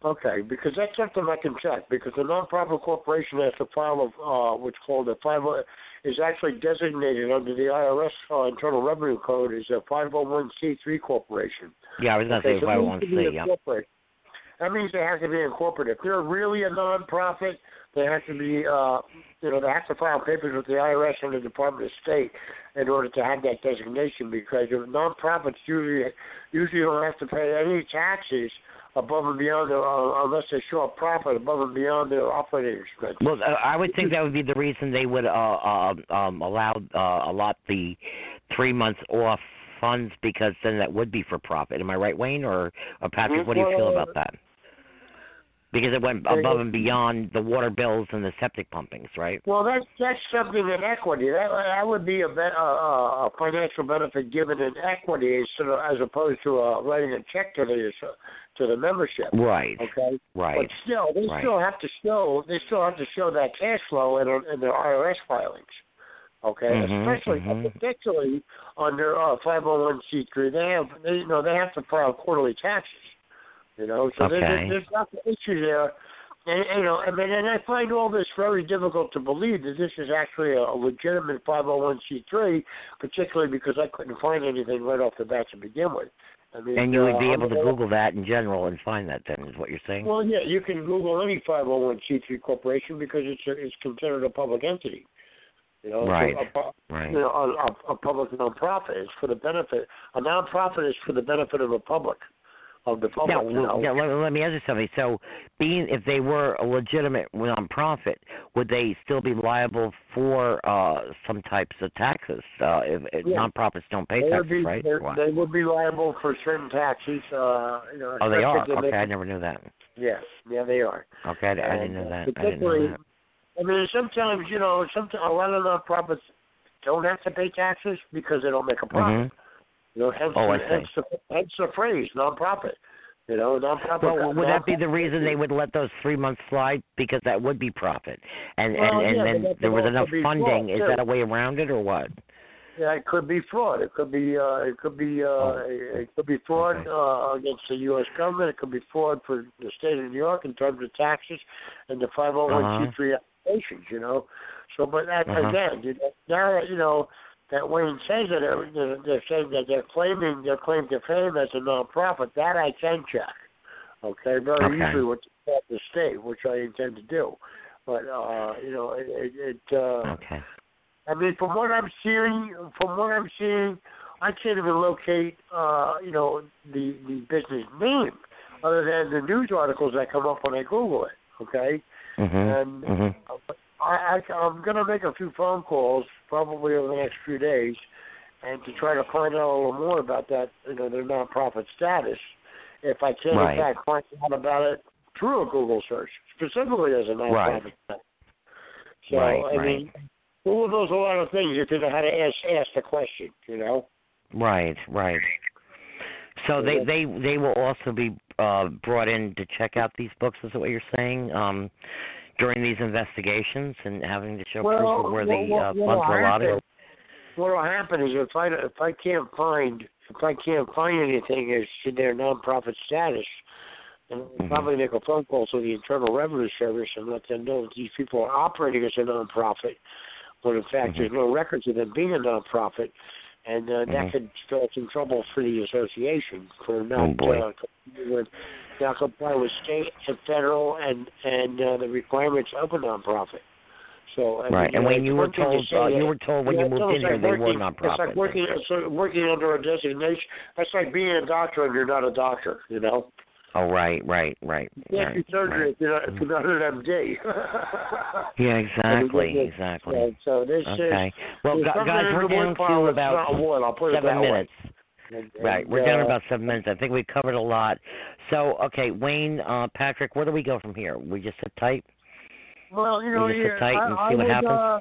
Okay, 0.04 0.42
because 0.42 0.74
that's 0.76 0.96
something 0.98 1.26
I 1.30 1.38
can 1.42 1.56
check. 1.64 1.90
Because 1.90 2.12
a 2.18 2.22
nonprofit 2.22 2.82
corporation 2.82 3.40
has 3.40 3.54
to 3.60 3.66
file 3.74 4.12
a 4.12 4.22
uh, 4.22 4.58
what's 4.58 4.78
called 4.86 5.08
a 5.08 5.16
five 5.24 5.42
is 6.04 6.16
actually 6.24 6.54
designated 6.60 7.32
under 7.32 7.54
the 7.56 7.64
IRS 7.64 8.10
uh, 8.32 8.44
Internal 8.44 8.82
Revenue 8.82 9.18
Code 9.20 9.54
as 9.54 9.64
a 9.70 9.82
501c3 9.92 11.02
corporation. 11.02 11.72
Yeah, 12.02 12.16
I 12.16 12.18
was 12.18 12.28
gonna 12.28 12.40
Okay, 12.40 12.58
say 12.58 12.60
so 12.62 12.66
if 12.66 12.70
I 12.70 12.76
it 12.78 12.82
want 12.82 13.02
to 13.02 13.08
to 13.08 13.16
be 13.16 13.30
see. 13.30 13.36
Yeah. 13.36 13.46
that 14.60 14.72
means 14.72 14.92
they 14.92 15.00
have 15.00 15.20
to 15.22 15.28
be 15.28 15.42
incorporated. 15.42 15.98
If 15.98 16.04
they're 16.04 16.22
really 16.22 16.64
a 16.64 16.70
nonprofit, 16.70 17.54
they 17.96 18.06
have 18.06 18.26
to 18.28 18.38
be, 18.38 18.66
uh, 18.68 19.00
you 19.42 19.50
know, 19.52 19.60
they 19.60 19.68
have 19.68 19.88
to 19.88 19.96
file 19.96 20.20
papers 20.20 20.56
with 20.56 20.68
the 20.68 20.74
IRS 20.74 21.14
and 21.24 21.34
the 21.34 21.40
Department 21.40 21.86
of 21.86 21.92
State 22.04 22.32
in 22.76 22.90
order 22.90 23.10
to 23.10 23.24
have 23.24 23.42
that 23.44 23.62
designation. 23.64 24.30
Because 24.30 24.68
if 24.70 24.88
nonprofits 24.90 25.56
usually 25.66 26.12
usually 26.52 26.82
don't 26.82 27.04
have 27.04 27.18
to 27.20 27.28
pay 27.28 27.60
any 27.66 27.86
taxes 27.92 28.52
above 28.98 29.26
and 29.26 29.38
beyond 29.38 29.70
their, 29.70 29.82
uh, 29.82 30.26
unless 30.26 30.44
they 30.52 30.62
show 30.72 30.82
a 30.82 30.88
profit 30.88 31.36
above 31.36 31.62
and 31.62 31.76
beyond 31.76 32.12
their 32.12 32.32
operating 32.32 32.82
expenses. 32.82 33.18
Well, 33.22 33.38
uh, 33.42 33.54
I 33.64 33.78
would 33.78 33.94
think 33.96 34.12
that 34.12 34.24
would 34.24 34.34
be 34.34 34.42
the 34.42 34.56
reason 34.56 34.92
they 34.92 35.06
would 35.06 35.26
uh, 35.26 35.30
uh, 35.30 35.94
um, 36.14 36.42
allow 36.42 36.74
uh, 36.94 37.30
allot 37.30 37.58
the 37.68 37.96
three 38.56 38.74
months 38.74 39.00
off 39.10 39.40
funds 39.80 40.12
because 40.22 40.54
then 40.64 40.80
that 40.80 40.92
would 40.92 41.12
be 41.12 41.24
for 41.30 41.38
profit. 41.38 41.80
Am 41.80 41.90
I 41.90 41.96
right, 41.96 42.18
Wayne 42.18 42.44
or, 42.44 42.72
or 43.02 43.10
Patrick? 43.10 43.46
What 43.46 43.54
do 43.54 43.62
you 43.62 43.74
feel 43.78 43.90
about 43.90 44.10
that? 44.16 44.34
Because 45.78 45.94
it 45.94 46.02
went 46.02 46.26
above 46.28 46.60
and 46.60 46.72
beyond 46.72 47.30
the 47.34 47.42
water 47.42 47.70
bills 47.70 48.08
and 48.12 48.24
the 48.24 48.32
septic 48.40 48.70
pumpings, 48.72 49.10
right? 49.16 49.40
Well, 49.46 49.64
that's 49.64 49.86
that's 50.00 50.20
something 50.34 50.68
in 50.68 50.84
equity. 50.84 51.30
That 51.30 51.50
that 51.50 51.86
would 51.86 52.06
be 52.06 52.22
a, 52.22 52.30
be, 52.30 52.42
a, 52.42 52.44
a 52.46 53.30
financial 53.38 53.84
benefit 53.84 54.32
given 54.32 54.60
in 54.60 54.74
equity 54.78 55.38
instead 55.38 55.72
of, 55.72 55.80
as 55.80 56.02
opposed 56.02 56.40
to 56.44 56.60
uh, 56.60 56.82
writing 56.82 57.14
a 57.14 57.20
check 57.32 57.54
to 57.56 57.66
the 57.66 57.92
to 58.58 58.68
the 58.68 58.76
membership. 58.76 59.28
Right. 59.34 59.78
Okay. 59.80 60.20
Right. 60.34 60.58
But 60.58 60.72
still, 60.84 61.14
they 61.14 61.28
right. 61.28 61.44
still 61.44 61.60
have 61.60 61.80
to 61.80 61.88
show 62.04 62.44
they 62.48 62.60
still 62.66 62.84
have 62.84 62.98
to 62.98 63.06
show 63.16 63.30
that 63.32 63.52
cash 63.60 63.80
flow 63.90 64.18
in, 64.18 64.28
in 64.52 64.60
their 64.60 64.74
IRS 64.74 65.16
filings. 65.28 65.66
Okay, 66.44 66.68
mm-hmm, 66.68 67.10
especially 67.10 67.40
mm-hmm. 67.40 67.68
particularly 67.68 68.44
on 68.78 68.96
their 68.96 69.20
uh, 69.20 69.36
501c3, 69.44 70.52
they 70.52 70.70
have 70.70 70.86
they, 71.04 71.18
you 71.18 71.28
know 71.28 71.42
they 71.42 71.56
have 71.56 71.74
to 71.74 71.82
file 71.90 72.14
quarterly 72.14 72.56
taxes. 72.62 72.92
You 73.78 73.88
know, 73.88 74.12
so 74.18 74.26
okay. 74.26 74.40
there's, 74.40 74.70
there's 74.70 74.88
not 74.92 75.10
an 75.14 75.20
issue 75.26 75.62
there. 75.62 75.92
And 76.48 76.64
you 76.78 76.84
know, 76.84 76.98
I 77.06 77.12
mean, 77.12 77.30
and 77.30 77.48
I 77.48 77.58
find 77.68 77.92
all 77.92 78.10
this 78.10 78.26
very 78.38 78.64
difficult 78.64 79.12
to 79.14 79.20
believe 79.20 79.64
that 79.64 79.76
this 79.78 79.92
is 79.98 80.10
actually 80.16 80.54
a 80.54 80.62
legitimate 80.62 81.46
501c3, 81.46 82.64
particularly 83.00 83.52
because 83.52 83.76
I 83.78 83.88
couldn't 83.88 84.18
find 84.20 84.46
anything 84.46 84.84
right 84.84 85.02
off 85.02 85.14
the 85.18 85.26
bat 85.26 85.48
to 85.52 85.58
begin 85.58 85.94
with. 85.94 86.08
I 86.56 86.62
mean, 86.62 86.80
and 86.80 86.94
you 86.94 87.04
would 87.04 87.16
uh, 87.16 87.20
be 87.20 87.32
able 87.32 87.50
to 87.50 87.56
Google 87.56 87.90
that 87.90 88.14
in 88.14 88.26
general 88.26 88.68
and 88.68 88.80
find 88.86 89.10
that. 89.10 89.24
Then 89.28 89.46
is 89.50 89.58
what 89.58 89.70
you're 89.70 89.82
saying? 89.86 90.06
Well, 90.06 90.24
yeah, 90.24 90.40
you 90.46 90.62
can 90.62 90.86
Google 90.86 91.22
any 91.22 91.44
501c3 91.48 92.42
corporation 92.42 92.98
because 92.98 93.24
it's 93.26 93.42
a, 93.46 93.52
it's 93.52 93.76
considered 93.82 94.24
a 94.24 94.30
public 94.30 94.64
entity. 94.64 95.06
You 95.84 95.92
know, 95.92 96.08
right. 96.08 96.34
A, 96.34 96.60
a, 96.60 96.72
right. 96.90 97.12
You 97.12 97.20
know, 97.20 97.30
a, 97.30 97.92
a, 97.92 97.94
a 97.94 97.98
public 97.98 98.32
nonprofit 98.32 99.02
is 99.02 99.10
for 99.20 99.28
the 99.28 99.36
benefit. 99.36 99.88
A 100.16 100.22
nonprofit 100.22 100.90
is 100.90 100.96
for 101.06 101.12
the 101.12 101.22
benefit 101.22 101.60
of 101.62 101.70
the 101.70 101.80
public, 101.80 102.18
of 102.88 103.02
the 103.02 103.10
public. 103.10 103.36
Now, 103.52 103.78
now 103.78 103.94
let, 103.94 104.06
let 104.08 104.32
me 104.34 104.42
ask 104.44 104.54
you 104.54 104.62
something. 104.66 104.88
So, 104.96 105.20
being 105.60 105.88
if 105.90 106.04
they 106.06 106.22
were 106.22 106.54
a 106.56 106.66
legitimate 106.66 107.28
nonprofit, 107.36 108.16
would 108.56 108.70
they 108.70 108.96
still 109.04 109.22
be 109.22 109.34
liable 109.34 109.92
for 110.14 110.66
uh 110.68 111.02
some 111.28 111.42
types 111.44 111.76
of 111.82 111.94
taxes? 111.96 112.42
Uh, 112.62 112.82
if, 112.86 113.02
if 113.14 113.26
Yeah. 113.26 113.38
nonprofits 113.38 113.84
don't 113.92 114.08
pay 114.08 114.22
they 114.22 114.30
taxes, 114.30 114.50
be, 114.50 114.64
right? 114.64 114.86
they, 115.18 115.32
would 115.32 115.52
be 115.52 115.64
liable 115.64 116.16
for 116.22 116.36
certain 116.46 116.70
taxes. 116.70 117.22
Uh, 117.32 117.82
you 117.92 118.00
know, 118.00 118.18
oh, 118.22 118.30
they 118.30 118.44
are. 118.44 118.64
Okay, 118.70 118.90
they- 118.90 118.98
I 118.98 119.06
never 119.06 119.26
knew 119.26 119.40
that. 119.40 119.62
Yeah, 119.96 120.20
yeah, 120.50 120.64
they 120.64 120.82
are. 120.82 121.06
Okay, 121.26 121.48
I, 121.48 121.52
I 121.52 121.78
didn't 121.78 121.96
know 121.96 122.06
uh, 122.06 122.10
that. 122.10 122.30
I 122.38 122.44
didn't 122.44 122.60
know 122.62 122.88
that. 122.88 123.00
I 123.60 123.64
mean, 123.64 123.88
sometimes 123.92 124.48
you 124.50 124.60
know, 124.60 124.86
sometimes 124.94 125.24
a 125.26 125.34
lot 125.34 125.52
of 125.52 125.64
nonprofits 125.64 126.22
don't 126.86 127.04
have 127.04 127.22
to 127.24 127.32
pay 127.32 127.50
taxes 127.50 127.98
because 128.14 128.44
they 128.44 128.50
don't 128.50 128.66
make 128.66 128.82
a 128.82 128.86
profit. 128.86 129.32
Mhm. 129.32 129.32
You 129.98 130.04
know, 130.04 130.12
hence, 130.12 130.34
Oh, 130.36 130.52
I 130.52 130.60
see. 130.60 130.64
hence, 130.70 130.88
the, 130.96 131.04
hence 131.32 131.52
the 131.58 131.68
phrase 131.76 132.08
nonprofit. 132.16 132.74
You 133.28 133.36
know, 133.36 133.60
nonprofit. 133.60 134.04
Well, 134.04 134.32
would 134.32 134.48
that 134.48 134.64
be 134.64 134.76
the 134.76 134.88
reason 134.88 135.26
they 135.26 135.36
would 135.36 135.52
let 135.52 135.74
those 135.74 135.90
three 136.04 136.16
months 136.16 136.40
slide? 136.52 136.84
Because 136.98 137.20
that 137.26 137.42
would 137.42 137.58
be 137.58 137.72
profit, 137.72 138.20
and 138.58 138.76
Well, 138.76 139.00
and 139.00 139.08
and 139.08 139.16
yeah, 139.18 139.24
but 139.24 139.44
then 139.44 139.56
there 139.60 139.72
was 139.72 139.86
enough 139.86 140.08
funding. 140.22 140.68
fraud, 140.68 140.70
Is 140.70 140.80
too. 140.82 140.86
that 140.88 141.00
a 141.00 141.04
way 141.04 141.22
around 141.22 141.60
it, 141.60 141.72
or 141.72 141.82
what? 141.82 142.10
Yeah, 142.80 142.92
it 142.94 143.06
could 143.08 143.28
be 143.28 143.42
fraud. 143.50 143.82
It 143.82 143.92
could 143.96 144.12
be 144.12 144.38
uh, 144.38 144.58
it 144.58 144.78
could 144.78 144.98
be 144.98 145.24
uh, 145.24 145.28
Oh. 145.28 145.66
it 145.68 146.10
could 146.16 146.28
be 146.28 146.38
fraud 146.46 146.78
Okay. 146.78 146.90
uh, 146.90 147.34
against 147.34 147.64
the 147.68 147.76
U.S. 147.90 148.06
government. 148.16 148.52
It 148.52 148.58
could 148.58 148.72
be 148.72 148.82
fraud 148.92 149.20
for 149.26 149.48
the 149.60 149.72
state 149.80 149.98
of 149.98 150.06
New 150.06 150.16
York 150.18 150.46
in 150.46 150.54
terms 150.54 150.82
of 150.84 150.94
taxes 150.94 151.40
and 151.90 152.00
the 152.00 152.08
501c3 152.16 153.16
applications. 153.16 153.86
You 153.90 154.00
know, 154.00 154.28
so 154.78 154.86
but 154.86 155.08
that, 155.08 155.28
Uh-huh. 155.28 155.50
again, 155.50 155.82
you 155.84 155.96
know, 155.96 156.12
now 156.30 156.52
that 156.52 156.70
you 156.70 156.78
know 156.78 157.10
that 157.52 157.68
Wayne 157.70 158.00
says 158.08 158.28
that 158.30 158.40
they're, 158.42 158.70
they're 158.74 158.98
they're 159.06 159.24
saying 159.30 159.50
that 159.52 159.66
they're 159.68 159.86
claiming 159.94 160.44
their 160.44 160.58
claim 160.58 160.88
to 160.90 161.00
fame 161.08 161.38
as 161.38 161.50
a 161.54 161.60
nonprofit, 161.60 162.34
that 162.36 162.58
I 162.58 162.74
can 162.80 163.04
check. 163.12 163.34
Okay, 164.04 164.44
very 164.44 164.66
Okay. 164.66 164.90
easily 164.90 165.04
with 165.04 165.20
the 165.46 165.80
state, 165.92 166.22
which 166.22 166.40
I 166.46 166.58
intend 166.58 166.98
to 166.98 167.02
do. 167.04 167.36
But 167.86 168.08
uh, 168.08 168.56
you 168.64 168.72
know, 168.72 168.92
it, 168.92 169.08
it, 169.10 169.34
it 169.36 169.76
uh, 169.76 170.14
Okay. 170.14 170.44
I 171.08 171.14
mean, 171.14 171.36
from 171.40 171.56
what 171.56 171.72
I'm 171.72 171.90
seeing, 172.04 172.54
from 172.80 172.98
what 172.98 173.14
I'm 173.14 173.30
seeing, 173.40 173.78
I 174.22 174.32
can't 174.32 174.58
even 174.58 174.82
locate, 174.82 175.38
uh, 175.56 175.96
you 176.04 176.12
know, 176.12 176.42
the 176.74 176.98
the 177.08 177.22
business 177.30 177.66
name, 177.80 178.12
other 178.64 178.84
than 178.84 179.14
the 179.14 179.26
news 179.26 179.50
articles 179.56 179.94
that 179.96 180.12
come 180.12 180.26
up 180.26 180.40
when 180.42 180.54
I 180.54 180.64
Google 180.64 181.06
it. 181.06 181.12
Okay, 181.42 181.82
mm-hmm. 182.18 182.36
and 182.36 182.84
Mhm. 182.84 183.16
I, 183.82 184.20
I 184.30 184.34
I'm 184.34 184.62
gonna 184.64 184.84
make 184.84 185.04
a 185.04 185.14
few 185.14 185.32
phone 185.38 185.64
calls 185.64 186.06
probably 186.28 186.76
over 186.76 186.90
the 186.90 186.96
next 186.96 187.16
few 187.26 187.38
days, 187.38 187.76
and 188.44 188.64
to 188.66 188.74
try 188.74 188.94
to 188.94 189.04
find 189.12 189.36
out 189.36 189.50
a 189.50 189.56
little 189.56 189.74
more 189.74 190.00
about 190.00 190.28
that, 190.30 190.52
you 190.68 190.76
know, 190.76 190.90
their 190.90 191.04
nonprofit 191.04 191.66
status. 191.76 192.20
If 192.84 193.02
I 193.02 193.14
can, 193.14 193.36
Right. 193.36 193.58
in 193.58 193.60
fact, 193.60 193.86
find 193.86 194.04
out 194.24 194.34
about 194.34 194.64
it 194.64 194.86
through 195.18 195.42
a 195.42 195.46
Google 195.46 195.82
search, 195.90 196.10
specifically 196.36 196.94
as 196.94 197.08
a 197.10 197.14
nonprofit. 197.14 197.74
Right. 197.90 198.00
So 199.10 199.18
Right, 199.18 199.60
I 199.60 199.66
mean, 199.66 199.92
Google 200.44 200.68
knows 200.68 200.92
a 200.92 200.96
lot 200.96 201.18
of 201.18 201.32
things 201.32 201.58
if 201.58 201.72
you 201.72 201.80
know 201.80 201.90
how 201.90 202.02
to 202.02 202.20
ask 202.20 202.36
ask 202.50 202.68
the 202.76 202.82
question. 202.82 203.30
You 203.48 203.58
know. 203.58 203.88
Right, 204.34 204.78
right. 204.88 205.22
So 206.48 206.62
they 206.62 206.84
they 206.84 207.06
they 207.06 207.38
will 207.38 207.54
also 207.54 207.92
be 207.92 208.16
uh, 208.38 208.68
brought 208.84 209.08
in 209.08 209.34
to 209.36 209.46
check 209.58 209.78
out 209.78 209.92
these 209.98 210.12
books. 210.20 210.38
Is 210.44 210.52
that 210.52 210.60
what 210.60 210.70
you're 210.70 210.82
saying? 210.96 211.32
Um, 211.32 211.72
during 212.40 212.62
these 212.62 212.78
investigations 212.80 213.76
and 213.84 214.04
having 214.04 214.38
to 214.38 214.44
show 214.54 214.64
Well, 214.64 214.78
proof 214.78 215.06
of 215.06 215.12
where 215.12 215.26
the 215.26 215.48
well, 215.50 215.70
uh, 215.70 215.74
well, 215.76 215.86
funds 215.88 216.04
were 216.08 216.20
allotted. 216.20 216.60
What 217.36 217.52
will 217.52 217.64
happen 217.64 218.02
is 218.02 218.10
if 218.14 218.36
I 218.36 218.48
if 218.48 218.82
I 218.82 218.92
can't 218.92 219.28
find 219.36 219.84
if 220.10 220.24
I 220.24 220.34
can't 220.34 220.68
find 220.74 221.10
anything 221.10 221.54
as 221.54 221.68
to 221.84 221.92
their 221.92 222.16
nonprofit 222.16 222.74
status, 222.86 223.26
then 224.10 224.22
I'll 224.22 224.46
Mhm. 224.46 224.48
probably 224.48 224.76
make 224.76 224.94
a 224.94 225.00
phone 225.02 225.26
call 225.26 225.46
to 225.48 225.62
the 225.62 225.74
Internal 225.74 226.16
Revenue 226.16 226.50
Service 226.58 226.90
and 226.96 227.08
let 227.08 227.28
them 227.28 227.44
know 227.44 227.64
that 227.64 227.74
these 227.76 227.92
people 227.98 228.24
are 228.24 228.32
operating 228.32 228.84
as 228.86 228.94
a 228.98 229.02
nonprofit, 229.02 229.78
when 230.42 230.56
in 230.56 230.64
fact 230.64 230.94
Mhm. 230.94 230.98
there's 230.98 231.12
no 231.12 231.32
records 231.32 231.68
of 231.68 231.76
them 231.76 231.92
being 231.94 232.14
a 232.14 232.20
nonprofit, 232.20 232.92
and 233.46 233.70
uh, 233.70 233.86
Mhm. 233.86 233.92
that 233.92 234.12
could 234.12 234.30
spell 234.46 234.68
some 234.74 234.88
trouble 234.88 235.24
for 235.34 235.44
the 235.44 235.64
association 235.64 236.50
for 236.66 236.78
Oh, 236.78 236.84
not 236.84 237.18
boy. 237.18 237.40
uh, 237.40 237.52
complying 238.98 239.42
with 239.42 239.52
with 239.52 239.52
state 239.64 239.92
and 240.08 240.18
federal 240.26 240.78
and 240.78 241.10
and 241.24 241.62
uh, 241.62 241.78
the 241.78 241.90
requirements 241.90 242.50
of 242.62 242.72
a 242.72 242.78
nonprofit. 242.78 243.44
So 244.16 244.42
I 244.42 244.50
Right, 244.50 244.74
mean, 244.74 244.78
and 244.78 244.86
uh, 244.86 244.90
when 244.90 245.06
you 245.06 245.16
were 245.16 245.28
thing 245.28 245.34
to 245.34 245.44
told, 245.44 245.68
uh, 245.74 245.88
you 245.88 246.06
were 246.06 246.16
told 246.16 246.46
when 246.48 246.56
yeah, 246.56 246.64
you 246.64 246.70
moved 246.70 246.96
in 246.96 247.02
here 247.02 247.12
like 247.14 247.22
they 247.22 247.28
were 247.28 247.54
nonprofit. 247.54 247.84
It's 247.84 248.00
like 248.00 248.16
working, 248.16 248.48
it's 248.50 248.66
like 248.70 248.90
working 248.90 249.24
under 249.24 249.56
a 249.56 249.62
designation. 249.62 250.24
That's 250.56 250.70
like 250.74 250.92
being 250.92 251.12
a 251.12 251.26
doctor 251.26 251.66
and 251.66 251.74
you're 251.76 251.86
not 251.86 252.04
a 252.04 252.12
doctor. 252.12 252.60
You 252.70 252.80
know, 252.80 253.12
Oh, 253.56 253.70
right, 253.72 254.06
right, 254.06 254.38
right. 254.44 254.70
you 254.76 254.84
can't 254.90 255.16
right, 255.16 255.16
do 255.16 255.24
surgery 255.32 255.66
right. 255.66 255.70
if 255.74 255.82
you're 255.82 255.92
not 255.92 256.10
if 256.10 256.16
you're 256.22 256.30
not 256.30 256.46
an 256.46 256.84
MD. 256.84 257.16
Yeah, 258.38 258.58
exactly, 258.58 259.40
exactly. 259.40 259.94
So, 259.94 260.12
so 260.26 260.46
this 260.46 260.64
Okay. 260.68 261.08
is 261.08 261.14
Well, 261.44 261.56
there's 261.56 261.66
gu- 261.66 261.72
something 261.74 261.88
guys, 261.88 262.06
we're 262.14 262.28
down 262.28 262.56
to 262.56 262.74
about 262.88 263.32
not 263.32 263.40
wood. 263.42 263.64
I'll 263.64 263.74
put 263.74 263.94
it 263.94 264.02
seven 264.04 264.22
minutes. 264.22 264.52
And- 265.16 265.32
Right, 265.42 265.64
and, 265.64 265.72
we're 265.72 265.86
down 265.86 265.96
uh, 266.00 266.04
to 266.04 266.06
about 266.06 266.22
seven 266.30 266.46
minutes. 266.46 266.68
I 266.70 266.76
think 266.76 266.92
we 266.92 267.04
covered 267.04 267.36
a 267.36 267.42
lot. 267.42 267.78
So, 268.30 268.58
okay, 268.66 268.92
Wayne, 268.92 269.40
uh, 269.42 269.68
Patrick, 269.76 270.16
where 270.16 270.26
do 270.26 270.32
we 270.32 270.44
go 270.44 270.60
from 270.60 270.74
here? 270.76 270.98
We 270.98 271.20
just 271.22 271.38
sit 271.40 271.52
tight. 271.60 271.86
Well, 272.72 273.02
you 273.02 273.14
know, 273.14 273.26
we 273.26 273.34
just 273.34 273.44
sit 273.44 273.52
yeah, 273.54 273.60
tight 273.60 273.86
and 273.86 273.94
I, 273.94 274.10
see 274.10 274.14
I 274.14 274.16
what 274.16 274.18
would, 274.18 274.28
happens? 274.28 274.50
Uh, 274.52 274.80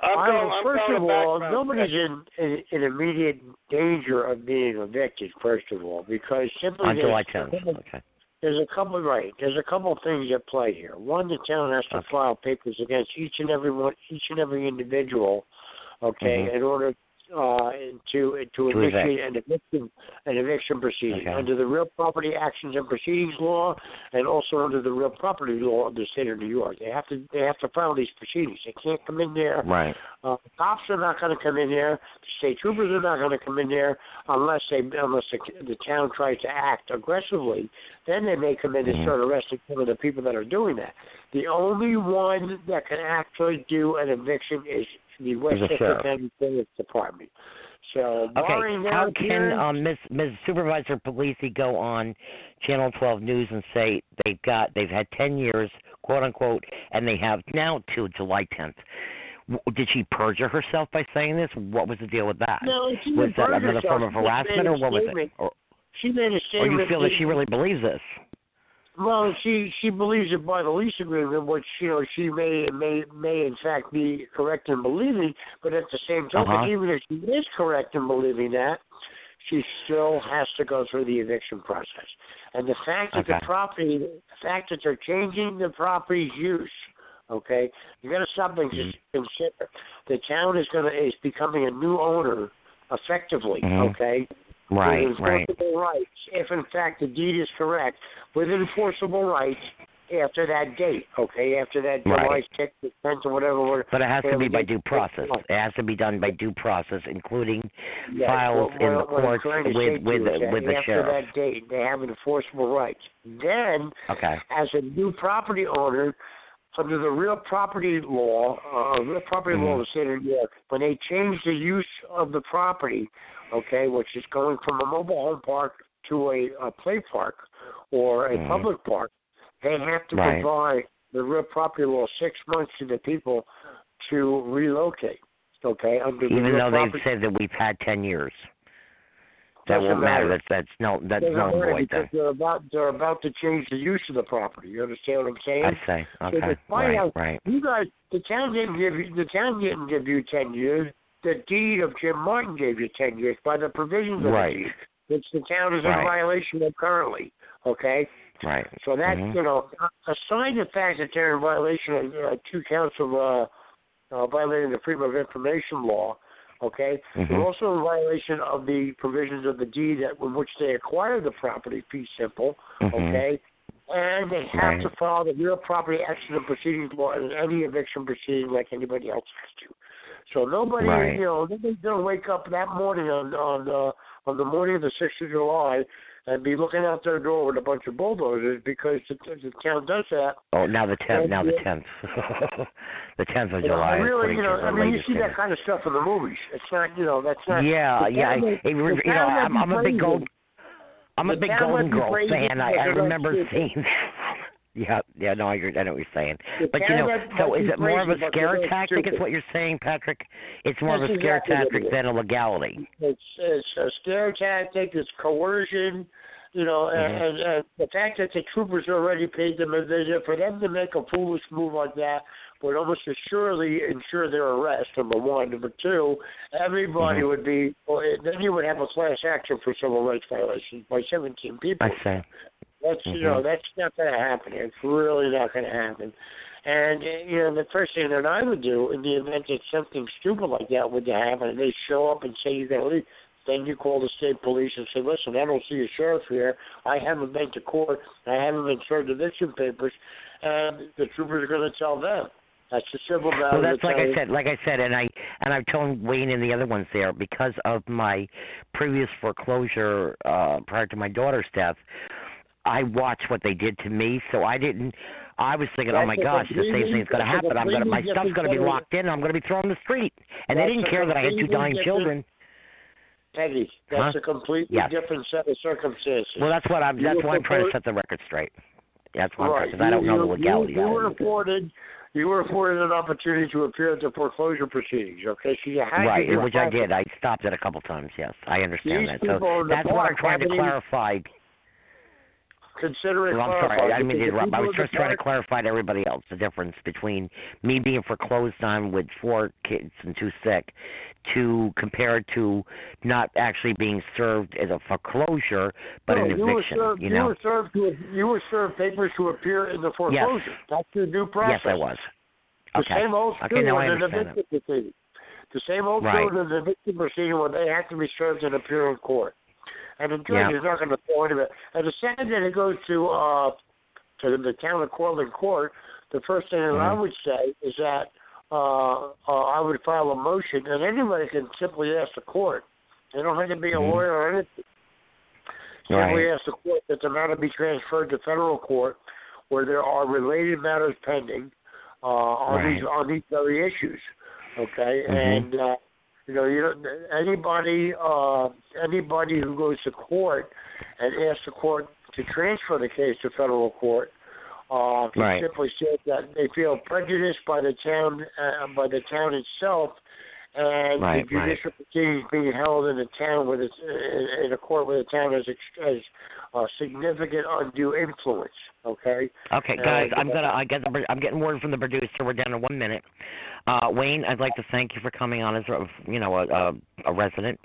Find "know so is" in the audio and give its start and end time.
206.96-207.68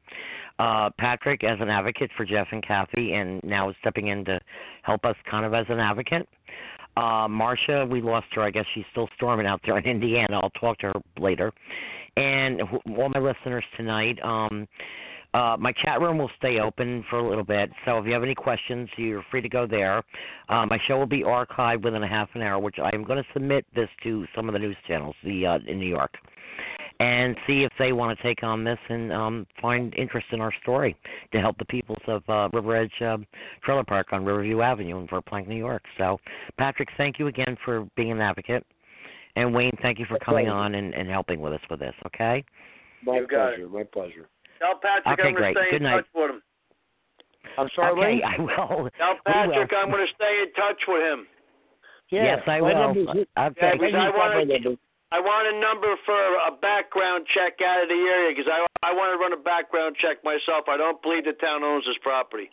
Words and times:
Uh, 0.59 0.89
Patrick, 0.99 1.43
as 1.43 1.57
an 1.61 1.69
advocate 1.69 2.11
for 2.15 2.25
Jeff 2.25 2.47
and 2.51 2.61
Kathy, 2.65 3.13
and 3.13 3.41
now 3.43 3.73
stepping 3.81 4.07
in 4.07 4.23
to 4.25 4.39
help 4.83 5.03
us, 5.05 5.15
kind 5.31 5.45
of 5.45 5.53
as 5.55 5.65
an 5.69 5.79
advocate. 5.79 6.27
Uh, 6.95 7.27
Marcia, 7.27 7.87
we 7.89 8.01
lost 8.01 8.27
her. 8.33 8.43
I 8.43 8.51
guess 8.51 8.65
she's 8.75 8.85
still 8.91 9.09
storming 9.15 9.47
out 9.47 9.61
there 9.65 9.77
in 9.77 9.85
Indiana. 9.85 10.39
I'll 10.43 10.51
talk 10.51 10.77
to 10.79 10.87
her 10.87 11.01
later. 11.17 11.51
And 12.17 12.61
all 12.61 13.09
my 13.09 13.19
listeners 13.19 13.63
tonight. 13.75 14.19
Um, 14.23 14.67
uh, 15.33 15.57
my 15.59 15.71
chat 15.71 15.99
room 15.99 16.19
will 16.19 16.29
stay 16.37 16.59
open 16.59 17.03
for 17.09 17.17
a 17.17 17.27
little 17.27 17.43
bit, 17.43 17.71
so 17.85 17.97
if 17.97 18.05
you 18.05 18.13
have 18.13 18.21
any 18.21 18.35
questions, 18.35 18.87
you're 18.97 19.25
free 19.31 19.41
to 19.41 19.49
go 19.49 19.65
there. 19.65 20.03
Uh, 20.47 20.65
my 20.67 20.77
show 20.87 20.97
will 20.97 21.07
be 21.07 21.23
archived 21.23 21.83
within 21.83 22.03
a 22.03 22.07
half 22.07 22.29
an 22.35 22.43
hour, 22.43 22.59
which 22.59 22.77
I 22.77 22.91
am 22.93 23.03
going 23.03 23.17
to 23.17 23.27
submit 23.33 23.65
this 23.73 23.89
to 24.03 24.27
some 24.35 24.47
of 24.47 24.53
the 24.53 24.59
news 24.59 24.77
channels 24.87 25.15
the 25.23 25.45
uh, 25.45 25.59
in 25.65 25.79
New 25.79 25.87
York, 25.87 26.13
and 26.99 27.35
see 27.47 27.63
if 27.63 27.71
they 27.79 27.93
want 27.93 28.15
to 28.15 28.23
take 28.23 28.43
on 28.43 28.63
this 28.63 28.77
and 28.89 29.11
um, 29.11 29.47
find 29.59 29.95
interest 29.95 30.27
in 30.33 30.39
our 30.39 30.53
story 30.61 30.95
to 31.31 31.39
help 31.39 31.57
the 31.57 31.65
peoples 31.65 32.01
of 32.07 32.21
uh, 32.29 32.47
River 32.53 32.75
Edge 32.75 33.01
um, 33.01 33.25
Trailer 33.63 33.83
Park 33.83 34.13
on 34.13 34.23
Riverview 34.23 34.61
Avenue 34.61 34.99
in 34.99 35.07
Verplanck, 35.07 35.47
New 35.47 35.55
York. 35.55 35.81
So, 35.97 36.19
Patrick, 36.59 36.89
thank 36.95 37.17
you 37.17 37.25
again 37.25 37.57
for 37.65 37.87
being 37.95 38.11
an 38.11 38.21
advocate, 38.21 38.63
and 39.35 39.53
Wayne, 39.53 39.75
thank 39.81 39.99
you 39.99 40.05
for 40.05 40.19
coming 40.19 40.45
pleasure. 40.45 40.55
on 40.57 40.75
and, 40.75 40.93
and 40.93 41.09
helping 41.09 41.39
with 41.41 41.53
us 41.53 41.61
with 41.69 41.79
this. 41.79 41.93
Okay. 42.07 42.43
My 43.05 43.17
You 43.17 43.27
got 43.27 43.53
pleasure. 43.55 43.69
My 43.69 43.83
pleasure. 43.83 44.29
Tell 44.59 44.79
Patrick 44.81 45.19
Okay, 45.19 45.27
I'm 45.27 45.35
going 45.35 45.53
to 45.53 45.59
stay 45.59 45.71
Good 45.71 45.77
in 45.77 45.83
night. 45.83 45.95
touch 45.97 46.11
with 46.15 46.29
him. 46.31 46.41
I'm 47.57 47.69
sorry. 47.75 47.91
okay, 47.91 47.99
Wayne? 47.99 48.21
I 48.23 48.35
will. 48.39 48.89
Tell 48.97 49.13
We 49.13 49.47
will. 49.47 49.53
Patrick 49.53 49.71
I'm 49.75 49.89
going 49.91 50.07
to 50.07 50.13
stay 50.15 50.33
in 50.45 50.49
touch 50.53 50.81
with 50.87 51.03
him. 51.03 51.27
Yeah, 52.09 52.37
yes, 52.37 52.41
I 52.47 52.61
will. 52.61 52.69
Okay. 52.69 53.03
Yeah, 53.03 53.09
Wayne, 53.09 53.25
because 53.25 53.93
I 53.97 54.05
you've 54.05 54.15
got 54.15 54.29
my 54.29 54.45
want 54.45 54.63
to. 54.63 54.77
I 55.13 55.19
want 55.21 55.45
a 55.45 55.53
number 55.61 55.93
for 56.09 56.17
a 56.49 56.57
background 56.57 57.25
check 57.37 57.61
out 57.61 57.83
of 57.85 57.89
the 57.89 58.01
area 58.01 58.33
because 58.33 58.49
I 58.49 58.65
I 58.81 58.93
want 58.97 59.13
to 59.13 59.21
run 59.21 59.29
a 59.33 59.37
background 59.41 59.95
check 60.01 60.23
myself. 60.25 60.65
I 60.65 60.77
don't 60.77 60.97
believe 61.05 61.25
the 61.25 61.33
town 61.37 61.61
owns 61.61 61.85
this 61.85 61.97
property. 62.01 62.49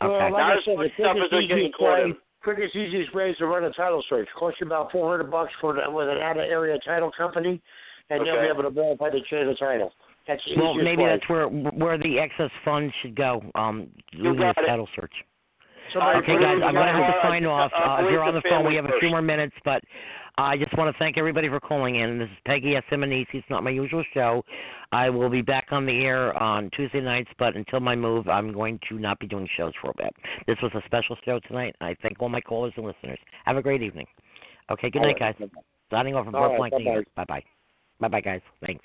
Well, 0.00 0.16
Okay. 0.16 0.32
like 0.32 0.40
Not 0.40 0.52
I 0.52 0.56
as 0.56 0.64
said, 0.64 0.76
much 0.80 0.92
stuff 0.96 1.16
as 1.20 1.28
they're 1.30 1.46
getting 1.46 1.72
caught 1.76 2.00
in. 2.08 2.16
Quickest, 2.42 2.74
easiest 2.76 3.14
way 3.14 3.34
to 3.38 3.46
run 3.46 3.64
a 3.64 3.72
title 3.72 4.02
search. 4.08 4.28
Costs 4.38 4.60
you 4.60 4.66
about 4.66 4.92
four 4.92 5.10
hundred 5.10 5.30
bucks 5.30 5.52
for 5.60 5.72
the, 5.74 5.90
with 5.90 6.08
an 6.08 6.18
out 6.18 6.36
of 6.36 6.44
area 6.44 6.78
title 6.84 7.10
company, 7.16 7.60
and 8.10 8.26
you'll 8.26 8.40
be 8.40 8.48
able 8.48 8.62
to 8.62 8.70
verify 8.70 9.10
the 9.10 9.20
chain 9.30 9.48
of 9.48 9.58
title. 9.58 9.92
That's 10.28 10.40
the 10.46 10.60
Well, 10.60 10.74
maybe 10.74 11.02
way. 11.02 11.08
that's 11.10 11.28
where 11.28 11.46
where 11.48 11.98
the 11.98 12.18
excess 12.18 12.50
funds 12.64 12.92
should 13.02 13.16
go. 13.16 13.42
Um, 13.54 13.88
You 14.12 14.32
do 14.34 14.38
got 14.38 14.56
this 14.56 14.64
it. 14.64 14.68
title 14.68 14.88
search. 14.94 15.12
Somebody 15.92 16.18
Okay, 16.18 16.38
guys, 16.40 16.60
I'm 16.64 16.74
gonna 16.74 16.92
have 16.92 17.14
to 17.14 17.20
sign 17.22 17.44
off. 17.46 17.72
Uh, 17.74 18.04
if 18.04 18.10
you're 18.10 18.22
on 18.24 18.34
the 18.34 18.42
phone, 18.48 18.66
we 18.66 18.74
have 18.76 18.86
a 18.86 18.98
few 19.00 19.10
more 19.10 19.22
minutes, 19.22 19.54
but 19.64 19.82
I 20.38 20.56
just 20.56 20.76
want 20.78 20.94
to 20.94 20.98
thank 20.98 21.18
everybody 21.18 21.48
for 21.48 21.60
calling 21.60 21.96
in. 21.96 22.18
This 22.18 22.28
is 22.28 22.36
Peggy 22.46 22.76
S. 22.76 22.82
Simmanesi. 22.90 23.26
It's 23.34 23.50
not 23.50 23.62
my 23.62 23.70
usual 23.70 24.02
show. 24.14 24.42
I 24.90 25.10
will 25.10 25.28
be 25.28 25.42
back 25.42 25.66
on 25.70 25.84
the 25.84 26.04
air 26.04 26.34
on 26.42 26.70
Tuesday 26.74 27.00
nights, 27.00 27.28
but 27.38 27.54
until 27.54 27.80
my 27.80 27.94
move, 27.94 28.28
I'm 28.28 28.52
going 28.52 28.78
to 28.88 28.98
not 28.98 29.18
be 29.18 29.26
doing 29.26 29.46
shows 29.56 29.72
for 29.80 29.90
a 29.90 29.94
bit. 29.96 30.14
This 30.46 30.56
was 30.62 30.72
a 30.74 30.82
special 30.86 31.16
show 31.24 31.38
tonight. 31.40 31.76
I 31.80 31.94
thank 32.00 32.20
all 32.20 32.30
my 32.30 32.40
callers 32.40 32.72
and 32.76 32.86
listeners. 32.86 33.18
Have 33.44 33.56
a 33.58 33.62
great 33.62 33.82
evening. 33.82 34.06
Okay, 34.70 34.88
good 34.88 35.00
All 35.00 35.08
night, 35.08 35.20
right. 35.20 35.38
guys. 35.38 35.48
Signing 35.90 36.14
off 36.14 36.24
from 36.24 36.34
All 36.34 36.58
right, 36.58 36.72
New 36.72 36.84
bye-bye. 36.84 36.92
York. 36.92 37.06
Bye 37.14 37.24
bye. 37.24 37.42
Bye 38.00 38.08
bye, 38.08 38.20
guys. 38.20 38.40
Thanks. 38.64 38.84